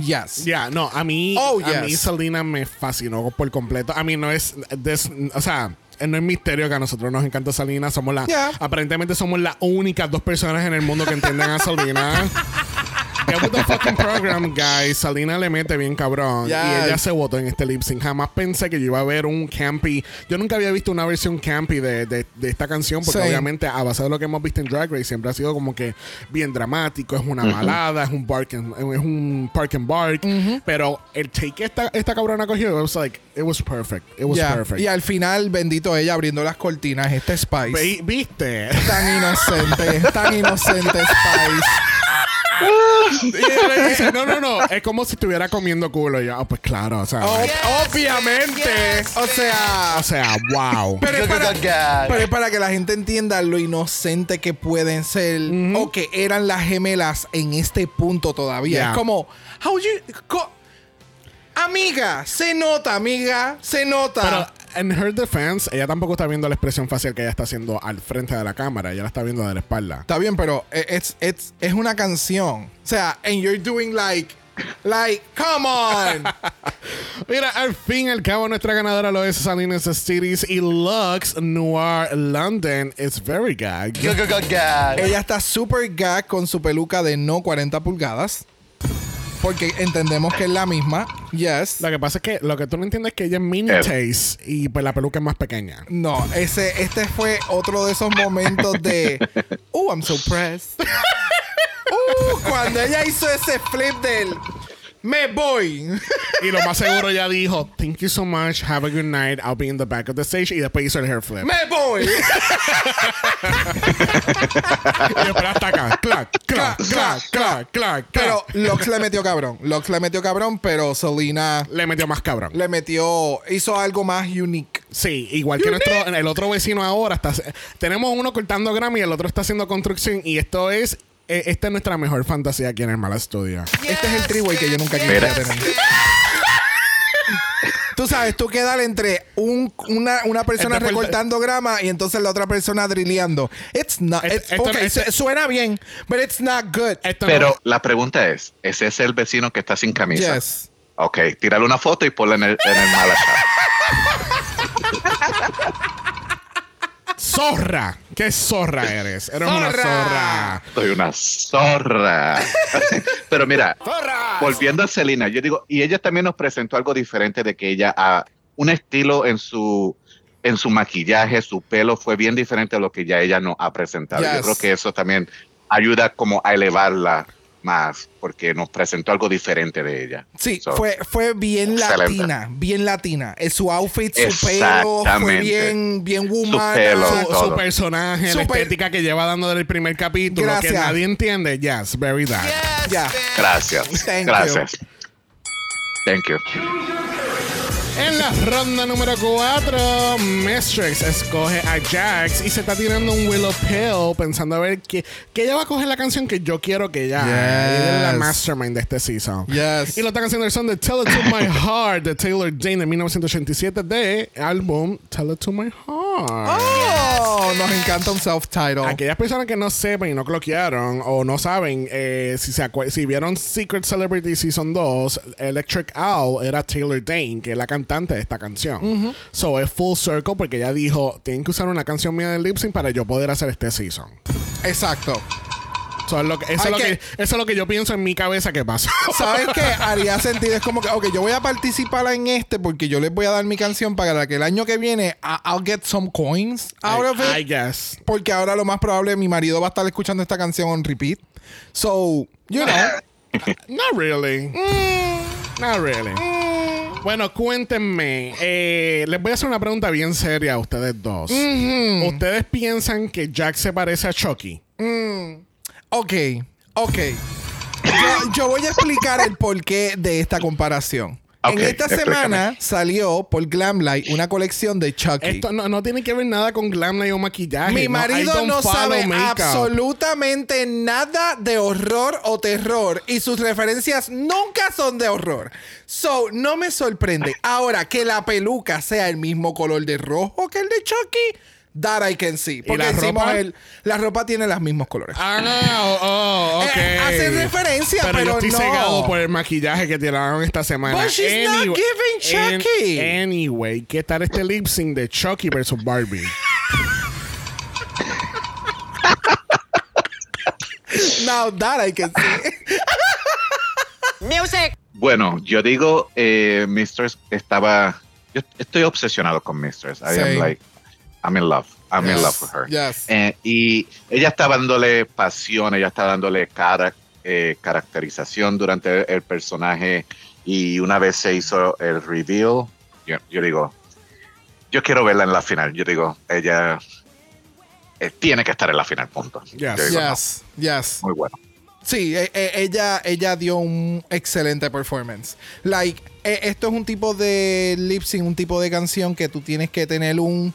Yes. 0.01 0.43
Ya, 0.43 0.71
no, 0.71 0.89
a 0.91 1.03
mí, 1.03 1.35
Oh, 1.37 1.59
a 1.63 1.81
mí. 1.81 1.95
Selena 1.95 2.43
me 2.43 2.65
fascinó 2.65 3.29
por 3.29 3.51
completo. 3.51 3.93
A 3.95 4.03
mí 4.03 4.17
no 4.17 4.31
es, 4.31 4.55
des- 4.75 5.11
o 5.35 5.39
sea, 5.41 5.75
no 6.07 6.17
es 6.17 6.23
misterio 6.23 6.67
que 6.69 6.75
a 6.75 6.79
nosotros 6.79 7.11
nos 7.11 7.23
encanta 7.23 7.51
Selena. 7.53 7.91
Somos 7.91 8.13
la, 8.15 8.25
Yeah. 8.25 8.51
aparentemente 8.59 9.15
somos 9.15 9.39
las 9.39 9.55
únicas 9.59 10.09
dos 10.09 10.21
personas 10.21 10.65
en 10.65 10.73
el 10.73 10.81
mundo 10.81 11.05
que 11.05 11.13
entienden 11.13 11.49
a 11.49 11.59
Selena. 11.59 12.13
Get 13.34 13.41
with 13.41 13.51
the 13.51 13.63
fucking 13.63 13.95
program, 13.95 14.53
guys. 14.53 14.97
Selena 14.97 15.38
le 15.38 15.49
mete 15.49 15.75
bien 15.77 15.95
cabrón. 15.95 16.47
Yes. 16.47 16.55
Y 16.55 16.86
ella 16.88 16.97
se 16.97 17.11
votó 17.11 17.38
en 17.39 17.47
este 17.47 17.65
lip 17.65 17.81
sync. 17.81 18.01
Jamás 18.03 18.29
pensé 18.36 18.69
que 18.69 18.79
yo 18.79 18.86
iba 18.88 18.99
a 18.99 19.03
ver 19.03 19.25
un 19.25 19.47
campy. 19.47 20.03
Yo 20.29 20.38
nunca 20.38 20.55
había 20.55 20.71
visto 20.71 20.91
una 20.91 21.05
versión 21.05 21.38
campy 21.39 21.79
de, 21.79 22.05
de- 22.05 22.25
de 22.36 22.49
esta 22.49 22.67
canción. 22.67 23.03
Porque 23.03 23.21
Sí. 23.21 23.27
obviamente, 23.27 23.67
a 23.67 23.81
base 23.84 24.03
de 24.03 24.09
lo 24.09 24.19
que 24.19 24.25
hemos 24.25 24.41
visto 24.41 24.61
en 24.61 24.67
Drag 24.67 24.91
Race, 24.91 25.03
siempre 25.05 25.31
ha 25.31 25.34
sido 25.34 25.53
como 25.53 25.73
que 25.73 25.95
bien 26.29 26.53
dramático. 26.53 27.15
Es 27.15 27.23
una 27.25 27.43
balada, 27.45 28.03
es 28.03 28.09
un 28.09 28.25
bark 28.27 28.53
and, 28.53 28.73
es 28.77 28.99
un 28.99 29.49
park 29.53 29.75
and 29.75 29.88
bark. 29.88 30.21
Pero 30.65 30.99
el 31.13 31.29
take 31.29 31.51
que 31.53 31.63
esta, 31.65 31.88
esta 31.93 32.13
cabrona 32.15 32.45
cogió, 32.47 32.69
it 32.69 32.81
was 32.81 32.95
like, 32.95 33.19
it 33.36 33.43
was 33.43 33.61
perfect. 33.61 34.05
It 34.19 34.25
was 34.25 34.38
Yeah. 34.38 34.53
perfect. 34.55 34.79
Y 34.81 34.88
al 34.88 35.01
final, 35.01 35.49
bendito 35.49 35.95
ella 35.95 36.13
abriendo 36.13 36.43
las 36.43 36.57
cortinas, 36.57 37.11
este 37.11 37.38
Spice. 37.38 38.01
¿Viste? 38.03 38.69
Tan 38.88 39.17
inocente, 39.17 39.99
tan 40.11 40.34
inocente 40.34 40.99
Spice. 40.99 41.61
Y 43.22 43.36
ella 43.36 43.88
dice, 43.89 44.11
no, 44.11 44.26
no, 44.26 44.39
no. 44.39 44.64
Es 44.66 44.82
como 44.82 45.05
si 45.05 45.14
estuviera 45.14 45.49
comiendo 45.49 45.91
culo. 45.91 46.22
Y 46.22 46.26
yo, 46.26 46.36
ah, 46.36 46.47
pues 46.47 46.61
claro, 46.61 47.01
o 47.01 47.05
sea. 47.05 47.22
Yes, 47.43 47.53
obviamente. 47.88 48.61
yes, 48.97 49.18
o 49.18 49.28
sea. 49.28 49.95
O 49.99 50.03
sea, 50.03 50.38
wow. 50.51 50.99
Pero 50.99 51.18
es, 51.20 51.28
para, 51.28 51.51
good, 51.51 51.61
good. 51.61 52.07
pero 52.07 52.20
es 52.20 52.30
para 52.30 52.51
que 52.51 52.59
la 52.59 52.70
gente 52.70 52.93
entienda 52.93 53.41
lo 53.41 53.57
inocente 53.59 54.39
que 54.39 54.53
pueden 54.53 55.03
ser 55.03 55.41
o 55.76 55.91
que 55.91 56.09
eran 56.14 56.47
las 56.47 56.61
gemelas 56.61 57.28
en 57.32 57.53
este 57.53 57.88
punto 57.88 58.34
todavía. 58.34 58.80
Yeah. 58.80 58.89
Es 58.91 58.97
como, 58.97 59.28
how 59.64 59.80
you, 59.80 59.89
amiga, 61.55 62.26
se 62.26 62.53
nota, 62.53 62.95
amiga, 62.95 63.57
se 63.61 63.86
nota. 63.86 64.51
En 64.76 64.91
her 64.91 65.13
defense, 65.13 65.69
ella 65.71 65.88
tampoco 65.88 66.13
está 66.13 66.28
viendo 66.28 66.49
la 66.49 66.55
expresión 66.55 66.88
facial 66.88 67.13
que 67.13 67.21
ella 67.21 67.30
está 67.30 67.43
haciendo 67.43 67.82
al 67.84 67.99
frente 67.99 68.36
de 68.36 68.43
la 68.43 68.53
cámara. 68.53 68.91
Ella 68.91 69.03
la 69.03 69.07
está 69.07 69.24
viendo 69.24 69.47
de 69.47 69.53
la 69.53 69.59
espalda. 69.59 70.01
Está 70.01 70.17
bien, 70.17 70.36
pero 70.36 70.65
e, 70.71 70.95
it's, 70.95 71.15
it's, 71.21 71.53
es 71.59 71.74
una 71.74 71.95
canción. 71.95 72.63
O 72.63 72.69
sea, 72.84 73.17
and 73.24 73.41
you're 73.41 73.59
doing 73.59 73.93
like, 73.93 74.34
like, 74.84 75.21
come 75.36 75.65
on. 75.67 76.24
Mira, 77.28 77.49
al 77.49 77.76
fin 77.76 78.07
y 78.07 78.09
al 78.09 78.21
cabo, 78.21 78.47
nuestra 78.47 78.74
ganadora 78.74 79.11
lo 79.11 79.24
es 79.24 79.36
Salinas 79.36 79.84
Cities 79.84 80.45
y 80.49 80.59
Lux 80.59 81.39
Noir 81.41 82.15
London. 82.15 82.93
It's 82.97 83.24
very 83.24 83.55
gag. 83.55 83.97
Ella 83.97 85.19
está 85.19 85.39
super 85.39 85.88
gag 85.93 86.26
con 86.28 86.47
su 86.47 86.61
peluca 86.61 87.03
de 87.03 87.17
no 87.17 87.41
40 87.41 87.80
pulgadas. 87.82 88.45
Porque 89.43 89.73
entendemos 89.77 90.33
que 90.33 90.45
es 90.45 90.49
la 90.49 90.65
misma. 90.65 91.05
Yes. 91.31 91.81
Lo 91.81 91.89
que 91.91 91.99
pasa 91.99 92.17
es 92.17 92.21
que 92.23 92.39
lo 92.41 92.55
que 92.57 92.65
tú 92.65 92.77
no 92.77 92.83
entiendes 92.85 93.11
es 93.11 93.13
que 93.15 93.25
ella 93.25 93.37
es 93.37 93.41
mini 93.43 93.69
Eh. 93.69 93.81
taste 93.83 94.41
y 94.49 94.69
pues 94.69 94.83
la 94.83 94.93
peluca 94.93 95.19
es 95.19 95.23
más 95.23 95.35
pequeña. 95.35 95.85
No, 95.89 96.25
ese, 96.33 96.81
este 96.81 97.05
fue 97.09 97.37
otro 97.49 97.85
de 97.85 97.91
esos 97.91 98.09
momentos 98.15 98.81
de. 98.81 99.19
Oh, 99.71 99.89
I'm 99.91 100.01
so 100.01 100.15
pressed. 100.27 100.79
Uh, 101.93 102.39
cuando 102.49 102.81
ella 102.81 103.05
hizo 103.05 103.29
ese 103.29 103.59
flip 103.71 103.93
del. 104.01 104.29
Me 105.04 105.28
voy. 105.28 105.89
Y 106.41 106.51
lo 106.51 106.62
más 106.64 106.78
seguro 106.78 107.12
ya 107.12 107.28
dijo, 107.28 107.70
thank 107.78 107.97
you 107.97 108.08
so 108.08 108.24
much, 108.24 108.64
have 108.64 108.88
a 108.88 108.89
good 108.89 109.04
night, 109.04 109.38
I'll 109.43 109.56
be 109.56 109.68
in 109.68 109.78
the 109.78 109.86
back 109.86 110.08
of 110.08 110.16
the 110.16 110.22
stage. 110.24 110.51
Y 110.51 110.60
después 110.62 110.86
hizo 110.86 110.99
el 110.99 111.06
hair 111.06 111.22
flip. 111.22 111.43
Me 111.43 111.66
voy. 111.70 112.08
Y 115.10 115.26
después 115.26 115.45
hasta 115.45 115.68
acá. 115.68 115.99
Clac, 116.01 116.30
clac, 116.45 116.78
clac, 116.78 117.30
clac, 117.30 117.72
clac. 117.72 118.06
Pero 118.12 118.45
Pero 118.54 118.68
Lux 118.70 118.88
le 118.88 118.99
metió 118.99 119.22
cabrón. 119.24 119.58
Lux 119.62 119.89
le 119.89 119.99
metió 119.99 120.22
cabrón, 120.22 120.60
pero 120.60 120.95
Selena 120.95 121.68
le 121.72 121.86
metió 121.88 122.08
más 122.08 122.22
cabrón. 122.22 122.51
le 122.54 122.68
metió. 122.68 123.39
Hizo 123.49 123.78
algo 123.80 124.04
más 124.04 124.28
unique. 124.28 124.82
Sí, 124.89 125.28
igual 125.32 125.62
que 125.62 125.70
nuestro 125.70 125.93
el 126.06 126.28
otro 126.28 126.49
vecino 126.49 126.84
ahora 126.84 127.16
está 127.16 127.34
tenemos 127.78 128.12
uno 128.16 128.32
cortando 128.32 128.74
grama 128.74 128.99
y 128.99 129.01
el 129.01 129.12
otro 129.12 129.28
está 129.28 129.41
haciendo 129.41 129.68
construcción 129.68 130.22
y 130.24 130.38
esto 130.38 130.72
es 130.72 130.97
eh, 131.28 131.43
esta 131.47 131.67
es 131.67 131.71
nuestra 131.71 131.97
mejor 131.97 132.24
fantasía 132.26 132.69
aquí 132.69 132.84
en 132.84 132.89
el 132.91 132.97
Mala 132.97 133.15
Estudio. 133.15 133.63
Este 133.88 134.07
es 134.07 134.13
el 134.13 134.24
triway 134.28 134.57
que 134.57 134.69
yo 134.69 134.78
nunca 134.78 134.97
quisiera 134.99 135.30
Mira. 135.30 135.43
tener. 135.43 135.57
Tú 137.95 138.07
sabes, 138.07 138.36
tú 138.36 138.47
quedar 138.47 138.80
entre 138.82 139.24
un, 139.36 139.71
una, 139.88 140.21
una 140.26 140.43
persona 140.43 140.78
Este 140.78 140.88
recortando 140.89 141.39
grama 141.39 141.80
y 141.82 141.89
entonces 141.89 142.19
la 142.21 142.32
otra 142.32 142.47
persona 142.47 142.88
drilleando. 142.88 143.51
It's 143.71 144.01
not. 144.01 144.24
Este- 144.26 144.36
it's- 144.38 144.51
esto- 144.51 144.63
ok, 144.63 144.76
este- 144.82 145.05
su- 145.05 145.11
suena 145.24 145.45
bien, 145.45 145.80
but 146.07 146.19
it's 146.19 146.41
not 146.41 146.76
good. 146.76 146.97
Esto 147.03 147.28
Pero 147.28 147.49
no- 147.49 147.55
la 147.63 147.82
pregunta 147.84 148.28
es, 148.30 148.53
¿ese 148.63 148.88
es 148.88 148.99
el 148.99 149.13
vecino 149.13 149.53
que 149.53 149.59
está 149.59 149.78
sin 149.78 149.93
camisa? 149.93 150.34
Yes. 150.34 150.71
Ok, 150.95 151.19
tírale 151.39 151.63
una 151.65 151.78
foto 151.78 152.05
y 152.05 152.09
ponla 152.09 152.34
en 152.36 152.43
el, 152.43 152.57
en 152.65 152.76
el 152.78 152.89
mala 152.89 153.13
zorra. 157.34 157.97
¿Qué 158.15 158.31
zorra 158.31 158.91
eres? 158.91 159.29
Eres 159.29 159.47
una 159.47 159.71
¡Zorra! 159.71 159.84
zorra. 159.84 160.63
Soy 160.75 160.89
una 160.91 161.11
zorra. 161.11 162.39
Pero 163.29 163.47
mira, 163.47 163.75
volviendo 164.39 164.84
a 164.84 164.88
Selena, 164.88 165.27
yo 165.27 165.41
digo, 165.41 165.65
y 165.67 165.81
ella 165.81 165.99
también 165.99 166.25
nos 166.25 166.36
presentó 166.36 166.77
algo 166.77 166.93
diferente 166.93 167.43
de 167.43 167.55
que 167.55 167.69
ella, 167.69 167.93
a 167.97 168.25
un 168.55 168.69
estilo 168.69 169.25
en 169.25 169.38
su 169.38 169.95
en 170.43 170.57
su 170.57 170.69
maquillaje, 170.69 171.41
su 171.41 171.61
pelo 171.61 171.95
fue 171.95 172.17
bien 172.17 172.36
diferente 172.36 172.75
a 172.75 172.79
lo 172.79 172.91
que 172.91 173.05
ya 173.05 173.21
ella 173.21 173.39
nos 173.39 173.55
ha 173.59 173.71
presentado. 173.71 174.23
Yes. 174.23 174.34
Yo 174.36 174.41
creo 174.41 174.55
que 174.57 174.71
eso 174.73 174.93
también 174.93 175.29
ayuda 175.69 176.09
como 176.09 176.41
a 176.43 176.53
elevarla 176.53 177.25
más, 177.64 178.09
porque 178.20 178.53
nos 178.53 178.70
presentó 178.70 179.11
algo 179.11 179.28
diferente 179.30 179.82
de 179.84 180.03
ella. 180.05 180.26
Sí, 180.38 180.59
So, 180.61 180.74
fue, 180.76 180.97
fue 181.09 181.34
bien 181.34 181.74
excelente. 181.74 181.97
latina, 182.18 182.47
bien 182.51 182.86
latina. 182.86 183.36
Eh, 183.38 183.49
Su 183.49 183.72
outfit, 183.72 184.14
su 184.16 184.45
pelo 184.47 185.03
fue 185.20 185.39
bien, 185.39 186.03
bien 186.03 186.28
woman. 186.30 186.76
pelo, 186.76 187.07
Su, 187.07 187.16
su 187.20 187.26
todo. 187.32 187.55
personaje, 187.55 188.34
la 188.36 188.41
estética 188.43 188.89
que 188.91 189.01
lleva 189.01 189.26
dando 189.26 189.47
desde 189.47 189.61
el 189.61 189.68
primer 189.68 189.95
capítulo, 189.97 190.47
Gracias. 190.47 190.72
que 190.74 190.78
nadie 190.80 191.05
entiende. 191.05 191.59
Yes, 191.59 191.97
very 191.97 192.26
that. 192.26 192.43
Gracias. 193.38 193.88
Thank 194.05 194.28
gracias. 194.28 194.78
Thank 196.05 196.28
you. 196.30 196.38
En 197.95 198.17
la 198.17 198.31
ronda 198.31 198.87
número 198.87 199.13
4, 199.19 200.17
Mistress 200.17 201.03
escoge 201.03 201.59
a 201.59 201.79
Jax 201.79 202.43
y 202.43 202.49
se 202.49 202.61
está 202.61 202.75
tirando 202.75 203.13
un 203.13 203.27
Willow 203.27 203.53
Pill 203.67 204.15
pensando 204.17 204.55
a 204.55 204.59
ver 204.59 204.81
que, 204.81 205.05
que 205.31 205.43
ella 205.43 205.55
va 205.55 205.61
a 205.61 205.65
coger 205.67 205.87
la 205.87 205.95
canción 205.95 206.27
que 206.27 206.39
yo 206.39 206.59
quiero 206.59 206.91
que 206.91 207.05
ella. 207.05 207.21
Yes. 207.21 207.29
Ella 207.29 207.95
es 207.97 208.01
la 208.01 208.13
mastermind 208.17 208.73
de 208.73 208.81
este 208.81 208.99
season. 208.99 209.45
Yes. 209.45 209.95
Y 209.95 210.01
lo 210.01 210.07
está 210.07 210.25
haciendo 210.25 210.43
el 210.45 210.51
son 210.51 210.65
de 210.65 210.75
Tell 210.75 211.01
It 211.01 211.13
To 211.13 211.35
My 211.35 211.45
Heart 211.45 212.03
de 212.03 212.15
Taylor 212.15 212.51
Dane 212.51 212.77
de 212.77 212.85
1987 212.87 213.83
de 213.83 214.29
álbum 214.37 214.97
Tell 215.09 215.29
It 215.31 215.39
To 215.39 215.51
My 215.51 215.65
Heart. 215.65 215.83
Oh, 215.85 217.51
nos 217.55 217.71
encanta 217.71 218.11
un 218.11 218.19
self-title. 218.19 218.87
Aquellas 218.87 219.17
personas 219.17 219.45
que 219.45 219.55
no 219.55 219.69
sepan 219.69 220.09
y 220.09 220.13
no 220.15 220.25
cloquearon 220.25 221.01
o 221.05 221.23
no 221.23 221.37
saben 221.37 221.87
eh, 221.91 222.37
si, 222.39 222.51
se 222.51 222.69
si 222.89 223.05
vieron 223.05 223.37
Secret 223.37 223.85
Celebrity 223.85 224.35
Season 224.35 224.73
2, 224.73 225.21
Electric 225.37 225.93
Owl 225.95 226.43
era 226.43 226.63
Taylor 226.63 227.03
Dane, 227.03 227.39
que 227.41 227.51
es 227.51 227.57
la 227.57 227.67
cantante 227.67 227.82
de 227.88 228.19
esta 228.19 228.39
canción. 228.39 229.15
So 229.31 229.59
es 229.59 229.71
full 229.71 229.95
circle 229.97 230.36
porque 230.36 230.57
ella 230.57 230.73
dijo: 230.73 231.19
Tienen 231.23 231.43
que 231.43 231.51
usar 231.51 231.67
una 231.67 231.84
canción 231.84 232.15
mía 232.15 232.29
de 232.29 232.39
lip 232.39 232.57
sync 232.57 232.73
para 232.73 232.89
yo 232.91 233.05
poder 233.05 233.29
hacer 233.29 233.49
este 233.49 233.69
season. 233.71 234.09
Exacto. 234.63 235.13
So, 236.09 236.19
es 236.19 236.25
lo 236.25 236.38
que- 236.38 236.53
eso, 236.53 236.65
es 236.65 236.69
lo 236.71 236.77
que- 236.77 236.93
eso 236.93 236.99
es 237.17 237.31
lo 237.38 237.45
que 237.45 237.55
yo 237.55 237.65
pienso 237.65 237.93
en 237.93 238.03
mi 238.03 238.13
cabeza 238.13 238.51
que 238.51 238.65
pasó. 238.65 238.89
¿Sabes 239.17 239.47
qué? 239.53 239.61
Haría 239.61 240.19
sentido. 240.19 240.53
Es 240.55 240.61
como 240.61 240.81
que, 240.81 240.89
ok, 240.89 241.07
yo 241.13 241.21
voy 241.21 241.31
a 241.31 241.39
participar 241.39 242.05
en 242.13 242.27
este 242.27 242.59
porque 242.59 242.89
yo 242.89 242.99
les 242.99 243.11
voy 243.11 243.25
a 243.25 243.31
dar 243.31 243.45
mi 243.45 243.55
canción 243.55 243.95
para 243.95 244.27
que 244.27 244.36
el 244.36 244.43
año 244.43 244.65
que 244.65 244.77
viene 244.77 245.15
I- 245.23 245.49
I'll 245.49 245.63
get 245.65 245.84
some 245.84 246.11
coins 246.13 246.75
out 246.84 247.05
of 247.05 247.17
I, 247.19 247.39
I 247.39 247.41
it. 247.43 247.47
guess. 247.47 247.97
Porque 248.05 248.34
ahora 248.34 248.55
lo 248.55 248.65
más 248.65 248.79
probable 248.79 249.15
mi 249.15 249.29
marido 249.29 249.61
va 249.61 249.67
a 249.67 249.69
estar 249.69 249.86
escuchando 249.86 250.21
esta 250.21 250.38
canción 250.38 250.69
on 250.69 250.84
repeat. 250.84 251.19
So, 251.71 252.27
you 252.49 252.63
know. 252.65 252.75
Not 253.67 253.93
really. 253.97 254.49
Mm. 254.49 255.59
Not 255.59 255.79
really. 255.79 256.13
Bueno, 257.03 257.34
cuéntenme. 257.34 258.34
eh, 258.39 259.05
les 259.07 259.21
voy 259.21 259.31
a 259.31 259.34
hacer 259.36 259.47
una 259.47 259.59
pregunta 259.59 259.89
bien 259.89 260.13
seria 260.13 260.53
a 260.53 260.57
ustedes 260.57 261.01
dos. 261.01 261.31
¿Ustedes 262.07 262.45
piensan 262.45 263.09
que 263.09 263.29
Jack 263.29 263.55
se 263.55 263.73
parece 263.73 264.07
a 264.07 264.13
Chucky? 264.13 264.61
Ok, 265.89 266.13
ok. 266.73 266.97
Yo, 267.84 268.31
yo 268.34 268.47
voy 268.47 268.65
a 268.65 268.69
explicar 268.69 269.19
el 269.21 269.36
porqué 269.36 269.93
de 269.97 270.21
esta 270.21 270.39
comparación. 270.39 271.19
En 271.51 271.59
esta 271.59 271.85
explícame. 271.85 272.15
semana 272.15 272.55
salió 272.59 273.27
por 273.29 273.45
Glamlight 273.45 274.09
una 274.09 274.29
colección 274.29 274.79
de 274.79 274.95
Chucky. 274.95 275.27
Esto 275.27 275.51
no, 275.51 275.67
no 275.67 275.83
tiene 275.83 276.03
que 276.03 276.13
ver 276.13 276.25
nada 276.25 276.53
con 276.53 276.69
glam 276.69 276.99
light 276.99 277.11
o 277.13 277.17
maquillaje. 277.17 277.73
Mi 277.73 277.83
No, 277.85 277.89
marido 277.91 278.45
no 278.45 278.61
follow 278.61 278.73
sabe 278.73 279.05
absolutamente 279.13 280.65
nada 280.65 281.35
de 281.39 281.57
horror 281.57 282.19
o 282.23 282.39
terror 282.39 283.03
y 283.07 283.19
sus 283.19 283.39
referencias 283.39 284.09
nunca 284.09 284.71
son 284.75 284.97
de 284.97 285.09
horror. 285.09 285.51
So, 285.85 286.27
no 286.31 286.57
me 286.57 286.71
sorprende. 286.71 287.35
Ahora, 287.41 287.85
que 287.85 288.05
la 288.05 288.23
peluca 288.25 288.81
sea 288.81 289.09
el 289.09 289.17
mismo 289.17 289.53
color 289.53 289.85
de 289.85 289.97
rojo 289.97 290.47
que 290.47 290.59
el 290.59 290.69
de 290.69 290.83
Chucky, 290.83 291.39
that 291.80 292.03
I 292.03 292.15
can 292.15 292.38
see. 292.38 292.61
Porque 292.61 292.84
la 292.84 292.91
decimos 292.93 293.24
ropa? 293.24 293.39
el- 293.39 293.55
la 293.84 293.97
ropa 293.97 294.26
tiene 294.26 294.45
los 294.47 294.61
mismos 294.61 294.88
colores. 294.88 295.15
Ah, 295.19 295.41
oh, 295.82 295.99
oh, 296.01 296.63
ok. 296.65 296.78
Eh, 296.78 296.99
hace 296.99 297.30
referencia, 297.32 298.03
pero 298.11 298.24
yo 298.24 298.32
estoy 298.34 298.51
no. 298.51 298.57
cegado 298.57 299.05
por 299.07 299.17
el 299.19 299.30
maquillaje 299.30 299.88
que 299.88 299.97
tiraron 299.97 300.43
esta 300.43 300.63
semana. 300.63 300.95
But 300.97 301.09
she's 301.09 301.49
not 301.49 301.76
giving 301.76 302.19
Chucky. 302.19 302.99
an- 302.99 303.05
anyway, 303.32 303.82
¿qué 303.82 304.03
tal 304.03 304.21
este 304.24 304.43
lip 304.43 304.67
sync 304.67 304.95
de 304.95 305.07
Chucky 305.09 305.49
versus 305.49 305.84
Barbie? 305.84 306.28
Now 311.26 311.49
that 311.49 311.80
I 311.80 311.91
can 311.91 312.11
see. 312.13 312.51
Music. 314.21 314.76
Bueno, 314.93 315.39
yo 315.43 315.61
digo, 315.63 316.11
eh, 316.15 316.65
Mistress 316.69 317.17
estaba. 317.32 317.99
Yo 318.34 318.41
estoy 318.57 318.84
obsesionado 318.84 319.41
con 319.41 319.59
Mistress. 319.59 320.01
I 320.01 320.15
Same. 320.15 320.34
am 320.34 320.39
like, 320.39 320.61
I'm 321.24 321.38
in 321.38 321.47
love. 321.47 321.67
I'm 321.91 322.05
in 322.05 322.15
Yes, 322.15 322.21
love 322.21 322.41
with 322.41 322.51
her. 322.53 322.67
yes. 322.69 323.05
Eh, 323.07 323.36
y 323.43 323.88
ella 324.09 324.30
está 324.30 324.47
dándole 324.47 325.05
pasión, 325.05 325.74
ella 325.76 325.88
está 325.88 326.05
dándole 326.05 326.47
cara, 326.47 326.93
eh, 327.24 327.55
caracterización 327.61 328.57
durante 328.57 329.11
el 329.13 329.21
personaje. 329.21 330.05
Y 330.45 330.80
una 330.80 330.99
vez 330.99 331.15
se 331.15 331.34
hizo 331.34 331.78
el 331.80 332.01
reveal, 332.01 332.65
yo, 333.07 333.17
yo 333.30 333.41
digo, 333.41 333.74
yo 334.71 334.82
quiero 334.84 335.03
verla 335.05 335.24
en 335.24 335.32
la 335.32 335.41
final. 335.41 335.71
Yo 335.74 335.84
digo, 335.86 336.17
ella 336.28 336.80
eh, 337.99 338.09
tiene 338.19 338.43
que 338.43 338.51
estar 338.51 338.69
en 338.69 338.76
la 338.78 338.84
final, 338.84 339.07
punto. 339.07 339.41
Yes. 339.45 339.89
Digo, 339.89 340.01
no, 340.01 340.09
Yes, 340.09 340.41
yes. 340.57 340.99
muy 341.03 341.13
bueno. 341.13 341.36
Sí, 341.86 342.15
e- 342.15 342.32
e- 342.34 342.51
ella, 342.63 343.01
ella 343.03 343.36
dio 343.36 343.57
un 343.57 344.03
excelente 344.09 344.69
performance. 344.71 345.36
Like, 345.63 346.01
e- 346.24 346.39
esto 346.43 346.67
es 346.67 346.74
un 346.74 346.86
tipo 346.86 347.13
de 347.13 347.76
lip 347.78 348.03
sync, 348.03 348.26
un 348.26 348.36
tipo 348.36 348.59
de 348.61 348.71
canción 348.71 349.13
que 349.15 349.28
tú 349.30 349.41
tienes 349.41 349.69
que 349.69 349.86
tener 349.86 350.17
un, 350.19 350.53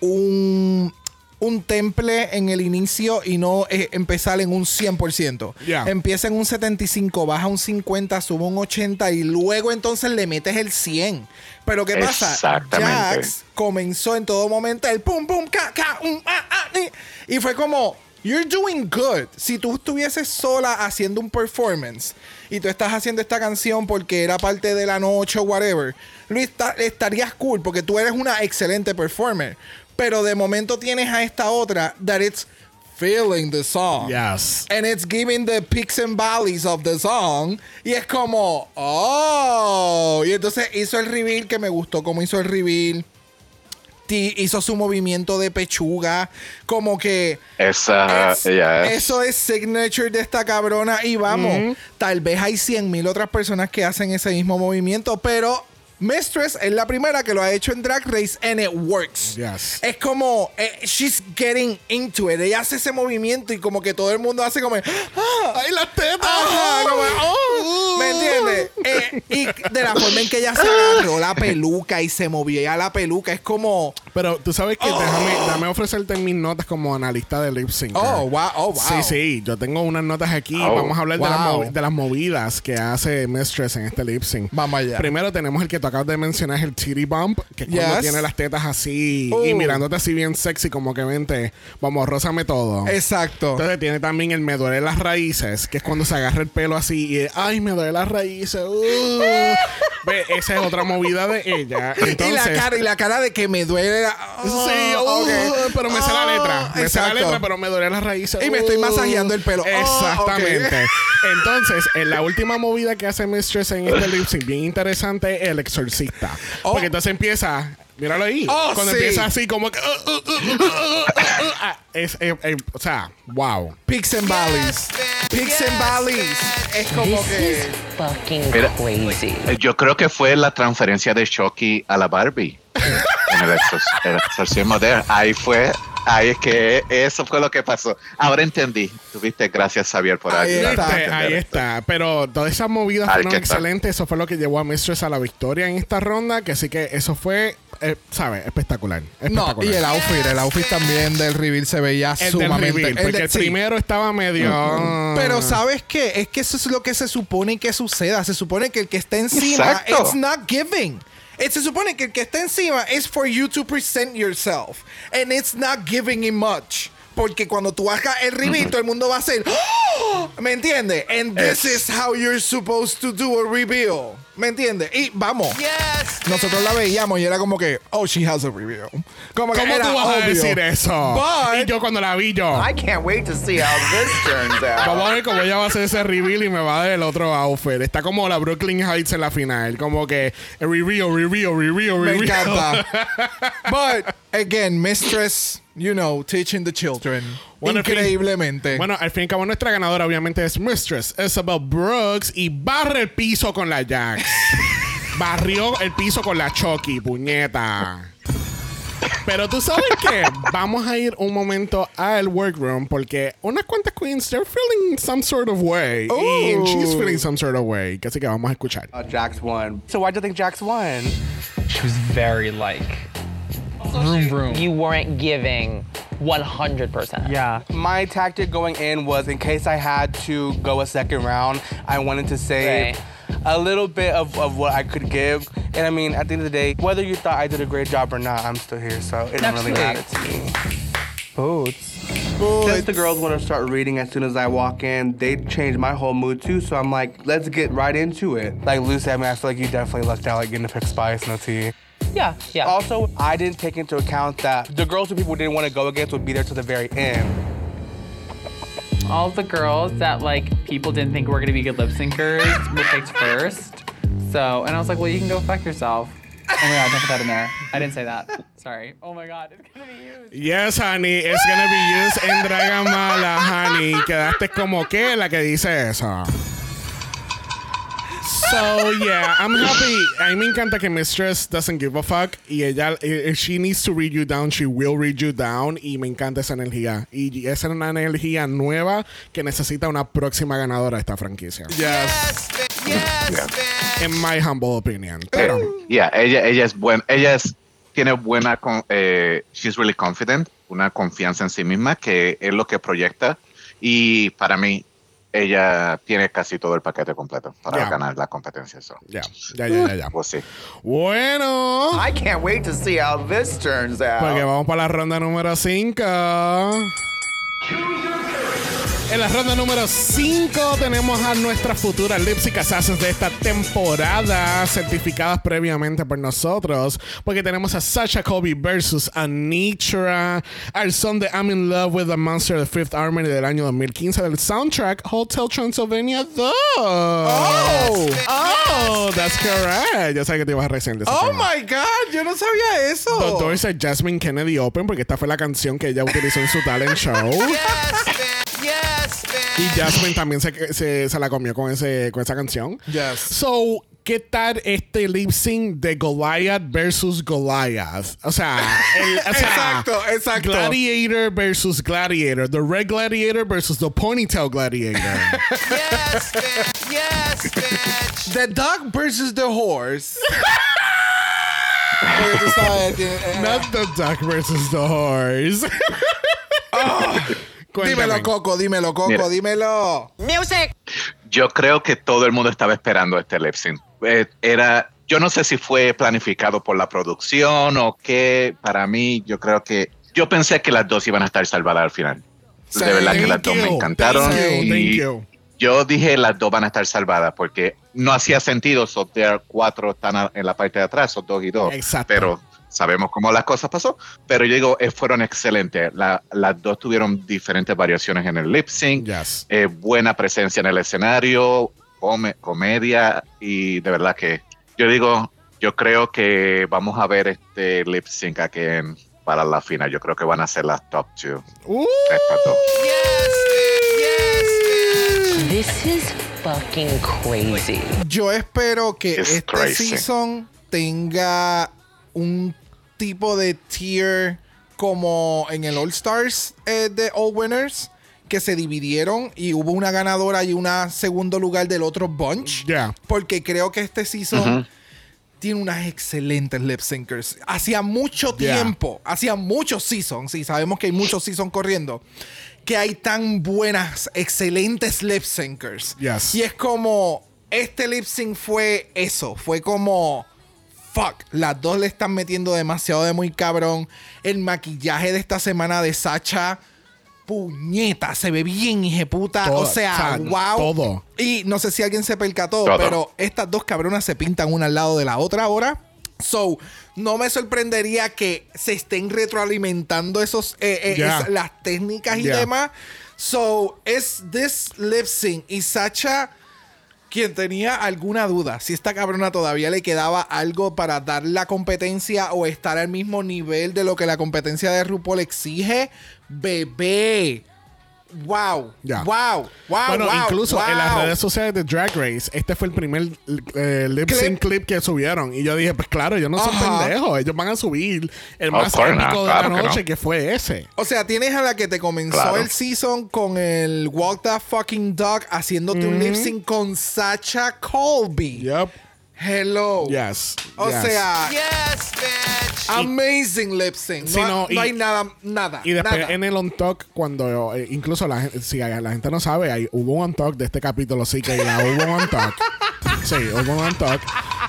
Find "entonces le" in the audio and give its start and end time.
9.72-10.26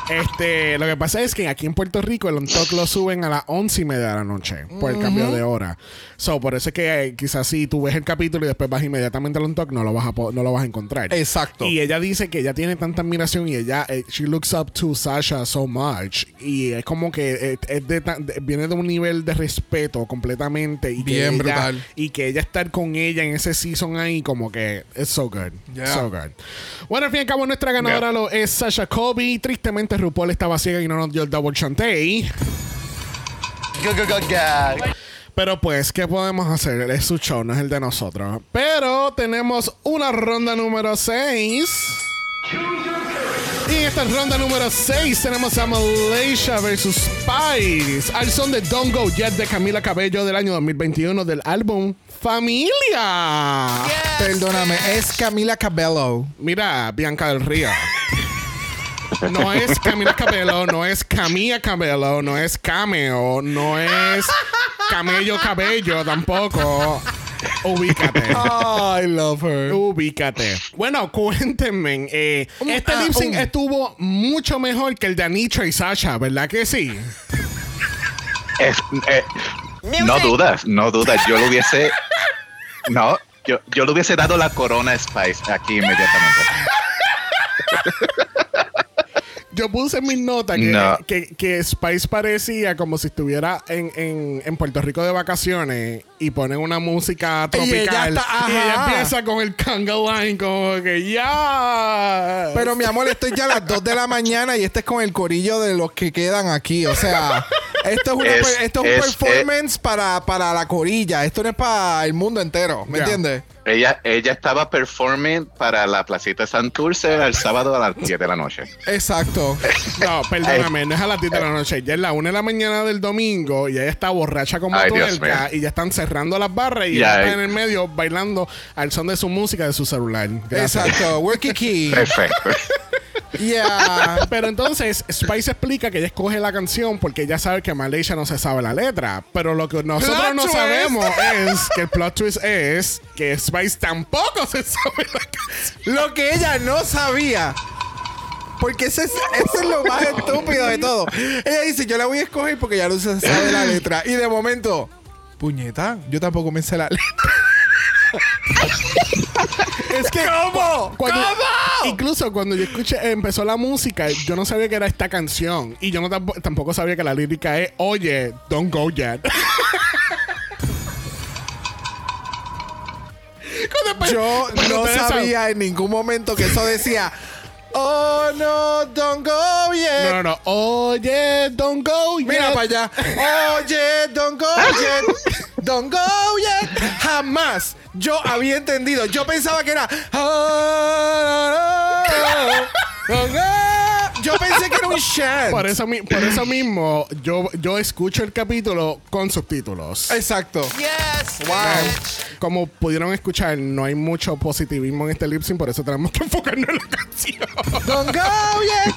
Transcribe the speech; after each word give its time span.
Este, 0.10 0.78
lo 0.80 0.86
que 0.86 0.98
pasa 0.98 1.22
es 1.22 1.36
que 1.36 1.48
aquí 1.48 1.66
en 1.66 1.74
Puerto 1.74 2.02
Rico 2.02 2.30
el 2.30 2.38
on 2.38 2.48
talk 2.48 2.72
lo 2.72 2.88
suben 2.88 3.24
a 3.24 3.30
las 3.30 3.44
once 3.48 3.82
y 3.82 3.86
media 3.86 4.08
de 4.10 4.16
la 4.16 4.24
noche 4.24 4.66
por 4.80 4.92
el 4.92 5.00
cambio 5.00 5.32
de 5.32 5.42
hora. 5.42 5.78
So, 6.18 6.40
por 6.40 6.56
eso 6.56 6.70
es 6.70 6.74
que 6.74 7.04
eh, 7.06 7.16
quizás 7.16 7.48
si 7.48 7.68
tú 7.68 7.84
ves 7.84 7.96
el 7.96 8.04
capítulo 8.04 8.46
y 8.46 8.48
después 8.48 8.70
vas 8.70 8.84
inmediatamente 8.84 9.40
al 9.40 9.46
on 9.46 9.56
talk, 9.56 9.72
no 9.72 9.84
lo 9.84 9.94
vas 9.94 10.08
a, 10.08 10.12
po- 10.12 10.32
no 10.32 10.44
lo 10.44 10.52
vas 10.52 10.64
a 10.64 10.66
encontrar. 10.66 11.14
Exacto. 11.14 11.66
Y 11.66 11.80
ella 11.80 12.00
dice 12.00 12.30
que 12.30 12.40
ella 12.40 12.54
tiene 12.54 12.76
tanta 12.76 13.02
admiración 13.04 13.48
y 13.48 13.56
ella, 13.56 13.86
eh, 13.88 14.04
she 14.10 14.24
looks 14.26 14.52
up 14.54 14.72
to 14.74 14.96
Sasha 14.96 15.46
so 15.46 15.68
much. 15.68 16.26
Y 16.40 16.72
es 16.72 16.84
como 16.84 17.12
que 17.12 17.54
eh, 17.54 17.58
es 17.68 17.88
de 17.88 18.02
viene 18.42 18.68
de 18.68 18.74
un 18.76 18.88
nivel 18.88 19.24
de 19.24 19.34
respeto 19.34 20.06
completamente. 20.08 20.92
Y 20.92 21.04
que 21.04 21.12
Bien 21.12 21.34
ella- 21.36 21.38
brutal. 21.44 21.86
Y 21.96 22.10
que 22.10 22.28
ella 22.28 22.42
estar 22.42 22.72
con 22.72 22.96
ella 22.96 23.24
en 23.24 23.36
ese 23.36 23.54
season 23.54 23.98
ahí, 23.98 24.22
como 24.22 24.52
que 24.52 24.84
es 24.96 25.08
so 25.10 25.30
good. 25.30 25.52
Yeah. 25.74 25.88
So 25.94 26.10
good. 26.10 26.32
Bueno, 26.90 27.06
al 27.06 27.12
fin 27.12 27.20
y 27.20 27.22
al 27.22 27.28
cabo, 27.28 27.46
nuestra 27.46 27.72
ganadora 27.72 28.12
lo 28.12 28.30
es 28.30 28.50
Sasha 28.50 28.88
Colby. 28.88 29.40
Tristemente, 29.40 29.98
RuPaul 30.00 30.32
estaba 30.32 30.58
ciega 30.58 30.82
y 30.82 30.88
no 30.88 30.98
nos 30.98 31.12
dio 31.12 31.24
el 31.24 31.30
double 31.30 31.54
chantey. 31.54 32.30
Pero 35.36 35.62
pues, 35.62 35.94
¿qué 35.94 36.08
podemos 36.08 36.48
hacer? 36.48 36.90
Es 36.92 37.06
su 37.06 37.18
show, 37.18 37.44
no 37.44 37.54
es 37.54 37.60
el 37.60 37.70
de 37.70 37.80
nosotros. 37.80 38.42
Pero 38.52 39.14
tenemos 39.14 39.74
una 39.84 40.12
ronda 40.12 40.56
número 40.56 40.96
6. 40.96 41.70
Y 43.70 43.76
en 43.76 43.86
esta 43.86 44.04
ronda 44.04 44.38
número 44.38 44.70
6 44.70 45.22
tenemos 45.22 45.58
a 45.58 45.68
Malaysia 45.68 46.60
vs. 46.60 46.82
Spice. 46.82 48.12
Al 48.14 48.30
son 48.30 48.52
de 48.52 48.62
Don't 48.62 48.94
Go 48.94 49.10
Yet 49.10 49.34
de 49.34 49.46
Camila 49.46 49.82
Cabello 49.82 50.26
del 50.26 50.36
año 50.36 50.54
2021 50.54 51.24
del 51.24 51.42
álbum 51.46 51.94
Familia. 52.20 53.86
Perdóname, 54.18 54.76
es 54.94 55.16
Camila 55.16 55.56
Cabello. 55.56 56.26
Mira, 56.40 56.92
Bianca 56.92 57.30
del 57.30 57.42
Río. 57.42 57.70
No 59.32 59.52
es 59.52 59.80
Camila 59.80 60.16
Cabello, 60.16 60.66
no 60.68 60.86
es 60.86 61.04
Camila 61.04 61.60
Cabello, 61.60 62.22
no 62.22 62.38
es 62.38 62.58
Cameo, 62.58 63.42
no 63.42 63.78
es 63.80 64.26
Camello 64.90 65.38
Cabello 65.40 66.06
tampoco. 66.06 67.02
Ubícate. 67.64 68.22
I 68.32 69.08
love 69.08 69.44
her. 69.44 69.74
Ubícate. 69.74 70.60
Bueno, 70.76 71.12
cuéntenme. 71.12 72.08
eh, 72.12 72.48
este 72.68 72.92
ah, 72.94 73.02
lip 73.04 73.14
sync 73.14 73.34
um. 73.34 73.40
estuvo 73.40 73.96
mucho 73.98 74.60
mejor 74.60 74.96
que 74.96 75.08
el 75.08 75.16
de 75.16 75.24
Anitra 75.24 75.66
y 75.66 75.72
Sasha, 75.72 76.18
¿verdad 76.18 76.48
que 76.50 76.66
sí? 76.66 76.98
Es- 78.60 78.78
eh, 79.08 79.24
no 80.06 80.20
dudas, 80.20 80.66
no 80.66 80.92
dudas. 80.92 81.22
Yo 81.28 81.38
lo 81.38 81.48
hubiese. 81.48 81.92
No, 82.90 83.18
yo, 83.46 83.60
yo 83.68 83.86
le 83.86 83.92
hubiese 83.92 84.16
dado 84.16 84.36
la 84.38 84.50
corona 84.50 84.92
a 84.92 85.00
Spice 85.00 85.52
aquí 85.52 85.76
inmediatamente. 85.78 86.42
Yo 89.60 89.70
puse 89.70 89.98
en 89.98 90.06
mis 90.08 90.20
notas 90.20 90.58
que, 90.58 90.64
No. 90.66 90.98
que, 91.06 91.28
que 91.36 91.64
Spice 91.64 92.08
parecía 92.08 92.76
como 92.76 92.98
si 92.98 93.08
estuviera 93.08 93.64
en, 93.68 93.92
en, 93.96 94.42
en 94.46 94.58
Puerto 94.58 94.82
Rico 94.82 95.04
de 95.04 95.12
vacaciones 95.12 96.04
y 96.18 96.32
ponen 96.32 96.60
una 96.60 96.80
música 96.80 97.50
Y 97.54 97.58
ella 97.58 97.68
tropical. 97.92 98.10
está- 98.18 98.26
y 98.48 98.52
ella 98.52 98.86
empieza 98.88 99.24
con 99.24 99.42
el 99.42 99.56
conga 99.56 100.22
line, 100.24 100.38
como 100.38 100.82
que 100.84 101.12
ya. 101.12 102.52
Pero 102.54 102.76
mi 102.76 102.86
amor, 102.86 103.08
estoy 103.08 103.32
ya 103.36 103.46
a 103.46 103.48
las 103.48 103.66
2 103.68 103.84
de 103.84 103.96
la 103.96 104.08
mañana 104.08 104.58
y 104.58 104.64
este 104.64 104.80
es 104.80 104.86
con 104.86 105.02
el 105.02 105.12
corillo 105.14 105.60
de 105.60 105.76
los 105.76 105.92
que 105.92 106.12
quedan 106.12 106.48
aquí. 106.50 106.86
O 106.86 106.96
sea, 106.96 107.46
esto 107.86 108.12
es, 108.12 108.18
una 108.18 108.36
Es- 108.36 108.62
esto 108.62 108.84
es 108.84 109.00
un 109.02 109.04
es- 109.10 109.16
performance 109.16 109.78
para, 109.78 110.22
para 110.26 110.54
la 110.54 110.68
corilla. 110.68 111.26
Esto 111.26 111.44
no 111.44 111.50
es 111.50 111.56
para 111.56 112.06
el 112.06 112.14
mundo 112.14 112.42
entero. 112.42 112.86
¿Me 112.88 113.00
Ya. 113.00 113.04
entiendes? 113.04 113.44
Ella, 113.70 114.00
ella 114.04 114.32
estaba 114.32 114.70
performing 114.70 115.46
para 115.46 115.86
la 115.86 116.04
placita 116.04 116.44
de 116.44 116.48
Santurce 116.48 117.14
el 117.16 117.36
sábado 117.36 117.76
a 117.76 117.80
las 117.80 117.96
10 117.96 118.20
de 118.20 118.28
la 118.28 118.36
noche. 118.36 118.64
Exacto. 118.88 119.56
No, 120.00 120.22
perdóname, 120.30 120.88
no 120.88 120.96
es 120.96 121.02
a 121.02 121.06
las 121.06 121.22
10 121.22 121.32
de 121.32 121.40
la 121.40 121.52
noche. 121.52 121.84
Ya 121.84 121.94
es 121.94 122.00
la 122.00 122.12
1 122.12 122.30
de 122.30 122.34
la 122.34 122.42
mañana 122.42 122.84
del 122.84 123.00
domingo 123.00 123.70
y 123.70 123.74
ella 123.74 123.86
está 123.86 124.10
borracha 124.10 124.60
como 124.60 124.76
Ay, 124.76 124.90
tuerca 124.90 125.50
y 125.52 125.60
ya 125.60 125.68
están 125.68 125.92
cerrando 125.92 126.40
las 126.40 126.54
barras 126.54 126.88
y 126.88 126.96
Ya, 126.96 127.20
ella 127.20 127.26
está 127.26 127.34
en 127.34 127.40
el 127.42 127.50
medio 127.50 127.88
bailando 127.88 128.48
al 128.76 128.92
son 128.92 129.06
de 129.08 129.18
su 129.18 129.30
música 129.30 129.68
de 129.68 129.74
su 129.74 129.86
celular. 129.86 130.28
Gracias. 130.50 130.88
Exacto. 130.88 131.20
Worky 131.20 131.52
key. 131.52 131.92
Perfecto. 131.92 132.50
Yeah. 133.38 134.28
Pero 134.30 134.48
entonces 134.48 135.04
Spice 135.12 135.52
explica 135.52 135.92
que 135.92 136.00
ella 136.00 136.08
escoge 136.08 136.40
la 136.40 136.52
canción 136.52 136.98
porque 136.98 137.24
ella 137.24 137.38
sabe 137.38 137.62
que 137.62 137.74
Malaysia 137.74 138.16
no 138.16 138.26
se 138.26 138.38
sabe 138.38 138.62
la 138.62 138.74
letra. 138.74 139.24
Pero 139.34 139.54
lo 139.56 139.70
que 139.70 139.84
nosotros 139.84 140.18
Plot 140.18 140.34
no 140.34 140.44
twist. 140.44 140.56
sabemos 140.56 141.06
es 141.06 141.60
que 141.76 141.82
el 141.82 141.88
plot 141.90 142.16
twist 142.16 142.44
es 142.44 143.02
que 143.16 143.38
Spice 143.38 143.78
tampoco 143.78 144.46
se 144.46 144.64
sabe 144.64 145.06
la 145.14 145.20
canción. 145.20 145.96
Lo 145.96 146.14
que 146.14 146.34
ella 146.34 146.58
no 146.60 146.84
sabía. 146.84 147.54
Porque 148.60 148.86
ese 148.86 149.04
es, 149.06 149.12
eso 149.12 149.62
es 149.62 149.70
lo 149.70 149.84
más 149.86 150.02
estúpido 150.02 150.68
de 150.68 150.78
todo. 150.78 151.06
Ella 151.46 151.62
dice, 151.62 151.86
yo 151.86 151.98
la 151.98 152.08
voy 152.08 152.18
a 152.18 152.24
escoger 152.24 152.58
porque 152.60 152.76
ya 152.78 152.90
no 152.90 153.00
se 153.00 153.20
sabe 153.20 153.52
la 153.54 153.64
letra. 153.66 154.04
Y 154.06 154.12
de 154.12 154.28
momento, 154.28 154.90
puñeta, 155.38 155.98
yo 156.10 156.20
tampoco 156.20 156.52
me 156.52 156.62
sé 156.62 156.78
la 156.78 156.90
letra. 156.90 157.06
Es 159.98 160.10
que 160.12 160.20
¿Cómo? 160.26 160.94
cuando- 160.98 161.20
¿Cómo? 161.22 161.92
Incluso 161.92 162.32
cuando 162.32 162.56
yo 162.56 162.64
escuché, 162.64 163.12
empezó 163.12 163.44
la 163.44 163.58
música, 163.58 164.08
yo 164.10 164.36
no 164.36 164.46
sabía 164.46 164.70
que 164.70 164.76
era 164.76 164.86
esta 164.86 165.10
canción. 165.10 165.76
Y 165.82 165.92
yo 165.92 166.02
no 166.02 166.10
tampo- 166.10 166.40
tampoco 166.42 166.74
sabía 166.74 166.96
que 166.96 167.04
la 167.04 167.14
lírica 167.14 167.58
es, 167.60 167.72
oye, 167.78 168.34
don't 168.50 168.72
go 168.74 168.90
yet. 168.90 169.22
Yo 174.12 174.48
no 174.70 174.86
sabía 174.88 175.50
en 175.50 175.60
ningún 175.60 175.92
momento 175.92 176.36
que 176.36 176.46
eso 176.46 176.66
decía, 176.66 177.12
oh 177.74 178.32
no, 178.36 178.86
don't 178.94 179.24
go 179.24 179.72
yet. 179.74 180.12
No, 180.12 180.22
no, 180.22 180.30
no. 180.30 180.40
Oye, 180.46 181.50
don't 181.56 181.82
go 181.84 182.18
yet. 182.20 182.28
Mira 182.28 182.52
para 182.54 182.62
allá. 182.68 182.90
Oye, 183.58 184.08
don't 184.14 184.38
go 184.40 184.48
yet. 184.82 185.04
Don't 185.64 185.90
go 185.90 186.00
yet. 186.38 186.70
Jamás 187.02 187.76
yo 187.94 188.18
había 188.26 188.58
entendido. 188.58 189.06
Yo 189.06 189.26
pensaba 189.26 189.64
que 189.64 189.72
era. 189.72 189.88
"Ah, 190.14 192.04
don't 193.08 193.32
go". 193.34 193.79
Yo 194.22 194.34
pensé 194.38 194.70
que 194.70 194.76
era 194.76 194.88
un 194.88 194.98
chant. 194.98 195.52
Por 195.52 195.66
eso, 195.68 195.86
por 195.88 196.24
eso 196.24 196.46
mismo, 196.46 197.08
yo, 197.24 197.48
yo 197.62 197.78
escucho 197.78 198.24
el 198.24 198.32
capítulo 198.34 199.00
con 199.10 199.30
subtítulos. 199.30 200.12
Exacto. 200.12 200.62
Wow. 201.48 201.56
Como 202.40 202.68
pudieron 202.68 203.14
escuchar, 203.14 203.58
no 203.58 203.84
hay 203.86 203.96
mucho 203.96 204.36
positivismo 204.38 205.06
en 205.06 205.12
este 205.12 205.28
lip 205.28 205.42
sync, 205.42 205.58
por 205.58 205.70
eso 205.70 205.84
tenemos 205.84 206.12
que 206.12 206.24
enfocarnos 206.24 206.70
en 206.70 206.76
la 206.76 206.88
canción. 206.88 207.50
Don't 207.86 208.14
go 208.16 208.62
yet. 208.64 208.96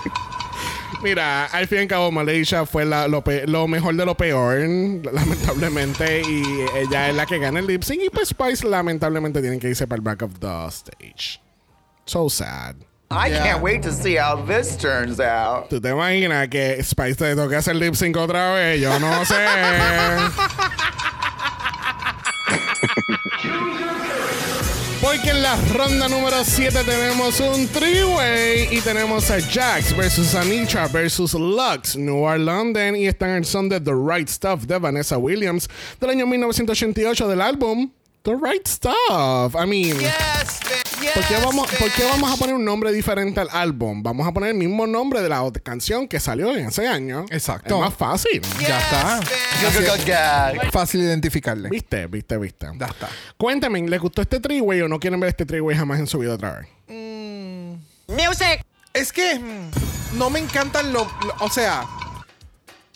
Mira, 1.02 1.46
al 1.46 1.66
fin 1.66 1.78
y 1.78 1.80
al 1.82 1.88
cabo, 1.88 2.12
Malaysia 2.12 2.64
fue 2.64 2.84
la- 2.84 3.08
lo, 3.08 3.22
pe- 3.24 3.46
lo 3.48 3.66
mejor 3.66 3.96
de 3.96 4.04
lo 4.06 4.16
peor, 4.16 4.56
lamentablemente, 5.12 6.20
y 6.22 6.44
ella 6.76 7.08
es 7.08 7.14
la 7.16 7.26
que 7.26 7.38
gana 7.38 7.58
el 7.58 7.66
lip 7.66 7.82
sync, 7.82 8.02
y 8.04 8.10
pues 8.10 8.28
Spice 8.28 8.66
lamentablemente 8.68 9.40
tienen 9.40 9.58
que 9.58 9.68
irse 9.68 9.86
para 9.86 9.96
el 9.96 10.02
back 10.02 10.22
of 10.22 10.38
the 10.38 10.66
stage. 10.68 11.40
So 12.04 12.28
sad. 12.30 12.76
I 13.12 13.28
Yeah. 13.28 13.42
can't 13.44 13.62
wait 13.62 13.82
to 13.82 13.92
see 13.92 14.16
how 14.16 14.36
this 14.46 14.76
turns 14.76 15.20
out. 15.20 15.68
¿Tú 15.68 15.80
te 15.80 15.90
imaginas 15.90 16.48
que 16.48 16.82
Spice 16.82 17.16
te 17.16 17.34
toque 17.36 17.56
hacer 17.56 17.74
lip 17.76 17.94
sync 17.94 18.16
otra 18.16 18.52
vez? 18.54 18.80
Yo 18.80 18.98
no 18.98 19.24
sé. 19.24 19.34
Porque 25.00 25.30
en 25.30 25.42
la 25.42 25.56
ronda 25.72 26.08
número 26.08 26.44
7 26.44 26.84
tenemos 26.84 27.40
un 27.40 27.66
three-way 27.66 28.68
y 28.70 28.80
tenemos 28.80 29.30
a 29.32 29.40
Jax 29.40 29.96
versus 29.96 30.34
Anitra 30.36 30.86
versus 30.86 31.34
Lux, 31.34 31.96
Noir 31.96 32.38
London 32.38 32.94
y 32.94 33.06
están 33.08 33.30
en 33.30 33.36
el 33.38 33.44
son 33.44 33.68
de 33.68 33.80
The 33.80 33.90
Right 33.92 34.28
Stuff 34.28 34.62
de 34.64 34.78
Vanessa 34.78 35.18
Williams 35.18 35.68
del 36.00 36.10
año 36.10 36.24
1988 36.26 37.26
del 37.28 37.40
álbum 37.40 37.90
The 38.22 38.36
Right 38.36 38.66
Stuff. 38.68 39.56
I 39.56 39.66
mean, 39.66 39.96
¿por, 41.14 41.26
qué 41.26 41.34
vamos, 41.44 41.68
¿por 41.72 41.90
qué 41.90 42.04
vamos 42.04 42.32
a 42.32 42.36
poner 42.36 42.54
un 42.54 42.64
nombre 42.64 42.92
diferente 42.92 43.40
al 43.40 43.48
álbum? 43.50 44.02
Vamos 44.02 44.26
a 44.28 44.32
poner 44.32 44.50
el 44.50 44.56
mismo 44.56 44.86
nombre 44.86 45.20
de 45.22 45.28
la 45.28 45.42
otra 45.42 45.60
canción 45.60 46.06
que 46.06 46.20
salió 46.20 46.54
en 46.56 46.68
ese 46.68 46.86
año. 46.86 47.24
Exacto. 47.30 47.74
Es 47.74 47.80
más 47.80 47.94
fácil. 47.94 48.40
Ya 48.60 48.78
está. 48.78 49.20
Es. 49.20 50.70
Fácil 50.70 51.00
identificarle. 51.02 51.68
Viste, 51.68 52.06
viste, 52.06 52.38
viste. 52.38 52.66
Ya 52.78 52.86
está. 52.86 53.08
Cuéntame, 53.36 53.82
¿les 53.88 54.00
gustó 54.00 54.22
este 54.22 54.38
three-way 54.38 54.82
o 54.82 54.88
no 54.88 55.00
quieren 55.00 55.18
ver 55.18 55.30
este 55.30 55.44
three-way 55.44 55.76
jamás 55.76 55.98
en 55.98 56.06
su 56.06 56.18
vida 56.20 56.34
otra 56.34 56.60
vez? 56.60 56.68
Es 58.94 59.12
que 59.12 59.38
mm, 59.38 60.18
no 60.18 60.30
me 60.30 60.38
encantan 60.38 60.92
los. 60.92 61.06
lo- 61.24 61.34
o 61.40 61.50
sea. 61.50 61.84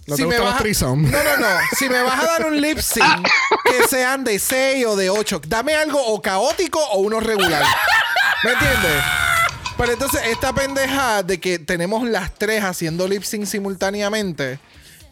¿No 0.07 0.17
te 0.17 0.25
los 0.39 0.55
a- 0.55 0.59
threesome? 0.59 1.09
No, 1.11 1.23
no, 1.23 1.37
no. 1.39 1.47
Si 1.77 1.89
me 1.89 2.03
vas 2.03 2.23
a 2.23 2.27
dar 2.27 2.47
un 2.47 2.61
lip 2.61 2.79
sync 2.79 3.27
que 3.65 3.89
sean 3.89 4.23
de 4.25 4.39
6 4.39 4.87
o 4.87 4.97
de 4.97 5.11
8, 5.11 5.41
dame 5.49 5.75
algo 5.75 6.01
o 6.01 6.23
caótico 6.23 6.79
o 6.93 6.99
uno 7.01 7.21
regular. 7.21 7.65
¿Me 8.45 8.53
entiendes? 8.53 9.03
Pero 9.77 9.93
entonces, 9.93 10.21
esta 10.31 10.53
pendeja 10.55 11.23
de 11.23 11.39
que 11.41 11.59
tenemos 11.59 12.09
las 12.09 12.33
tres 12.35 12.65
haciendo 12.65 13.07
lip 13.09 13.23
sync 13.25 13.45
simultáneamente, 13.47 14.59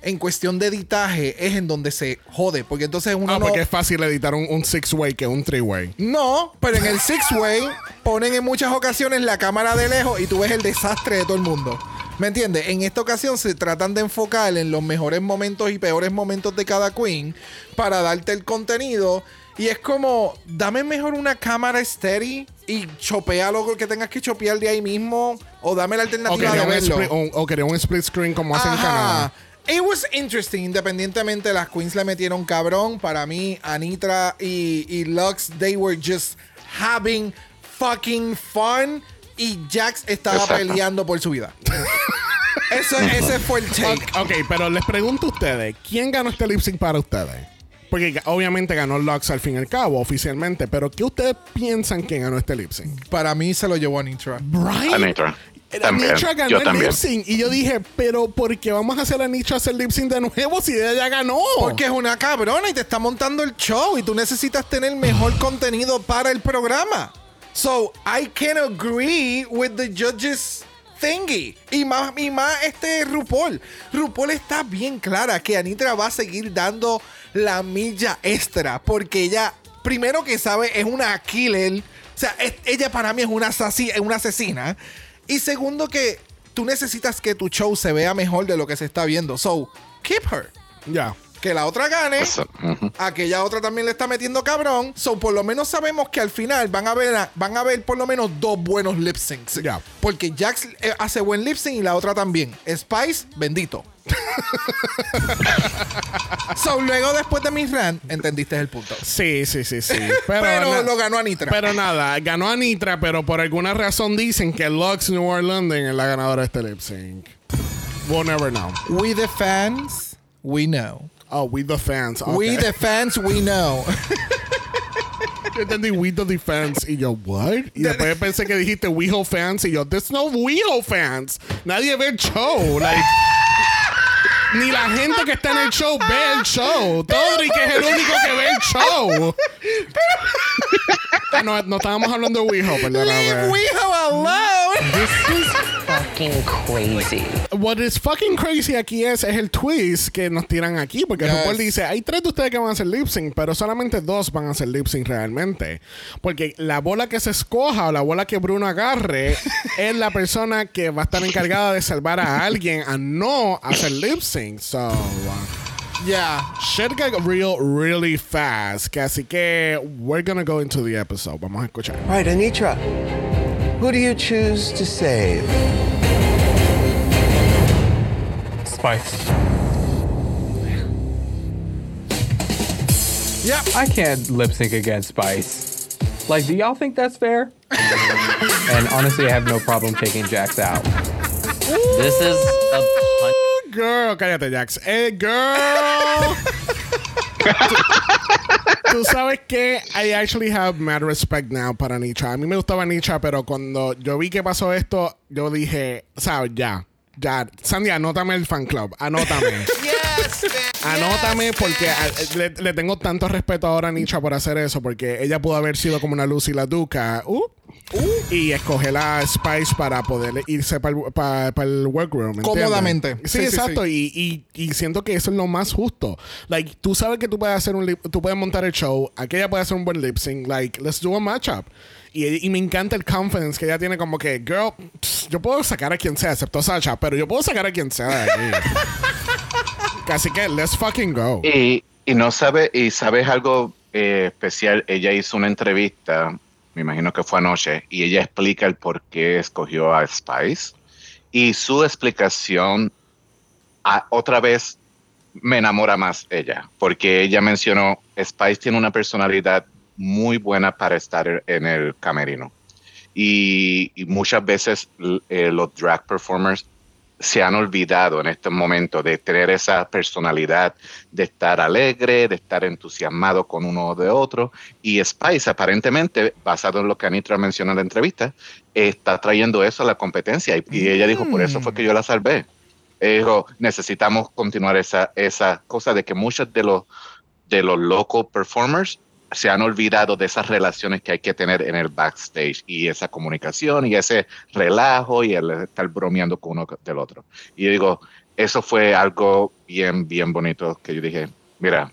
en 0.01 0.19
cuestión 0.19 0.59
de 0.59 0.67
editaje, 0.67 1.35
es 1.47 1.55
en 1.55 1.67
donde 1.67 1.91
se 1.91 2.19
jode. 2.31 2.63
Porque 2.65 2.85
entonces 2.85 3.15
uno 3.15 3.33
Ah, 3.35 3.39
no. 3.39 3.47
porque 3.47 3.63
es 3.63 3.69
fácil 3.69 4.03
editar 4.03 4.35
un, 4.35 4.47
un 4.51 4.65
six-way 4.65 5.15
que 5.15 5.27
un 5.27 5.43
three-way. 5.45 5.95
No, 5.99 6.53
pero 6.61 6.77
en 6.77 6.85
el 6.87 7.01
Six 7.01 7.33
Way 7.33 7.63
ponen 8.03 8.35
en 8.35 8.45
muchas 8.45 8.71
ocasiones 8.73 9.23
la 9.23 9.39
cámara 9.39 9.75
de 9.77 9.89
lejos 9.89 10.21
y 10.21 10.27
tú 10.27 10.39
ves 10.41 10.51
el 10.51 10.61
desastre 10.63 11.17
de 11.17 11.23
todo 11.25 11.37
el 11.37 11.43
mundo. 11.43 11.79
¿Me 12.19 12.29
entiendes? 12.29 12.69
En 12.69 12.83
esta 12.83 13.01
ocasión 13.01 13.37
se 13.37 13.55
tratan 13.55 13.93
de 13.93 14.01
enfocar 14.03 14.57
en 14.57 14.71
los 14.71 14.83
mejores 14.83 15.21
momentos 15.21 15.71
y 15.71 15.79
peores 15.79 16.13
momentos 16.13 16.55
de 16.55 16.65
cada 16.65 16.95
queen 16.95 17.35
para 17.75 18.03
darte 18.03 18.33
el 18.33 18.45
contenido. 18.45 19.25
Y 19.59 19.67
es 19.69 19.79
como, 19.79 20.35
dame 20.47 20.83
mejor 20.85 21.15
una 21.15 21.35
cámara 21.35 21.85
steady 21.85 22.47
y 22.67 22.87
chopea 22.99 23.51
lo 23.53 23.77
que 23.77 23.87
tengas 23.87 24.09
que 24.09 24.21
chopear 24.21 24.59
de 24.59 24.69
ahí 24.69 24.81
mismo. 24.83 25.37
O 25.63 25.75
dame 25.75 25.97
la 25.97 26.05
alternativa 26.05 26.53
de 26.53 26.67
verlo. 26.67 26.99
o- 27.33 27.47
quería 27.47 27.65
un 27.65 27.75
split 27.77 28.03
screen 28.03 28.33
como 28.35 28.55
hacen 28.57 28.73
en. 28.73 28.79
Canadá. 28.79 29.33
It 29.67 29.81
was 29.81 30.07
interesting. 30.13 30.65
Independientemente, 30.65 31.53
las 31.53 31.69
queens 31.69 31.95
le 31.95 32.05
metieron 32.05 32.45
cabrón. 32.45 32.99
Para 33.01 33.27
mí, 33.27 33.59
Anitra 33.63 34.37
y, 34.39 34.87
y 34.89 35.05
Lux, 35.05 35.51
they 35.59 35.75
were 35.77 35.97
just 35.97 36.39
having 36.79 37.33
fucking 37.79 38.37
fun. 38.37 39.03
Y 39.37 39.59
Jax 39.71 40.05
estaba 40.07 40.37
Exacto. 40.37 40.57
peleando 40.57 41.05
por 41.07 41.21
su 41.21 41.31
vida. 41.31 41.53
Eso, 42.71 42.99
ese 42.99 43.39
fue 43.39 43.61
el 43.61 43.67
take. 43.67 44.05
Ok, 44.19 44.33
pero 44.49 44.71
les 44.71 44.85
pregunto 44.85 45.27
a 45.27 45.31
ustedes, 45.31 45.77
¿quién 45.89 46.11
ganó 46.11 46.31
este 46.31 46.47
lip 46.47 46.61
sync 46.61 46.79
para 46.79 46.99
ustedes? 46.99 47.47
Porque 47.91 48.21
obviamente 48.25 48.75
ganó 48.75 48.99
Lux 48.99 49.31
al 49.31 49.39
fin 49.39 49.55
y 49.55 49.59
al 49.59 49.69
cabo, 49.69 50.01
oficialmente, 50.01 50.67
pero 50.67 50.91
¿qué 50.91 51.05
ustedes 51.05 51.37
piensan 51.53 52.03
que 52.03 52.19
ganó 52.19 52.39
este 52.39 52.57
lip 52.57 52.73
sync? 52.73 53.07
Para 53.09 53.35
mí 53.35 53.55
se 53.55 53.69
lo 53.69 53.77
llevó 53.77 54.01
Anitra. 54.01 54.39
Brian. 54.41 54.95
Anitra. 54.95 55.37
También. 55.81 56.11
Anitra 56.11 56.35
ganó 56.35 56.51
Yo 56.51 56.57
el 56.59 56.65
también. 56.65 56.87
lip 56.87 56.95
sync 56.95 57.29
y 57.29 57.37
yo 57.37 57.49
dije, 57.49 57.81
pero 57.97 58.29
¿por 58.29 58.57
qué 58.59 58.73
vamos 58.73 58.99
a 58.99 59.03
hacer 59.03 59.21
a 59.21 59.27
Anitra 59.27 59.57
hacer 59.59 59.75
lip 59.75 59.91
sync 59.91 60.11
de 60.13 60.21
nuevo 60.21 60.61
si 60.61 60.73
ella 60.73 60.95
ya 60.95 61.09
ganó? 61.09 61.39
Porque 61.61 61.85
es 61.85 61.91
una 61.91 62.17
cabrona 62.17 62.69
y 62.69 62.73
te 62.73 62.81
está 62.81 62.99
montando 62.99 63.43
el 63.43 63.55
show 63.57 63.97
y 63.99 64.03
tú 64.03 64.15
necesitas 64.15 64.69
tener 64.69 64.97
mejor 64.97 65.37
contenido 65.39 66.01
para 66.03 66.31
el 66.33 66.41
programa. 66.41 67.13
So, 67.55 67.93
I 68.05 68.27
can 68.35 68.59
agree 68.59 69.47
with 69.49 69.77
the 69.77 69.89
judges 69.89 70.65
thingy. 71.01 71.57
Y 71.71 71.85
más, 71.85 72.13
y 72.17 72.31
más 72.31 72.63
este 72.65 73.05
RuPaul. 73.05 73.61
RuPaul 73.93 74.31
está 74.31 74.63
bien 74.63 74.99
clara 74.99 75.41
que 75.41 75.57
Anitra 75.57 75.95
va 75.95 76.07
a 76.07 76.11
seguir 76.11 76.53
dando 76.53 77.01
la 77.33 77.63
milla 77.63 78.19
extra 78.23 78.83
porque 78.83 79.23
ella, 79.23 79.55
primero 79.83 80.25
que 80.25 80.37
sabe, 80.37 80.79
es 80.79 80.85
una 80.85 81.17
killer. 81.21 81.79
O 81.79 82.19
sea, 82.19 82.35
ella 82.65 82.91
para 82.91 83.13
mí 83.13 83.23
es 83.23 83.29
una, 83.29 83.49
es 83.49 84.01
una 84.01 84.17
asesina. 84.17 84.77
Y 85.27 85.39
segundo 85.39 85.89
que 85.89 86.19
tú 86.55 86.65
necesitas 86.65 87.21
que 87.21 87.35
tu 87.35 87.49
show 87.49 87.75
se 87.77 87.93
vea 87.93 88.15
mejor 88.15 88.47
de 88.47 88.57
lo 88.57 88.67
que 88.67 88.77
se 88.77 88.85
está 88.85 89.05
viendo. 89.05 89.39
So, 89.39 89.69
keep 90.03 90.23
her 90.31 90.51
Ya. 90.87 91.15
Que 91.45 91.53
la 91.53 91.67
otra 91.67 91.89
gane. 91.89 92.21
Aquella 92.97 93.45
otra 93.45 93.61
también 93.61 93.85
le 93.85 93.91
está 93.91 94.07
metiendo 94.07 94.43
cabrón. 94.43 94.95
So, 94.97 95.21
por 95.21 95.35
lo 95.35 95.45
menos 95.45 95.69
sabemos 95.69 96.09
que 96.09 96.19
al 96.19 96.31
final 96.31 96.69
van 96.69 96.89
a 96.89 96.95
ver, 96.95 97.29
van 97.35 97.55
a 97.59 97.63
ver 97.63 97.85
por 97.85 97.99
lo 97.99 98.07
menos 98.07 98.31
dos 98.41 98.59
buenos 98.59 98.97
lip 98.97 99.17
syncs. 99.17 99.63
Ya. 99.63 99.79
Porque 100.01 100.33
Jax 100.35 100.69
eh, 100.81 100.95
hace 100.99 101.21
buen 101.21 101.45
lip 101.45 101.59
sync 101.59 101.77
y 101.77 101.83
la 101.83 101.97
otra 101.97 102.15
también. 102.15 102.57
Spice, 102.67 103.27
bendito. 103.37 103.85
so, 106.57 106.81
luego 106.81 107.13
después 107.13 107.43
de 107.43 107.51
mi 107.51 107.67
rant, 107.67 108.03
entendiste 108.11 108.57
el 108.57 108.69
punto. 108.69 108.95
Sí, 109.03 109.45
sí, 109.45 109.65
sí, 109.65 109.83
sí. 109.83 109.99
Pero, 110.27 110.83
lo 110.83 110.97
ganó 110.97 111.19
Anitra. 111.19 111.53
Pero 111.53 111.75
nada, 111.75 112.19
ganó 112.21 112.49
Anitra, 112.49 113.01
pero 113.01 113.27
por 113.27 113.43
alguna 113.43 113.75
razón 113.75 114.17
dicen 114.17 114.55
que 114.55 114.71
Lux 114.71 115.11
New 115.11 115.27
Orleans 115.27 115.75
es 115.75 115.95
la 115.95 116.07
ganadora 116.07 116.41
de 116.41 116.47
este 116.47 116.63
lip 116.63 116.81
sync. 116.81 117.27
We'll 118.09 118.25
never 118.25 118.51
know. 118.51 118.73
We 118.89 119.15
the 119.15 119.29
fans, 119.29 120.17
we 120.43 120.67
know. 120.67 121.11
Oh, 121.37 121.47
we 121.47 121.63
the 121.63 121.77
fans. 121.77 122.23
We 122.25 122.55
the 122.55 122.73
fans, 122.73 123.19
we 123.19 123.41
know. 123.41 123.85
Yo 125.57 125.65
entendí 125.65 125.91
WeHo 125.91 126.25
Defense 126.25 126.87
y 126.89 126.97
yo, 126.97 127.19
what? 127.25 127.73
Y 127.75 127.83
después 127.83 128.15
pensé 128.17 128.47
que 128.47 128.57
dijiste 128.57 128.87
WeHo 128.87 129.27
fans 129.27 129.65
y 129.65 129.73
yo, 129.73 129.85
there's 129.85 130.13
no 130.13 130.31
WeHo 130.31 130.85
fans. 130.85 131.41
Nadie 131.65 131.97
ve 131.97 132.11
el 132.11 132.17
show. 132.19 132.79
Like, 132.79 133.03
ni 134.55 134.71
la 134.71 134.89
gente 134.91 135.25
que 135.25 135.33
está 135.33 135.51
en 135.51 135.59
el 135.59 135.71
show 135.71 135.99
ve 135.99 136.33
el 136.37 136.45
show. 136.45 137.03
Todrick 137.03 137.53
es 137.57 137.75
el 137.75 137.83
único 137.83 138.13
que 138.25 138.33
ve 138.33 138.49
el 138.51 138.61
show. 138.61 139.35
Ah, 141.33 141.43
no, 141.43 141.61
no 141.63 141.77
estábamos 141.79 142.13
hablando 142.13 142.43
de 142.43 142.47
WeHo, 142.47 142.77
perdóname. 142.81 143.51
This 144.93 145.11
is 145.31 145.49
fucking 145.99 146.43
crazy. 146.45 147.23
What 147.53 147.79
is 147.79 147.99
fucking 147.99 148.37
crazy 148.37 148.75
aquí 148.75 149.05
es, 149.05 149.25
es 149.25 149.37
el 149.37 149.51
twist 149.51 150.09
que 150.11 150.29
nos 150.31 150.47
tiran 150.47 150.79
aquí. 150.79 151.05
Porque 151.07 151.25
Yes. 151.25 151.35
RuPaul 151.35 151.57
dice: 151.59 151.85
hay 151.85 152.03
tres 152.03 152.23
de 152.23 152.29
ustedes 152.29 152.51
que 152.51 152.59
van 152.59 152.69
a 152.69 152.73
hacer 152.73 152.87
lip 152.87 153.07
sync, 153.07 153.35
pero 153.35 153.55
solamente 153.55 154.01
dos 154.01 154.31
van 154.33 154.47
a 154.47 154.51
hacer 154.51 154.69
lip 154.69 154.87
sync 154.87 155.09
realmente. 155.09 155.81
Porque 156.21 156.55
la 156.59 156.81
bola 156.81 157.09
que 157.09 157.21
se 157.21 157.31
escoja 157.31 157.89
o 157.89 157.93
la 157.93 158.01
bola 158.01 158.27
que 158.27 158.39
Bruno 158.39 158.67
agarre 158.67 159.37
es 159.79 159.95
la 159.97 160.11
persona 160.11 160.67
que 160.67 160.91
va 160.91 161.03
a 161.03 161.05
estar 161.05 161.23
encargada 161.25 161.73
de 161.73 161.83
salvar 161.83 162.21
a 162.21 162.45
alguien 162.45 162.83
a 162.87 162.99
no 162.99 163.61
hacer 163.63 163.93
lip 163.93 164.21
sync. 164.21 164.61
So. 164.61 164.89
uh, 164.89 164.93
Yeah. 166.05 166.43
Shit 166.61 166.97
got 166.99 167.25
real 167.25 167.57
really 167.59 168.19
fast. 168.19 168.89
Que 168.89 169.01
así 169.01 169.25
que 169.25 169.79
we're 169.99 170.23
gonna 170.23 170.45
go 170.45 170.61
into 170.61 170.83
the 170.83 170.97
episode. 170.99 171.39
Vamos 171.41 171.63
a 171.63 171.67
escuchar. 171.67 171.97
All 172.09 172.17
right, 172.17 172.27
Anitra, 172.27 172.77
who 173.85 173.93
do 173.93 173.99
you 173.99 174.15
choose 174.15 174.73
to 174.73 174.87
save? 174.87 175.45
Spice. 178.67 179.29
Yep. 183.45 183.77
I 183.77 183.85
can't 183.85 184.31
lip 184.31 184.53
sync 184.53 184.73
against 184.73 185.09
Spice. 185.09 185.99
Like, 186.31 186.47
do 186.47 186.57
y'all 186.57 186.75
think 186.75 186.97
that's 186.97 187.19
fair? 187.19 187.53
and 187.73 188.89
honestly, 188.89 189.27
I 189.27 189.33
have 189.33 189.47
no 189.47 189.61
problem 189.61 189.95
taking 189.95 190.25
Jax 190.29 190.59
out. 190.59 190.83
This 190.83 192.23
is 192.23 192.39
a 192.73 192.81
pun- 193.21 193.71
Girl, 193.71 194.17
cállate, 194.17 194.51
Jax. 194.51 194.79
Eh, 194.87 195.11
girl. 195.11 196.37
tú, 198.95 199.05
sabes 199.05 199.41
que 199.47 199.81
I 199.95 200.13
actually 200.13 200.51
have 200.51 200.79
mad 200.79 201.03
respect 201.03 201.51
now 201.51 201.75
para 201.75 201.99
Nicha. 201.99 202.33
A 202.33 202.37
mí 202.37 202.47
me 202.47 202.57
gustaba 202.57 202.85
Nicha, 202.87 203.21
pero 203.21 203.45
cuando 203.45 203.93
yo 203.95 204.19
vi 204.19 204.31
que 204.31 204.43
pasó 204.43 204.73
esto, 204.73 205.19
yo 205.29 205.51
dije, 205.51 206.05
sabes, 206.17 206.53
ya, 206.55 206.87
ya. 207.17 207.49
Sandy, 207.63 207.91
anótame 207.91 208.35
el 208.35 208.47
fan 208.47 208.67
club. 208.67 208.95
Anótame. 208.99 209.65
Anótame 210.85 211.53
porque 211.59 211.89
a- 211.89 212.37
le, 212.37 212.51
le 212.51 212.73
tengo 212.75 212.99
tanto 212.99 213.27
respeto 213.29 213.67
ahora 213.67 213.89
a 213.89 213.93
Nicha 213.93 214.21
por 214.21 214.35
hacer 214.35 214.59
eso, 214.59 214.81
porque 214.83 215.23
ella 215.23 215.41
pudo 215.41 215.57
haber 215.57 215.77
sido 215.77 216.01
como 216.01 216.13
una 216.13 216.27
Lucy 216.27 216.53
la 216.53 216.67
Duca 216.67 217.23
uh, 217.27 217.43
y 218.31 218.53
escoger 218.53 218.97
a 218.97 219.25
Spice 219.27 219.75
para 219.77 220.03
poder 220.03 220.43
irse 220.47 220.81
para 220.81 221.49
el 221.63 221.87
workroom. 221.87 222.39
¿entiendes? 222.39 222.65
Cómodamente. 222.65 223.17
Sí, 223.25 223.29
Sí, 223.29 223.39
sí, 223.39 223.45
exacto. 223.45 223.87
Y, 223.87 224.13
y- 224.15 224.45
y 224.55 224.73
siento 224.75 225.05
que 225.05 225.15
eso 225.15 225.31
es 225.31 225.37
lo 225.37 225.47
más 225.47 225.73
justo. 225.73 226.19
Like, 226.49 226.73
tú 226.81 226.95
sabes 226.95 227.19
que 227.19 227.29
tú 227.29 227.39
puedes 227.39 227.57
hacer 227.57 227.77
un 227.77 227.95
tú 228.11 228.21
puedes 228.23 228.37
montar 228.39 228.65
el 228.65 228.73
show, 228.73 229.11
aquella 229.17 229.49
puede 229.49 229.63
hacer 229.63 229.77
un 229.77 229.85
buen 229.85 230.01
lip 230.01 230.17
sync. 230.19 230.47
Like, 230.49 230.81
let's 230.83 231.01
do 231.01 231.15
a 231.17 231.21
matchup. 231.21 231.67
Y, 232.13 232.47
y 232.47 232.51
me 232.51 232.59
encanta 232.59 232.95
el 232.97 233.05
confidence 233.05 233.59
que 233.59 233.65
ella 233.67 233.79
tiene 233.79 233.99
como 233.99 234.19
que, 234.19 234.39
girl, 234.39 234.73
pss, 235.01 235.29
yo 235.31 235.41
puedo 235.41 235.63
sacar 235.65 235.93
a 235.93 235.97
quien 235.99 236.17
sea, 236.17 236.33
excepto 236.33 236.63
Sacha, 236.63 236.95
pero 236.99 237.17
yo 237.17 237.27
puedo 237.27 237.43
sacar 237.43 237.67
a 237.67 237.73
quien 237.73 237.91
sea 237.91 238.07
de 238.07 238.31
aquí. 238.31 238.69
Así 240.13 240.31
que, 240.31 240.49
let's 240.49 240.77
fucking 240.77 241.13
go. 241.13 241.41
Y, 241.43 241.83
y 242.07 242.15
no 242.15 242.31
sabe, 242.31 242.71
y 242.73 242.91
sabes 242.91 243.27
algo 243.29 243.75
eh, 243.93 244.27
especial, 244.33 244.85
ella 244.87 245.13
hizo 245.13 245.37
una 245.37 245.47
entrevista, 245.49 246.39
me 246.75 246.83
imagino 246.83 247.13
que 247.13 247.23
fue 247.23 247.39
anoche, 247.39 247.85
y 247.89 248.05
ella 248.05 248.23
explica 248.23 248.67
el 248.67 248.75
por 248.75 249.03
qué 249.03 249.39
escogió 249.39 249.95
a 249.95 250.07
Spice. 250.07 250.75
Y 251.31 251.55
su 251.55 251.85
explicación, 251.85 252.93
otra 254.11 254.41
vez, 254.41 254.79
me 255.35 255.59
enamora 255.59 255.97
más 255.97 256.27
ella, 256.31 256.69
porque 256.79 257.23
ella 257.23 257.41
mencionó, 257.41 257.99
Spice 258.17 258.57
tiene 258.57 258.79
una 258.79 258.93
personalidad 258.93 259.67
muy 259.97 260.39
buena 260.39 260.77
para 260.77 260.97
estar 260.97 261.43
en 261.47 261.67
el 261.67 261.95
camerino. 261.97 262.53
Y, 263.15 263.93
muchas 264.09 264.45
veces 264.45 264.89
eh, 265.29 265.51
los 265.53 265.75
drag 265.75 266.05
performers 266.07 266.67
se 267.19 267.43
han 267.43 267.55
olvidado 267.55 268.21
en 268.21 268.27
este 268.27 268.51
momento 268.51 269.03
de 269.03 269.19
tener 269.19 269.51
esa 269.51 269.89
personalidad, 269.89 270.75
de 271.13 271.25
estar 271.25 271.61
alegre, 271.61 272.29
de 272.29 272.35
estar 272.35 272.65
entusiasmado 272.65 273.47
con 273.47 273.65
uno 273.65 273.89
o 273.89 273.95
de 273.95 274.09
otro. 274.09 274.53
Y 274.83 275.03
Spice, 275.05 275.49
aparentemente, 275.49 276.35
basado 276.43 276.81
en 276.81 276.89
lo 276.89 276.99
que 276.99 277.07
Anitra 277.07 277.39
mencionó 277.39 277.73
en 277.73 277.77
la 277.77 277.83
entrevista, 277.83 278.35
está 278.75 279.19
trayendo 279.19 279.63
eso 279.63 279.83
a 279.83 279.87
la 279.87 279.95
competencia. 279.95 280.57
Y, 280.57 280.89
ella 280.89 281.07
dijo, 281.07 281.25
por 281.31 281.41
eso 281.41 281.61
fue 281.61 281.73
que 281.73 281.85
yo 281.85 281.93
la 281.93 282.03
salvé. 282.03 282.47
Dijo, 283.01 283.47
necesitamos 283.59 284.31
continuar 284.31 284.77
esa, 284.77 285.13
esa 285.15 285.63
cosa 285.67 285.95
de 285.95 286.05
que 286.05 286.15
muchos 286.15 286.53
de 286.53 286.63
los, 286.63 286.85
de 287.49 287.63
los 287.63 287.79
local 287.79 288.29
performers 288.33 288.99
se 289.35 289.51
han 289.51 289.61
olvidado 289.63 290.17
de 290.17 290.27
esas 290.27 290.47
relaciones 290.49 291.03
que 291.03 291.13
hay 291.13 291.19
que 291.19 291.35
tener 291.35 291.63
en 291.63 291.75
el 291.77 291.89
backstage 291.89 292.63
y 292.67 292.89
esa 292.89 293.09
comunicación 293.09 293.87
y 293.87 293.95
ese 293.95 294.27
relajo 294.53 295.23
y 295.25 295.35
el 295.35 295.51
estar 295.51 295.89
bromeando 295.89 296.37
con 296.37 296.53
uno 296.53 296.67
del 296.85 296.99
otro. 296.99 297.25
Y 297.57 297.65
yo 297.65 297.71
digo, 297.71 298.01
eso 298.37 298.63
fue 298.63 298.95
algo 298.95 299.53
bien, 299.69 300.09
bien 300.09 300.33
bonito 300.33 300.79
que 300.83 300.95
yo 300.95 301.01
dije, 301.01 301.29
mira, 301.59 301.93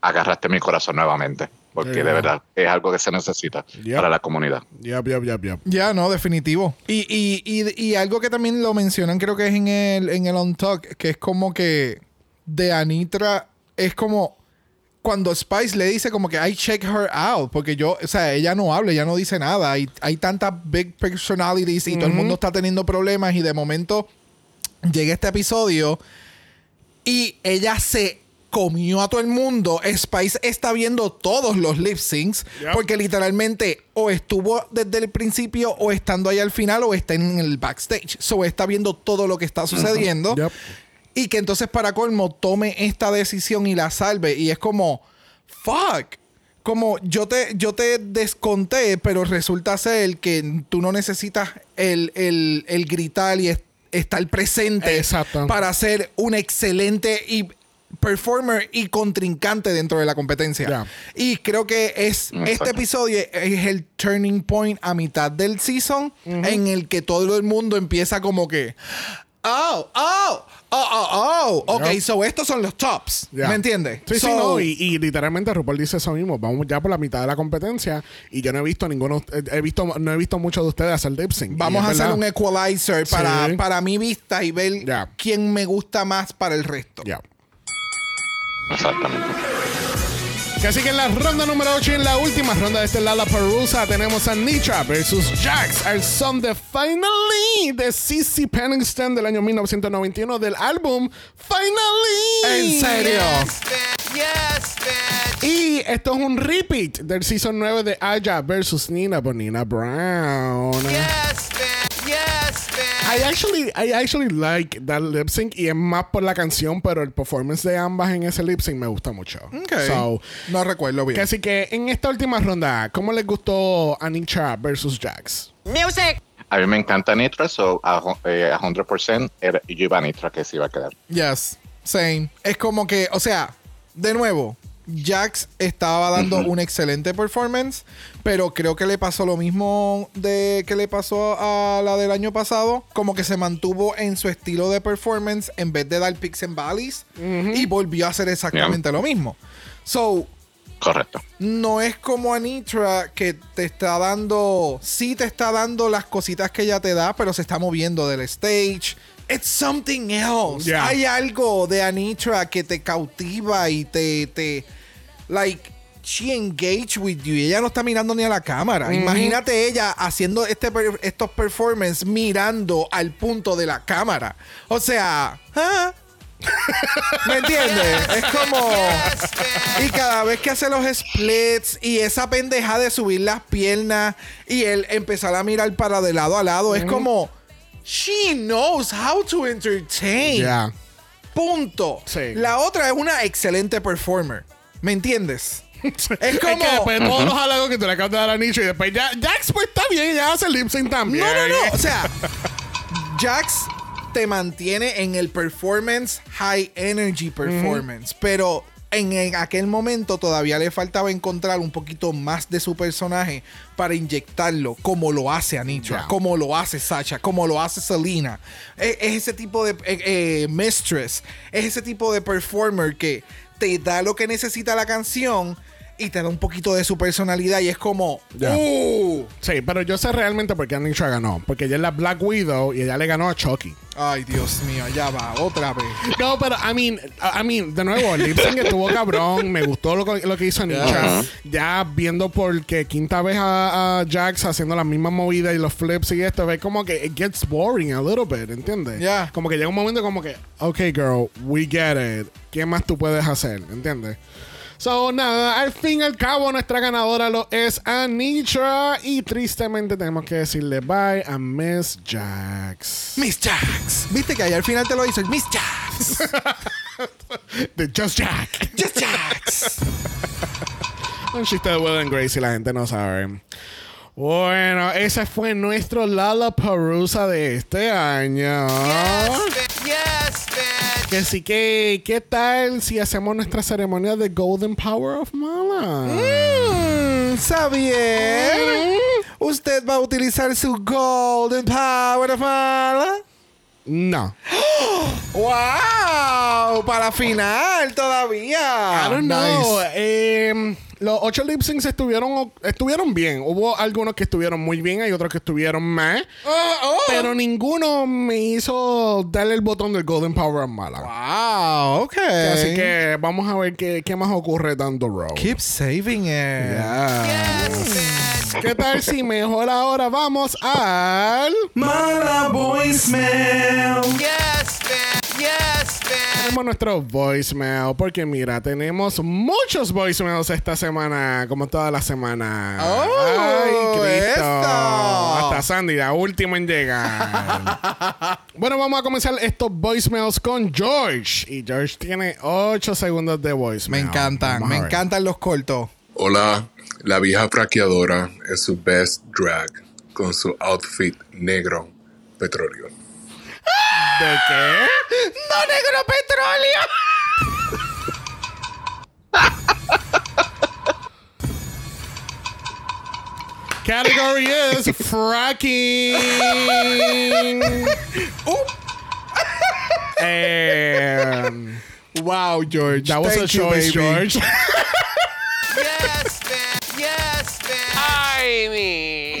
agarraste 0.00 0.48
mi 0.48 0.58
corazón 0.60 0.96
nuevamente, 0.96 1.48
porque 1.74 1.92
Yeah. 1.94 2.04
de 2.04 2.12
verdad 2.12 2.42
es 2.54 2.68
algo 2.68 2.92
que 2.92 2.98
se 2.98 3.10
necesita 3.10 3.64
Yep. 3.82 3.96
para 3.96 4.08
la 4.08 4.18
comunidad. 4.20 4.62
Yep, 4.80 5.06
yep, 5.08 5.24
yep, 5.24 5.42
yep. 5.44 5.60
Ya, 5.64 5.92
no, 5.92 6.08
definitivo. 6.08 6.74
Y, 6.86 7.04
y, 7.08 7.42
y, 7.44 7.84
y 7.90 7.94
algo 7.96 8.20
que 8.20 8.30
también 8.30 8.62
lo 8.62 8.72
mencionan, 8.74 9.18
creo 9.18 9.36
que 9.36 9.48
es 9.48 9.54
en 9.54 9.68
el, 9.68 10.08
en 10.08 10.26
el 10.26 10.36
On 10.36 10.54
Talk, 10.54 10.96
que 10.96 11.10
es 11.10 11.16
como 11.18 11.52
que 11.52 11.98
de 12.46 12.72
Anitra 12.72 13.48
es 13.76 13.94
como 13.94 14.37
cuando 15.08 15.34
Spice 15.34 15.74
le 15.74 15.86
dice 15.86 16.10
como 16.10 16.28
que 16.28 16.36
I 16.36 16.54
check 16.54 16.84
her 16.84 17.08
out, 17.10 17.50
porque 17.50 17.76
yo, 17.76 17.96
o 18.02 18.06
sea, 18.06 18.34
ella 18.34 18.54
no 18.54 18.74
habla, 18.74 18.92
ella 18.92 19.06
no 19.06 19.16
dice 19.16 19.38
nada. 19.38 19.72
Hay, 19.72 19.88
hay 20.02 20.18
tantas 20.18 20.52
big 20.64 20.98
personalities 20.98 21.88
y 21.88 21.94
todo 21.96 22.08
el 22.08 22.12
mundo 22.12 22.34
está 22.34 22.52
teniendo 22.52 22.84
problemas 22.84 23.34
y 23.34 23.40
de 23.40 23.54
momento 23.54 24.06
llega 24.92 25.14
este 25.14 25.28
episodio 25.28 25.98
y 27.06 27.36
ella 27.42 27.80
se 27.80 28.20
comió 28.50 29.00
a 29.00 29.08
todo 29.08 29.22
el 29.22 29.28
mundo. 29.28 29.80
Spice 29.96 30.38
está 30.42 30.74
viendo 30.74 31.10
todos 31.10 31.56
los 31.56 31.78
lip 31.78 31.96
syncs 31.96 32.44
Yep. 32.60 32.72
porque 32.74 32.98
literalmente 32.98 33.84
o 33.94 34.10
estuvo 34.10 34.66
desde 34.70 34.98
el 34.98 35.08
principio 35.08 35.70
o 35.70 35.90
estando 35.90 36.28
ahí 36.28 36.38
al 36.38 36.50
final 36.50 36.82
o 36.82 36.92
está 36.92 37.14
en 37.14 37.38
el 37.38 37.56
backstage. 37.56 38.18
So 38.20 38.44
está 38.44 38.66
viendo 38.66 38.94
todo 38.94 39.26
lo 39.26 39.38
que 39.38 39.46
está 39.46 39.66
sucediendo. 39.66 40.34
Yep. 40.36 40.52
Y 41.18 41.28
que 41.28 41.38
entonces 41.38 41.66
para 41.68 41.92
colmo 41.92 42.30
tome 42.30 42.74
esta 42.78 43.10
decisión 43.10 43.66
y 43.66 43.74
la 43.74 43.90
salve. 43.90 44.34
Y 44.36 44.50
es 44.50 44.58
como, 44.58 45.02
fuck. 45.46 46.14
Como 46.62 46.98
yo 47.02 47.26
te, 47.26 47.48
yo 47.56 47.74
te 47.74 47.98
desconté, 47.98 48.98
pero 48.98 49.24
resulta 49.24 49.76
ser 49.78 50.18
que 50.18 50.62
tú 50.68 50.82
no 50.82 50.92
necesitas 50.92 51.50
el, 51.76 52.12
el- 52.14 52.64
el 52.68 52.84
gritar 52.84 53.40
y 53.40 53.48
es- 53.48 53.60
estar 53.90 54.26
presente 54.28 54.98
Exacto. 54.98 55.46
para 55.46 55.72
ser 55.72 56.10
un 56.16 56.34
excelente 56.34 57.22
y 57.26 57.48
performer 58.00 58.68
y 58.70 58.88
contrincante 58.88 59.72
dentro 59.72 59.98
de 59.98 60.04
la 60.04 60.14
competencia. 60.14 60.86
Y 61.14 61.38
creo 61.38 61.66
que 61.66 61.94
es 61.96 62.30
este 62.32 62.52
Exacto. 62.52 62.70
episodio 62.74 63.18
es 63.32 63.66
el 63.66 63.84
turning 63.96 64.42
point 64.42 64.78
a 64.82 64.92
mitad 64.92 65.32
del 65.32 65.58
season 65.58 66.12
en 66.26 66.66
el 66.66 66.86
que 66.86 67.00
todo 67.00 67.34
el 67.38 67.42
mundo 67.44 67.78
empieza 67.78 68.20
como 68.20 68.46
que 68.46 68.76
Oh, 69.44 69.88
oh, 69.94 70.46
oh, 70.70 70.86
oh, 70.90 71.64
oh. 71.66 71.74
Ok, 71.76 72.00
so 72.00 72.22
estos 72.24 72.46
son 72.46 72.60
los 72.60 72.74
tops. 72.76 73.28
¿Me 73.30 73.54
entiendes? 73.54 74.02
Sí, 74.06 74.18
sí, 74.18 74.26
no. 74.26 74.58
Y, 74.60 74.72
y 74.78 74.98
literalmente 74.98 75.54
RuPaul 75.54 75.78
dice 75.78 75.96
eso 75.98 76.12
mismo. 76.12 76.38
Vamos 76.38 76.66
ya 76.68 76.80
por 76.80 76.90
la 76.90 76.98
mitad 76.98 77.20
de 77.20 77.28
la 77.28 77.36
competencia 77.36 78.02
y 78.30 78.42
yo 78.42 78.52
no 78.52 78.58
he 78.58 78.62
visto 78.62 78.88
ninguno. 78.88 79.22
He 79.52 79.60
visto, 79.60 79.86
no 79.98 80.12
he 80.12 80.16
visto 80.16 80.38
muchos 80.38 80.64
de 80.64 80.68
ustedes 80.68 80.92
hacer 80.92 81.12
lip 81.12 81.30
sync. 81.32 81.56
Vamos 81.56 81.82
a 81.84 81.90
hacer 81.90 82.08
verdad. 82.08 82.14
un 82.16 82.24
equalizer 82.24 83.06
para, 83.08 83.46
Sí. 83.46 83.52
para 83.56 83.80
mi 83.80 83.96
vista 83.96 84.42
y 84.42 84.50
ver 84.50 84.72
quién 85.16 85.52
me 85.52 85.64
gusta 85.64 86.04
más 86.04 86.32
para 86.32 86.54
el 86.56 86.64
resto. 86.64 87.02
Ya. 87.04 87.20
Exactamente. 88.72 89.24
Así 90.66 90.82
que 90.82 90.90
en 90.90 90.96
la 90.98 91.08
ronda 91.08 91.46
número 91.46 91.74
8 91.76 91.92
y 91.92 91.94
en 91.94 92.04
la 92.04 92.18
última 92.18 92.52
ronda 92.52 92.80
de 92.80 92.86
este 92.86 93.00
Lala 93.00 93.24
Perusa 93.24 93.86
tenemos 93.86 94.28
a 94.28 94.34
Nitra 94.34 94.82
versus 94.82 95.32
Jax, 95.40 95.86
el 95.86 96.02
son 96.02 96.42
de 96.42 96.54
Finally 96.54 97.72
de 97.74 97.90
CC 97.90 98.46
Penningston 98.46 99.14
del 99.14 99.24
año 99.24 99.40
1991 99.40 100.38
del 100.38 100.54
álbum 100.56 101.08
Finally. 101.36 102.74
¿En 102.74 102.80
serio? 102.80 103.20
Y 105.42 105.78
esto 105.86 106.14
es 106.14 106.18
un 106.18 106.36
repeat 106.36 106.98
del 106.98 107.22
season 107.22 107.58
9 107.58 107.84
de 107.84 107.98
Aya 108.00 108.42
versus 108.42 108.90
Nina 108.90 109.22
por 109.22 109.34
Nina 109.34 109.64
Brown. 109.64 110.82
I 113.10 113.22
actually, 113.22 113.70
I 113.74 113.92
actually 113.92 114.28
like 114.28 114.80
that 114.86 115.00
lip 115.00 115.28
sync 115.30 115.54
y 115.56 115.68
es 115.68 115.74
más 115.74 116.04
por 116.12 116.22
la 116.22 116.34
canción, 116.34 116.82
pero 116.82 117.02
el 117.02 117.10
performance 117.10 117.62
de 117.66 117.76
ambas 117.78 118.10
en 118.12 118.22
ese 118.24 118.42
lip 118.42 118.60
sync 118.60 118.76
me 118.76 118.86
gusta 118.86 119.12
mucho. 119.12 119.38
Ok. 119.46 119.72
So, 119.86 120.20
no 120.48 120.62
recuerdo 120.64 121.06
bien. 121.06 121.14
que 121.16 121.22
así 121.22 121.38
que 121.40 121.68
en 121.72 121.88
esta 121.88 122.10
última 122.10 122.38
ronda, 122.40 122.90
¿cómo 122.90 123.12
les 123.12 123.24
gustó 123.26 123.96
Anitra 124.02 124.56
versus 124.56 124.98
Jax? 125.00 125.52
A 126.50 126.58
mí 126.58 126.66
me 126.66 126.78
encanta 126.78 127.14
Nitra, 127.14 127.48
so 127.48 127.80
a, 127.82 128.02
eh, 128.24 128.50
a 128.52 128.58
100% 128.58 129.30
era- 129.40 129.60
yo 129.66 129.84
iba 129.84 129.98
a 129.98 130.00
Nitra 130.00 130.30
que 130.30 130.44
se 130.44 130.56
iba 130.56 130.66
a 130.66 130.68
quedar. 130.68 130.90
Yes, 131.08 131.58
same. 131.84 132.28
Es 132.42 132.56
como 132.58 132.86
que, 132.86 133.08
o 133.12 133.20
sea, 133.20 133.54
de 133.94 134.12
nuevo, 134.14 134.56
Jax 134.94 135.48
estaba 135.58 136.10
dando 136.10 136.38
un 136.38 136.58
excelente 136.58 137.12
performance, 137.12 137.84
pero 138.22 138.54
creo 138.54 138.76
que 138.76 138.86
le 138.86 138.98
pasó 138.98 139.26
lo 139.26 139.36
mismo 139.36 140.10
de 140.14 140.64
que 140.66 140.76
le 140.76 140.88
pasó 140.88 141.36
a 141.38 141.82
la 141.82 141.96
del 141.96 142.10
año 142.10 142.32
pasado, 142.32 142.84
como 142.92 143.14
que 143.14 143.24
se 143.24 143.36
mantuvo 143.36 143.96
en 143.96 144.16
su 144.16 144.28
estilo 144.28 144.70
de 144.70 144.80
performance 144.80 145.52
en 145.56 145.72
vez 145.72 145.88
de 145.88 145.98
dar 145.98 146.14
picks 146.14 146.42
and 146.42 146.56
valleys 146.56 147.04
y 147.16 147.66
volvió 147.66 148.06
a 148.06 148.10
hacer 148.10 148.28
exactamente 148.28 148.90
lo 148.90 149.02
mismo. 149.02 149.36
So, 149.84 150.26
Correcto. 150.78 151.20
no 151.38 151.80
es 151.80 151.96
como 151.96 152.34
Anitra 152.34 153.12
que 153.14 153.34
te 153.34 153.64
está 153.64 153.98
dando, 153.98 154.78
sí 154.82 155.16
te 155.16 155.24
está 155.24 155.52
dando 155.52 155.88
las 155.88 156.04
cositas 156.04 156.50
que 156.50 156.62
ella 156.62 156.80
te 156.80 156.94
da, 156.94 157.14
pero 157.14 157.32
se 157.32 157.42
está 157.42 157.58
moviendo 157.58 158.08
del 158.08 158.20
stage. 158.20 158.96
It's 159.30 159.46
something 159.46 160.10
else. 160.10 160.64
Yeah. 160.64 160.86
Hay 160.86 161.04
algo 161.04 161.66
de 161.66 161.82
Anitra 161.82 162.48
que 162.48 162.64
te 162.64 162.80
cautiva 162.80 163.68
y 163.68 163.84
te, 163.84 164.26
te, 164.28 164.64
like, 165.28 165.72
she 166.02 166.34
engage 166.34 166.96
with 166.98 167.22
you. 167.22 167.34
Y 167.34 167.46
ella 167.46 167.60
no 167.60 167.66
está 167.68 167.82
mirando 167.82 168.14
ni 168.14 168.24
a 168.24 168.28
la 168.28 168.40
cámara. 168.40 168.92
Imagínate 168.94 169.66
ella 169.66 169.90
haciendo 169.92 170.46
este 170.46 170.70
per- 170.70 170.98
estos 171.02 171.30
performances 171.30 172.06
mirando 172.06 172.88
al 172.90 173.12
punto 173.12 173.56
de 173.56 173.66
la 173.66 173.84
cámara. 173.84 174.34
O 174.68 174.80
sea, 174.80 175.38
¿ah? 175.54 175.92
¿Me 177.26 177.38
entiendes? 177.38 178.08
Es 178.16 178.24
como. 178.26 178.70
Y 179.84 179.88
cada 179.90 180.22
vez 180.24 180.38
que 180.40 180.50
hace 180.50 180.68
los 180.70 180.84
splits 180.96 181.78
y 181.82 181.98
esa 181.98 182.30
pendeja 182.30 182.78
de 182.78 182.90
subir 182.90 183.20
las 183.22 183.40
piernas 183.42 184.14
y 184.46 184.62
él 184.62 184.86
empezar 184.88 185.34
a 185.34 185.42
mirar 185.42 185.74
para 185.74 186.00
de 186.00 186.12
lado 186.12 186.38
a 186.38 186.42
lado, 186.44 186.74
es 186.76 186.84
como. 186.84 187.28
She 187.84 188.34
knows 188.34 188.92
how 188.92 189.24
to 189.24 189.46
entertain. 189.46 190.36
Yeah. 190.36 190.72
Punto. 191.34 192.02
Sí. 192.04 192.34
La 192.34 192.58
otra 192.58 192.86
es 192.86 192.92
una 192.92 193.24
excelente 193.24 193.80
performer. 193.80 194.44
¿Me 194.80 194.92
entiendes? 194.92 195.62
Es 195.82 196.10
Es 196.20 196.40
como. 196.40 196.58
que 196.58 196.70
después 196.70 197.00
de 197.00 197.06
todos 197.06 197.24
los 197.24 197.34
halagos 197.34 197.68
que 197.68 197.78
te 197.78 197.86
le 197.86 197.92
acabas 197.92 198.10
de 198.10 198.16
dar 198.16 198.30
a 198.30 198.36
Nicho 198.36 198.60
y 198.60 198.64
después 198.64 198.92
ya, 198.92 199.10
Jax 199.20 199.52
pues 199.52 199.68
está 199.68 199.82
bien, 199.90 200.16
ya 200.16 200.32
hace 200.32 200.48
lip 200.50 200.68
sync 200.68 200.90
también. 200.90 201.24
No, 201.24 201.32
no, 201.32 201.48
no. 201.48 201.72
O 201.72 201.78
sea, 201.78 202.10
Jax 203.20 203.66
te 204.12 204.26
mantiene 204.26 205.02
en 205.02 205.14
el 205.14 205.28
performance, 205.28 206.20
high 206.32 206.72
energy 206.74 207.30
performance. 207.30 208.14
Pero 208.18 208.64
en, 208.90 209.12
en 209.12 209.36
aquel 209.36 209.66
momento 209.66 210.18
todavía 210.18 210.58
le 210.58 210.70
faltaba 210.70 211.10
encontrar 211.10 211.60
un 211.60 211.70
poquito 211.70 212.12
más 212.12 212.48
de 212.48 212.58
su 212.58 212.74
personaje 212.74 213.42
para 213.76 213.94
inyectarlo, 213.94 214.76
como 214.82 215.12
lo 215.12 215.30
hace 215.30 215.58
Anitra, 215.58 216.06
como 216.08 216.36
lo 216.36 216.56
hace 216.56 216.80
Sacha, 216.80 217.18
como 217.18 217.46
lo 217.46 217.60
hace 217.60 217.80
Selena. 217.80 218.40
Es, 218.76 218.96
es 219.00 219.14
ese 219.14 219.32
tipo 219.34 219.64
de 219.64 219.72
eh, 219.84 220.00
eh, 220.04 220.46
mistress, 220.48 221.22
es 221.52 221.64
ese 221.66 221.82
tipo 221.82 222.12
de 222.12 222.20
performer 222.20 222.96
que 222.96 223.22
te 223.58 223.78
da 223.78 224.02
lo 224.02 224.14
que 224.14 224.26
necesita 224.26 224.74
la 224.74 224.86
canción. 224.86 225.56
Y 226.00 226.10
te 226.10 226.22
da 226.22 226.28
un 226.28 226.38
poquito 226.38 226.74
de 226.74 226.84
su 226.84 226.96
personalidad 226.96 227.58
y 227.60 227.68
es 227.68 227.76
como, 227.76 228.20
Ya. 228.36 228.56
¡Uh! 228.56 229.26
Sí, 229.40 229.54
pero 229.66 229.82
yo 229.82 229.98
sé 229.98 230.12
realmente 230.12 230.54
por 230.54 230.68
qué 230.68 230.76
Anitra 230.76 231.08
ganó. 231.08 231.42
Porque 231.46 231.64
ella 231.64 231.74
es 231.76 231.82
la 231.82 231.90
Black 231.90 232.22
Widow 232.22 232.72
y 232.72 232.82
ella 232.82 232.96
le 232.96 233.06
ganó 233.06 233.28
a 233.28 233.34
Chucky. 233.34 233.74
Ay, 233.96 234.22
Dios 234.22 234.62
mío, 234.62 234.84
ya 234.94 235.10
va, 235.10 235.34
otra 235.40 235.72
vez. 235.72 235.84
No, 236.20 236.38
pero 236.38 236.54
I 236.54 236.72
mean, 236.72 237.00
I 237.20 237.42
mean, 237.44 237.74
de 237.74 237.82
nuevo, 237.84 238.14
el 238.14 238.22
lip 238.22 238.38
sync 238.38 238.58
estuvo 238.58 238.86
cabrón. 238.86 239.50
Me 239.50 239.62
gustó 239.64 239.96
lo, 239.96 240.04
que- 240.04 240.24
lo 240.24 240.36
que 240.36 240.46
hizo 240.46 240.64
Nisha. 240.64 241.22
Ya 241.42 241.84
viendo 241.96 242.28
por 242.28 242.64
que 242.64 242.84
quinta 242.84 243.20
vez 243.22 243.36
a, 243.36 243.98
a 244.00 244.04
Jax 244.08 244.44
haciendo 244.44 244.76
la 244.76 244.84
misma 244.84 245.10
movida 245.10 245.52
y 245.52 245.58
los 245.58 245.74
flips 245.74 246.12
y 246.12 246.22
esto, 246.22 246.46
ve 246.46 246.60
como 246.60 246.84
que 246.84 247.04
it 247.06 247.14
gets 247.18 247.48
boring 247.48 247.92
a 247.92 248.00
little 248.00 248.24
bit, 248.24 248.48
¿entiendes? 248.50 249.00
Ya. 249.00 249.30
Como 249.34 249.48
que 249.48 249.56
llega 249.56 249.68
un 249.68 249.74
momento 249.74 250.00
como 250.00 250.22
que, 250.22 250.36
ok, 250.60 250.78
girl, 250.94 251.28
we 251.42 251.66
get 251.68 251.96
it. 252.20 252.28
¿Qué 252.52 252.64
más 252.64 252.84
tú 252.86 252.96
puedes 252.96 253.26
hacer? 253.26 253.62
¿Entiendes? 253.72 254.16
So, 254.78 255.10
nada, 255.10 255.60
al 255.60 255.72
fin 255.72 256.00
y 256.00 256.02
al 256.04 256.16
cabo, 256.16 256.52
nuestra 256.52 256.78
ganadora 256.78 257.28
lo 257.28 257.48
es 257.50 257.80
Anitra. 257.84 258.96
Y 259.02 259.22
tristemente 259.22 259.96
tenemos 259.96 260.24
que 260.24 260.36
decirle 260.36 260.78
bye 260.78 261.24
a 261.26 261.36
Miss 261.36 261.98
Jax. 262.06 263.14
Miss 263.16 263.40
Jax. 263.40 264.06
Viste 264.10 264.36
que 264.36 264.44
ahí 264.44 264.52
al 264.52 264.62
final 264.62 264.86
te 264.86 264.94
lo 264.94 265.04
hizo 265.04 265.20
el 265.20 265.26
Miss 265.26 265.42
Jax. 265.50 266.18
De 267.76 267.90
Just 267.94 268.18
Jack. 268.18 268.70
Just 268.78 269.00
Jax. 269.00 269.78
Un 271.34 271.44
chiste 271.44 271.68
de 271.68 271.76
Will 271.76 271.98
and 271.98 272.10
Grace 272.10 272.38
y 272.38 272.40
la 272.40 272.52
gente 272.52 272.72
no 272.72 272.86
sabe. 272.86 273.42
Bueno, 274.14 274.92
ese 274.92 275.26
fue 275.26 275.54
nuestro 275.54 276.06
Lollapalooza 276.06 277.26
de 277.26 277.56
este 277.56 277.90
año. 277.90 278.66
Que 281.08 281.24
sí 281.24 281.40
que, 281.40 282.02
¿qué 282.04 282.20
tal 282.20 282.82
si 282.82 282.98
hacemos 282.98 283.34
nuestra 283.34 283.62
ceremonia 283.62 284.14
de 284.14 284.28
Golden 284.28 284.76
Power 284.76 285.20
of 285.20 285.32
Mala? 285.32 286.06
Mm, 286.06 287.38
¿Sabía? 287.38 288.92
¿Usted 289.38 289.86
va 289.88 289.94
a 289.94 290.00
utilizar 290.00 290.54
su 290.54 290.76
Golden 290.76 291.64
Power 291.64 292.32
of 292.32 292.40
Mala? 292.40 293.16
No. 293.86 294.34
¡Wow! 295.32 296.84
Para 296.84 297.10
final 297.10 297.94
todavía. 297.94 299.06
I 299.06 299.10
don't 299.10 299.24
know. 299.26 299.78
Nice. 299.78 299.92
Eh, 299.94 300.76
los 301.00 301.18
ocho 301.22 301.44
lip 301.44 301.62
syncs 301.62 301.84
estuvieron, 301.84 302.52
estuvieron 302.62 303.14
bien. 303.14 303.42
Hubo 303.44 303.76
algunos 303.76 304.14
que 304.14 304.24
estuvieron 304.24 304.60
muy 304.60 304.80
bien, 304.80 305.02
hay 305.02 305.12
otros 305.12 305.30
que 305.30 305.38
estuvieron 305.38 305.82
mal. 305.82 306.26
Oh, 306.44 306.72
oh. 306.84 306.96
Pero 307.08 307.34
ninguno 307.34 308.06
me 308.06 308.36
hizo 308.36 309.24
darle 309.30 309.54
el 309.54 309.60
botón 309.60 309.92
del 309.92 310.04
Golden 310.04 310.34
Power 310.34 310.64
of 310.64 310.70
Mala. 310.70 311.00
Wow, 311.00 312.02
ok. 312.04 312.16
Así 312.52 312.74
que 312.74 313.16
vamos 313.20 313.48
a 313.48 313.56
ver 313.56 313.76
qué, 313.76 314.02
qué 314.04 314.16
más 314.16 314.30
ocurre 314.30 314.76
dando 314.76 315.08
Row. 315.08 315.34
Keep 315.34 315.60
saving 315.60 316.26
it. 316.26 316.78
¿Qué 318.60 318.74
tal 318.74 319.02
si 319.02 319.22
mejor 319.22 319.68
ahora 319.68 320.08
vamos 320.08 320.56
al 320.62 321.54
Mala 321.74 322.48
voicemail. 322.48 324.00
Tenemos 326.42 326.64
nuestro 326.64 327.00
voicemail 327.02 327.94
porque 327.96 328.24
mira 328.26 328.60
tenemos 328.60 329.20
muchos 329.22 329.92
voicemails 329.92 330.50
esta 330.50 330.74
semana 330.76 331.46
como 331.48 331.66
toda 331.68 331.90
la 331.90 332.02
semana 332.02 332.78
Oh, 332.80 333.04
ay 333.04 333.70
Cristo 334.00 334.06
esto. 334.34 335.46
hasta 335.46 335.62
Sandy 335.62 335.94
la 335.94 336.12
última 336.12 336.56
en 336.56 336.66
llegar 336.66 338.40
bueno 338.56 338.78
vamos 338.78 338.98
a 339.00 339.02
comenzar 339.02 339.34
estos 339.40 339.68
voicemails 339.70 340.40
con 340.40 340.72
George 340.74 341.46
y 341.52 341.62
George 341.64 341.96
tiene 341.98 342.36
8 342.42 342.94
segundos 342.94 343.40
de 343.40 343.48
Me 343.50 343.52
voicemail 343.54 344.06
encantan, 344.06 344.66
me 344.66 344.76
a 344.76 344.80
ver. 344.80 344.86
encantan 344.88 345.24
los 345.24 345.38
cortos. 345.38 345.88
Hola, 346.14 346.66
la 347.04 347.20
vieja 347.20 347.48
fraqueadora 347.48 348.28
en 348.50 348.56
su 348.58 348.76
best 348.82 349.22
drag 349.38 349.70
con 350.12 350.34
su 350.34 350.56
outfit 350.58 351.14
negro 351.32 351.88
petróleo. 352.38 352.88
¿De 354.20 354.38
qué? 354.48 354.86
¡No 355.50 355.66
negro 355.66 356.04
petróleo! 356.06 356.82
Category 363.84 364.46
is 364.46 364.86
fracking. 365.08 366.14
And 370.20 371.78
Wow, 372.22 372.62
George. 372.64 373.08
that 373.08 373.22
was 373.22 373.34
a 373.36 373.38
Thank 373.40 373.54
you, 373.54 373.60
choice, 373.60 373.84
baby. 373.86 373.92
George. 373.92 374.38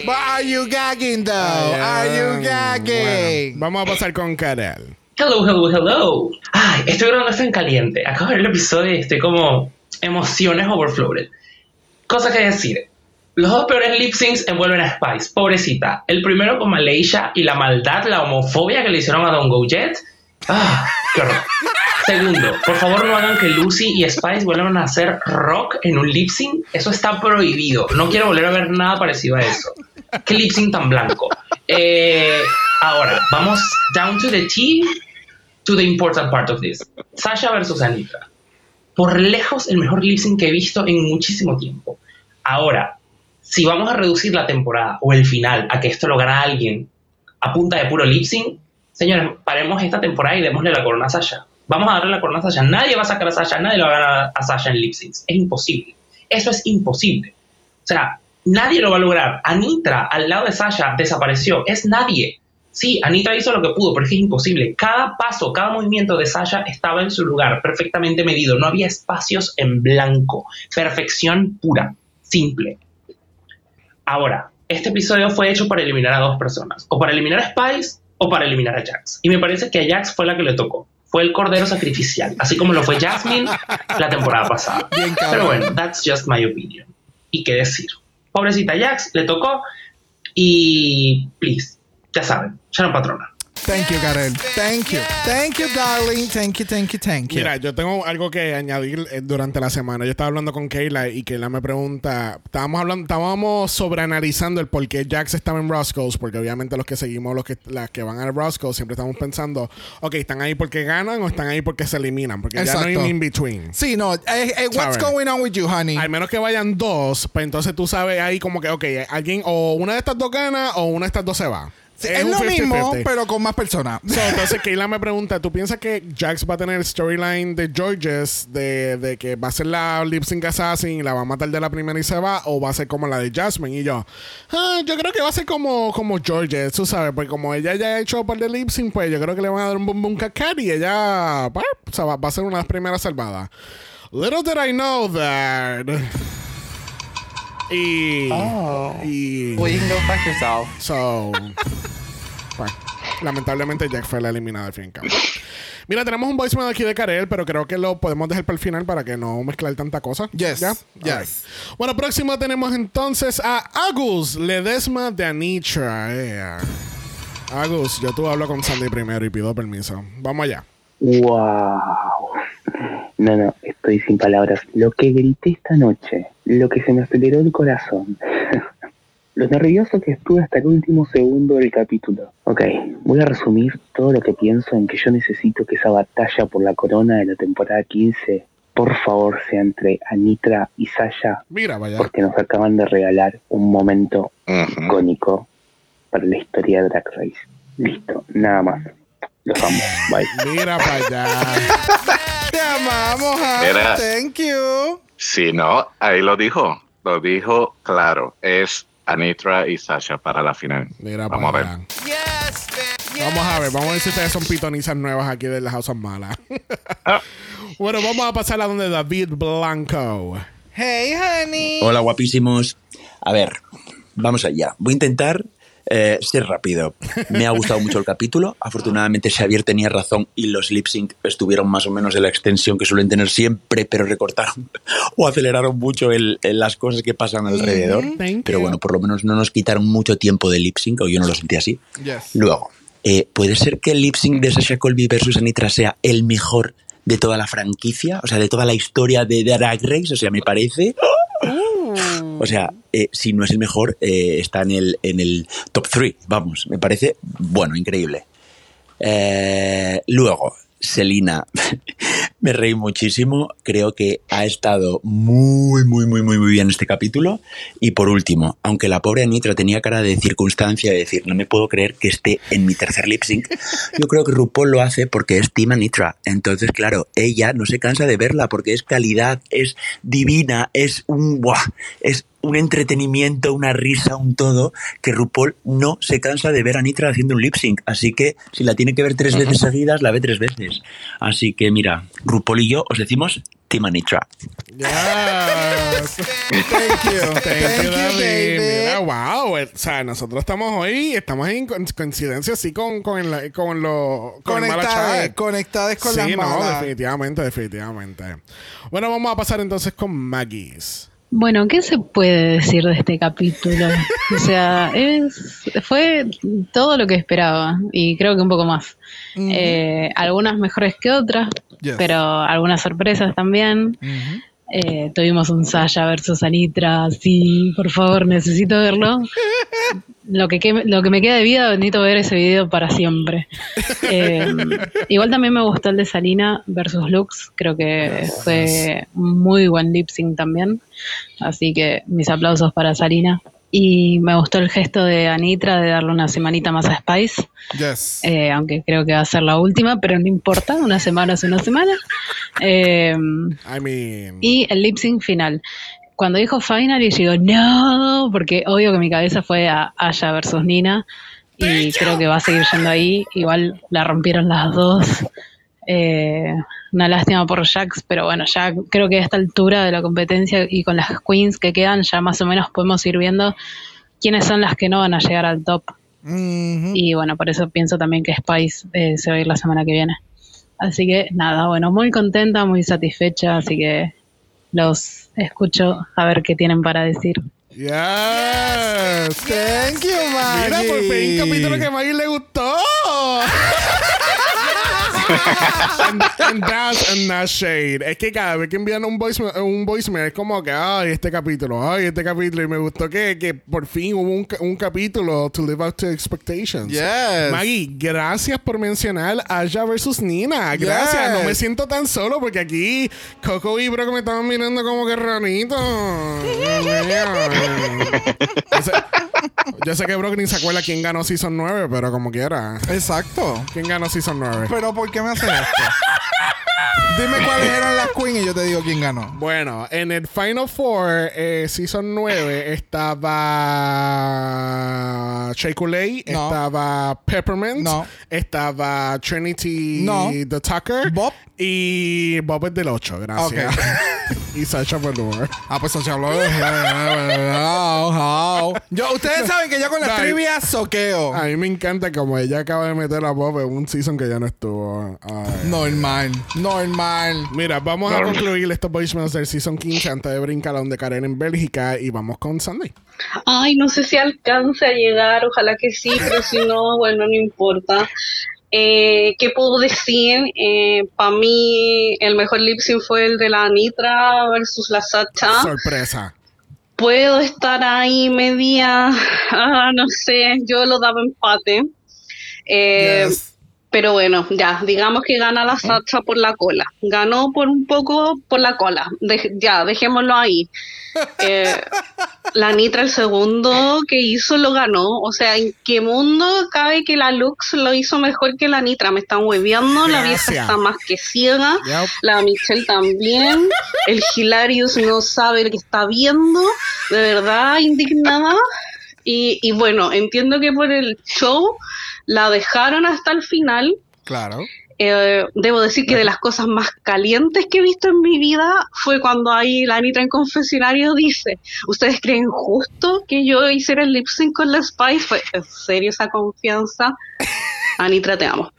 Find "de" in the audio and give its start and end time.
8.30-8.36, 47.78-47.86, 60.46-60.52, 66.16-66.26, 119.92-119.98, 121.04-121.08, 127.56-127.70, 128.50-128.96, 128.96-129.16, 131.48-131.60, 133.18-133.32, 138.38-138.48, 142.58-142.62, 156.84-156.94, 165.10-165.24, 187.16-187.26, 192.76-192.84, 196.82-196.88, 215.46-215.60, 240.50-240.58, 244.42-244.50, 247.04-247.16, 248.38-248.48, 249.24-249.42, 270.02-270.16, 270.92-270.98, 278.06-278.16, 286.52-286.62, 312.84-312.92, 331.36-331.42, 335.98-336.06, 345.04-345.28, 345.80-345.90, 369.84-369.90, 446.38-446.48, 452.86-452.94, 460.32-460.38, 473.38-473.48, 507.10-507.16, 516.16-516.24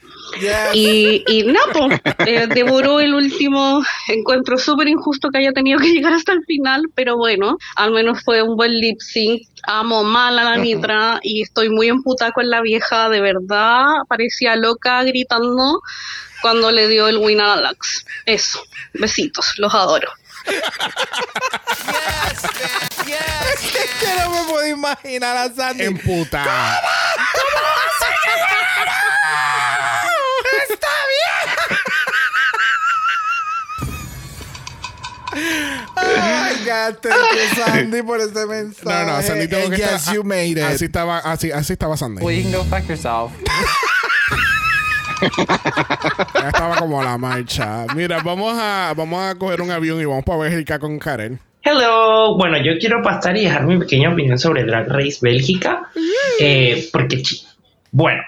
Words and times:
Y, 0.74 1.24
y 1.28 1.44
no, 1.44 1.60
pues, 1.74 2.00
eh, 2.26 2.48
devoró 2.48 3.00
el 3.00 3.14
último 3.14 3.84
encuentro 4.08 4.58
súper 4.58 4.88
injusto 4.88 5.30
que 5.30 5.40
haya 5.40 5.52
tenido 5.52 5.80
que 5.80 5.92
llegar 5.92 6.14
hasta 6.14 6.34
el 6.34 6.44
final, 6.46 6.84
pero 6.96 7.18
bueno, 7.18 7.58
al 7.76 7.92
menos 7.92 8.24
fue 8.24 8.42
un 8.42 8.56
buen 8.56 8.72
lip 8.80 9.00
sync. 9.02 9.42
Amo 9.64 10.04
mal 10.04 10.40
a 10.40 10.44
la 10.44 10.58
Nitra 10.58 11.20
y 11.22 11.42
estoy 11.42 11.70
muy 11.70 11.90
emputada 11.90 12.32
con 12.32 12.50
la 12.50 12.62
vieja, 12.62 13.10
de 13.10 13.20
verdad, 13.20 13.84
parecía 14.08 14.56
loca 14.56 15.04
gritando 15.04 15.82
cuando 16.42 16.72
le 16.72 16.88
dio 16.88 17.08
el 17.08 17.18
win 17.18 17.42
a 17.42 17.56
la 17.56 17.70
Lux. 17.70 18.06
Eso, 18.26 18.64
besitos, 18.94 19.54
los 19.58 19.74
adoro. 19.74 20.10
Es 23.60 23.92
que 24.00 24.22
no 24.22 24.30
me 24.30 24.52
puedo 24.52 24.68
imaginar 24.68 25.36
a 25.36 25.54
Sandy. 25.54 25.84
Emputa. 25.84 26.82
You, 37.04 37.64
Sandy, 37.66 38.02
por 38.04 38.20
este 38.20 38.46
mensaje. 38.46 39.06
No, 39.06 39.12
no, 39.18 39.22
Sandy 39.22 39.48
tengo 39.48 39.70
que 39.70 39.78
yes, 39.78 39.92
estar- 40.08 40.14
you 40.16 40.24
made 40.24 40.52
it. 40.52 40.60
Así 40.60 40.86
estaba, 40.86 41.20
así, 41.20 41.52
así 41.52 41.74
estaba 41.74 41.98
Sandy. 41.98 42.24
Well, 42.24 42.36
you 42.36 42.44
can 42.44 42.52
go 42.60 42.64
fuck 42.66 42.88
yourself. 42.88 43.32
Ya 45.22 46.48
estaba 46.48 46.78
como 46.78 47.04
la 47.04 47.18
marcha. 47.18 47.86
Mira, 47.96 48.22
vamos 48.24 48.54
a, 48.58 48.94
vamos 48.96 49.22
a 49.22 49.36
coger 49.36 49.62
un 49.62 49.70
avión 49.72 50.00
y 50.00 50.06
vamos 50.06 50.24
para 50.24 50.40
Bélgica 50.40 50.80
con 50.80 50.98
Karen. 50.98 51.40
Hello, 51.62 52.38
bueno, 52.38 52.58
yo 52.64 52.78
quiero 52.80 53.02
pasar 53.04 53.36
y 53.36 53.44
dejar 53.44 53.66
mi 53.66 53.78
pequeña 53.78 54.12
opinión 54.14 54.40
sobre 54.40 54.64
Drag 54.64 54.88
Race 54.88 55.18
Bélgica, 55.22 55.90
eh, 56.40 56.88
porque, 56.94 57.22
chi- 57.22 57.46
bueno, 57.92 58.22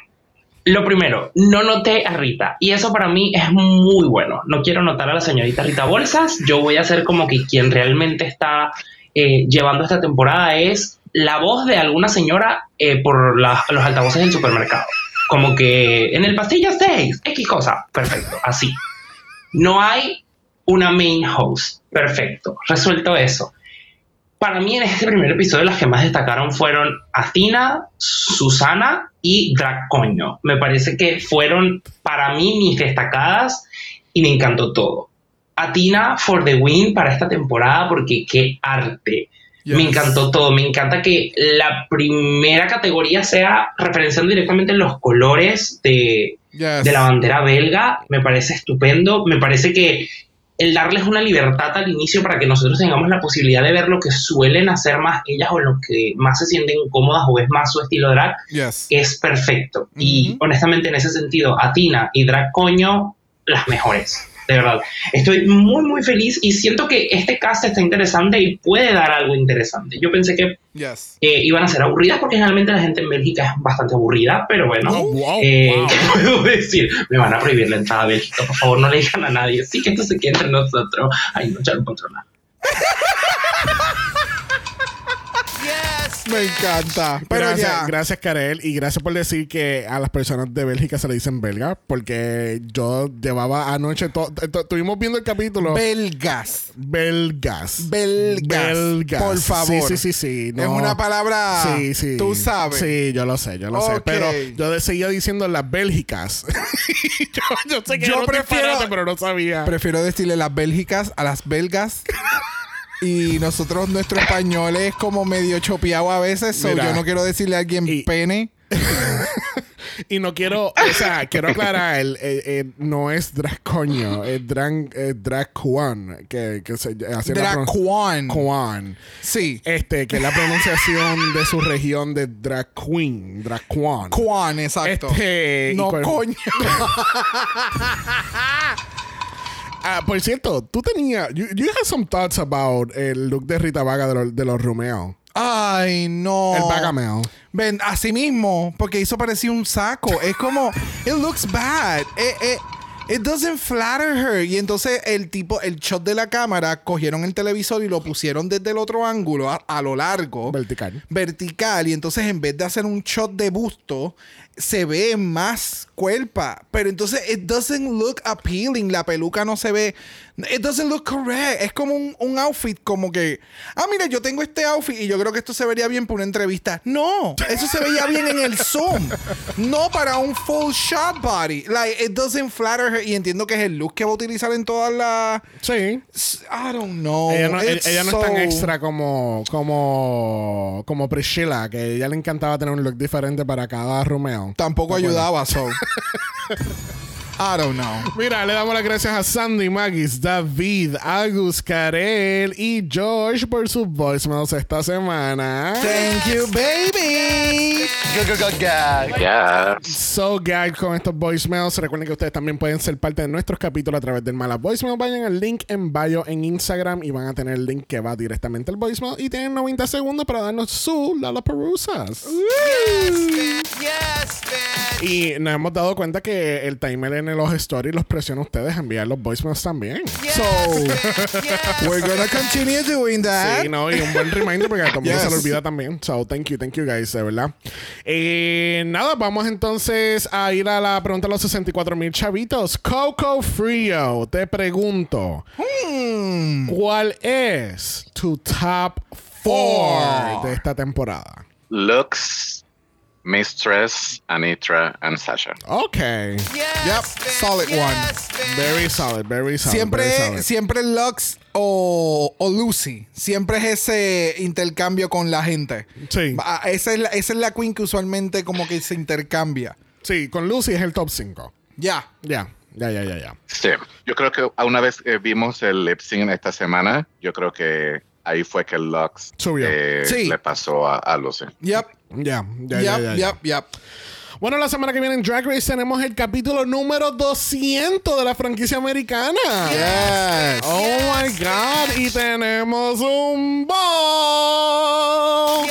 lo 0.65 0.85
primero, 0.85 1.31
no 1.35 1.63
noté 1.63 2.05
a 2.05 2.15
Rita, 2.17 2.57
y 2.59 2.71
eso 2.71 2.93
para 2.93 3.09
mí 3.09 3.31
es 3.33 3.51
muy 3.51 4.07
bueno. 4.07 4.41
No 4.45 4.61
quiero 4.61 4.81
notar 4.81 5.09
a 5.09 5.15
la 5.15 5.21
señorita 5.21 5.63
Rita 5.63 5.85
Bolsas, 5.85 6.37
yo 6.45 6.61
voy 6.61 6.77
a 6.77 6.83
ser 6.83 7.03
como 7.03 7.27
que 7.27 7.45
quien 7.45 7.71
realmente 7.71 8.27
está 8.27 8.71
eh, 9.13 9.47
llevando 9.47 9.83
esta 9.83 9.99
temporada 9.99 10.55
es 10.55 10.99
la 11.13 11.39
voz 11.39 11.65
de 11.65 11.77
alguna 11.77 12.07
señora 12.07 12.69
eh, 12.77 13.01
por 13.01 13.39
los 13.39 13.83
altavoces 13.83 14.21
del 14.21 14.31
supermercado. 14.31 14.85
Como 15.27 15.55
que 15.55 16.15
en 16.15 16.25
el 16.25 16.35
pastillo 16.35 16.71
6, 16.77 17.21
X 17.23 17.47
cosa, 17.47 17.85
perfecto, 17.91 18.37
así. 18.43 18.73
No 19.53 19.81
hay 19.81 20.23
una 20.65 20.91
main 20.91 21.25
host. 21.25 21.81
Perfecto. 21.89 22.57
Resuelto 22.67 23.15
eso. 23.15 23.53
Para 24.41 24.59
mí 24.59 24.75
en 24.75 24.81
este 24.81 25.05
primer 25.05 25.29
episodio 25.33 25.65
las 25.65 25.77
que 25.77 25.85
más 25.85 26.01
destacaron 26.01 26.51
fueron 26.51 26.89
Athena, 27.13 27.83
Susana 27.97 29.11
y 29.21 29.53
Dracoño. 29.55 30.39
Me 30.41 30.57
parece 30.57 30.97
que 30.97 31.19
fueron 31.19 31.83
para 32.01 32.33
mí 32.33 32.57
mis 32.57 32.79
destacadas 32.79 33.65
y 34.13 34.23
me 34.23 34.33
encantó 34.33 34.73
todo. 34.73 35.09
a 35.55 35.71
Tina 35.71 36.17
for 36.17 36.43
the 36.43 36.55
win 36.55 36.91
para 36.95 37.13
esta 37.13 37.29
temporada 37.29 37.87
porque 37.87 38.25
qué 38.27 38.57
arte. 38.63 39.29
Yes. 39.63 39.77
Me 39.77 39.83
encantó 39.83 40.31
todo. 40.31 40.49
Me 40.51 40.65
encanta 40.65 41.03
que 41.03 41.31
la 41.35 41.85
primera 41.87 42.65
categoría 42.65 43.23
sea 43.23 43.67
referenciando 43.77 44.31
directamente 44.31 44.73
los 44.73 44.99
colores 44.99 45.79
de, 45.83 46.39
Yes. 46.51 46.83
de 46.83 46.91
la 46.91 47.01
bandera 47.01 47.43
belga. 47.43 47.99
Me 48.09 48.21
parece 48.21 48.55
estupendo. 48.55 49.23
Me 49.27 49.37
parece 49.37 49.71
que 49.71 50.09
el 50.61 50.75
darles 50.75 51.07
una 51.07 51.21
libertad 51.21 51.71
al 51.75 51.89
inicio 51.89 52.21
para 52.21 52.37
que 52.37 52.45
nosotros 52.45 52.77
tengamos 52.77 53.09
la 53.09 53.19
posibilidad 53.19 53.63
de 53.63 53.71
ver 53.71 53.87
lo 53.87 53.99
que 53.99 54.11
suelen 54.11 54.69
hacer 54.69 54.99
más 54.99 55.23
ellas 55.25 55.49
o 55.51 55.59
lo 55.59 55.79
que 55.85 56.13
más 56.17 56.37
se 56.37 56.45
sienten 56.45 56.77
cómodas 56.91 57.23
o 57.27 57.39
es 57.39 57.49
más 57.49 57.71
su 57.71 57.81
estilo 57.81 58.11
drag 58.11 58.35
Yes. 58.49 58.85
es 58.91 59.19
perfecto. 59.19 59.89
Y 59.97 60.37
honestamente, 60.39 60.89
en 60.89 60.95
ese 60.95 61.09
sentido, 61.09 61.59
Atina 61.59 62.11
y 62.13 62.25
Drag 62.25 62.51
Coño, 62.51 63.15
las 63.45 63.67
mejores. 63.67 64.27
De 64.47 64.55
verdad. 64.55 64.79
Estoy 65.13 65.45
muy, 65.47 65.83
muy 65.83 66.03
feliz 66.03 66.39
y 66.41 66.51
siento 66.51 66.87
que 66.87 67.07
este 67.11 67.37
cast 67.39 67.63
está 67.65 67.79
interesante 67.81 68.39
y 68.39 68.57
puede 68.57 68.93
dar 68.93 69.11
algo 69.11 69.35
interesante. 69.35 69.97
Yo 70.01 70.11
pensé 70.11 70.35
que 70.35 70.55
Yes. 70.73 71.17
eh, 71.21 71.41
iban 71.43 71.63
a 71.63 71.67
ser 71.67 71.81
aburridas 71.81 72.19
porque 72.19 72.37
generalmente 72.37 72.71
la 72.71 72.79
gente 72.79 73.01
en 73.01 73.09
Bélgica 73.09 73.43
es 73.43 73.51
bastante 73.61 73.93
aburrida, 73.93 74.45
pero 74.47 74.67
bueno, 74.67 74.89
Oh, 74.91 75.11
wow, 75.11 75.39
eh, 75.43 75.73
wow. 75.75 75.87
¿qué 75.87 75.95
puedo 76.13 76.43
decir? 76.43 76.89
Me 77.09 77.17
van 77.17 77.33
a 77.33 77.39
prohibir 77.39 77.69
la 77.69 77.75
entrada 77.77 78.03
a 78.03 78.07
Bélgica, 78.07 78.43
por 78.47 78.55
favor, 78.55 78.79
no 78.79 78.89
le 78.89 78.97
digan 78.97 79.25
a 79.25 79.29
nadie. 79.29 79.63
Sí 79.65 79.81
que 79.81 79.89
esto 79.91 80.03
se 80.03 80.17
quede 80.17 80.31
entre 80.33 80.49
nosotros. 80.49 81.13
Ay, 81.33 81.49
no, 81.51 81.59
ya 81.61 81.73
no 81.73 81.81
encuentro 81.81 82.07
Me 86.31 86.43
encanta. 86.43 87.21
Pero 87.27 87.47
gracias, 87.47 87.69
ya. 87.69 87.85
gracias, 87.85 88.19
Karel. 88.19 88.59
Y 88.63 88.73
gracias 88.73 89.03
por 89.03 89.13
decir 89.13 89.47
que 89.47 89.85
a 89.89 89.99
las 89.99 90.09
personas 90.09 90.53
de 90.53 90.65
Bélgica 90.65 90.97
se 90.97 91.07
le 91.07 91.13
dicen 91.15 91.41
belga. 91.41 91.77
Porque 91.87 92.61
yo 92.73 93.09
llevaba 93.21 93.73
anoche. 93.73 94.09
Estuvimos 94.41 94.97
viendo 94.97 95.17
el 95.17 95.23
capítulo. 95.23 95.73
Belgas. 95.73 96.71
belgas. 96.75 97.89
Belgas. 97.89 98.73
Belgas. 98.73 99.23
Por 99.23 99.37
favor. 99.39 99.87
Sí, 99.87 99.97
sí, 99.97 100.13
sí. 100.13 100.13
sí. 100.13 100.53
Es 100.55 100.67
una 100.67 100.95
palabra. 100.95 101.75
Sí, 101.77 101.93
sí. 101.93 102.17
Tú 102.17 102.35
sabes. 102.35 102.79
Sí, 102.79 103.11
yo 103.13 103.25
lo 103.25 103.37
sé, 103.37 103.59
yo 103.59 103.69
lo 103.69 103.81
sé. 103.81 104.01
Pero 104.01 104.31
yo 104.55 104.79
seguía 104.79 105.07
diciendo 105.09 105.47
las 105.47 105.69
Bélgicas. 105.69 106.45
yo, 107.33 107.41
yo 107.69 107.83
sé 107.85 107.99
que 107.99 108.07
Yo 108.07 108.25
prefiero- 108.25 108.77
pero 108.89 109.05
no 109.05 109.17
sabía. 109.17 109.65
Prefiero 109.65 110.03
decirle 110.03 110.35
las 110.35 110.53
bélgicas 110.53 111.13
a 111.15 111.23
las 111.23 111.47
belgas. 111.47 112.03
Y 113.01 113.39
nosotros, 113.39 113.89
nuestro 113.89 114.19
español 114.19 114.75
es 114.75 114.93
como 114.95 115.25
medio 115.25 115.59
chopeado 115.59 116.11
a 116.11 116.19
veces. 116.19 116.55
so 116.55 116.69
Mira. 116.69 116.85
yo 116.85 116.93
no 116.93 117.03
quiero 117.03 117.23
decirle 117.23 117.55
a 117.55 117.59
alguien 117.59 118.03
pene. 118.05 118.51
Y 120.09 120.19
no 120.19 120.33
quiero, 120.33 120.67
o 120.69 120.93
sea, 120.95 121.27
quiero 121.27 121.49
aclarar, 121.49 121.99
el, 121.99 122.17
el- 122.21 122.41
el- 122.45 122.73
no 122.77 123.11
es 123.11 123.33
drag 123.35 123.61
coño, 123.61 124.23
es 124.23 124.45
drag, 124.47 124.89
drag 125.21 125.51
que, 126.27 126.61
que 126.65 126.77
se 126.77 126.95
la 126.95 127.21
Drag. 127.21 127.65
Sí. 129.21 129.61
Este, 129.65 130.07
que 130.07 130.15
es 130.17 130.21
la 130.21 130.31
pronunciación 130.31 131.33
de 131.33 131.45
su 131.45 131.59
región 131.61 132.13
de 132.13 132.27
drag 132.27 132.69
queen, 132.73 133.43
drag 133.43 133.61
Juan. 133.67 134.09
Juan, 134.11 134.59
exacto. 134.59 135.09
Este, 135.09 135.73
no, 135.75 135.91
coño. 136.01 136.35
Ah, 139.83 140.01
por 140.05 140.19
cierto, 140.21 140.61
tú 140.63 140.81
tenías, 140.81 141.29
you, 141.33 141.45
you 141.55 141.65
had 141.69 141.85
some 141.85 142.05
thoughts 142.05 142.37
about 142.39 142.95
el 142.95 143.29
look 143.29 143.45
de 143.45 143.57
Rita 143.57 143.83
Vaga 143.83 144.07
de, 144.07 144.13
los- 144.13 144.35
de 144.35 144.45
los 144.45 144.61
Romeo. 144.61 145.17
Ay, 145.33 146.07
no. 146.09 146.55
El 146.57 146.63
Bagamel. 146.63 147.21
Ven, 147.53 147.79
así 147.83 148.11
mismo, 148.11 148.73
porque 148.77 148.99
hizo 148.99 149.17
parecía 149.17 149.51
un 149.51 149.65
saco. 149.65 150.19
Es 150.21 150.35
como, 150.35 150.71
it 151.05 151.13
looks 151.13 151.49
bad. 151.49 152.01
Eh, 152.17 152.35
eh, 152.41 152.57
it 153.09 153.21
doesn't 153.21 153.57
flatter 153.57 154.15
her. 154.17 154.43
Y 154.45 154.57
entonces 154.57 155.01
el 155.05 155.29
tipo, 155.29 155.61
el 155.61 155.77
shot 155.77 156.03
de 156.03 156.15
la 156.15 156.29
cámara, 156.29 156.83
cogieron 156.83 157.23
el 157.23 157.33
televisor 157.33 157.81
y 157.81 157.87
lo 157.87 158.03
pusieron 158.03 158.49
desde 158.49 158.71
el 158.71 158.77
otro 158.77 159.05
ángulo, 159.05 159.49
a, 159.49 159.55
a 159.55 159.81
lo 159.81 159.95
largo. 159.95 160.51
Vertical. 160.51 161.01
Vertical. 161.09 161.87
Y 161.87 161.93
entonces 161.93 162.25
en 162.27 162.41
vez 162.41 162.57
de 162.57 162.65
hacer 162.65 162.85
un 162.85 162.99
shot 163.01 163.31
de 163.31 163.49
busto, 163.51 164.15
se 164.57 164.85
ve 164.85 165.17
más 165.17 165.87
cuerpa. 165.95 166.63
Pero 166.71 166.89
entonces 166.89 167.21
it 167.29 167.41
doesn't 167.41 167.99
look 167.99 168.21
appealing. 168.23 168.91
La 168.91 169.05
peluca 169.05 169.45
no 169.45 169.55
se 169.55 169.71
ve. 169.71 169.95
It 170.49 170.61
doesn't 170.61 170.89
look 170.89 171.03
correct. 171.03 171.61
Es 171.61 171.73
como 171.73 171.93
un, 171.93 172.15
un 172.19 172.39
outfit 172.39 172.79
como 172.83 173.11
que. 173.11 173.39
Ah, 173.75 173.85
mira, 173.91 174.07
yo 174.07 174.21
tengo 174.21 174.41
este 174.41 174.63
outfit 174.63 174.99
y 174.99 175.07
yo 175.07 175.19
creo 175.19 175.31
que 175.31 175.39
esto 175.39 175.53
se 175.53 175.65
vería 175.65 175.87
bien 175.87 176.07
para 176.07 176.15
una 176.15 176.23
entrevista. 176.23 176.81
No, 176.85 177.35
eso 177.49 177.67
se 177.67 177.79
veía 177.79 178.07
bien 178.07 178.27
en 178.27 178.39
el 178.39 178.57
Zoom. 178.57 179.09
No 179.57 179.89
para 179.91 180.17
un 180.17 180.35
full 180.35 180.71
shot 180.71 181.21
body. 181.21 181.65
Like, 181.67 182.03
it 182.03 182.11
doesn't 182.13 182.49
flatter 182.49 182.93
her. 182.93 183.07
Y 183.07 183.15
entiendo 183.15 183.45
que 183.45 183.55
es 183.55 183.61
el 183.61 183.77
look 183.77 183.93
que 183.93 184.03
va 184.03 184.11
a 184.11 184.13
utilizar 184.13 184.51
en 184.53 184.65
todas 184.65 184.91
las. 184.91 185.41
Sí. 185.61 186.01
I 186.51 186.73
don't 186.73 186.99
know. 187.01 187.31
ella 187.31 187.49
no, 187.49 187.61
ella 187.61 188.03
no 188.03 188.11
es 188.11 188.25
tan 188.25 188.37
extra 188.37 188.79
como 188.79 189.43
como 189.49 190.83
como 190.87 191.07
Priscilla, 191.09 191.69
que 191.69 191.77
a 191.77 191.85
ella 191.85 192.07
le 192.07 192.15
encantaba 192.15 192.57
tener 192.57 192.73
un 192.73 192.83
look 192.83 192.97
diferente 192.97 193.45
para 193.45 193.67
cada 193.67 194.03
Romeo. 194.03 194.40
Tampoco 194.55 194.95
ayudaba, 194.95 195.45
so. 195.45 195.67
I 197.43 197.57
don't 197.57 197.75
know. 197.75 198.13
Mira, 198.15 198.45
le 198.45 198.53
damos 198.53 198.71
las 198.71 198.83
gracias 198.83 199.11
a 199.11 199.23
Sandy, 199.23 199.67
Magis, 199.67 200.21
David, 200.21 200.95
Agus, 201.01 201.59
Karel 201.59 202.53
y 202.55 202.87
George 202.87 203.47
por 203.47 203.67
sus 203.67 203.87
voicemails 203.87 204.53
esta 204.53 204.83
semana. 204.83 205.73
Thank 205.81 206.35
you, 206.35 206.45
baby. 206.53 207.87
Go, 208.15 208.27
go, 208.27 208.45
go, 208.45 208.57
gag. 208.59 209.19
Ya. 209.19 209.79
So 209.81 210.39
gag 210.39 210.77
con 210.77 210.93
estos 210.93 211.15
voicemails. 211.15 211.79
Recuerden 211.79 212.05
que 212.05 212.11
ustedes 212.11 212.31
también 212.31 212.59
pueden 212.59 212.79
ser 212.79 212.99
parte 212.99 213.23
de 213.23 213.27
nuestros 213.27 213.57
capítulos 213.57 213.97
a 213.97 214.01
través 214.01 214.23
del 214.23 214.35
Mala 214.35 214.57
Voicemail. 214.57 214.95
Vayan 214.95 215.23
al 215.23 215.39
link 215.39 215.63
en 215.67 215.91
bio 215.91 216.23
en 216.27 216.45
Instagram 216.45 217.03
y 217.03 217.09
van 217.09 217.25
a 217.25 217.33
tener 217.33 217.55
el 217.55 217.65
link 217.65 217.85
que 217.87 217.99
va 218.01 218.15
directamente 218.15 218.69
al 218.69 218.77
voicemail. 218.77 219.15
Y 219.17 219.29
tienen 219.31 219.55
90 219.55 219.87
segundos 219.87 220.27
para 220.27 220.41
darnos 220.41 220.69
su 220.69 221.17
Lollapaloozas. 221.19 222.27
Y 225.01 225.33
nos 225.39 225.55
hemos 225.55 225.73
dado 225.73 225.95
cuenta 225.95 226.21
que 226.21 226.67
el 226.67 226.77
timer 226.77 227.13
en 227.13 227.30
los 227.35 227.53
stories 227.53 227.93
los 227.95 228.05
presiona 228.05 228.41
a 228.41 228.45
ustedes 228.45 228.75
a 228.75 228.79
enviar 228.79 229.07
los 229.07 229.21
voicemails 229.21 229.61
también. 229.61 230.01
So, 230.07 230.43
we're 231.89 232.01
gonna 232.01 232.27
continue 232.27 232.83
doing 232.83 233.21
that. 233.23 233.61
Sí, 233.63 233.69
no, 233.69 233.91
y 233.91 233.99
un 234.01 234.13
buen 234.13 234.31
reminder 234.31 234.67
porque 234.69 234.83
a 234.83 234.89
todo 234.91 235.01
mundo 235.01 235.19
se 235.19 235.29
le 235.29 235.35
olvida 235.35 235.61
también. 235.61 235.99
So, 236.01 236.25
thank 236.25 236.49
you, 236.49 236.57
thank 236.57 236.73
you 236.73 236.85
guys, 236.85 237.11
de 237.11 237.23
verdad. 237.23 237.51
Eh, 238.05 238.83
nada, 238.87 239.15
vamos 239.15 239.47
entonces 239.47 240.27
a 240.31 240.53
ir 240.53 240.67
a 240.69 240.79
la 240.81 241.01
pregunta 241.03 241.27
de 241.27 241.31
los 241.33 241.41
64 241.41 241.95
mil 241.95 242.11
chavitos. 242.11 242.77
Coco 242.77 243.41
Frio, 243.41 244.27
te 244.29 244.47
pregunto, 244.47 245.45
Hmm. 245.57 246.67
¿cuál 246.67 247.15
es 247.21 248.05
tu 248.13 248.37
top 248.37 248.99
4 249.43 250.41
de 250.47 250.53
esta 250.53 250.75
temporada? 250.75 251.45
Looks, 251.69 252.63
Mistress, 253.23 254.21
Anitra, 254.29 254.95
and 255.01 255.17
Sasha. 255.17 255.53
Ok. 255.67 255.97
Yep, 255.97 257.03
solid 257.39 257.69
one. 257.69 257.95
Very 258.55 258.89
solid, 258.89 259.27
very 259.27 259.57
solid. 259.57 259.75
Siempre, 259.75 260.03
very 260.03 260.27
solid. 260.27 260.41
siempre 260.43 260.83
Lux 260.83 261.37
o, 261.53 262.35
o 262.37 262.49
Lucy. 262.49 263.07
Siempre 263.13 263.57
es 263.57 263.63
ese 263.87 264.35
intercambio 264.39 265.09
con 265.09 265.29
la 265.31 265.43
gente. 265.43 265.87
Sí. 266.09 266.35
Ah, 266.39 266.61
Esa 266.65 266.93
es, 266.93 266.99
la, 266.99 267.09
esa 267.09 267.33
es 267.33 267.39
la 267.39 267.51
queen 267.51 267.73
que 267.73 267.83
usualmente 267.83 268.43
como 268.43 268.67
que 268.67 268.81
se 268.81 268.95
intercambia. 268.95 269.75
Sí, 270.01 270.29
con 270.29 270.47
Lucy 270.47 270.73
es 270.73 270.81
el 270.81 270.93
top 270.93 271.09
5. 271.09 271.53
Ya. 271.77 272.07
Ya, 272.23 272.47
ya, 272.73 272.89
ya, 272.91 273.03
ya, 273.03 273.17
ya. 273.19 273.35
Sí, 273.47 273.69
yo 274.05 274.15
creo 274.15 274.31
que 274.31 274.49
una 274.63 274.81
vez 274.81 275.01
eh, 275.05 275.19
vimos 275.21 275.61
el 275.61 275.85
lip 275.85 275.99
sync 275.99 276.29
esta 276.31 276.51
semana, 276.51 277.07
yo 277.21 277.33
creo 277.33 277.51
que 277.53 278.01
ahí 278.23 278.43
fue 278.43 278.65
que 278.65 278.75
el 278.75 278.91
Lux 278.91 279.31
Subió. 279.37 279.67
eh, 279.69 280.03
Sí. 280.05 280.25
le 280.27 280.37
pasó 280.39 280.87
a, 280.87 280.97
a 280.97 281.17
Lucy. 281.17 281.45
Yep. 281.61 281.85
Ya, 282.17 282.17
ya, 282.17 282.43
yep, 282.43 282.69
ya, 282.69 282.81
ya, 282.81 282.99
ya. 282.99 283.15
yep, 283.15 283.35
yep. 283.43 283.65
Bueno, 284.39 284.57
la 284.57 284.67
semana 284.67 284.91
que 284.91 284.99
viene 284.99 285.13
en 285.15 285.21
Drag 285.21 285.45
Race 285.45 285.71
tenemos 285.71 286.01
el 286.03 286.15
capítulo 286.15 286.65
número 286.65 287.11
200 287.11 288.17
de 288.17 288.25
la 288.25 288.33
franquicia 288.33 288.77
americana. 288.77 289.37
Yes. 289.69 290.61
Oh 290.65 291.13
my 291.13 291.29
God. 291.37 291.95
Y 291.97 292.09
tenemos 292.09 292.99
un 293.01 293.67
ball. 293.67 295.67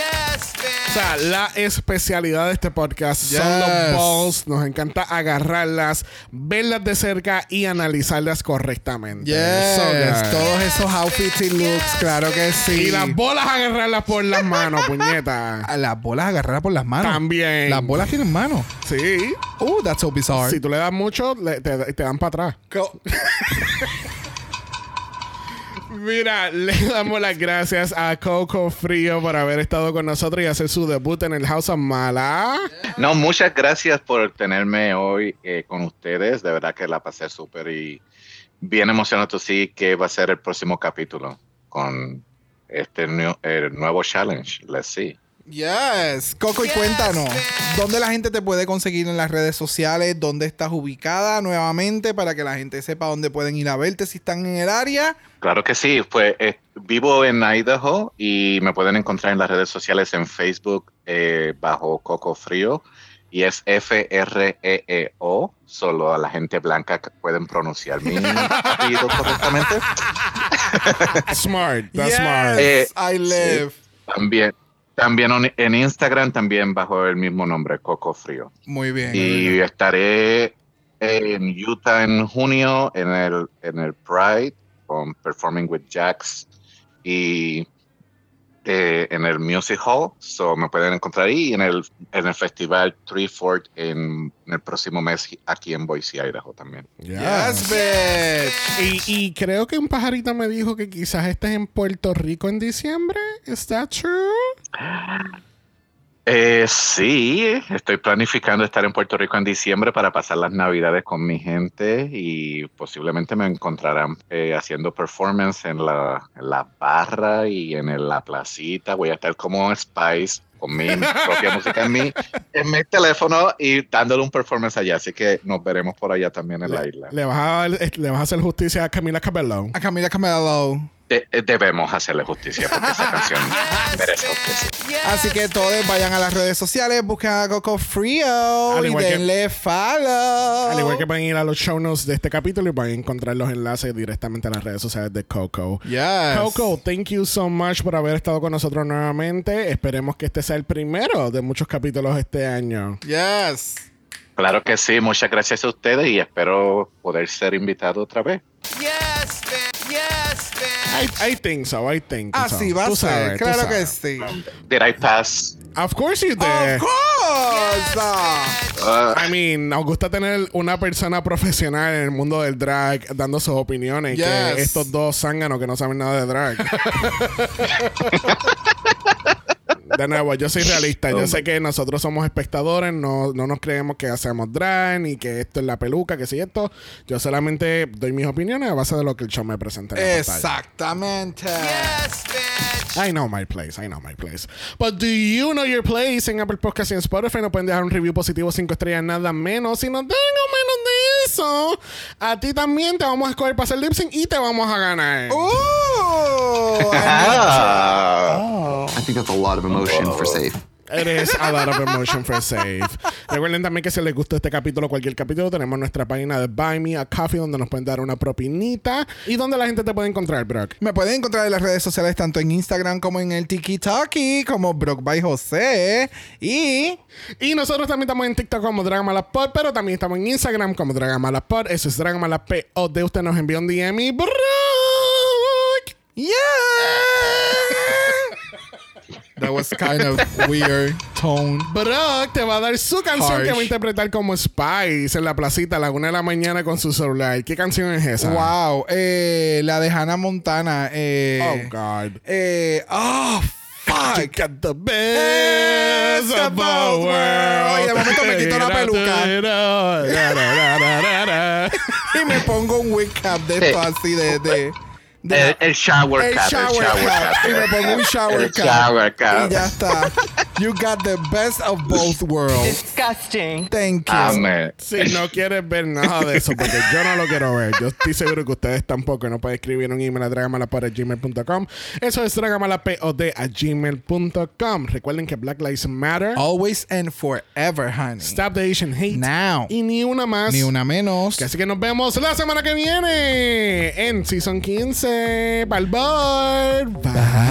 O 0.91 0.93
sea, 0.93 1.17
la 1.19 1.47
especialidad 1.55 2.49
de 2.49 2.55
este 2.55 2.73
podcast 2.73 3.23
son 3.23 3.61
los 3.61 3.69
balls. 3.97 4.49
Nos 4.49 4.67
encanta 4.67 5.03
agarrarlas, 5.03 6.05
verlas 6.33 6.83
de 6.83 6.97
cerca 6.97 7.47
y 7.49 7.67
analizarlas 7.67 8.43
correctamente. 8.43 9.31
Yes. 9.31 9.77
So. 9.77 10.31
Todos 10.37 10.63
esos 10.65 10.91
outfits 10.91 11.41
y 11.43 11.51
looks, 11.51 11.95
claro 12.01 12.33
que 12.33 12.51
sí. 12.53 12.73
Y 12.73 12.91
las 12.91 13.15
bolas 13.15 13.47
agarrarlas 13.47 14.03
por 14.03 14.25
las 14.25 14.43
manos, 14.43 14.85
puñeta. 14.87 15.61
A 15.61 15.77
las 15.77 16.03
bolas 16.03 16.27
agarradas 16.27 16.61
por 16.61 16.73
las 16.73 16.85
manos. 16.85 17.13
También. 17.13 17.71
Las 17.71 17.87
bolas 17.87 18.09
tienen 18.09 18.33
manos. 18.33 18.67
Sí. 18.89 19.33
Oh, 19.61 19.81
that's 19.85 20.01
so 20.01 20.11
bizarre. 20.11 20.51
Si 20.51 20.59
tú 20.59 20.69
le 20.69 20.79
das 20.79 20.91
mucho, 20.91 21.37
le- 21.37 21.61
te, 21.61 21.93
te 21.93 22.03
dan 22.03 22.19
para 22.19 22.49
atrás. 22.49 22.57
Mira, 26.01 26.51
le 26.51 26.73
damos 26.89 27.21
las 27.21 27.37
gracias 27.37 27.93
a 27.95 28.17
Coco 28.17 28.71
Frío 28.71 29.21
por 29.21 29.37
haber 29.37 29.59
estado 29.59 29.93
con 29.93 30.07
nosotros 30.07 30.43
y 30.43 30.47
hacer 30.47 30.71
su 30.71 30.87
debut 30.87 31.23
en 31.25 31.35
el 31.35 31.47
House 31.47 31.69
of 31.69 31.77
Mala. 31.77 32.59
No, 32.97 33.15
muchas 33.15 33.55
gracias 33.55 34.01
por 34.01 34.33
tenerme 34.33 34.95
hoy 34.95 35.37
eh, 35.43 35.65
con 35.69 35.83
ustedes. 35.83 36.43
De 36.43 36.53
verdad 36.53 36.75
que 36.75 36.89
la 36.89 37.01
pasé 37.01 37.29
súper 37.29 37.69
y 37.69 38.01
bien 38.61 38.89
emocionado 38.89 39.39
sí 39.39 39.75
que 39.77 39.95
va 39.95 40.07
a 40.07 40.09
ser 40.09 40.31
el 40.31 40.39
próximo 40.39 40.79
capítulo 40.79 41.39
con 41.69 42.25
este 42.67 43.07
nuevo 43.07 44.03
challenge. 44.03 44.65
Let's 44.67 44.87
see. 44.87 45.20
Yes. 45.51 46.37
Coco, 46.39 46.65
y 46.65 46.69
cuéntanos, 46.69 47.29
¿dónde 47.77 47.99
la 47.99 48.09
gente 48.09 48.31
te 48.31 48.41
puede 48.41 48.67
conseguir 48.67 49.09
en 49.09 49.17
las 49.17 49.31
redes 49.31 49.57
sociales? 49.57 50.19
¿Dónde 50.21 50.47
estás 50.47 50.71
ubicada 50.71 51.43
nuevamente 51.43 52.15
para 52.15 52.37
que 52.37 52.45
la 52.45 52.57
gente 52.57 52.81
sepa 52.83 53.07
dónde 53.07 53.31
pueden 53.31 53.57
ir 53.57 53.69
a 53.69 53.77
verte 53.77 54.07
si 54.07 54.19
están 54.19 54.47
en 54.47 54.57
el 54.57 54.69
área? 54.69 55.17
Claro 55.41 55.65
que 55.65 55.75
sí, 55.75 56.03
pues 56.09 56.37
eh, 56.39 56.59
vivo 56.77 57.25
en 57.25 57.43
Idaho 57.43 58.13
y 58.17 58.61
me 58.63 58.73
pueden 58.73 58.95
encontrar 58.95 59.33
en 59.33 59.39
las 59.41 59.51
redes 59.51 59.69
sociales 59.69 60.15
en 60.15 60.25
Facebook 60.27 60.93
eh, 61.07 61.53
bajo 61.61 61.99
Coco 61.99 62.35
Frío 62.37 62.83
y 63.33 63.43
es 63.43 63.63
F-R-E-E-O, 63.67 65.55
solo 65.67 66.15
a 66.15 66.19
la 66.19 66.31
gente 66.31 66.59
blanca 66.61 67.01
que 67.01 67.11
pueden 67.11 67.47
pronunciar 67.47 68.01
mi 68.03 68.17
apellido 68.65 69.09
correctamente. 69.09 69.81
Smart, 71.35 71.87
that's 71.93 72.09
Yes, 72.09 72.17
smart. 72.17 72.59
Eh, 72.59 72.87
I 72.97 73.19
live. 73.19 73.73
También, 74.15 74.53
también 74.95 75.31
en 75.57 75.75
Instagram, 75.75 76.33
también 76.33 76.75
bajo 76.75 77.07
el 77.07 77.17
mismo 77.17 77.47
nombre, 77.47 77.79
Coco 77.79 78.13
Frío. 78.13 78.53
Muy 78.67 78.93
bien. 78.93 79.13
Y 79.15 79.59
estaré 79.59 80.55
en 81.01 81.55
Utah 81.67 82.05
en 82.05 82.27
junio 82.27 82.93
en 82.95 83.09
el, 83.09 83.47
en 83.63 83.79
el 83.79 83.95
Pride 83.95 84.55
con 84.87 85.15
Performing 85.15 85.67
with 85.69 85.83
Jax 85.91 86.47
y 87.03 87.67
eh, 88.65 89.09
en 89.11 89.25
el 89.25 89.39
Music 89.39 89.81
Hall. 89.85 90.13
So 90.19 90.57
me 90.57 90.69
pueden 90.69 90.93
encontrar 90.93 91.27
ahí 91.27 91.51
y 91.51 91.55
en 91.55 91.63
el, 91.63 91.85
en 92.13 92.27
el 92.27 92.35
Festival 92.35 92.95
Tree 93.07 93.29
Fort 93.29 93.67
en, 93.77 94.33
en 94.47 94.53
el 94.53 94.61
próximo 94.61 95.01
mes 95.01 95.29
aquí 95.47 95.75
en 95.75 95.87
Boise, 95.87 96.19
Idaho 96.19 96.53
también. 96.53 96.87
Yes, 96.99 97.71
bitch. 97.71 99.07
Y, 99.09 99.27
y 99.27 99.35
creo 99.35 99.67
que 99.67 99.79
un 99.79 99.89
pajarito 99.89 100.35
me 100.35 100.49
dijo 100.49 100.77
que 100.77 100.89
quizás 100.89 101.27
estés 101.27 101.53
en 101.53 101.67
Puerto 101.67 102.15
Rico 102.15 102.49
en 102.49 102.59
diciembre. 102.59 103.19
¿Es 103.45 103.67
that 103.67 103.89
true? 103.89 104.31
Eh, 106.27 106.67
sí, 106.69 107.61
estoy 107.71 107.97
planificando 107.97 108.63
estar 108.63 108.85
en 108.85 108.93
Puerto 108.93 109.17
Rico 109.17 109.37
en 109.37 109.43
diciembre 109.45 109.91
para 109.93 110.13
pasar 110.13 110.37
las 110.37 110.53
navidades 110.53 111.03
con 111.03 111.27
mi 111.27 111.39
gente 111.39 112.09
y 112.13 112.67
posiblemente 112.69 113.35
me 113.35 113.47
encontrarán 113.47 114.17
eh, 114.29 114.55
haciendo 114.55 114.93
performance 114.93 115.65
en 115.65 115.85
la, 115.85 116.23
en 116.37 116.51
la 116.51 116.69
barra 116.79 117.49
y 117.49 117.75
en 117.75 117.89
el- 117.89 118.07
la 118.09 118.21
placita. 118.21 118.95
Voy 118.95 119.09
a 119.09 119.15
estar 119.15 119.35
como 119.35 119.75
Spice 119.75 120.43
con 120.59 120.77
mi 120.77 120.89
propia 121.27 121.55
música 121.55 121.85
en 121.87 121.93
mi, 121.93 122.13
en 122.53 122.71
mi 122.71 122.85
teléfono 122.85 123.49
y 123.59 123.83
dándole 123.89 124.23
un 124.23 124.31
performance 124.31 124.77
allá. 124.77 124.97
Así 124.97 125.13
que 125.15 125.41
nos 125.43 125.65
veremos 125.65 125.95
por 125.99 126.13
allá 126.13 126.31
también 126.31 126.63
en 126.63 126.71
la 126.71 126.87
isla. 126.87 127.09
¿Le 127.11 127.25
vas, 127.25 127.37
a, 127.39 127.69
le 127.69 128.11
vas 128.11 128.21
a 128.21 128.23
hacer 128.23 128.41
justicia 128.41 128.85
a 128.85 128.89
Camila 128.91 129.21
Cabello? 129.21 129.69
A 129.73 129.81
Camila 129.81 130.11
Camelo. 130.11 130.79
De- 131.11 131.27
eh, 131.33 131.43
debemos 131.45 131.93
hacerle 131.93 132.23
justicia 132.23 132.69
porque 132.71 132.87
esa 132.93 133.11
canción 133.11 133.41
merece 133.99 134.29
justicia. 134.29 134.99
Así 135.13 135.29
que 135.31 135.49
todos 135.49 135.73
vayan 135.89 136.13
a 136.13 136.21
las 136.21 136.33
redes 136.33 136.57
sociales, 136.57 137.03
busquen 137.03 137.31
a 137.33 137.49
Coco 137.49 137.77
Frío 137.79 138.77
Al 138.77 138.87
y 138.87 138.95
que- 138.95 139.03
denle 139.03 139.49
follow. 139.51 140.71
Al 140.71 140.79
igual 140.79 140.97
que 140.99 141.07
pueden 141.09 141.25
ir 141.25 141.35
a 141.37 141.43
los 141.43 141.57
show 141.59 141.81
notes 141.81 142.07
de 142.07 142.15
este 142.15 142.31
capítulo 142.31 142.69
y 142.71 142.73
van 142.73 142.87
a 142.87 142.93
encontrar 142.93 143.35
los 143.37 143.51
enlaces 143.51 143.93
directamente 143.95 144.47
en 144.49 144.55
las 144.55 144.63
redes 144.63 144.81
sociales 144.81 145.13
de 145.13 145.25
Coco. 145.25 145.81
Yes. 145.85 146.39
Coco, 146.39 146.81
thank 146.85 147.09
you 147.09 147.27
so 147.27 147.49
much 147.51 147.83
por 147.83 147.97
haber 147.97 148.15
estado 148.15 148.41
con 148.41 148.53
nosotros 148.53 148.87
nuevamente. 148.87 149.69
Esperemos 149.73 150.15
que 150.15 150.27
este 150.27 150.43
sea 150.45 150.55
el 150.55 150.63
primero 150.65 151.33
de 151.33 151.41
muchos 151.43 151.67
capítulos 151.67 152.17
este 152.19 152.47
año. 152.47 153.01
Yes. 153.05 153.75
Claro 154.37 154.63
que 154.63 154.77
sí, 154.77 155.01
muchas 155.01 155.29
gracias 155.29 155.65
a 155.65 155.69
ustedes 155.71 156.07
y 156.07 156.21
espero 156.21 156.89
poder 157.03 157.29
ser 157.29 157.53
invitado 157.55 158.01
otra 158.03 158.23
vez. 158.23 158.41
I, 160.93 161.09
I 161.31 161.35
think 161.37 161.67
so, 161.67 161.87
I 161.91 162.01
think 162.01 162.35
so. 162.37 162.43
Así 162.43 162.73
va 162.73 162.87
a 162.87 162.97
ser, 162.97 163.39
claro 163.39 163.69
que 163.69 163.87
sí. 163.87 164.19
Did 164.69 164.83
I 164.83 164.93
pass? 164.93 165.57
Of 165.77 165.95
course 165.95 166.21
you 166.27 166.35
did. 166.35 166.77
Of 166.77 166.81
course. 166.81 167.97
Uh, 168.83 169.15
I 169.17 169.29
mean, 169.31 169.69
nos 169.69 169.85
gusta 169.85 170.09
tener 170.11 170.49
una 170.53 170.79
persona 170.81 171.23
profesional 171.23 171.95
en 171.95 172.03
el 172.05 172.11
mundo 172.11 172.43
del 172.43 172.59
drag 172.59 173.07
dando 173.15 173.39
sus 173.39 173.55
opiniones 173.55 174.17
Yes. 174.17 174.27
que 174.27 174.63
estos 174.63 174.91
dos 174.91 175.17
zánganos 175.21 175.61
que 175.61 175.67
no 175.67 175.77
saben 175.77 175.99
nada 175.99 176.21
de 176.21 176.27
drag. 176.27 176.57
De 179.97 180.09
nuevo, 180.09 180.35
yo 180.35 180.49
soy 180.49 180.63
realista. 180.63 181.11
Yo 181.11 181.27
sé 181.27 181.43
que 181.43 181.61
nosotros 181.61 182.03
somos 182.03 182.25
espectadores, 182.25 182.93
no, 182.93 183.33
no 183.33 183.47
nos 183.47 183.61
creemos 183.61 183.97
que 183.97 184.07
hacemos 184.07 184.53
drag 184.53 185.01
ni 185.01 185.17
que 185.17 185.41
esto 185.41 185.61
es 185.61 185.67
la 185.67 185.79
peluca, 185.79 186.17
que 186.17 186.27
si 186.27 186.39
esto. 186.41 186.71
Yo 187.07 187.19
solamente 187.19 187.87
doy 187.87 188.13
mis 188.13 188.27
opiniones 188.27 188.71
a 188.71 188.75
base 188.75 188.97
de 188.97 189.05
lo 189.05 189.17
que 189.17 189.25
el 189.25 189.31
show 189.31 189.45
me 189.45 189.59
presenta. 189.59 189.97
en 189.97 190.03
la 190.03 190.25
pantalla. 190.25 190.37
Exactamente. 190.37 191.47
I 192.97 193.11
know 193.13 193.29
my 193.29 193.45
place, 193.45 193.79
I 193.79 193.87
know 193.87 194.01
my 194.01 194.15
place. 194.15 194.47
But 194.79 194.99
do 194.99 195.07
you 195.07 195.53
know 195.53 195.65
your 195.65 195.83
place? 195.83 196.31
En 196.31 196.41
Apple 196.41 196.57
Podcast 196.57 196.91
y 196.91 196.95
en 196.95 197.01
Spotify 197.01 197.41
nos 197.41 197.51
pueden 197.51 197.67
dejar 197.67 197.85
un 197.85 197.91
review 197.91 198.13
positivo 198.13 198.51
5 198.51 198.73
estrellas, 198.73 199.03
nada 199.03 199.33
menos. 199.33 199.79
Si 199.81 199.89
no 199.89 200.01
tengo 200.01 200.11
menos 200.11 200.70
a 202.19 202.39
ti 202.41 202.53
también 202.55 202.99
te 202.99 203.05
vamos 203.05 203.27
a 203.29 203.31
escoger 203.31 203.55
para 203.57 203.65
hacer 203.65 203.79
lip 203.79 203.93
sync 203.93 204.13
y 204.13 204.27
te 204.27 204.39
vamos 204.39 204.69
a 204.71 204.79
ganar. 204.79 205.31
Oh, 205.33 206.91
Ah. 206.95 208.87
I 208.97 209.01
think 209.03 209.17
that's 209.17 209.31
a 209.31 209.35
lot 209.37 209.59
of 209.59 209.65
emotion 209.65 210.05
for 210.17 210.27
safe. 210.27 210.55
Eres 210.91 211.31
a 211.39 211.53
lot 211.53 211.69
of 211.69 211.81
emotion 211.81 212.25
for 212.25 212.41
safe. 212.43 212.81
Recuerden 213.29 213.63
también 213.63 213.83
que 213.83 213.91
si 213.91 214.01
les 214.01 214.15
gustó 214.15 214.37
este 214.37 214.51
capítulo, 214.51 214.89
cualquier 214.89 215.15
capítulo, 215.15 215.51
tenemos 215.51 215.79
nuestra 215.79 216.07
página 216.07 216.41
de 216.41 216.47
Buy 216.49 216.81
Me 216.81 216.97
a 216.97 217.05
Coffee 217.07 217.39
donde 217.39 217.59
nos 217.59 217.69
pueden 217.69 217.85
dar 217.85 218.01
una 218.01 218.17
propinita 218.17 219.07
y 219.27 219.37
donde 219.37 219.57
la 219.57 219.67
gente 219.67 219.85
te 219.85 219.95
puede 219.95 220.09
encontrar, 220.09 220.45
Brock. 220.45 220.75
Me 220.81 220.93
pueden 220.93 221.15
encontrar 221.17 221.47
en 221.47 221.53
las 221.53 221.63
redes 221.63 221.83
sociales 221.83 222.17
tanto 222.17 222.41
en 222.41 222.51
Instagram 222.51 223.01
como 223.01 223.21
en 223.21 223.33
el 223.33 223.47
TikTok 223.47 224.11
como 224.47 224.75
Brock 224.75 225.03
by 225.03 225.21
José. 225.21 226.11
Y 226.41 226.99
Y 227.39 227.55
nosotros 227.55 227.87
también 227.87 228.09
estamos 228.09 228.27
en 228.27 228.35
TikTok 228.35 228.63
como 228.63 228.83
Dragamalapod, 228.83 229.51
pero 229.53 229.73
también 229.73 229.95
estamos 229.95 230.19
en 230.19 230.27
Instagram 230.27 230.75
como 230.75 230.93
Dragamalapod. 230.93 231.71
Eso 231.71 231.89
es 231.89 231.97
Dragamalapod. 231.97 232.91
De 232.91 233.05
usted 233.05 233.23
nos 233.23 233.37
envió 233.37 233.59
un 233.59 233.67
DM 233.67 234.01
y 234.01 234.11
Brock. 234.13 234.31
yeah. 236.15 236.31
That 239.41 239.53
was 239.53 239.71
kind 239.71 240.03
of 240.03 240.21
weird 240.49 240.95
tone. 241.21 241.59
Brock 241.73 242.33
te 242.33 242.43
va 242.45 242.57
a 242.57 242.61
dar 242.61 242.77
su 242.79 243.03
canción 243.03 243.33
Harsh. 243.33 243.45
que 243.47 243.53
va 243.53 243.59
a 243.59 243.63
interpretar 243.63 244.11
como 244.11 244.37
Spice 244.37 245.17
en 245.19 245.25
la 245.25 245.35
placita 245.35 245.77
a 245.77 245.79
la 245.79 245.91
una 245.91 246.09
de 246.09 246.13
la 246.13 246.23
mañana 246.23 246.63
con 246.65 246.79
su 246.79 246.93
celular. 246.93 247.43
¿Qué 247.45 247.57
canción 247.57 247.93
es 247.93 248.05
esa? 248.07 248.31
Wow, 248.31 248.85
eh, 248.89 249.61
la 249.65 249.81
de 249.81 249.91
Hannah 249.91 250.17
Montana. 250.17 250.89
Eh, 250.93 251.41
Oh, 251.43 251.69
God. 251.71 252.21
Eh, 252.27 252.85
oh, 252.91 253.41
fuck. 253.85 254.17
Got 254.37 254.61
the 254.61 254.75
best 254.75 256.31
of 256.37 256.55
both 256.55 257.05
worlds. 257.05 257.81
Y 257.83 257.87
de 257.87 257.95
momento 257.95 258.25
me 258.25 258.37
quito 258.37 258.59
la 258.59 258.69
peluca. 258.69 259.25
Y 262.21 262.25
me 262.27 262.41
pongo 262.41 262.79
un 262.81 262.93
wig 262.93 263.11
cap 263.23 263.41
de 263.43 263.59
esto 263.69 263.81
así 263.81 264.15
de. 264.15 264.39
de, 264.41 264.73
de 265.23 265.51
El, 265.51 265.57
el 265.61 265.73
shower 265.75 266.25
el 266.25 266.35
cap, 266.35 266.45
el 266.47 266.51
shower 266.51 266.87
cap. 266.87 266.97
cap. 267.05 267.35
Y 267.45 267.53
me 267.53 267.69
pongo 267.69 267.95
un 267.95 268.03
shower 268.03 268.41
El 268.41 268.53
cap. 268.53 268.65
shower 268.67 269.15
cap. 269.17 269.51
Y 269.51 269.53
ya 269.53 269.67
está. 269.67 270.11
You 270.59 270.73
got 270.75 271.03
the 271.05 271.17
best 271.31 271.61
of 271.63 271.79
both 271.89 272.23
worlds. 272.23 272.65
Disgusting. 272.65 273.69
Thank 273.69 274.09
you. 274.09 274.15
Amén. 274.15 274.73
Si 274.79 274.97
no 275.13 275.29
quieres 275.29 275.67
ver 275.67 275.87
nada 275.87 276.21
de 276.25 276.37
eso, 276.37 276.53
porque 276.57 276.79
yo 276.93 277.05
no 277.05 277.17
lo 277.17 277.27
quiero 277.27 277.55
ver. 277.57 277.73
Yo 277.81 277.89
estoy 277.89 278.15
seguro 278.15 278.45
que 278.45 278.53
ustedes 278.53 278.85
tampoco. 278.87 279.29
No 279.29 279.39
pueden 279.41 279.55
escribir 279.57 279.91
un 279.91 280.01
email 280.01 280.23
a 280.23 280.29
dragamalapod.gmail.com. 280.29 281.67
Eso 282.01 282.25
es 282.25 282.35
dragamalapod 282.35 283.23
a 283.37 283.47
gmail.com. 283.47 284.87
Recuerden 284.87 285.27
que 285.27 285.37
Black 285.37 285.61
Lives 285.61 285.87
Matter. 285.87 286.35
Always 286.37 286.87
and 286.91 287.11
forever, 287.11 287.91
honey. 287.91 288.21
Stop 288.21 288.55
the 288.55 288.71
Asian 288.71 288.93
hate. 288.95 289.17
Now. 289.17 289.67
Y 289.69 289.83
ni 289.83 290.05
una 290.05 290.27
más. 290.27 290.53
Ni 290.53 290.63
una 290.63 290.85
menos. 290.85 291.41
Así 291.41 291.57
que 291.57 291.67
nos 291.67 291.79
vemos 291.79 292.17
la 292.21 292.35
semana 292.35 292.63
que 292.63 292.75
viene 292.75 293.91
en 294.09 294.25
Season 294.27 294.61
15. 294.61 295.10
Bye 295.67 295.85
bye. 295.87 296.85
Bye. 297.03 297.51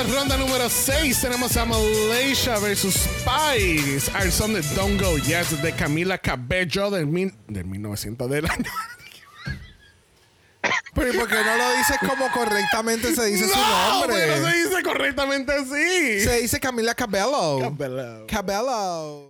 Esta 0.00 0.14
ronda 0.14 0.36
número 0.36 0.68
6 0.68 1.20
tenemos 1.20 1.56
a 1.56 1.64
Malaysia 1.64 2.58
versus 2.58 2.94
Spice. 2.94 4.10
Our 4.14 4.30
Song 4.30 4.52
de 4.54 4.62
Don't 4.74 5.00
Go 5.00 5.18
Yes 5.18 5.60
de 5.62 5.72
Camila 5.72 6.16
Cabello 6.16 6.90
del, 6.90 7.06
mil, 7.06 7.34
del 7.48 7.64
1900 7.66 8.30
del 8.30 8.46
año. 8.46 8.70
Pero 10.94 11.12
¿y 11.12 11.16
por 11.16 11.28
qué 11.28 11.36
no 11.36 11.56
lo 11.56 11.76
dices 11.76 11.96
como 12.00 12.30
correctamente 12.32 13.14
se 13.14 13.24
dice 13.26 13.48
su 13.48 13.56
No, 13.56 13.88
nombre? 14.00 14.26
porque 14.26 14.40
no 14.40 14.50
se 14.50 14.56
dice 14.56 14.82
correctamente 14.82 15.52
así. 15.52 16.20
Se 16.24 16.40
dice 16.40 16.60
Camila 16.60 16.94
Cabello. 16.94 17.60
Cabello. 17.60 18.26
Cabello. 18.26 19.29